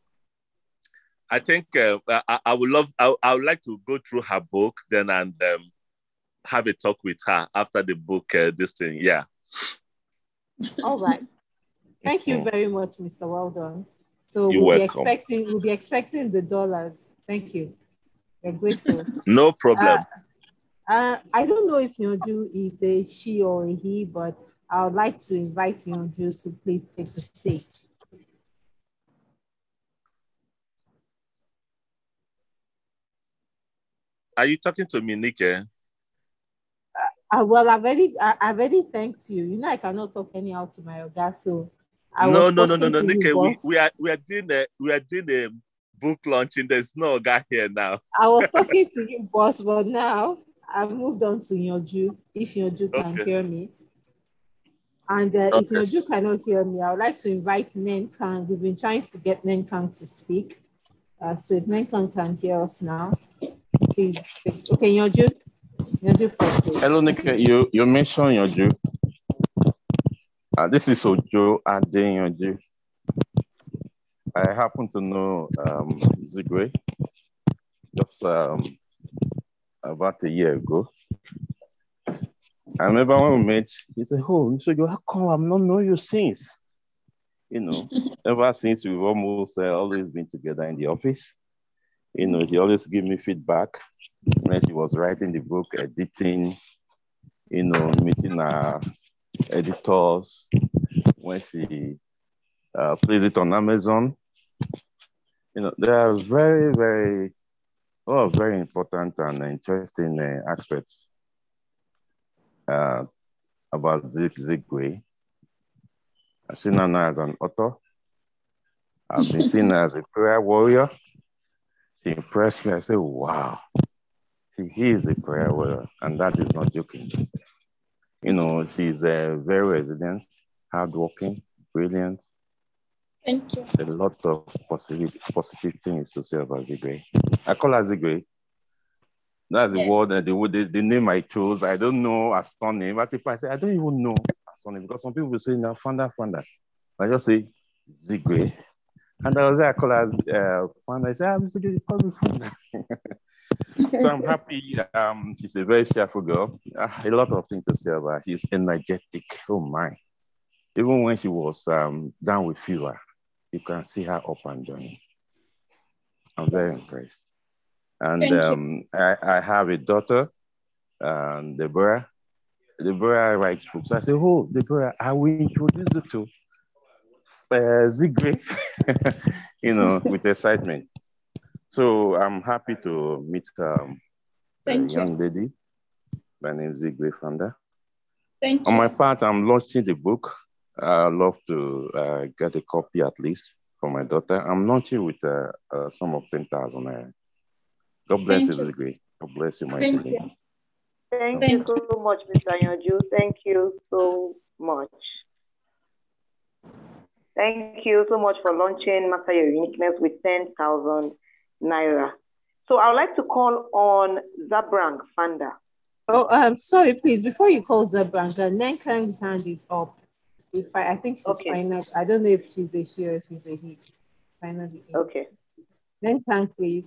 I 1.32 1.40
think 1.40 1.74
uh, 1.78 1.98
I, 2.28 2.40
I, 2.46 2.54
would 2.54 2.70
love, 2.70 2.92
I, 3.00 3.16
I, 3.24 3.34
would 3.34 3.46
like 3.46 3.62
to 3.64 3.80
go 3.88 3.98
through 3.98 4.24
her 4.24 4.42
book 4.42 4.82
then 4.90 5.10
and 5.10 5.34
um, 5.42 5.72
have 6.46 6.68
a 6.68 6.74
talk 6.74 6.98
with 7.06 7.20
her 7.26 7.48
after 7.56 7.82
the 7.82 7.94
book, 7.94 8.36
uh, 8.36 8.52
this 8.56 8.74
thing. 8.74 8.98
Yeah. 9.00 9.24
All 10.84 11.00
right. 11.00 11.24
Thank 12.04 12.28
you 12.28 12.44
very 12.52 12.68
much, 12.68 12.98
Mr. 12.98 13.22
Well 13.22 13.50
done. 13.50 13.86
So 14.28 14.52
You're 14.52 14.62
we'll 14.62 14.80
welcome. 14.80 15.06
be 15.06 15.12
expecting, 15.12 15.46
we'll 15.46 15.62
be 15.62 15.72
expecting 15.72 16.32
the 16.32 16.42
dollars. 16.42 17.08
Thank 17.26 17.56
you. 17.56 17.76
We're 18.44 18.52
grateful. 18.52 19.02
no 19.26 19.54
problem. 19.54 20.00
Uh, 20.90 20.94
uh, 20.94 21.18
I 21.34 21.46
don't 21.46 21.66
know 21.66 21.78
if 21.78 21.96
Yonju 21.96 22.50
is 22.54 22.74
a 22.82 23.10
she 23.10 23.42
or 23.42 23.66
a 23.66 23.74
he, 23.74 24.04
but 24.04 24.38
I 24.70 24.84
would 24.84 24.96
like 24.96 25.22
to 25.22 25.36
invite 25.36 25.78
Yonju 25.86 26.44
to 26.44 26.50
please 26.62 26.82
take 26.94 27.14
the 27.14 27.22
stage. 27.22 27.81
Are 34.38 34.46
you 34.46 34.58
talking 34.58 34.86
to 34.88 35.02
me, 35.02 35.16
Nike? 35.16 35.54
Uh, 35.54 35.64
uh, 37.32 37.46
well, 37.46 37.70
I've 37.70 37.84
already, 37.84 38.16
I, 38.20 38.36
have 38.42 38.60
already 38.60 38.84
thanked 38.84 39.30
you. 39.30 39.44
You 39.44 39.58
know, 39.58 39.70
I 39.70 39.78
cannot 39.78 40.14
talk 40.14 40.32
anyhow 40.34 40.66
to 40.68 40.82
my 40.82 41.00
Oga, 41.00 41.36
so. 41.36 41.72
I 42.14 42.30
no, 42.30 42.50
no, 42.50 42.66
no, 42.66 42.76
no, 42.76 42.90
no, 42.90 43.02
Nike. 43.02 43.32
We, 43.32 43.58
we 43.64 43.78
are 43.78 43.90
we 43.98 44.12
are 44.12 44.18
doing 44.18 44.52
a 44.52 44.66
we 44.78 44.92
are 44.92 45.00
doing 45.00 45.30
a 45.32 45.48
book 45.98 46.20
launching. 46.26 46.68
There's 46.68 46.92
no 46.94 47.20
guy 47.20 47.42
here 47.50 47.70
now. 47.70 48.00
I 48.20 48.28
was 48.28 48.50
talking 48.56 48.90
to 48.94 49.10
you, 49.10 49.30
boss, 49.32 49.62
but 49.62 49.86
now 49.86 50.40
I've 50.68 50.92
moved 50.92 51.24
on 51.24 51.40
to 51.42 51.54
Yonju. 51.54 52.18
If 52.36 52.56
Yonju 52.56 52.94
can 52.94 53.14
okay. 53.14 53.24
hear 53.24 53.44
me, 53.44 53.70
and 55.08 55.34
uh, 55.34 55.40
okay. 55.54 55.58
if 55.60 55.70
Yonju 55.70 56.08
cannot 56.08 56.40
hear 56.46 56.66
me, 56.66 56.82
I 56.82 56.92
would 56.92 57.00
like 57.00 57.16
to 57.22 57.32
invite 57.32 57.76
Nen 57.76 58.10
Kang. 58.10 58.46
We've 58.46 58.62
been 58.62 58.76
trying 58.76 59.04
to 59.04 59.18
get 59.18 59.46
Nen 59.46 59.64
Kang 59.64 59.90
to 59.92 60.06
speak. 60.06 60.62
Uh, 61.22 61.36
so 61.36 61.54
if 61.54 61.68
Nen 61.68 61.86
Kang 61.86 62.12
can 62.12 62.38
hear 62.42 62.62
us 62.62 62.82
now, 62.82 63.18
please. 63.94 64.20
Okay, 64.72 64.96
Yonju. 64.96 65.30
Yonju 66.04 66.32
first. 66.40 66.64
Please. 66.64 66.80
Hello, 66.80 67.02
Nick. 67.02 67.24
You 67.24 67.70
you 67.74 67.86
mentioned 67.86 68.38
Yonju. 68.38 68.72
Uh, 70.58 70.68
this 70.68 70.88
is 70.88 71.06
Ojo 71.06 71.60
Yonju. 71.68 72.58
I 74.36 74.54
happen 74.54 74.88
to 74.90 75.02
know 75.02 75.50
um, 75.66 76.00
Zigwai 76.26 76.72
just 77.98 78.24
um, 78.24 78.78
about 79.84 80.24
a 80.24 80.30
year 80.30 80.54
ago. 80.54 80.88
I 82.80 82.86
remember 82.86 83.18
when 83.18 83.40
we 83.40 83.46
met, 83.46 83.68
he 83.96 84.04
said, 84.04 84.22
Oh, 84.28 84.58
so 84.60 84.72
you 84.72 84.88
how 84.88 84.98
come 85.08 85.28
I've 85.28 85.40
not 85.40 85.62
known 85.62 85.86
you 85.86 85.98
since? 85.98 86.58
You 87.50 87.62
know, 87.62 87.90
ever 88.26 88.54
since 88.54 88.86
we've 88.86 89.02
almost 89.02 89.58
uh, 89.58 89.78
always 89.78 90.08
been 90.08 90.28
together 90.28 90.64
in 90.64 90.78
the 90.78 90.88
office. 90.88 91.36
You 92.14 92.28
know, 92.28 92.46
he 92.46 92.58
always 92.58 92.86
give 92.88 93.06
me 93.06 93.18
feedback 93.18 93.78
when 94.42 94.62
he 94.66 94.74
was 94.74 94.98
writing 94.98 95.32
the 95.32 95.40
book, 95.40 95.68
editing, 95.78 96.58
you 97.50 97.64
know, 97.64 97.90
meeting 98.04 98.40
our 98.40 98.82
editors, 99.50 100.50
when 101.16 101.40
she 101.40 101.96
uh, 102.78 102.96
plays 102.98 103.24
it 103.24 103.38
on 103.38 103.54
Amazon. 103.54 104.16
You 105.56 105.64
know, 105.64 105.74
there 105.78 105.98
are 105.98 106.16
very, 106.16 106.74
very, 106.74 107.32
oh, 108.08 108.30
very 108.30 108.60
important 108.60 109.16
and 109.18 109.44
interesting 109.44 110.20
uh, 110.20 110.52
aspects 110.52 111.10
uh, 112.68 113.06
about 113.72 114.12
Zig 114.14 114.34
Zigwai. 114.40 115.02
I've 116.50 116.58
seen 116.58 116.74
her 116.74 117.02
as 117.02 117.18
an 117.18 117.38
author. 117.40 117.76
I've 119.10 119.32
been 119.32 119.46
seen 119.46 119.72
as 119.74 119.96
a 119.96 120.04
prayer 120.14 120.42
warrior. 120.42 120.90
She 122.04 122.12
impressed 122.12 122.66
me. 122.66 122.74
I 122.74 122.80
said, 122.80 122.98
wow, 122.98 123.60
he 124.58 124.90
is 124.90 125.06
a 125.08 125.16
prayer 125.16 125.54
warrior, 125.54 125.88
and 126.02 126.20
that 126.20 126.40
is 126.40 126.52
not 126.54 126.74
joking. 126.74 127.12
You 128.24 128.34
know, 128.34 128.66
she's 128.68 129.04
uh, 129.04 129.38
very 129.40 129.80
resilient, 129.80 130.26
hardworking, 130.72 131.42
brilliant. 131.74 132.22
Thank 133.26 133.56
you. 133.56 133.66
A 133.80 133.84
lot 133.84 134.16
of 134.26 134.46
positive, 134.68 135.16
positive 135.34 135.80
things 135.84 136.12
to 136.12 136.24
say 136.24 136.38
about 136.38 136.66
Zigwai. 136.66 137.04
I 137.46 137.54
call 137.54 137.74
her 137.74 137.84
Zigwai. 137.84 138.24
That's 139.50 139.74
the 139.74 139.80
yes. 139.80 139.90
word, 139.90 140.12
uh, 140.12 140.22
the, 140.22 140.48
the, 140.48 140.64
the 140.64 140.82
name 140.82 141.10
I 141.10 141.22
chose. 141.22 141.62
I 141.62 141.78
don't 141.78 142.02
know 142.02 142.34
a 142.34 142.74
name, 142.74 142.96
but 142.96 143.14
if 143.14 143.28
I 143.28 143.36
say, 143.36 143.50
I 143.50 143.58
don't 143.58 143.74
even 143.74 144.02
know 144.02 144.16
a 144.16 144.72
name 144.72 144.84
because 144.84 145.02
some 145.04 145.14
people 145.14 145.30
will 145.30 145.40
say, 145.40 145.54
now, 145.54 145.76
Fanda, 145.76 146.12
Fanda. 146.18 146.44
I 147.00 147.08
just 147.08 147.26
say 147.26 147.48
Zigwai. 147.94 148.54
And 149.24 149.38
I 149.38 149.46
was 149.46 149.60
there, 149.60 149.70
I 149.70 149.74
call 149.74 149.90
her 149.90 150.04
uh, 150.34 150.68
Fanda. 150.86 151.10
I 151.10 151.12
say, 151.14 151.26
ah, 151.26 151.38
Mr. 151.38 151.62
Joe, 151.62 151.78
call 151.88 152.00
me 152.00 152.12
Fanda. 152.12 152.52
so 154.00 154.10
I'm 154.10 154.24
happy. 154.24 154.78
Um, 154.94 155.36
she's 155.40 155.56
a 155.56 155.64
very 155.64 155.86
cheerful 155.86 156.22
girl. 156.22 156.60
Uh, 156.78 156.88
a 157.06 157.12
lot 157.12 157.32
of 157.32 157.48
things 157.48 157.64
to 157.66 157.76
say 157.76 157.92
about 157.92 158.10
her. 158.10 158.22
She's 158.26 158.46
energetic. 158.52 159.26
Oh 159.48 159.60
my. 159.60 159.92
Even 160.76 161.04
when 161.04 161.18
she 161.18 161.28
was 161.28 161.68
um, 161.68 162.14
down 162.24 162.46
with 162.46 162.58
fever, 162.58 163.00
you 163.52 163.60
can 163.60 163.84
see 163.84 164.04
her 164.04 164.22
up 164.28 164.38
and 164.46 164.66
down. 164.66 164.98
I'm 166.38 166.50
very 166.50 166.74
impressed. 166.74 167.20
And 168.00 168.34
um, 168.34 168.84
I, 168.94 169.16
I, 169.22 169.42
have 169.42 169.70
a 169.70 169.78
daughter, 169.78 170.32
um, 171.00 171.58
Deborah. 171.58 172.08
Deborah 172.84 173.38
writes 173.38 173.68
books. 173.72 173.92
I 173.92 174.00
say, 174.00 174.14
oh, 174.14 174.50
Deborah, 174.52 174.96
I 175.00 175.12
will 175.12 175.38
introduce 175.38 175.94
you 175.94 176.02
to 176.02 176.28
uh, 177.52 177.88
Zigwai, 177.88 178.40
you 179.62 179.74
know, 179.76 180.02
with 180.06 180.26
excitement. 180.26 180.88
So 181.72 182.16
I'm 182.16 182.42
happy 182.42 182.76
to 182.84 183.26
meet 183.28 183.48
um, 183.60 184.00
a 184.68 184.76
young 184.76 185.18
lady. 185.18 185.52
My 186.42 186.54
name 186.54 186.74
is 186.74 186.82
Zigwai 186.84 187.12
Fanda. 187.20 187.56
Thank 188.42 188.68
On 188.68 188.74
you. 188.74 188.80
my 188.80 188.88
part, 188.88 189.24
I'm 189.24 189.48
launching 189.48 189.84
the 189.84 189.94
book. 189.94 190.32
i 190.80 191.08
love 191.08 191.38
to 191.48 191.90
uh, 191.96 192.26
get 192.38 192.56
a 192.56 192.62
copy 192.62 193.02
at 193.02 193.14
least 193.20 193.56
for 193.80 193.90
my 193.90 194.04
daughter. 194.04 194.36
I'm 194.36 194.68
launching 194.68 195.04
with 195.04 195.24
uh, 195.24 195.52
a 195.72 195.90
sum 195.90 196.16
of 196.16 196.24
10,000 196.30 196.84
naira. 196.84 197.12
God 198.10 198.26
bless 198.26 198.48
Thank 198.48 198.58
you, 198.58 198.66
you. 198.66 198.72
Zigwai. 198.72 199.00
God 199.22 199.30
bless 199.36 199.62
you, 199.62 199.68
Thank 199.68 199.94
mightily. 199.94 200.12
you. 200.12 200.32
Thank, 201.12 201.42
Thank 201.42 201.68
you 201.68 201.84
so 201.90 202.00
much, 202.00 202.22
Mr. 202.34 202.54
Yonju. 202.64 203.02
Thank 203.12 203.36
you 203.46 203.80
so 203.90 204.34
much. 204.60 204.90
Thank 207.36 207.86
you 207.86 208.06
so 208.10 208.20
much 208.20 208.36
for 208.42 208.54
launching 208.54 209.10
Master 209.10 209.32
Your 209.34 209.50
Uniqueness 209.50 209.94
with 210.00 210.22
10,000 210.24 211.12
Naira. 211.64 212.12
So 212.68 212.78
I 212.78 212.90
would 212.90 212.96
like 212.96 213.16
to 213.16 213.24
call 213.24 213.70
on 213.74 214.20
Zabrang 214.50 215.00
Fanda. 215.16 215.52
Oh, 216.10 216.28
um, 216.30 216.58
sorry, 216.58 216.94
please. 216.96 217.24
Before 217.24 217.50
you 217.50 217.62
call 217.62 217.88
Zabranga, 217.88 218.52
Nenkang's 218.52 219.20
hand 219.20 219.48
is 219.48 219.66
up. 219.70 219.98
If 220.54 220.68
I, 220.76 220.92
I 220.92 220.96
think 220.98 221.20
she's 221.20 221.28
Okay. 221.28 221.52
final. 221.52 221.82
I 221.96 222.04
don't 222.04 222.24
know 222.24 222.30
if 222.30 222.52
she's 222.54 222.74
a 222.74 222.86
she 222.86 223.08
or 223.08 223.16
if 223.16 223.24
she's 223.30 223.46
a 223.46 223.56
he. 223.56 223.78
Finally. 224.42 224.84
Okay. 224.94 225.28
Nenkang, 226.04 226.54
please. 226.58 226.86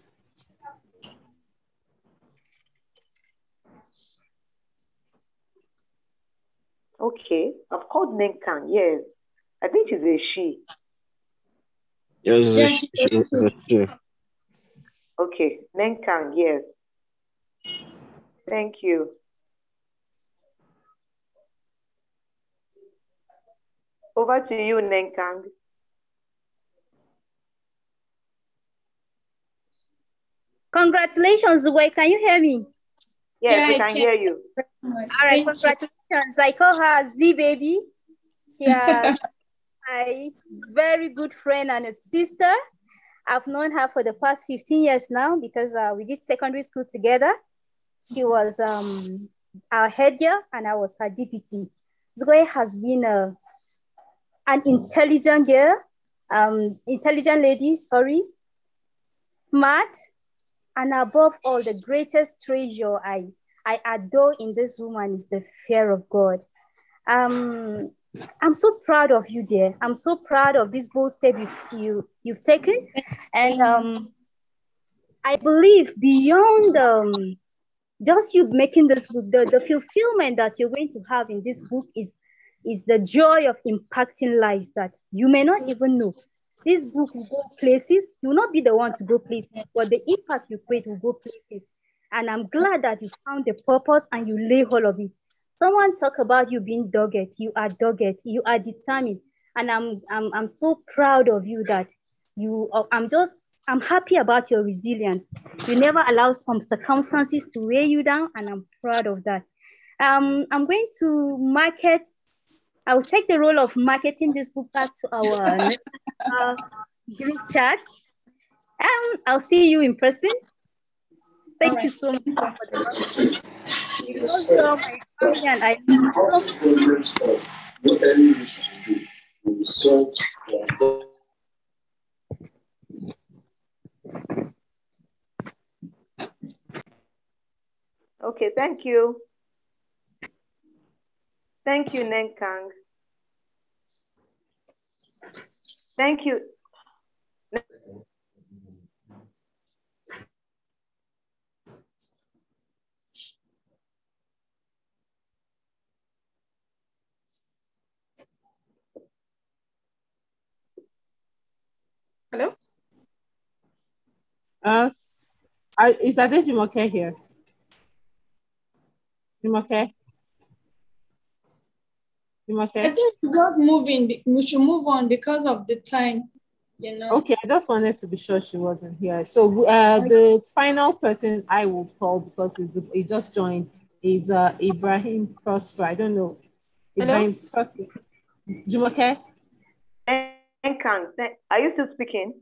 Okay. 7.00 7.52
I've 7.70 7.88
called 7.88 8.18
Nenkang. 8.18 8.66
Yes. 8.68 9.00
I 9.64 9.68
think 9.68 9.88
she's 9.88 10.02
a 10.02 10.18
she. 10.34 10.60
Yes, 12.22 12.56
Yeah, 12.58 12.66
she, 12.66 12.90
she- 12.94 13.08
she, 13.08 13.24
she, 13.68 13.86
Okay. 15.18 15.60
Nenkang, 15.74 16.32
yes. 16.36 16.62
Thank 18.48 18.74
you. 18.82 19.10
Over 24.16 24.40
to 24.48 24.54
you, 24.54 24.76
Nenkang. 24.76 25.44
Congratulations, 30.72 31.62
Zigwai. 31.64 31.94
Can 31.94 32.10
you 32.10 32.18
hear 32.18 32.40
me? 32.40 32.66
Yes, 33.40 33.58
Yeah, 33.58 33.68
we 33.68 33.74
I 33.74 33.78
can 33.78 33.88
can. 33.88 33.96
hear 33.96 34.14
you. 34.14 34.40
All 34.84 34.90
right, 35.24 35.44
congratulations. 35.46 36.38
I 36.38 36.52
call 36.52 36.76
her 36.76 37.06
Z 37.06 37.32
Baby. 37.34 37.80
She 38.58 38.64
has 38.64 39.18
a 39.92 40.32
very 40.72 41.08
good 41.10 41.34
friend 41.34 41.70
and 41.70 41.86
a 41.86 41.92
sister. 41.92 42.52
I've 43.26 43.46
known 43.46 43.72
her 43.72 43.88
for 43.88 44.02
the 44.02 44.12
past 44.12 44.44
15 44.46 44.84
years 44.84 45.06
now 45.10 45.36
because 45.36 45.74
uh, 45.74 45.92
we 45.96 46.04
did 46.04 46.22
secondary 46.22 46.62
school 46.62 46.84
together. 46.88 47.34
She 48.12 48.24
was 48.24 48.60
um, 48.60 49.28
our 49.72 49.88
head 49.88 50.18
girl 50.18 50.38
and 50.52 50.68
I 50.68 50.74
was 50.74 50.96
her 51.00 51.08
deputy. 51.08 51.70
Zigwai 52.18 52.46
has 52.46 52.76
been 52.76 53.04
a, 53.04 53.34
an 54.46 54.62
intelligent 54.66 55.46
girl, 55.46 55.74
um, 56.30 56.78
intelligent 56.86 57.42
lady, 57.42 57.76
sorry, 57.76 58.22
smart, 59.26 59.96
and 60.76 60.92
above 60.92 61.34
all, 61.44 61.58
the 61.58 61.80
greatest 61.84 62.42
treasure 62.42 62.98
I, 62.98 63.28
I 63.64 63.80
adore 63.86 64.34
in 64.38 64.54
this 64.54 64.76
woman 64.78 65.14
is 65.14 65.28
the 65.28 65.42
fear 65.66 65.90
of 65.90 66.08
God. 66.08 66.40
Um, 67.08 67.90
I'm 68.40 68.54
so 68.54 68.72
proud 68.84 69.10
of 69.10 69.28
you, 69.28 69.42
dear. 69.42 69.74
I'm 69.80 69.96
so 69.96 70.16
proud 70.16 70.56
of 70.56 70.72
this 70.72 70.86
bold 70.86 71.12
step 71.12 71.34
you, 71.38 71.78
you, 71.78 72.08
you've 72.22 72.42
taken. 72.42 72.88
And 73.32 73.60
um, 73.60 74.12
I 75.24 75.36
believe 75.36 75.98
beyond 75.98 76.76
um, 76.76 77.36
just 78.04 78.34
you 78.34 78.48
making 78.50 78.88
this 78.88 79.10
book, 79.10 79.24
the, 79.30 79.46
the 79.50 79.60
fulfillment 79.60 80.36
that 80.36 80.58
you're 80.58 80.70
going 80.70 80.90
to 80.92 81.00
have 81.08 81.30
in 81.30 81.42
this 81.44 81.62
book 81.62 81.86
is, 81.96 82.16
is 82.64 82.84
the 82.84 82.98
joy 82.98 83.48
of 83.48 83.56
impacting 83.66 84.40
lives 84.40 84.72
that 84.76 84.96
you 85.12 85.28
may 85.28 85.44
not 85.44 85.68
even 85.68 85.98
know. 85.98 86.12
This 86.64 86.84
book 86.84 87.14
will 87.14 87.28
go 87.30 87.42
places. 87.58 88.18
You 88.22 88.30
will 88.30 88.36
not 88.36 88.52
be 88.52 88.60
the 88.60 88.74
one 88.74 88.94
to 88.96 89.04
go 89.04 89.18
places, 89.18 89.50
but 89.74 89.90
the 89.90 90.00
impact 90.06 90.50
you 90.50 90.58
create 90.66 90.86
will 90.86 90.96
go 90.96 91.12
places. 91.14 91.66
And 92.12 92.30
I'm 92.30 92.46
glad 92.46 92.82
that 92.82 93.02
you 93.02 93.10
found 93.24 93.44
the 93.44 93.54
purpose 93.66 94.06
and 94.12 94.28
you 94.28 94.38
lay 94.48 94.64
hold 94.64 94.84
of 94.84 95.00
it. 95.00 95.10
Someone 95.56 95.96
talk 95.96 96.14
about 96.18 96.50
you 96.50 96.60
being 96.60 96.90
dogged. 96.90 97.34
You 97.38 97.52
are 97.56 97.68
dogged. 97.68 98.20
You 98.24 98.42
are 98.46 98.58
determined. 98.58 99.20
And 99.56 99.70
I'm 99.70 100.00
I'm 100.10 100.32
I'm 100.34 100.48
so 100.48 100.80
proud 100.92 101.28
of 101.28 101.46
you 101.46 101.64
that 101.68 101.92
you 102.36 102.68
uh, 102.72 102.82
I'm 102.90 103.08
just 103.08 103.62
I'm 103.68 103.80
happy 103.80 104.16
about 104.16 104.50
your 104.50 104.62
resilience. 104.62 105.32
You 105.68 105.76
never 105.76 106.00
allow 106.08 106.32
some 106.32 106.60
circumstances 106.60 107.48
to 107.54 107.60
weigh 107.66 107.86
you 107.86 108.02
down, 108.02 108.30
and 108.36 108.48
I'm 108.48 108.66
proud 108.82 109.06
of 109.06 109.22
that. 109.24 109.44
Um, 110.00 110.46
I'm 110.50 110.66
going 110.66 110.88
to 110.98 111.38
market. 111.38 112.02
I 112.86 112.94
will 112.94 113.02
take 113.02 113.28
the 113.28 113.38
role 113.38 113.58
of 113.60 113.76
marketing 113.76 114.32
this 114.34 114.50
book 114.50 114.70
back 114.72 114.90
to 114.96 115.08
our 115.14 115.56
uh, 116.40 116.56
group 117.16 117.40
chat. 117.50 117.78
Um, 118.82 119.20
I'll 119.26 119.40
see 119.40 119.70
you 119.70 119.80
in 119.80 119.94
person. 119.94 120.30
Thank 121.60 121.84
you 121.84 121.90
so 121.90 122.12
much 122.12 123.40
for 124.12 124.26
oh, 124.28 124.42
the 124.46 124.62
love. 124.62 124.80
You 124.80 124.86
also 124.86 124.88
my 124.88 124.98
family 125.20 125.48
I 125.48 125.76
love 126.30 128.06
you 129.44 129.64
so 129.64 130.12
Okay, 138.22 138.50
thank 138.56 138.84
you. 138.86 139.20
Thank 141.64 141.92
you, 141.92 142.04
Nenkang. 142.04 142.70
Thank 145.96 146.24
you. 146.24 146.40
Uh, 164.64 164.86
s- 164.86 165.36
I- 165.76 165.96
is 166.00 166.18
Ade 166.18 166.44
Jumoke 166.44 166.90
here? 166.90 167.14
Jumoke? 169.44 169.92
I 172.76 172.88
think 172.94 173.14
we 173.22 173.30
just 173.30 173.58
moving. 173.58 174.22
We 174.26 174.42
should 174.42 174.60
move 174.60 174.86
on 174.86 175.08
because 175.08 175.46
of 175.46 175.66
the 175.66 175.76
time. 175.76 176.30
You 176.78 176.98
know. 176.98 177.16
Okay, 177.18 177.36
I 177.42 177.46
just 177.46 177.68
wanted 177.68 177.96
to 177.98 178.06
be 178.06 178.16
sure 178.16 178.40
she 178.40 178.56
wasn't 178.56 178.98
here. 178.98 179.24
So 179.24 179.64
uh, 179.66 180.00
the 180.00 180.40
final 180.54 180.92
person 180.94 181.44
I 181.48 181.66
will 181.66 181.86
call 181.98 182.20
because 182.20 182.54
he 182.92 183.02
just 183.04 183.32
joined 183.34 183.70
is 184.02 184.28
uh, 184.30 184.54
Ibrahim 184.60 185.34
Prosper. 185.42 185.84
I 185.84 185.94
don't 185.94 186.14
know. 186.14 186.36
Ibrahim 187.00 187.36
Prosper. 187.52 187.84
Jumoke? 188.68 189.18
Nenkang, 190.08 191.14
th- 191.16 191.36
are 191.50 191.60
you 191.60 191.70
still 191.74 191.88
speaking? 191.94 192.34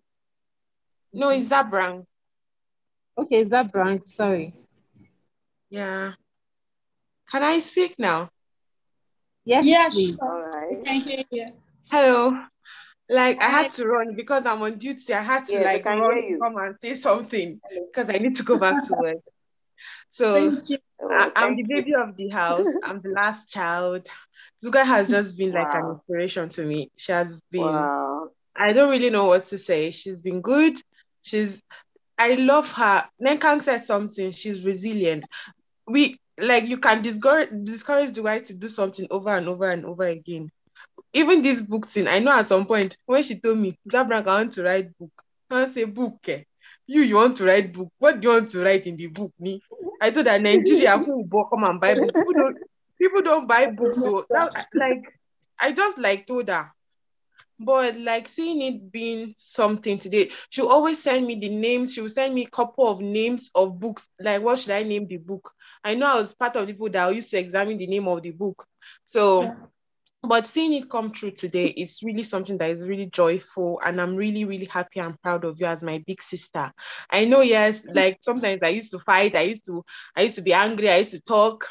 No, 1.12 1.28
it's 1.28 1.48
Zabrang. 1.50 2.06
Okay, 3.18 3.36
is 3.36 3.50
that 3.50 3.70
Brank? 3.70 4.06
Sorry. 4.06 4.54
Yeah. 5.70 6.12
Can 7.30 7.42
I 7.42 7.60
speak 7.60 7.94
now? 7.98 8.30
Yes, 9.44 9.66
Yes. 9.66 9.94
please. 9.94 10.16
All 10.20 10.40
right. 10.40 10.84
Thank 10.84 11.04
can 11.06 11.14
hear 11.16 11.24
you. 11.30 11.52
Hello. 11.90 12.38
Like 13.08 13.42
I 13.42 13.48
had 13.48 13.72
to 13.72 13.86
run 13.86 14.14
because 14.14 14.46
I'm 14.46 14.62
on 14.62 14.78
duty. 14.78 15.12
I 15.12 15.20
had 15.20 15.44
to 15.46 15.52
Yes, 15.52 15.66
I 15.66 15.72
like 15.74 15.84
run 15.84 16.22
to 16.24 16.38
come 16.38 16.56
and 16.56 16.76
say 16.80 16.94
something 16.94 17.60
because 17.90 18.08
I 18.08 18.18
need 18.18 18.36
to 18.36 18.42
go 18.42 18.58
back 18.58 18.86
to 18.86 18.94
work. 19.00 19.16
So 20.10 20.34
Thank 20.34 20.68
you. 20.68 20.78
I, 21.10 21.32
I'm 21.36 21.56
the 21.56 21.62
you. 21.62 21.76
baby 21.76 21.94
of 21.94 22.16
the 22.16 22.28
house. 22.28 22.66
I'm 22.84 23.00
the 23.00 23.08
last 23.10 23.48
child. 23.48 24.06
Zuga 24.62 24.84
has 24.84 25.08
just 25.08 25.38
been 25.38 25.52
like 25.52 25.74
an 25.74 25.92
inspiration 25.92 26.50
to 26.50 26.64
me. 26.64 26.90
She 26.96 27.12
has 27.12 27.40
been 27.50 27.62
Wow. 27.62 28.28
I 28.54 28.74
don't 28.74 28.90
really 28.90 29.08
know 29.08 29.24
what 29.24 29.44
to 29.44 29.58
say. 29.58 29.90
She's 29.90 30.20
been 30.20 30.42
good. 30.42 30.76
She's 31.22 31.62
I 32.22 32.34
love 32.34 32.70
her. 32.72 33.04
Nenkang 33.20 33.62
said 33.62 33.82
something. 33.84 34.30
She's 34.30 34.64
resilient. 34.64 35.24
We 35.88 36.16
like 36.38 36.68
you 36.68 36.78
can 36.78 37.02
discourage 37.02 37.50
discourage 37.64 38.12
the 38.12 38.22
wife 38.22 38.44
to 38.44 38.54
do 38.54 38.68
something 38.68 39.08
over 39.10 39.30
and 39.30 39.48
over 39.48 39.68
and 39.68 39.84
over 39.84 40.04
again. 40.04 40.50
Even 41.12 41.42
this 41.42 41.60
book 41.62 41.88
thing, 41.88 42.06
I 42.06 42.20
know 42.20 42.30
at 42.32 42.46
some 42.46 42.64
point 42.64 42.96
when 43.06 43.22
she 43.24 43.40
told 43.40 43.58
me, 43.58 43.76
Zabrank, 43.90 44.28
I 44.28 44.36
want 44.40 44.52
to 44.52 44.62
write 44.62 44.96
book. 44.98 45.10
I 45.50 45.66
say 45.66 45.84
book. 45.84 46.16
eh? 46.28 46.42
You 46.86 47.02
you 47.02 47.16
want 47.16 47.36
to 47.38 47.44
write 47.44 47.72
book. 47.72 47.88
What 47.98 48.20
do 48.20 48.28
you 48.28 48.34
want 48.34 48.50
to 48.50 48.62
write 48.64 48.86
in 48.86 48.96
the 48.96 49.08
book? 49.08 49.32
Me? 49.40 49.60
I 50.00 50.10
told 50.10 50.26
her 50.26 50.38
Nigeria 50.38 50.96
who 50.98 51.24
will 51.28 51.44
come 51.46 51.64
and 51.64 51.80
buy 51.80 51.94
book. 51.96 52.14
People 52.14 52.32
don't 52.34 52.56
people 53.00 53.22
don't 53.22 53.48
buy 53.48 53.66
books. 53.66 53.98
So 54.02 54.24
that, 54.30 54.66
like 54.74 55.02
I 55.60 55.72
just 55.72 55.98
like 55.98 56.26
told 56.26 56.48
her. 56.48 56.70
But 57.58 57.96
like 57.98 58.28
seeing 58.28 58.60
it 58.62 58.92
being 58.92 59.34
something 59.36 59.98
today, 59.98 60.30
she'll 60.50 60.68
always 60.68 61.02
send 61.02 61.26
me 61.26 61.36
the 61.36 61.48
names. 61.48 61.94
She 61.94 62.00
will 62.00 62.08
send 62.08 62.34
me 62.34 62.44
a 62.44 62.50
couple 62.50 62.88
of 62.88 63.00
names 63.00 63.50
of 63.54 63.78
books. 63.78 64.08
Like, 64.20 64.42
what 64.42 64.58
should 64.58 64.72
I 64.72 64.82
name 64.82 65.06
the 65.06 65.18
book? 65.18 65.52
I 65.84 65.94
know 65.94 66.06
I 66.06 66.20
was 66.20 66.34
part 66.34 66.56
of 66.56 66.66
the 66.66 66.72
people 66.72 66.90
that 66.90 67.14
used 67.14 67.30
to 67.30 67.38
examine 67.38 67.78
the 67.78 67.86
name 67.86 68.08
of 68.08 68.22
the 68.22 68.30
book. 68.30 68.66
So 69.04 69.54
but 70.24 70.46
seeing 70.46 70.72
it 70.80 70.88
come 70.88 71.10
true 71.10 71.32
today, 71.32 71.66
it's 71.66 72.02
really 72.02 72.22
something 72.22 72.56
that 72.58 72.70
is 72.70 72.88
really 72.88 73.06
joyful. 73.06 73.80
And 73.84 74.00
I'm 74.00 74.14
really, 74.14 74.44
really 74.44 74.66
happy 74.66 75.00
and 75.00 75.20
proud 75.20 75.44
of 75.44 75.58
you 75.60 75.66
as 75.66 75.82
my 75.82 76.02
big 76.06 76.22
sister. 76.22 76.72
I 77.10 77.24
know, 77.24 77.40
yes, 77.40 77.84
like 77.92 78.18
sometimes 78.22 78.60
I 78.62 78.68
used 78.68 78.92
to 78.92 79.00
fight, 79.00 79.34
I 79.34 79.42
used 79.42 79.66
to, 79.66 79.84
I 80.16 80.22
used 80.22 80.36
to 80.36 80.42
be 80.42 80.52
angry, 80.52 80.88
I 80.90 80.98
used 80.98 81.12
to 81.12 81.20
talk, 81.20 81.68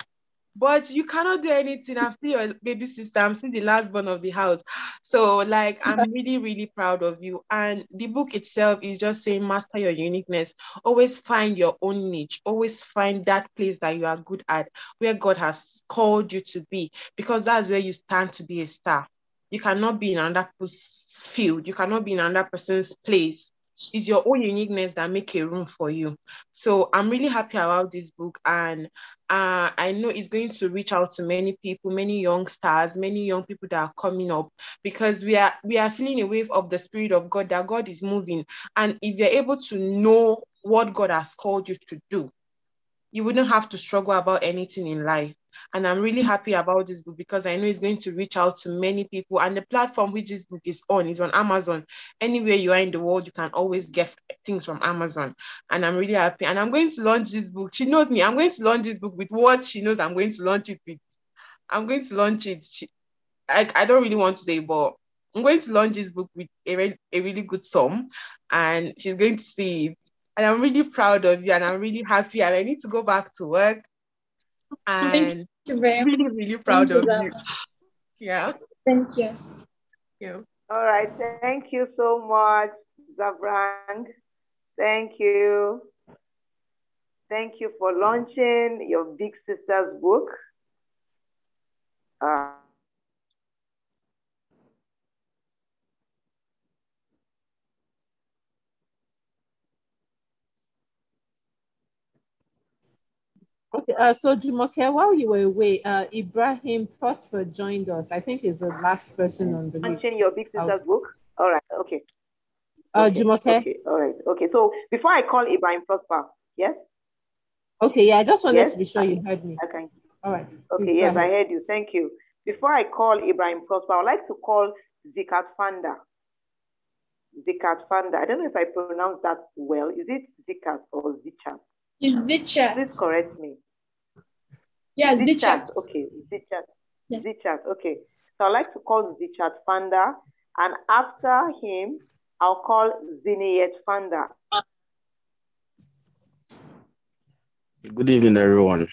but 0.56 0.90
you 0.90 1.06
cannot 1.06 1.42
do 1.42 1.50
anything. 1.50 1.98
I'm 1.98 2.12
still 2.12 2.46
your 2.46 2.54
baby 2.64 2.86
sister. 2.86 3.20
I'm 3.20 3.36
still 3.36 3.52
the 3.52 3.62
last 3.62 3.92
born 3.92 4.08
of 4.08 4.22
the 4.22 4.32
house. 4.32 4.62
So, 5.04 5.38
like, 5.38 5.86
I'm 5.86 6.00
really, 6.12 6.38
really 6.38 6.72
proud 6.76 7.04
of 7.04 7.24
you. 7.24 7.44
And 7.50 7.86
the 7.94 8.08
book 8.08 8.36
itself 8.36 8.80
is 8.82 8.98
just 8.98 9.24
saying, 9.24 9.48
master 9.48 9.80
your 9.80 9.92
uniqueness. 9.92 10.54
Always 10.84 11.20
find 11.20 11.58
your 11.58 11.78
own 11.82 12.12
niche. 12.12 12.42
Always 12.46 12.84
find 12.84 13.26
that 13.26 13.50
place 13.56 13.80
that 13.80 13.98
you 13.98 14.06
are 14.06 14.18
good 14.18 14.44
at, 14.48 14.70
where 15.00 15.14
God 15.14 15.38
has 15.38 15.84
called 15.88 16.34
you 16.34 16.42
to 16.42 16.66
be, 16.70 16.92
because 17.16 17.46
that's 17.46 17.70
where 17.70 17.80
you 17.80 17.94
stand 17.94 18.34
to 18.34 18.44
be 18.44 18.62
a 18.62 18.68
star. 18.68 19.08
You 19.52 19.60
cannot 19.60 20.00
be 20.00 20.14
in 20.14 20.20
another 20.20 20.50
person's 20.60 21.28
field. 21.30 21.68
You 21.68 21.74
cannot 21.74 22.06
be 22.06 22.14
in 22.14 22.20
another 22.20 22.48
person's 22.52 22.96
place 22.96 23.52
it's 23.94 24.08
your 24.08 24.24
own 24.26 24.42
uniqueness 24.42 24.94
that 24.94 25.12
make 25.12 25.36
a 25.36 25.46
room 25.46 25.66
for 25.66 25.90
you. 25.90 26.16
So 26.54 26.90
I'm 26.94 27.10
really 27.10 27.28
happy 27.28 27.58
about 27.58 27.92
this 27.92 28.12
book, 28.12 28.40
and 28.46 28.90
uh, 29.32 29.72
I 29.78 29.94
know 29.94 30.10
it's 30.10 30.30
going 30.30 30.50
to 30.50 30.70
reach 30.70 30.94
out 30.94 31.12
to 31.14 31.24
many 31.24 31.58
people, 31.64 31.92
many 31.92 32.22
young 32.22 32.48
stars, 32.48 32.98
many 32.98 33.26
young 33.26 33.46
people 33.46 33.70
that 33.72 33.82
are 33.84 33.94
coming 33.98 34.32
up 34.32 34.50
because 34.84 35.24
we 35.24 35.38
are 35.38 35.54
we 35.64 35.80
are 35.80 35.90
feeling 35.92 36.22
a 36.22 36.28
wave 36.28 36.52
of 36.52 36.70
the 36.70 36.80
spirit 36.80 37.14
of 37.14 37.30
God 37.30 37.50
that 37.50 37.68
God 37.68 37.90
is 37.90 38.04
moving, 38.04 38.46
and 38.78 39.00
if 39.02 39.18
you're 39.18 39.30
able 39.30 39.58
to 39.58 39.80
know 39.80 40.44
what 40.64 40.94
God 40.94 41.12
has 41.12 41.36
called 41.36 41.70
you 41.70 41.78
to 41.90 42.00
do, 42.12 42.30
you 43.12 43.24
wouldn't 43.24 43.50
have 43.50 43.70
to 43.70 43.78
struggle 43.78 44.14
about 44.14 44.44
anything 44.44 44.88
in 44.88 45.04
life. 45.04 45.34
And 45.74 45.88
I'm 45.88 46.02
really 46.02 46.22
happy 46.22 46.54
about 46.54 46.88
this 46.88 47.02
book 47.02 47.18
because 47.18 47.46
I 47.46 47.56
know 47.56 47.66
it's 47.66 47.80
going 47.80 47.98
to 47.98 48.14
reach 48.14 48.36
out 48.36 48.58
to 48.58 48.70
many 48.70 49.06
people. 49.06 49.42
And 49.42 49.56
the 49.56 49.62
platform 49.62 50.12
which 50.12 50.30
this 50.30 50.46
book 50.46 50.62
is 50.66 50.82
on 50.90 51.08
is 51.08 51.22
on 51.22 51.32
Amazon. 51.34 51.86
Anywhere 52.20 52.56
you 52.56 52.74
are 52.74 52.80
in 52.80 52.92
the 52.92 53.00
world, 53.00 53.26
you 53.26 53.32
can 53.32 53.52
always 53.54 53.90
get 53.90 54.14
things 54.46 54.66
from 54.66 54.80
Amazon. 54.82 55.36
And 55.70 55.86
I'm 55.86 55.98
really 55.98 56.14
happy. 56.14 56.46
And 56.46 56.60
I'm 56.60 56.72
going 56.72 56.90
to 56.90 57.02
launch 57.04 57.32
this 57.32 57.50
book. 57.50 57.74
She 57.74 57.86
knows 57.86 58.10
me. 58.10 58.24
I'm 58.24 58.36
going 58.36 58.52
to 58.52 58.64
launch 58.64 58.84
this 58.84 59.00
book 59.00 59.16
with 59.16 59.30
what 59.30 59.64
she 59.64 59.82
knows 59.82 60.00
I'm 60.00 60.14
going 60.14 60.32
to 60.32 60.44
launch 60.44 60.70
it 60.70 60.82
with. 60.88 61.00
I'm 61.70 61.86
going 61.86 62.04
to 62.06 62.16
launch 62.16 62.48
it. 62.48 62.66
She, 62.66 62.88
I, 63.48 63.70
I 63.76 63.86
don't 63.86 64.04
really 64.04 64.16
want 64.16 64.38
to 64.38 64.44
say, 64.44 64.60
but 64.60 64.94
I'm 65.36 65.44
going 65.44 65.60
to 65.62 65.72
launch 65.72 65.96
this 65.96 66.10
book 66.10 66.30
with 66.36 66.48
a, 66.66 66.76
re- 66.76 67.00
a 67.14 67.22
really 67.22 67.44
good 67.44 67.66
sum. 67.66 68.10
And 68.52 68.94
she's 68.98 69.16
going 69.16 69.38
to 69.38 69.44
see 69.44 69.88
it. 69.88 69.98
And 70.38 70.46
I'm 70.46 70.62
really 70.62 70.84
proud 70.84 71.26
of 71.26 71.44
you 71.44 71.52
and 71.52 71.64
I'm 71.64 71.80
really 71.80 72.04
happy. 72.08 72.42
And 72.42 72.56
I 72.56 72.64
need 72.64 72.80
to 72.82 72.88
go 72.88 73.04
back 73.04 73.34
to 73.34 73.46
work. 73.46 73.84
And 74.88 75.48
you 75.66 75.80
very 75.80 76.04
really, 76.04 76.28
really 76.30 76.58
proud 76.58 76.90
Thank 76.90 77.04
of 77.04 77.24
you, 77.24 77.24
you. 77.24 77.32
Yeah. 78.20 78.54
Thank 78.86 79.18
you. 79.18 79.38
Yeah. 80.20 80.40
All 80.70 80.84
right. 80.84 81.10
Thank 81.42 81.66
you 81.72 81.88
so 81.98 82.26
much, 82.26 82.72
Zabrang. 83.20 84.06
Thank 84.78 85.20
you. 85.20 85.82
Thank 87.30 87.56
you 87.60 87.72
for 87.78 87.94
launching 87.94 88.88
your 88.90 89.06
Big 89.18 89.34
Sisters 89.46 90.00
book. 90.02 90.30
Uh, 92.22 92.54
Okay, 103.74 103.94
uh, 103.98 104.14
so 104.14 104.36
Jumoke, 104.36 104.92
while 104.94 105.14
you 105.14 105.30
were 105.30 105.44
away, 105.44 105.82
uh, 105.84 106.06
Ibrahim 106.14 106.88
Prosper 107.00 107.46
joined 107.46 107.90
us. 107.90 108.12
I 108.12 108.20
think 108.20 108.42
he's 108.42 108.60
the 108.60 108.68
last 108.68 109.16
person 109.16 109.56
on 109.56 109.72
the 109.72 109.80
list. 109.80 109.84
launching 109.84 110.18
your 110.18 110.32
Big 110.32 110.48
Sisters 110.52 110.82
book. 110.86 111.16
All 111.38 111.50
right. 111.50 111.64
Okay. 111.80 112.02
Uh, 112.94 113.06
okay. 113.06 113.22
Jumoke? 113.22 113.48
Okay. 113.48 113.78
All 113.88 114.00
right. 114.00 114.16
Okay. 114.28 114.50
So 114.52 114.72
before 114.92 115.12
I 115.12 115.22
call 115.22 115.46
Ibrahim 115.48 115.86
Prosper, 115.86 116.26
yes? 116.58 116.74
Okay, 117.82 118.08
yeah, 118.10 118.18
I 118.18 118.24
just 118.24 118.44
wanted 118.44 118.58
Yes? 118.58 118.74
to 118.74 118.78
be 118.78 118.86
sure 118.86 119.04
you 119.04 119.24
heard 119.26 119.44
me. 119.44 119.58
Okay. 119.64 119.88
All 120.24 120.34
right. 120.34 120.48
Okay, 120.74 120.84
please 120.86 120.98
yes, 120.98 121.16
I 121.16 121.28
heard 121.28 121.50
you. 121.50 121.64
Thank 121.66 121.90
you. 121.94 122.12
Before 122.46 122.74
I 122.74 122.84
call 122.84 123.18
Ibrahim 123.28 123.66
Prosper, 123.66 123.94
I'd 123.94 124.06
like 124.06 124.28
to 124.28 124.36
call 124.36 124.74
Zikat 125.18 125.46
Fanda. 125.58 125.96
Zikat 127.48 127.88
Fanda. 127.88 128.18
I 128.18 128.26
don't 128.26 128.40
know 128.44 128.50
if 128.50 128.56
I 128.56 128.66
pronounced 128.66 129.24
that 129.24 129.38
well. 129.56 129.90
Is 129.90 130.06
it 130.08 130.24
Zikat 130.48 130.80
or 130.92 131.16
Zichat? 131.24 131.58
It's 132.02 132.18
Zichat. 132.18 132.74
Please 132.74 132.98
correct 132.98 133.40
me. 133.40 133.58
Yeah, 134.96 135.14
Zichat. 135.16 135.70
Okay, 135.78 136.08
Zichat. 136.34 136.66
Zichat. 137.14 137.60
Okay. 137.74 137.98
So 138.38 138.46
I'd 138.46 138.50
like 138.50 138.74
to 138.74 138.80
call 138.80 139.16
Zichat 139.22 139.52
Fanda, 139.68 140.16
and 140.58 140.74
after 140.90 141.52
him, 141.62 142.00
I'll 142.40 142.64
call 142.66 142.92
Ziniyet 143.24 143.74
Fanda. 143.86 144.30
Good 147.94 148.10
evening, 148.10 148.38
everyone. 148.38 148.88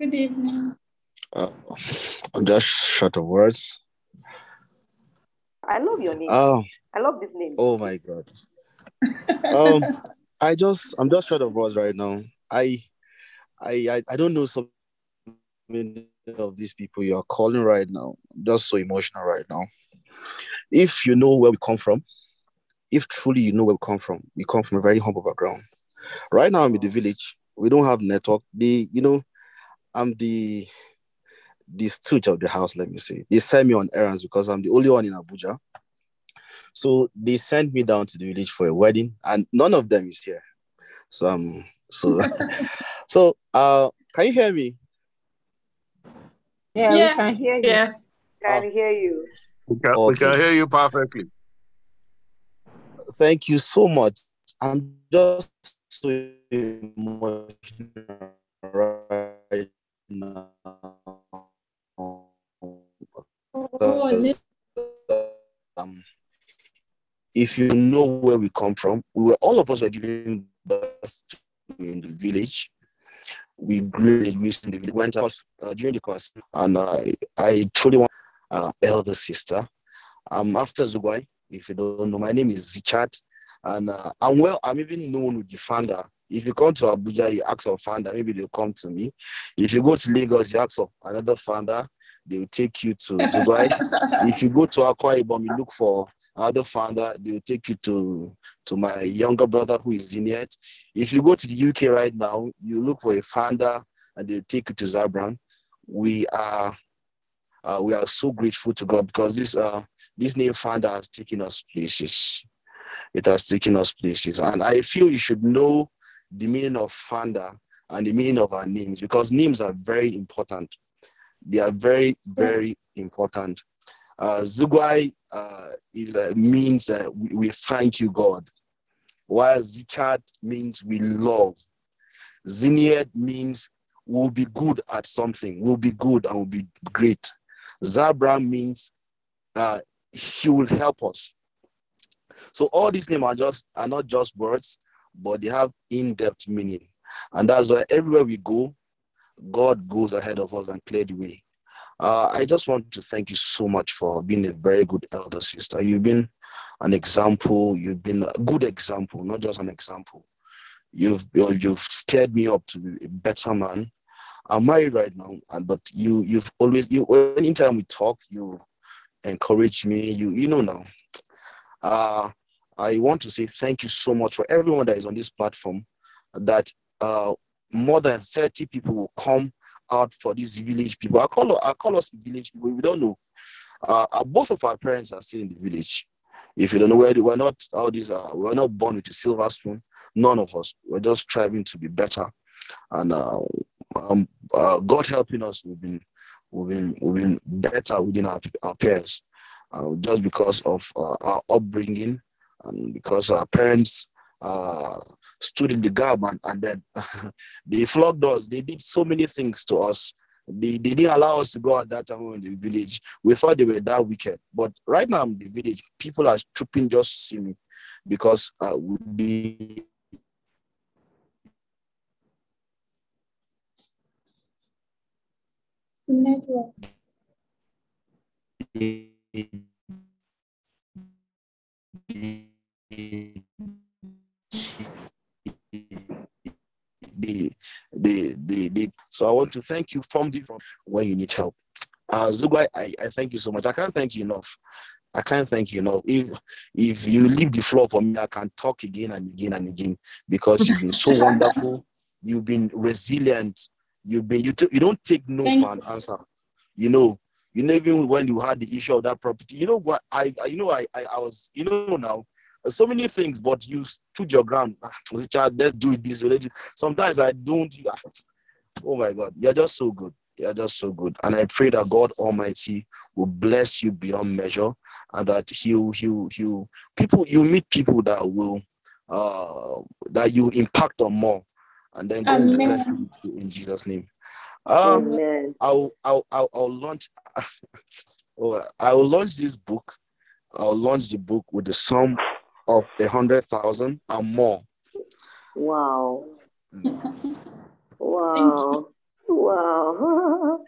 Good 0.00 0.14
evening. 0.14 0.74
Uh, 1.34 1.50
I'm 2.32 2.46
just 2.46 2.66
short 2.66 3.18
of 3.18 3.26
words. 3.26 3.78
I 5.68 5.80
love 5.80 6.00
your 6.00 6.14
name. 6.14 6.28
Oh, 6.30 6.64
I 6.94 7.00
love 7.00 7.20
this 7.20 7.30
name. 7.34 7.56
oh 7.58 7.76
my 7.76 7.98
God. 7.98 8.24
Um, 9.52 9.86
I 10.42 10.56
just, 10.56 10.96
I'm 10.98 11.08
just 11.08 11.28
short 11.28 11.40
of 11.40 11.52
words 11.52 11.76
right 11.76 11.94
now. 11.94 12.20
I, 12.50 12.82
I, 13.60 14.02
I, 14.10 14.16
don't 14.16 14.34
know 14.34 14.46
so 14.46 14.68
many 15.68 16.08
of 16.36 16.56
these 16.56 16.74
people 16.74 17.04
you 17.04 17.16
are 17.16 17.22
calling 17.22 17.62
right 17.62 17.88
now. 17.88 18.16
I'm 18.34 18.44
just 18.44 18.68
so 18.68 18.76
emotional 18.76 19.22
right 19.22 19.44
now. 19.48 19.64
If 20.72 21.06
you 21.06 21.14
know 21.14 21.36
where 21.36 21.52
we 21.52 21.58
come 21.64 21.76
from, 21.76 22.02
if 22.90 23.06
truly 23.06 23.42
you 23.42 23.52
know 23.52 23.62
where 23.62 23.76
we 23.76 23.86
come 23.86 24.00
from, 24.00 24.24
we 24.36 24.44
come 24.50 24.64
from 24.64 24.78
a 24.78 24.80
very 24.80 24.98
humble 24.98 25.22
background. 25.22 25.62
Right 26.32 26.50
now, 26.50 26.64
I'm 26.64 26.74
in 26.74 26.80
the 26.80 26.88
village. 26.88 27.36
We 27.54 27.68
don't 27.68 27.84
have 27.84 28.00
network. 28.00 28.42
The, 28.52 28.88
you 28.90 29.00
know, 29.00 29.22
I'm 29.94 30.12
the 30.14 30.66
the 31.72 31.88
stooge 31.88 32.26
of 32.26 32.40
the 32.40 32.48
house, 32.48 32.74
let 32.74 32.90
me 32.90 32.98
say. 32.98 33.24
They 33.30 33.38
send 33.38 33.68
me 33.68 33.74
on 33.74 33.88
errands 33.94 34.24
because 34.24 34.48
I'm 34.48 34.60
the 34.60 34.70
only 34.70 34.90
one 34.90 35.06
in 35.06 35.12
Abuja. 35.12 35.56
So 36.72 37.10
they 37.14 37.36
sent 37.36 37.72
me 37.72 37.82
down 37.82 38.06
to 38.06 38.18
the 38.18 38.32
village 38.32 38.50
for 38.50 38.66
a 38.66 38.74
wedding, 38.74 39.14
and 39.24 39.46
none 39.52 39.74
of 39.74 39.88
them 39.88 40.08
is 40.08 40.22
here. 40.22 40.42
So 41.10 41.28
um, 41.28 41.64
so 41.90 42.20
so 43.08 43.36
uh, 43.52 43.90
can 44.14 44.26
you 44.26 44.32
hear 44.32 44.52
me? 44.52 44.76
Yeah, 46.74 46.94
Yeah. 46.94 47.08
we 47.10 47.16
can 47.16 47.34
hear 47.36 47.54
you. 47.56 47.62
Yeah. 47.62 47.92
Can 48.44 48.70
hear 48.72 48.90
you. 48.90 49.28
We 49.66 49.78
can, 49.78 49.94
we 50.06 50.14
can 50.14 50.40
hear 50.40 50.52
you 50.52 50.66
perfectly. 50.66 51.24
Thank 53.14 53.48
you 53.48 53.58
so 53.58 53.88
much. 53.88 54.20
I'm 54.60 54.96
just 55.12 55.50
so 55.88 56.08
emotional 56.50 57.90
right 58.62 59.70
now. 60.08 60.48
Oh, 63.54 64.10
li- 64.12 64.34
um, 65.76 66.02
if 67.34 67.58
you 67.58 67.68
know 67.68 68.04
where 68.04 68.38
we 68.38 68.50
come 68.50 68.74
from, 68.74 69.02
we 69.14 69.24
were 69.24 69.38
all 69.40 69.58
of 69.58 69.70
us 69.70 69.82
were 69.82 69.88
given 69.88 70.46
birth 70.66 71.24
in 71.78 72.00
the 72.00 72.08
village. 72.08 72.70
We 73.56 73.80
grew 73.80 74.22
in 74.22 74.40
the 74.42 74.50
village, 74.78 74.92
went 74.92 75.16
out 75.16 75.34
uh, 75.62 75.74
during 75.74 75.94
the 75.94 76.00
course, 76.00 76.32
and 76.54 76.76
I, 76.76 77.14
I 77.38 77.70
truly 77.74 77.98
want 77.98 78.10
uh, 78.50 78.72
elder 78.82 79.14
sister. 79.14 79.66
Um, 80.30 80.56
after 80.56 80.84
Zigwai, 80.84 81.26
if 81.50 81.68
you 81.68 81.74
don't 81.74 82.10
know, 82.10 82.18
my 82.18 82.32
name 82.32 82.50
is 82.50 82.66
Zichat, 82.66 83.20
and 83.64 83.90
uh, 83.90 84.12
I'm 84.20 84.38
well. 84.38 84.58
I'm 84.62 84.80
even 84.80 85.10
known 85.10 85.38
with 85.38 85.50
the 85.50 85.56
Fanda. 85.56 86.04
If 86.28 86.46
you 86.46 86.54
come 86.54 86.72
to 86.74 86.86
Abuja, 86.86 87.32
you 87.32 87.42
ask 87.46 87.62
for 87.62 87.78
Fanda, 87.78 88.12
maybe 88.12 88.32
they'll 88.32 88.48
come 88.48 88.72
to 88.74 88.88
me. 88.88 89.12
If 89.56 89.72
you 89.74 89.82
go 89.82 89.96
to 89.96 90.10
Lagos, 90.10 90.52
you 90.52 90.58
ask 90.58 90.76
for 90.76 90.90
another 91.04 91.36
Fanda, 91.36 91.86
they 92.26 92.38
will 92.38 92.46
take 92.46 92.82
you 92.82 92.94
to 92.94 93.14
Zigwai. 93.14 93.68
if 94.28 94.42
you 94.42 94.48
go 94.48 94.66
to 94.66 94.80
Akwa 94.80 95.20
Ibom, 95.20 95.44
you 95.44 95.56
look 95.56 95.72
for 95.72 96.08
other 96.36 96.64
Fanda, 96.64 97.14
they 97.18 97.32
will 97.32 97.40
take 97.40 97.68
you 97.68 97.74
to 97.76 98.36
to 98.66 98.76
my 98.76 99.02
younger 99.02 99.46
brother 99.46 99.78
who 99.78 99.92
is 99.92 100.14
in 100.14 100.26
it. 100.28 100.56
If 100.94 101.12
you 101.12 101.22
go 101.22 101.34
to 101.34 101.46
the 101.46 101.68
UK 101.68 101.94
right 101.94 102.14
now, 102.14 102.50
you 102.62 102.82
look 102.84 103.02
for 103.02 103.14
a 103.14 103.22
Fanda 103.22 103.84
and 104.16 104.28
they'll 104.28 104.42
take 104.48 104.68
you 104.70 104.74
to 104.74 104.84
Zabran. 104.84 105.38
We 105.86 106.26
are 106.28 106.74
uh, 107.64 107.80
we 107.82 107.94
are 107.94 108.06
so 108.06 108.32
grateful 108.32 108.72
to 108.74 108.84
God 108.84 109.06
because 109.06 109.36
this 109.36 109.54
uh 109.54 109.82
this 110.16 110.36
name 110.36 110.52
Fanda 110.52 110.88
has 110.88 111.08
taken 111.08 111.42
us 111.42 111.62
places. 111.72 112.44
It 113.14 113.26
has 113.26 113.44
taken 113.46 113.76
us 113.76 113.92
places, 113.92 114.38
and 114.38 114.62
I 114.62 114.80
feel 114.82 115.10
you 115.10 115.18
should 115.18 115.42
know 115.42 115.90
the 116.30 116.46
meaning 116.46 116.76
of 116.76 116.92
Fanda 116.92 117.52
and 117.90 118.06
the 118.06 118.12
meaning 118.12 118.38
of 118.38 118.52
our 118.52 118.66
names 118.66 119.00
because 119.00 119.30
names 119.30 119.60
are 119.60 119.74
very 119.74 120.14
important. 120.14 120.74
They 121.44 121.58
are 121.58 121.72
very 121.72 122.16
very 122.26 122.76
important. 122.96 123.62
Uh, 124.22 124.42
Zigwai 124.42 125.12
uh, 125.32 125.70
is, 125.92 126.14
uh, 126.14 126.32
means 126.36 126.88
uh, 126.88 127.08
we, 127.12 127.34
we 127.34 127.48
thank 127.48 127.98
you, 127.98 128.08
God, 128.08 128.48
while 129.26 129.58
Zichat 129.58 130.22
means 130.40 130.84
we 130.84 131.00
love. 131.00 131.56
Ziniet 132.46 133.10
means 133.16 133.68
we'll 134.06 134.30
be 134.30 134.44
good 134.54 134.80
at 134.92 135.06
something, 135.06 135.60
we'll 135.60 135.76
be 135.76 135.90
good 135.90 136.24
and 136.26 136.36
we'll 136.36 136.44
be 136.44 136.68
great. 136.92 137.28
Zabra 137.84 138.40
means 138.40 138.92
uh, 139.56 139.80
he 140.12 140.48
will 140.48 140.68
help 140.68 141.02
us. 141.02 141.34
So 142.52 142.68
all 142.72 142.92
these 142.92 143.10
names 143.10 143.24
are 143.24 143.34
just 143.34 143.66
are 143.74 143.88
not 143.88 144.06
just 144.06 144.36
words, 144.36 144.78
but 145.20 145.40
they 145.40 145.48
have 145.48 145.72
in-depth 145.90 146.46
meaning. 146.46 146.86
And 147.32 147.50
that's 147.50 147.68
why 147.68 147.84
everywhere 147.90 148.22
we 148.22 148.36
go, 148.36 148.72
God 149.50 149.88
goes 149.88 150.12
ahead 150.12 150.38
of 150.38 150.54
us 150.54 150.68
and 150.68 150.80
clear 150.84 151.02
the 151.02 151.14
way. 151.14 151.42
Uh, 152.02 152.28
I 152.32 152.44
just 152.44 152.66
want 152.66 152.90
to 152.90 153.00
thank 153.00 153.30
you 153.30 153.36
so 153.36 153.68
much 153.68 153.92
for 153.92 154.24
being 154.24 154.44
a 154.46 154.52
very 154.52 154.84
good 154.84 155.06
elder 155.12 155.40
sister. 155.40 155.80
You've 155.80 156.02
been 156.02 156.28
an 156.80 156.94
example. 156.94 157.76
You've 157.76 158.02
been 158.02 158.24
a 158.24 158.32
good 158.44 158.64
example, 158.64 159.22
not 159.22 159.38
just 159.38 159.60
an 159.60 159.68
example. 159.68 160.26
You've 160.92 161.24
you've 161.32 161.78
steered 161.78 162.34
me 162.34 162.48
up 162.48 162.66
to 162.66 162.80
be 162.80 163.04
a 163.04 163.08
better 163.08 163.54
man. 163.54 163.88
I'm 164.50 164.66
married 164.66 164.94
right 164.94 165.16
now, 165.16 165.36
and 165.50 165.64
but 165.64 165.78
you 165.92 166.24
you've 166.24 166.50
always 166.58 166.90
you 166.90 167.04
anytime 167.36 167.76
we 167.76 167.84
talk, 167.84 168.18
you 168.28 168.60
encourage 169.22 169.86
me. 169.86 170.10
You 170.10 170.30
you 170.30 170.48
know 170.48 170.60
now. 170.60 170.84
Uh, 171.84 172.30
I 172.78 172.98
want 172.98 173.22
to 173.22 173.30
say 173.30 173.46
thank 173.46 173.84
you 173.84 173.88
so 173.88 174.12
much 174.12 174.34
for 174.34 174.44
everyone 174.50 174.86
that 174.86 174.98
is 174.98 175.06
on 175.06 175.14
this 175.14 175.30
platform. 175.30 175.86
That 176.34 176.68
uh, 177.00 177.34
more 177.72 178.00
than 178.00 178.18
30 178.18 178.66
people 178.66 178.92
will 178.92 179.12
come 179.16 179.52
out 179.92 180.14
for 180.14 180.34
these 180.34 180.56
village 180.56 180.98
people. 180.98 181.20
I 181.20 181.26
call 181.26 181.58
I 181.62 181.72
call 181.74 181.96
us 181.96 182.10
village 182.14 182.52
people. 182.52 182.70
We 182.70 182.82
don't 182.82 183.00
know. 183.00 183.18
Uh, 183.86 184.06
uh, 184.12 184.24
both 184.24 184.50
of 184.50 184.62
our 184.64 184.76
parents 184.76 185.12
are 185.12 185.22
still 185.22 185.40
in 185.40 185.48
the 185.48 185.60
village. 185.60 186.06
If 186.56 186.72
you 186.72 186.78
don't 186.78 186.90
know 186.90 186.96
where 186.96 187.14
they, 187.14 187.20
we're 187.20 187.36
not 187.36 187.56
all 187.72 187.90
these 187.90 188.10
are 188.10 188.36
we're 188.36 188.54
not 188.54 188.76
born 188.76 188.96
with 188.96 189.08
a 189.08 189.14
silver 189.14 189.48
spoon. 189.50 189.82
None 190.14 190.38
of 190.38 190.54
us. 190.54 190.74
We're 190.86 191.00
just 191.00 191.22
striving 191.22 191.64
to 191.64 191.78
be 191.78 191.88
better. 191.88 192.30
And 192.90 193.12
uh, 193.12 193.40
um, 193.96 194.28
uh, 194.54 194.80
God 194.80 195.06
helping 195.06 195.42
us, 195.42 195.62
we've 195.64 195.80
been 195.80 196.00
we've 196.50 196.68
been 196.68 196.96
we've 197.00 197.22
been 197.22 197.40
better 197.46 198.00
within 198.00 198.26
our, 198.26 198.40
our 198.62 198.74
peers. 198.76 199.22
Uh, 199.72 199.94
just 200.00 200.22
because 200.22 200.60
of 200.62 200.86
uh, 200.96 201.16
our 201.22 201.40
upbringing 201.48 202.20
and 202.64 202.92
because 202.92 203.30
our 203.30 203.46
parents 203.46 204.06
uh, 204.42 205.00
stood 205.40 205.72
in 205.72 205.80
the 205.80 205.90
gap 205.90 206.20
and, 206.22 206.40
and 206.44 206.60
then 206.60 206.82
they 207.66 207.84
flogged 207.84 208.24
us. 208.24 208.48
They 208.48 208.60
did 208.60 208.80
so 208.80 209.04
many 209.04 209.26
things 209.26 209.64
to 209.66 209.78
us. 209.78 210.12
They, 210.48 210.72
they 210.72 210.94
didn't 210.94 211.12
allow 211.12 211.40
us 211.40 211.52
to 211.52 211.60
go 211.60 211.78
at 211.78 211.88
that 211.90 212.06
time 212.06 212.34
in 212.34 212.40
the 212.40 212.54
village. 212.54 213.00
We 213.22 213.34
thought 213.34 213.58
they 213.58 213.64
were 213.64 213.80
that 213.80 214.06
wicked. 214.06 214.40
But 214.52 214.72
right 214.86 215.08
now 215.08 215.22
in 215.22 215.38
the 215.38 215.48
village, 215.48 215.82
people 215.98 216.28
are 216.28 216.38
trooping 216.54 216.88
just 216.88 217.10
to 217.12 217.18
see 217.18 217.38
me 217.38 217.56
because 218.06 218.50
uh, 218.60 218.76
the 219.06 219.84
network. 226.08 226.72
The, 237.14 237.52
the, 237.92 238.36
the, 238.38 238.68
the, 238.68 238.90
so 239.10 239.28
I 239.28 239.32
want 239.32 239.52
to 239.52 239.62
thank 239.62 239.94
you 239.94 240.02
from 240.10 240.30
the 240.30 240.40
from 240.40 240.58
when 240.84 241.06
you 241.06 241.16
need 241.16 241.32
help. 241.32 241.54
Uh, 242.08 242.30
Zigwai, 242.30 242.66
I, 242.74 242.92
I 243.00 243.08
thank 243.08 243.32
you 243.32 243.38
so 243.38 243.52
much. 243.52 243.66
I 243.66 243.72
can't 243.72 243.94
thank 243.94 244.14
you 244.14 244.24
enough. 244.24 244.56
I 245.14 245.22
can't 245.22 245.48
thank 245.48 245.72
you 245.72 245.80
enough. 245.80 246.02
If 246.04 246.30
if 246.74 247.06
you 247.06 247.28
leave 247.28 247.52
the 247.52 247.60
floor 247.60 247.86
for 247.90 248.00
me, 248.00 248.18
I 248.18 248.26
can 248.26 248.50
talk 248.56 248.82
again 248.82 249.12
and 249.12 249.28
again 249.28 249.52
and 249.52 249.68
again 249.68 249.98
because 250.28 250.66
you've 250.68 250.80
been 250.80 250.92
so 250.92 251.12
wonderful. 251.12 251.84
You've 252.22 252.44
been 252.44 252.70
resilient. 252.72 253.68
You've 254.04 254.26
been 254.26 254.42
you, 254.42 254.52
t- 254.52 254.68
you 254.72 254.80
don't 254.80 255.02
take 255.04 255.28
no 255.28 255.44
Thank 255.44 255.64
for 255.64 255.72
an 255.72 255.82
answer. 255.88 256.16
You 256.76 256.88
know, 256.88 257.18
you 257.52 257.62
know 257.62 257.74
even 257.74 258.08
when 258.08 258.26
you 258.26 258.40
had 258.40 258.60
the 258.60 258.76
issue 258.76 258.96
of 258.96 259.02
that 259.04 259.20
property. 259.20 259.56
You 259.56 259.66
know 259.66 259.78
what 259.78 260.02
I, 260.10 260.34
I 260.42 260.46
you 260.46 260.56
know 260.56 260.70
I, 260.70 260.86
I 260.94 261.04
I 261.04 261.18
was 261.18 261.50
you 261.52 261.64
know 261.64 261.96
now 261.96 262.24
so 262.68 262.86
many 262.86 263.08
things, 263.08 263.40
but 263.40 263.66
you 263.66 263.84
stood 263.84 264.32
your 264.32 264.44
ground. 264.44 264.76
Ah, 264.82 264.90
Child, 265.30 265.58
let's 265.58 265.74
do 265.74 265.92
it 265.92 266.04
this 266.04 266.22
way. 266.22 266.38
Sometimes 266.76 267.18
I 267.20 267.32
don't. 267.32 267.74
ah, 267.90 267.96
Oh 268.84 268.96
my 268.96 269.12
God, 269.12 269.34
you're 269.38 269.52
just 269.52 269.76
so 269.76 269.90
good. 269.92 270.12
You're 270.36 270.54
just 270.54 270.78
so 270.78 270.92
good. 270.92 271.16
And 271.22 271.34
I 271.34 271.44
pray 271.44 271.70
that 271.70 271.88
God 271.88 272.12
Almighty 272.12 272.86
will 273.14 273.26
bless 273.26 273.82
you 273.82 273.92
beyond 273.92 274.36
measure 274.36 274.72
and 275.12 275.26
that 275.28 275.50
He'll, 275.50 275.90
He'll, 275.92 276.28
He'll, 276.32 276.68
people, 276.96 277.24
you 277.28 277.44
meet 277.44 277.68
people 277.70 278.02
that 278.02 278.30
will, 278.30 278.62
uh, 279.08 279.80
that 280.10 280.32
you 280.32 280.48
impact 280.50 281.00
on 281.00 281.12
more. 281.12 281.44
And 281.94 282.10
then 282.10 282.22
God 282.24 282.40
will 282.40 282.58
bless 282.64 282.88
you 282.90 283.08
in 283.24 283.50
Jesus' 283.50 283.86
name. 283.86 284.08
Uh, 284.64 285.00
Amen. 285.02 285.54
I'll, 285.60 285.90
I'll, 286.04 286.26
I'll, 286.32 286.48
I'll 286.54 286.72
launch, 286.74 287.10
oh, 288.40 288.62
I 288.80 288.94
will 288.94 289.08
launch 289.08 289.36
this 289.36 289.54
book. 289.56 289.94
I'll 290.54 290.76
launch 290.76 291.10
the 291.10 291.18
book 291.18 291.44
with 291.52 291.66
the 291.66 291.74
sum 291.74 292.16
of 292.68 292.88
a 293.00 293.06
hundred 293.08 293.44
thousand 293.46 294.00
and 294.08 294.34
more. 294.34 294.62
Wow. 295.54 296.24
Wow. 297.98 298.86
Wow. 299.28 300.60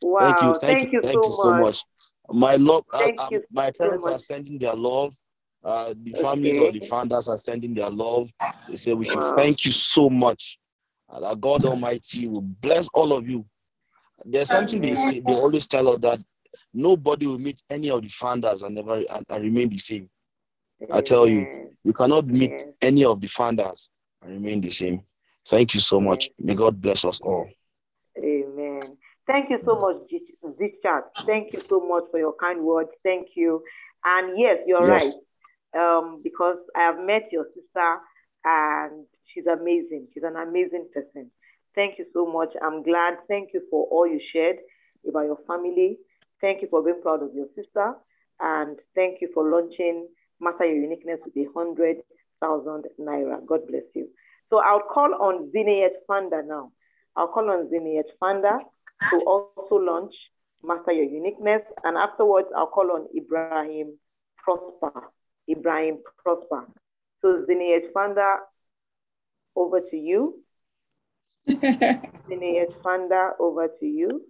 wow. 0.00 0.18
Thank 0.18 0.42
you, 0.42 0.48
wow. 0.48 0.54
thank, 0.60 0.92
you, 0.92 1.00
thank 1.00 1.24
so 1.24 1.30
you 1.30 1.32
so 1.32 1.52
much. 1.52 1.60
much. 1.60 1.84
My 2.30 2.56
love, 2.56 2.84
uh, 2.92 2.98
Thank 2.98 3.20
um, 3.20 3.28
you 3.30 3.44
my 3.52 3.66
so 3.66 3.72
parents 3.78 4.06
are 4.06 4.18
sending 4.18 4.58
their 4.58 4.74
love. 4.74 5.14
Uh, 5.64 5.94
the 6.02 6.12
families 6.14 6.58
or 6.58 6.72
the 6.72 6.80
Fandas 6.80 7.28
are 7.28 7.36
sending 7.36 7.74
their 7.74 7.90
love. 7.90 8.30
They 8.68 8.76
say 8.76 8.94
we 8.94 9.04
should 9.04 9.22
Wow. 9.22 9.34
thank 9.36 9.64
you 9.64 9.72
so 9.72 10.10
much. 10.10 10.58
And 11.08 11.24
that 11.24 11.40
God 11.40 11.64
Almighty 11.64 12.26
will 12.26 12.40
bless 12.40 12.88
all 12.94 13.12
of 13.12 13.28
you. 13.28 13.44
There's 14.24 14.50
something 14.50 14.80
they 14.80 14.94
say. 14.94 15.20
They 15.20 15.34
always 15.34 15.66
tell 15.66 15.88
us 15.88 15.98
that 16.00 16.20
nobody 16.72 17.26
will 17.26 17.38
meet 17.38 17.62
any 17.70 17.90
of 17.90 18.02
the 18.02 18.08
Fandas 18.08 18.62
and 18.62 18.74
never 18.74 18.96
and, 19.10 19.24
and 19.28 19.42
remain 19.42 19.68
the 19.68 19.78
same. 19.78 20.08
I 20.90 21.00
tell 21.00 21.28
you, 21.28 21.70
you 21.84 21.92
cannot 21.92 22.26
meet 22.26 22.64
any 22.80 23.04
of 23.04 23.20
the 23.20 23.26
Fandas 23.26 23.88
and 24.22 24.32
remain 24.32 24.60
the 24.60 24.70
same. 24.70 25.02
Thank 25.46 25.74
you 25.74 25.80
so 25.80 26.00
much. 26.00 26.30
May 26.38 26.54
God 26.54 26.80
bless 26.80 27.04
us 27.04 27.20
all. 27.20 27.48
Amen. 28.18 28.96
Thank 29.26 29.50
you 29.50 29.58
so 29.64 29.78
much, 29.80 29.96
G- 30.10 30.34
Zichat. 30.44 31.02
Thank 31.26 31.52
you 31.52 31.62
so 31.68 31.80
much 31.80 32.04
for 32.10 32.18
your 32.18 32.34
kind 32.34 32.62
words. 32.62 32.90
Thank 33.02 33.28
you. 33.36 33.62
And 34.04 34.38
yes, 34.38 34.58
you're 34.66 34.86
Yes. 34.86 35.16
right. 35.74 35.98
Um, 35.98 36.20
because 36.22 36.58
I 36.76 36.80
have 36.80 36.98
met 37.00 37.32
your 37.32 37.46
sister 37.54 37.96
and 38.44 39.06
she's 39.32 39.46
amazing. 39.46 40.08
She's 40.12 40.22
an 40.22 40.36
amazing 40.36 40.88
person. 40.92 41.30
Thank 41.74 41.98
you 41.98 42.06
so 42.12 42.26
much. 42.26 42.50
I'm 42.62 42.82
glad. 42.82 43.14
Thank 43.28 43.50
you 43.54 43.62
for 43.70 43.86
all 43.86 44.06
you 44.06 44.20
shared 44.32 44.56
about 45.08 45.24
your 45.24 45.38
family. 45.46 45.98
Thank 46.40 46.60
you 46.60 46.68
for 46.68 46.82
being 46.82 47.00
proud 47.00 47.22
of 47.22 47.34
your 47.34 47.46
sister. 47.54 47.94
And 48.40 48.78
thank 48.94 49.20
you 49.22 49.30
for 49.32 49.48
launching 49.48 50.08
Master 50.42 50.66
Your 50.66 50.82
Uniqueness 50.82 51.20
with 51.24 51.36
a 51.36 51.48
hundred 51.56 51.98
thousand 52.40 52.84
naira. 53.00 53.46
God 53.46 53.60
bless 53.68 53.84
you. 53.94 54.08
So 54.50 54.58
I'll 54.58 54.82
call 54.92 55.14
on 55.14 55.50
Zinayet 55.54 56.04
Fanda 56.06 56.42
now. 56.46 56.72
I'll 57.16 57.28
call 57.28 57.48
on 57.50 57.70
Zinayet 57.72 58.10
Fanda 58.20 58.58
to 59.10 59.16
also 59.24 59.76
launch 59.76 60.12
Master 60.62 60.92
Your 60.92 61.04
Uniqueness. 61.04 61.62
And 61.84 61.96
afterwards, 61.96 62.48
I'll 62.54 62.66
call 62.66 62.90
on 62.90 63.06
Ibrahim 63.16 63.98
Prosper. 64.36 65.10
Ibrahim 65.48 65.98
Prosper. 66.22 66.66
So 67.22 67.44
Zinayet 67.48 67.92
Fanda, 67.94 68.38
over 69.54 69.80
to 69.80 69.96
you. 69.96 70.42
Zinayet 71.48 72.74
Fanda, 72.82 73.30
over 73.38 73.68
to 73.68 73.86
you. 73.86 74.22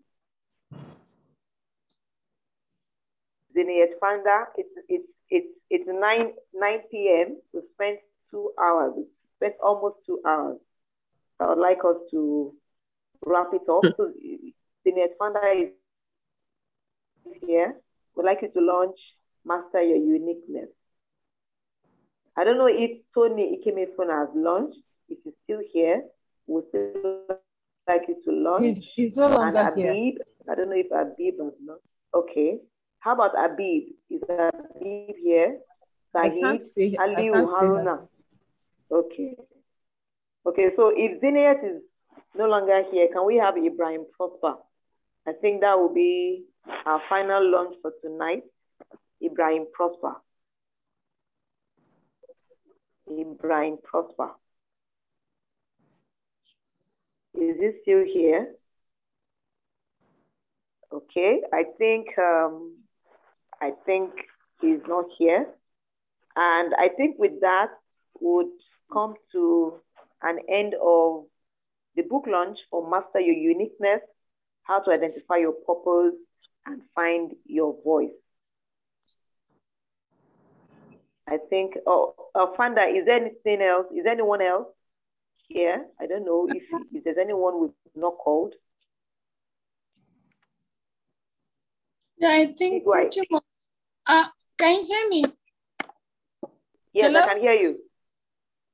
Zinayet 3.57 3.99
Fanda, 4.01 4.45
it's, 4.57 4.71
it's, 4.89 5.09
it's, 5.33 5.49
it's 5.71 5.89
9, 5.89 6.33
9 6.55 6.79
p.m. 6.91 7.41
We 7.53 7.61
spent 7.75 7.99
two 8.31 8.53
hours. 8.61 8.93
We 8.97 9.05
spent 9.37 9.55
almost 9.65 9.97
two 10.07 10.21
hours. 10.27 10.59
I 11.41 11.49
would 11.49 11.59
like 11.59 11.79
us 11.79 11.97
to 12.11 12.55
wrap 13.25 13.49
it 13.53 13.63
up. 13.69 13.83
Hmm. 13.83 13.91
So 13.97 14.13
Zinayet 14.87 15.17
Fanda 15.19 15.41
is 15.57 15.71
here. 17.47 17.75
We'd 18.15 18.27
like 18.27 18.43
you 18.43 18.51
to 18.53 18.61
launch 18.61 18.99
Master 19.45 19.83
Your 19.83 19.97
Uniqueness. 19.97 20.69
I 22.37 22.45
don't 22.45 22.59
know 22.59 22.69
if 22.69 22.91
Tony 23.15 23.59
Ikemefuna 23.59 24.27
has 24.27 24.29
launched. 24.35 24.79
If 25.09 25.19
he's 25.25 25.35
still 25.45 25.61
here, 25.73 26.03
we'd 26.47 26.65
still 26.69 27.39
like 27.89 28.03
you 28.09 28.17
to 28.25 28.33
launch. 28.33 28.63
He's, 28.63 28.85
he's 28.95 29.17
no 29.17 29.27
and 29.27 29.35
longer 29.35 29.73
here. 29.77 29.91
Abib, 29.91 30.15
I 30.51 30.55
don't 30.55 30.69
know 30.69 30.77
if 30.77 30.91
Abib 30.93 31.39
has 31.43 31.53
launched. 31.67 31.85
Okay. 32.15 32.59
How 33.03 33.15
about 33.15 33.33
Abib? 33.37 33.85
Is 34.11 34.23
Abib 34.31 35.17
here? 35.19 35.59
I 36.15 36.29
Sahid, 36.29 36.41
can't 36.41 36.63
see- 36.63 36.97
I 36.97 37.09
Aliu, 37.09 37.33
can't 37.33 37.49
see 37.49 37.55
Haruna. 37.55 38.09
Okay. 38.91 39.37
Okay, 40.47 40.69
so 40.77 40.93
if 40.95 41.21
Zinayat 41.21 41.65
is 41.65 41.83
no 42.37 42.47
longer 42.47 42.83
here, 42.93 43.09
can 43.13 43.27
we 43.27 43.37
have 43.37 43.57
Ibrahim 43.57 44.07
Prosper? 44.17 44.55
I 45.27 45.33
think 45.33 45.61
that 45.63 45.79
will 45.79 45.93
be 45.95 46.45
our 46.87 47.01
final 47.09 47.43
launch 47.51 47.75
for 47.83 47.93
tonight. 48.03 48.43
Ibrahim 49.25 49.67
Prosper. 49.73 50.15
Ibrahim 53.11 53.79
Prosper. 53.83 54.31
Is 57.35 57.57
he 57.59 57.71
still 57.83 58.05
here? 58.05 58.55
Okay, 60.93 61.41
I 61.53 61.65
think 61.79 62.07
um, 62.19 62.82
I 63.63 63.71
think 63.87 64.11
he's 64.61 64.81
not 64.89 65.05
here. 65.17 65.47
And 66.35 66.75
I 66.75 66.89
think 66.97 67.17
with 67.19 67.41
that 67.43 67.69
would 68.21 68.49
come 68.93 69.15
to 69.33 69.75
an 70.23 70.39
end 70.51 70.75
of 70.83 71.27
the 71.95 72.03
book 72.03 72.25
launch 72.27 72.59
for 72.71 72.89
Master 72.91 73.21
Your 73.21 73.37
Uniqueness, 73.37 74.01
How 74.65 74.81
to 74.81 74.91
Identify 74.91 75.37
Your 75.37 75.53
Purpose 75.53 76.19
and 76.67 76.83
Find 76.95 77.33
Your 77.47 77.77
Voice. 77.85 78.11
I 81.29 81.39
think, 81.49 81.75
oh, 81.87 82.15
uh, 82.35 82.47
Fanda, 82.57 82.83
is 82.83 83.07
there 83.07 83.17
anything 83.17 83.63
else? 83.63 83.87
Is 83.97 84.05
there 84.05 84.13
anyone 84.13 84.43
else 84.43 84.69
here? 85.47 85.87
I 86.01 86.07
don't 86.07 86.25
know 86.25 86.49
if, 86.51 86.63
if 86.93 87.05
there's 87.05 87.17
anyone 87.21 87.61
we've 87.61 87.71
not 87.95 88.19
called. 88.19 88.55
Yeah, 92.19 92.29
I 92.29 92.47
think 92.53 92.85
pretty 92.85 93.21
much. 93.31 93.43
Uh, 94.07 94.27
can 94.59 94.81
you 94.81 94.87
hear 94.87 95.09
me? 95.09 95.25
Yes, 96.93 97.07
Hello? 97.07 97.21
I 97.21 97.29
can 97.29 97.41
hear 97.41 97.53
you. 97.53 97.79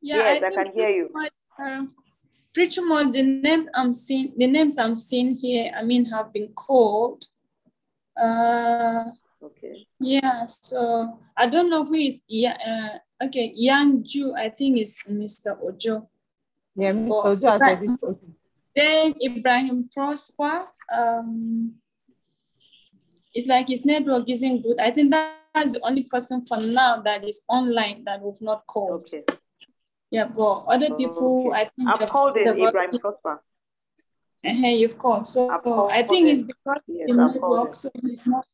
Yeah, 0.00 0.16
yes, 0.16 0.42
I, 0.42 0.50
think 0.50 0.54
can 0.54 0.74
hear 0.74 0.88
you. 0.90 1.08
pretty 1.12 1.30
much, 1.58 1.70
uh, 1.70 1.84
pretty 2.54 2.80
much 2.82 3.12
the 3.12 3.22
name 3.22 3.68
I'm 3.74 3.92
seeing, 3.92 4.32
the 4.36 4.46
names 4.46 4.78
I'm 4.78 4.94
seeing 4.94 5.34
here, 5.34 5.72
I 5.76 5.82
mean, 5.82 6.04
have 6.06 6.32
been 6.32 6.48
called. 6.48 7.24
Uh, 8.20 9.04
okay. 9.42 9.86
Yeah, 10.00 10.46
so 10.46 11.18
I 11.36 11.48
don't 11.48 11.68
know 11.70 11.84
who 11.84 11.94
is, 11.94 12.22
yeah, 12.28 12.56
uh, 13.20 13.24
okay, 13.26 13.52
Yang 13.54 14.04
Ju, 14.04 14.34
I 14.34 14.48
think 14.50 14.78
is 14.78 14.96
Mr. 15.08 15.58
Ojo. 15.62 16.08
Yeah, 16.74 16.92
Mr. 16.92 17.24
Ojo 17.24 17.50
has 17.50 17.60
Ibra- 17.60 17.98
already. 18.02 18.18
Then 18.74 19.14
Ibrahim 19.20 19.88
Prosper, 19.92 20.66
um, 20.92 21.74
it's 23.38 23.46
like 23.46 23.68
his 23.68 23.84
network 23.84 24.28
isn't 24.28 24.62
good. 24.62 24.80
I 24.80 24.90
think 24.90 25.10
that's 25.12 25.74
the 25.74 25.80
only 25.84 26.02
person 26.02 26.44
for 26.46 26.58
now 26.58 27.00
that 27.02 27.22
is 27.24 27.42
online 27.48 28.02
that 28.04 28.20
we've 28.20 28.42
not 28.42 28.66
called. 28.66 28.90
Okay. 29.02 29.22
Yeah, 30.10 30.24
but 30.24 30.64
other 30.66 30.90
people, 30.96 31.52
I 31.54 31.64
think 31.64 31.88
I've 31.88 32.08
called 32.08 32.34
they've 32.34 32.46
Ibrahim 32.48 32.98
Prosper. 32.98 33.42
uh-huh, 34.44 34.66
you've 34.80 34.98
called. 34.98 35.28
So 35.28 35.48
called 35.60 35.92
I 35.92 36.02
think 36.02 36.28
it's 36.28 36.42
because 36.42 36.80
Yes, 36.88 37.10
of 37.10 37.16
the 37.16 37.22
I've 37.22 37.34
network, 37.34 37.74
so 37.74 37.90
he's 38.02 38.26
not 38.26 38.44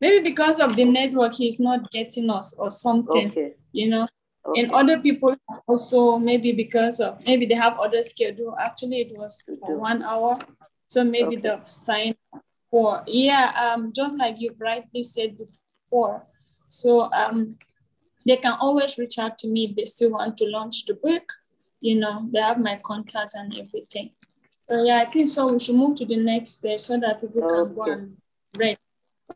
maybe 0.00 0.24
because 0.30 0.58
of 0.58 0.74
the 0.74 0.84
network, 0.84 1.34
he's 1.34 1.60
not 1.60 1.90
getting 1.92 2.28
us 2.30 2.54
or 2.58 2.70
something. 2.70 3.28
Okay. 3.30 3.54
You 3.72 3.88
know. 3.90 4.08
And 4.56 4.72
other 4.72 4.98
people 5.00 5.36
also 5.68 6.18
maybe 6.18 6.52
because 6.52 7.00
of 7.00 7.24
maybe 7.26 7.46
they 7.46 7.54
have 7.54 7.78
other 7.78 8.02
schedule. 8.02 8.56
Actually, 8.58 8.98
it 9.06 9.16
was 9.16 9.42
for 9.60 9.76
one 9.76 10.02
hour. 10.02 10.36
So 10.88 11.04
maybe 11.04 11.36
Okay. 11.36 11.42
they've 11.44 11.68
signed 11.68 12.16
for 12.70 13.02
yeah, 13.06 13.52
um, 13.74 13.92
just 13.94 14.16
like 14.18 14.36
you've 14.38 14.60
rightly 14.60 15.02
said 15.02 15.36
before. 15.38 16.26
So 16.68 17.10
um 17.12 17.56
they 18.26 18.36
can 18.36 18.56
always 18.60 18.98
reach 18.98 19.18
out 19.18 19.38
to 19.38 19.48
me 19.48 19.66
if 19.66 19.76
they 19.76 19.84
still 19.84 20.10
want 20.12 20.36
to 20.38 20.46
launch 20.46 20.84
the 20.86 20.94
book. 20.94 21.22
You 21.80 21.96
know, 21.96 22.28
they 22.32 22.40
have 22.40 22.58
my 22.58 22.80
contact 22.82 23.34
and 23.34 23.52
everything. 23.56 24.10
So 24.56 24.82
yeah, 24.82 24.96
I 24.98 25.04
think 25.04 25.28
so 25.28 25.52
we 25.52 25.60
should 25.60 25.76
move 25.76 25.96
to 25.96 26.04
the 26.06 26.16
next 26.16 26.58
stage 26.58 26.80
so 26.80 26.98
that 26.98 27.20
people 27.20 27.42
can 27.42 27.74
go 27.74 27.82
Okay. 27.82 27.92
and 27.92 28.16
read 28.56 28.78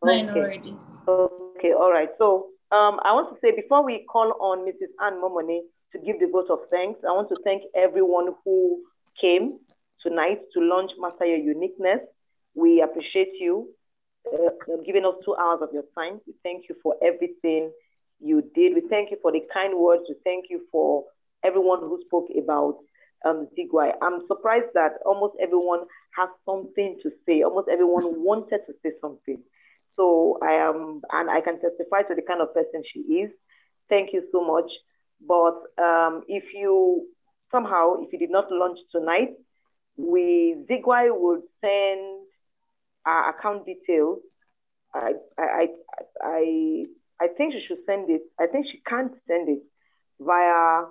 nine 0.03 0.29
Okay. 0.29 0.39
already. 0.41 0.75
Okay, 1.07 1.71
all 1.73 1.91
right. 1.91 2.09
So 2.17 2.47
um, 2.71 2.99
I 3.03 3.13
want 3.13 3.33
to 3.33 3.39
say 3.41 3.55
before 3.55 3.83
we 3.85 4.05
call 4.11 4.33
on 4.41 4.65
Mrs. 4.67 4.91
Anne 5.01 5.21
Momone 5.21 5.61
to 5.93 5.99
give 6.05 6.19
the 6.19 6.27
vote 6.27 6.49
of 6.49 6.59
thanks, 6.69 6.99
I 7.07 7.11
want 7.11 7.29
to 7.29 7.35
thank 7.43 7.63
everyone 7.75 8.33
who 8.43 8.81
came 9.19 9.59
tonight 10.01 10.39
to 10.53 10.59
launch 10.59 10.91
Master 10.99 11.25
Your 11.25 11.37
Uniqueness. 11.37 11.99
We 12.55 12.81
appreciate 12.81 13.33
you 13.39 13.69
uh, 14.31 14.49
giving 14.85 15.05
us 15.05 15.15
two 15.25 15.35
hours 15.35 15.59
of 15.61 15.69
your 15.73 15.85
time. 15.97 16.19
We 16.27 16.33
thank 16.43 16.65
you 16.69 16.75
for 16.83 16.95
everything 17.03 17.71
you 18.19 18.41
did. 18.53 18.75
We 18.75 18.83
thank 18.89 19.11
you 19.11 19.17
for 19.21 19.31
the 19.31 19.41
kind 19.53 19.77
words. 19.77 20.03
We 20.07 20.15
thank 20.23 20.45
you 20.49 20.61
for 20.71 21.05
everyone 21.43 21.79
who 21.79 21.99
spoke 22.05 22.27
about 22.37 22.77
um, 23.25 23.47
Zigwai. 23.55 23.91
I'm 24.01 24.21
surprised 24.27 24.73
that 24.73 24.93
almost 25.05 25.35
everyone 25.41 25.81
has 26.17 26.29
something 26.45 26.99
to 27.03 27.11
say. 27.25 27.41
Almost 27.41 27.69
everyone 27.71 28.23
wanted 28.23 28.61
to 28.67 28.73
say 28.83 28.91
something. 29.01 29.41
So 29.95 30.37
I 30.41 30.53
am, 30.53 31.01
and 31.11 31.29
I 31.29 31.41
can 31.41 31.59
testify 31.59 32.03
to 32.03 32.15
the 32.15 32.21
kind 32.21 32.41
of 32.41 32.53
person 32.53 32.83
she 32.93 32.99
is. 32.99 33.31
Thank 33.89 34.13
you 34.13 34.23
so 34.31 34.45
much. 34.45 34.69
But 35.25 35.83
um, 35.83 36.23
if 36.27 36.43
you 36.53 37.07
somehow, 37.51 38.01
if 38.01 38.13
you 38.13 38.19
did 38.19 38.31
not 38.31 38.51
launch 38.51 38.79
tonight, 38.91 39.33
we 39.97 40.63
Zigwai 40.69 41.09
would 41.11 41.41
send 41.59 42.20
our 43.05 43.29
account 43.29 43.65
details. 43.65 44.19
I, 44.93 45.13
I, 45.37 45.67
I, 46.21 46.85
I, 47.21 47.27
think 47.37 47.53
she 47.53 47.63
should 47.67 47.79
send 47.85 48.09
it. 48.09 48.21
I 48.39 48.47
think 48.47 48.65
she 48.69 48.81
can't 48.85 49.13
send 49.27 49.47
it 49.47 49.63
via 50.19 50.83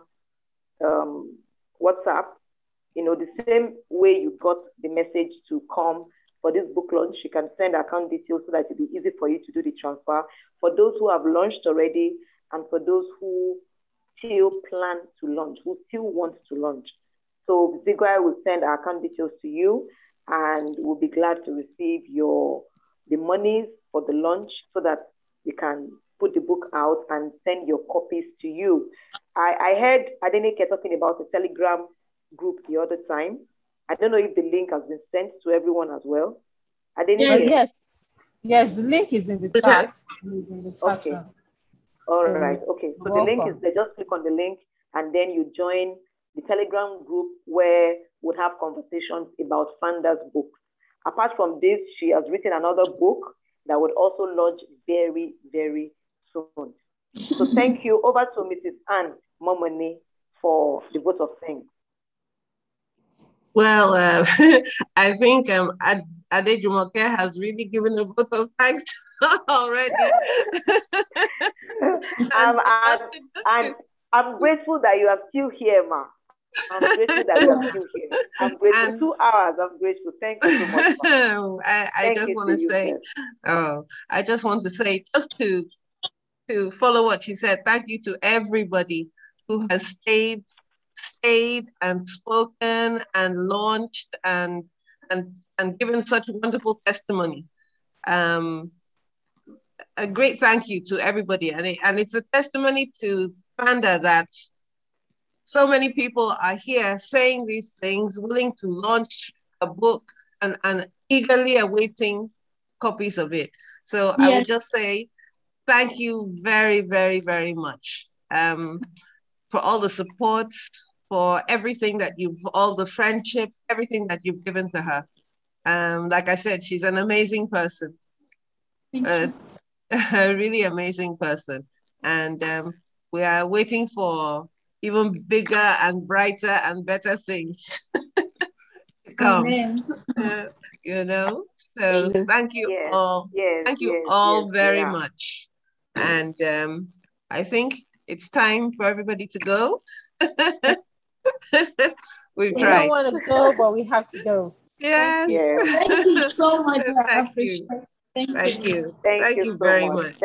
um, 0.85 1.37
WhatsApp. 1.81 2.25
You 2.95 3.05
know, 3.05 3.15
the 3.15 3.29
same 3.47 3.77
way 3.91 4.19
you 4.23 4.39
got 4.41 4.57
the 4.83 4.89
message 4.89 5.33
to 5.51 5.63
come 5.73 6.07
for 6.41 6.53
this 6.53 6.65
book 6.75 6.89
launch, 6.93 7.17
you 7.23 7.31
can 7.31 7.51
send 7.59 7.75
account 7.75 8.11
details 8.11 8.43
so 8.47 8.53
that 8.53 8.65
it'll 8.71 8.87
be 8.87 8.97
easy 8.97 9.11
for 9.19 9.29
you 9.29 9.39
to 9.45 9.53
do 9.53 9.63
the 9.63 9.73
transfer. 9.79 10.25
For 10.61 10.75
those 10.75 10.95
who 10.99 11.11
have 11.11 11.27
launched 11.27 11.67
already, 11.67 12.15
and 12.53 12.65
for 12.71 12.81
those 12.81 13.05
who 13.21 13.59
still 14.19 14.51
plan 14.69 14.97
to 15.21 15.27
launch, 15.27 15.59
who 15.65 15.79
still 15.89 16.11
want 16.11 16.35
to 16.49 16.55
launch. 16.55 16.87
So 17.47 17.83
Zigwai 17.85 18.19
will 18.19 18.37
send 18.45 18.65
our 18.65 18.81
account 18.81 19.03
details 19.03 19.31
to 19.43 19.49
you, 19.49 19.89
and 20.29 20.77
we'll 20.79 20.99
be 20.99 21.09
glad 21.09 21.39
to 21.45 21.53
receive 21.53 22.03
your 22.09 22.63
the 23.09 23.17
monies 23.17 23.67
for 23.93 24.03
the 24.07 24.13
launch 24.13 24.51
so 24.73 24.81
that 24.81 24.99
we 25.45 25.53
can 25.53 25.91
put 26.21 26.35
the 26.35 26.41
book 26.41 26.67
out 26.75 27.05
and 27.11 27.33
send 27.45 27.67
your 27.67 27.81
copies 27.91 28.25
to 28.41 28.47
you. 28.49 28.91
I, 29.37 29.55
I 29.61 29.81
heard 29.81 30.03
Adenike 30.23 30.69
talking 30.69 30.95
about 30.95 31.19
the 31.19 31.27
Telegram 31.33 31.87
group 32.37 32.57
the 32.69 32.77
other 32.81 32.99
time. 33.09 33.39
I 33.89 33.95
don't 33.97 34.13
know 34.13 34.19
if 34.19 34.35
the 34.37 34.43
link 34.43 34.71
has 34.71 34.83
been 34.89 35.01
sent 35.11 35.33
to 35.45 35.51
everyone 35.51 35.91
as 35.91 36.03
well. 36.05 36.41
Adenike? 36.99 37.31
Uh, 37.31 37.51
yes, 37.51 37.73
yes, 38.43 38.73
the 38.73 38.83
link 38.83 39.13
is 39.13 39.29
in 39.29 39.41
the 39.41 39.49
chat. 39.61 39.93
In 40.23 40.63
the 40.63 40.71
chat 40.73 41.01
Okay. 41.01 41.11
now. 41.11 41.33
All 42.07 42.25
So, 42.25 42.33
right. 42.33 42.61
Okay. 42.69 42.93
So 42.99 43.07
you're 43.07 43.15
the 43.15 43.21
link 43.31 43.43
is 43.49 43.61
there. 43.63 43.73
Just 43.75 43.95
click 43.97 44.13
on 44.13 44.23
the 44.25 44.31
link 44.31 44.59
and 44.95 45.15
then 45.15 45.31
you 45.31 45.51
join 45.57 45.97
the 46.37 46.43
Telegram 46.43 47.05
group 47.05 47.33
where 47.47 47.95
we'll 48.23 48.37
have 48.37 48.53
conversations 48.61 49.29
about 49.41 49.69
Fanda's 49.81 50.19
books. 50.33 50.59
Apart 51.07 51.33
from 51.37 51.59
this, 51.63 51.79
she 51.99 52.11
has 52.11 52.25
written 52.31 52.53
another 52.55 52.85
book 52.99 53.37
that 53.67 53.81
would 53.81 53.93
also 53.93 54.25
launch 54.25 54.61
very, 54.87 55.35
very 55.53 55.93
soon. 56.33 56.75
So 57.17 57.47
thank 57.55 57.85
you. 57.85 58.01
Over 58.05 58.27
to 58.35 58.41
Mrs. 58.41 58.77
Anne 58.89 59.13
Momoni 59.41 59.97
for 60.41 60.83
the 60.93 61.01
vote 61.01 61.21
of 61.21 61.31
thanks. 61.47 61.67
Well, 63.55 63.95
uh, 63.95 64.25
I 64.97 65.17
think 65.17 65.51
um, 65.51 65.73
Ad- 65.81 66.07
Ade 66.33 66.63
Jumoke 66.63 66.97
has 66.97 67.39
really 67.39 67.65
given 67.65 67.99
a 67.99 68.05
vote 68.05 68.29
of 68.33 68.49
thanks 68.59 68.85
already. 69.49 69.93
I'm, 72.33 72.59
I'm, 72.65 72.99
I'm, 73.47 73.75
I'm 74.13 74.39
grateful 74.39 74.81
that 74.81 74.99
you 74.99 75.09
are 75.09 75.19
still 75.31 75.51
here, 75.51 75.85
Ma. 75.89 76.05
I'm 76.71 76.81
grateful 76.81 77.25
that 77.27 77.41
you 77.41 77.51
are 77.51 77.69
still 77.69 77.87
here. 77.95 78.11
I'm 78.41 78.57
grateful. 78.57 78.99
Two 78.99 79.15
hours. 79.21 79.57
I'm 79.61 79.79
grateful. 79.79 80.13
Thank 80.21 80.45
you 80.45 80.51
so 80.51 80.67
much. 80.67 80.97
I, 81.65 81.91
I 81.97 82.15
just 82.15 82.35
want 82.35 82.51
to 82.51 82.57
to 82.57 82.69
say, 82.69 82.95
oh, 83.47 83.87
I 84.09 84.23
just 84.23 84.45
want 84.45 84.65
to 84.65 84.71
say, 84.71 85.05
just 85.15 85.29
to 85.39 85.67
to 86.49 86.71
follow 86.73 87.05
what 87.05 87.23
she 87.23 87.35
said, 87.35 87.61
thank 87.65 87.85
you 87.87 88.01
to 88.03 88.19
everybody 88.23 89.09
who 89.47 89.67
has 89.71 89.87
stayed, 89.87 90.43
stayed 90.97 91.67
and 91.81 92.09
spoken 92.09 93.03
and 93.15 93.49
launched 93.49 94.17
and 94.25 94.65
and 95.11 95.37
and 95.59 95.79
given 95.79 96.05
such 96.07 96.25
wonderful 96.29 96.81
testimony. 96.85 97.47
Um, 98.07 98.73
a 99.97 100.07
great 100.07 100.41
thank 100.41 100.69
you 100.69 100.83
to 100.87 100.99
everybody, 100.99 101.53
and 101.53 101.67
it, 101.67 101.79
and 101.85 101.99
it's 102.01 102.15
a 102.15 102.23
testimony 102.33 102.91
to 103.01 103.35
Fanda 103.59 103.99
that 103.99 104.29
so 105.51 105.67
many 105.67 105.93
people 105.93 106.33
are 106.41 106.57
here 106.57 106.97
saying 106.97 107.45
these 107.45 107.77
things, 107.81 108.21
willing 108.21 108.53
to 108.61 108.69
launch 108.69 109.33
a 109.61 109.67
book 109.67 110.05
and, 110.41 110.57
and 110.63 110.87
eagerly 111.09 111.57
awaiting 111.57 112.31
copies 112.79 113.19
of 113.19 113.33
it. 113.33 113.51
So 113.85 114.15
I 114.21 114.29
Yes. 114.29 114.39
would 114.39 114.47
just 114.47 114.71
say 114.71 115.09
thank 115.67 115.99
you 115.99 116.31
very, 116.41 116.83
very, 116.83 117.19
very 117.19 117.53
much 117.53 118.07
um, 118.31 118.81
for 119.49 119.59
all 119.59 119.81
the 119.81 119.91
support, 119.91 120.53
for 121.09 121.43
everything 121.49 121.99
that 121.99 122.13
you've, 122.17 122.47
all 122.55 122.77
the 122.77 122.87
friendship, 122.87 123.51
everything 123.69 124.07
that 124.07 124.21
you've 124.23 124.45
given 124.45 124.71
to 124.71 124.81
her. 124.81 125.05
Um, 125.67 126.09
like 126.11 126.29
I 126.29 126.37
said, 126.37 126.63
she's 126.63 126.85
an 126.85 126.97
amazing 126.97 127.49
person, 127.49 127.99
uh, 129.05 129.27
a 130.15 130.33
really 130.33 130.63
amazing 130.63 131.17
person. 131.17 131.67
And 132.05 132.41
um, 132.45 132.75
we 133.11 133.25
are 133.25 133.45
waiting 133.49 133.89
for 133.89 134.49
even 134.83 135.21
bigger 135.27 135.57
and 135.57 136.07
brighter 136.07 136.47
and 136.65 136.85
better 136.87 137.17
things 137.17 137.81
to 139.07 139.15
come. 139.17 139.85
Uh, 140.21 140.45
you 140.85 141.05
know, 141.07 141.45
so 141.79 142.11
thank 142.29 142.53
you 142.53 142.69
Yes, 142.69 142.91
all. 142.93 143.31
yes, 143.33 143.63
Thank 143.65 143.81
you 143.81 143.93
yes, 143.93 144.05
all 144.09 144.43
yes, 144.45 144.51
very 144.53 144.79
yeah. 144.81 144.91
much. 144.91 145.49
And 145.95 146.35
um, 146.43 146.89
I 147.31 147.45
think 147.45 147.75
it's 148.07 148.29
time 148.29 148.73
for 148.73 148.85
everybody 148.85 149.27
to 149.29 149.39
go. 149.39 149.81
We've 152.37 152.55
We 152.55 152.61
tried. 152.61 152.81
don't 152.81 152.89
want 152.89 153.15
to 153.15 153.21
go, 153.27 153.55
but 153.57 153.73
we 153.73 153.85
have 153.85 154.09
to 154.11 154.23
go. 154.23 154.53
Yes. 154.79 155.31
Yes. 155.31 155.73
Thank 155.73 156.05
you 156.05 156.19
so 156.29 156.63
much. 156.63 156.85
Thank 157.07 157.31
you. 157.37 157.69
Thank, 158.15 158.37
Thank 158.37 158.65
you. 158.65 158.75
you. 158.75 158.93
Thank 159.03 159.23
Thank 159.23 159.37
you 159.37 159.45
you 159.45 159.53
so 159.53 159.57
very 159.59 159.89
much. 159.89 160.03
much. 160.03 160.17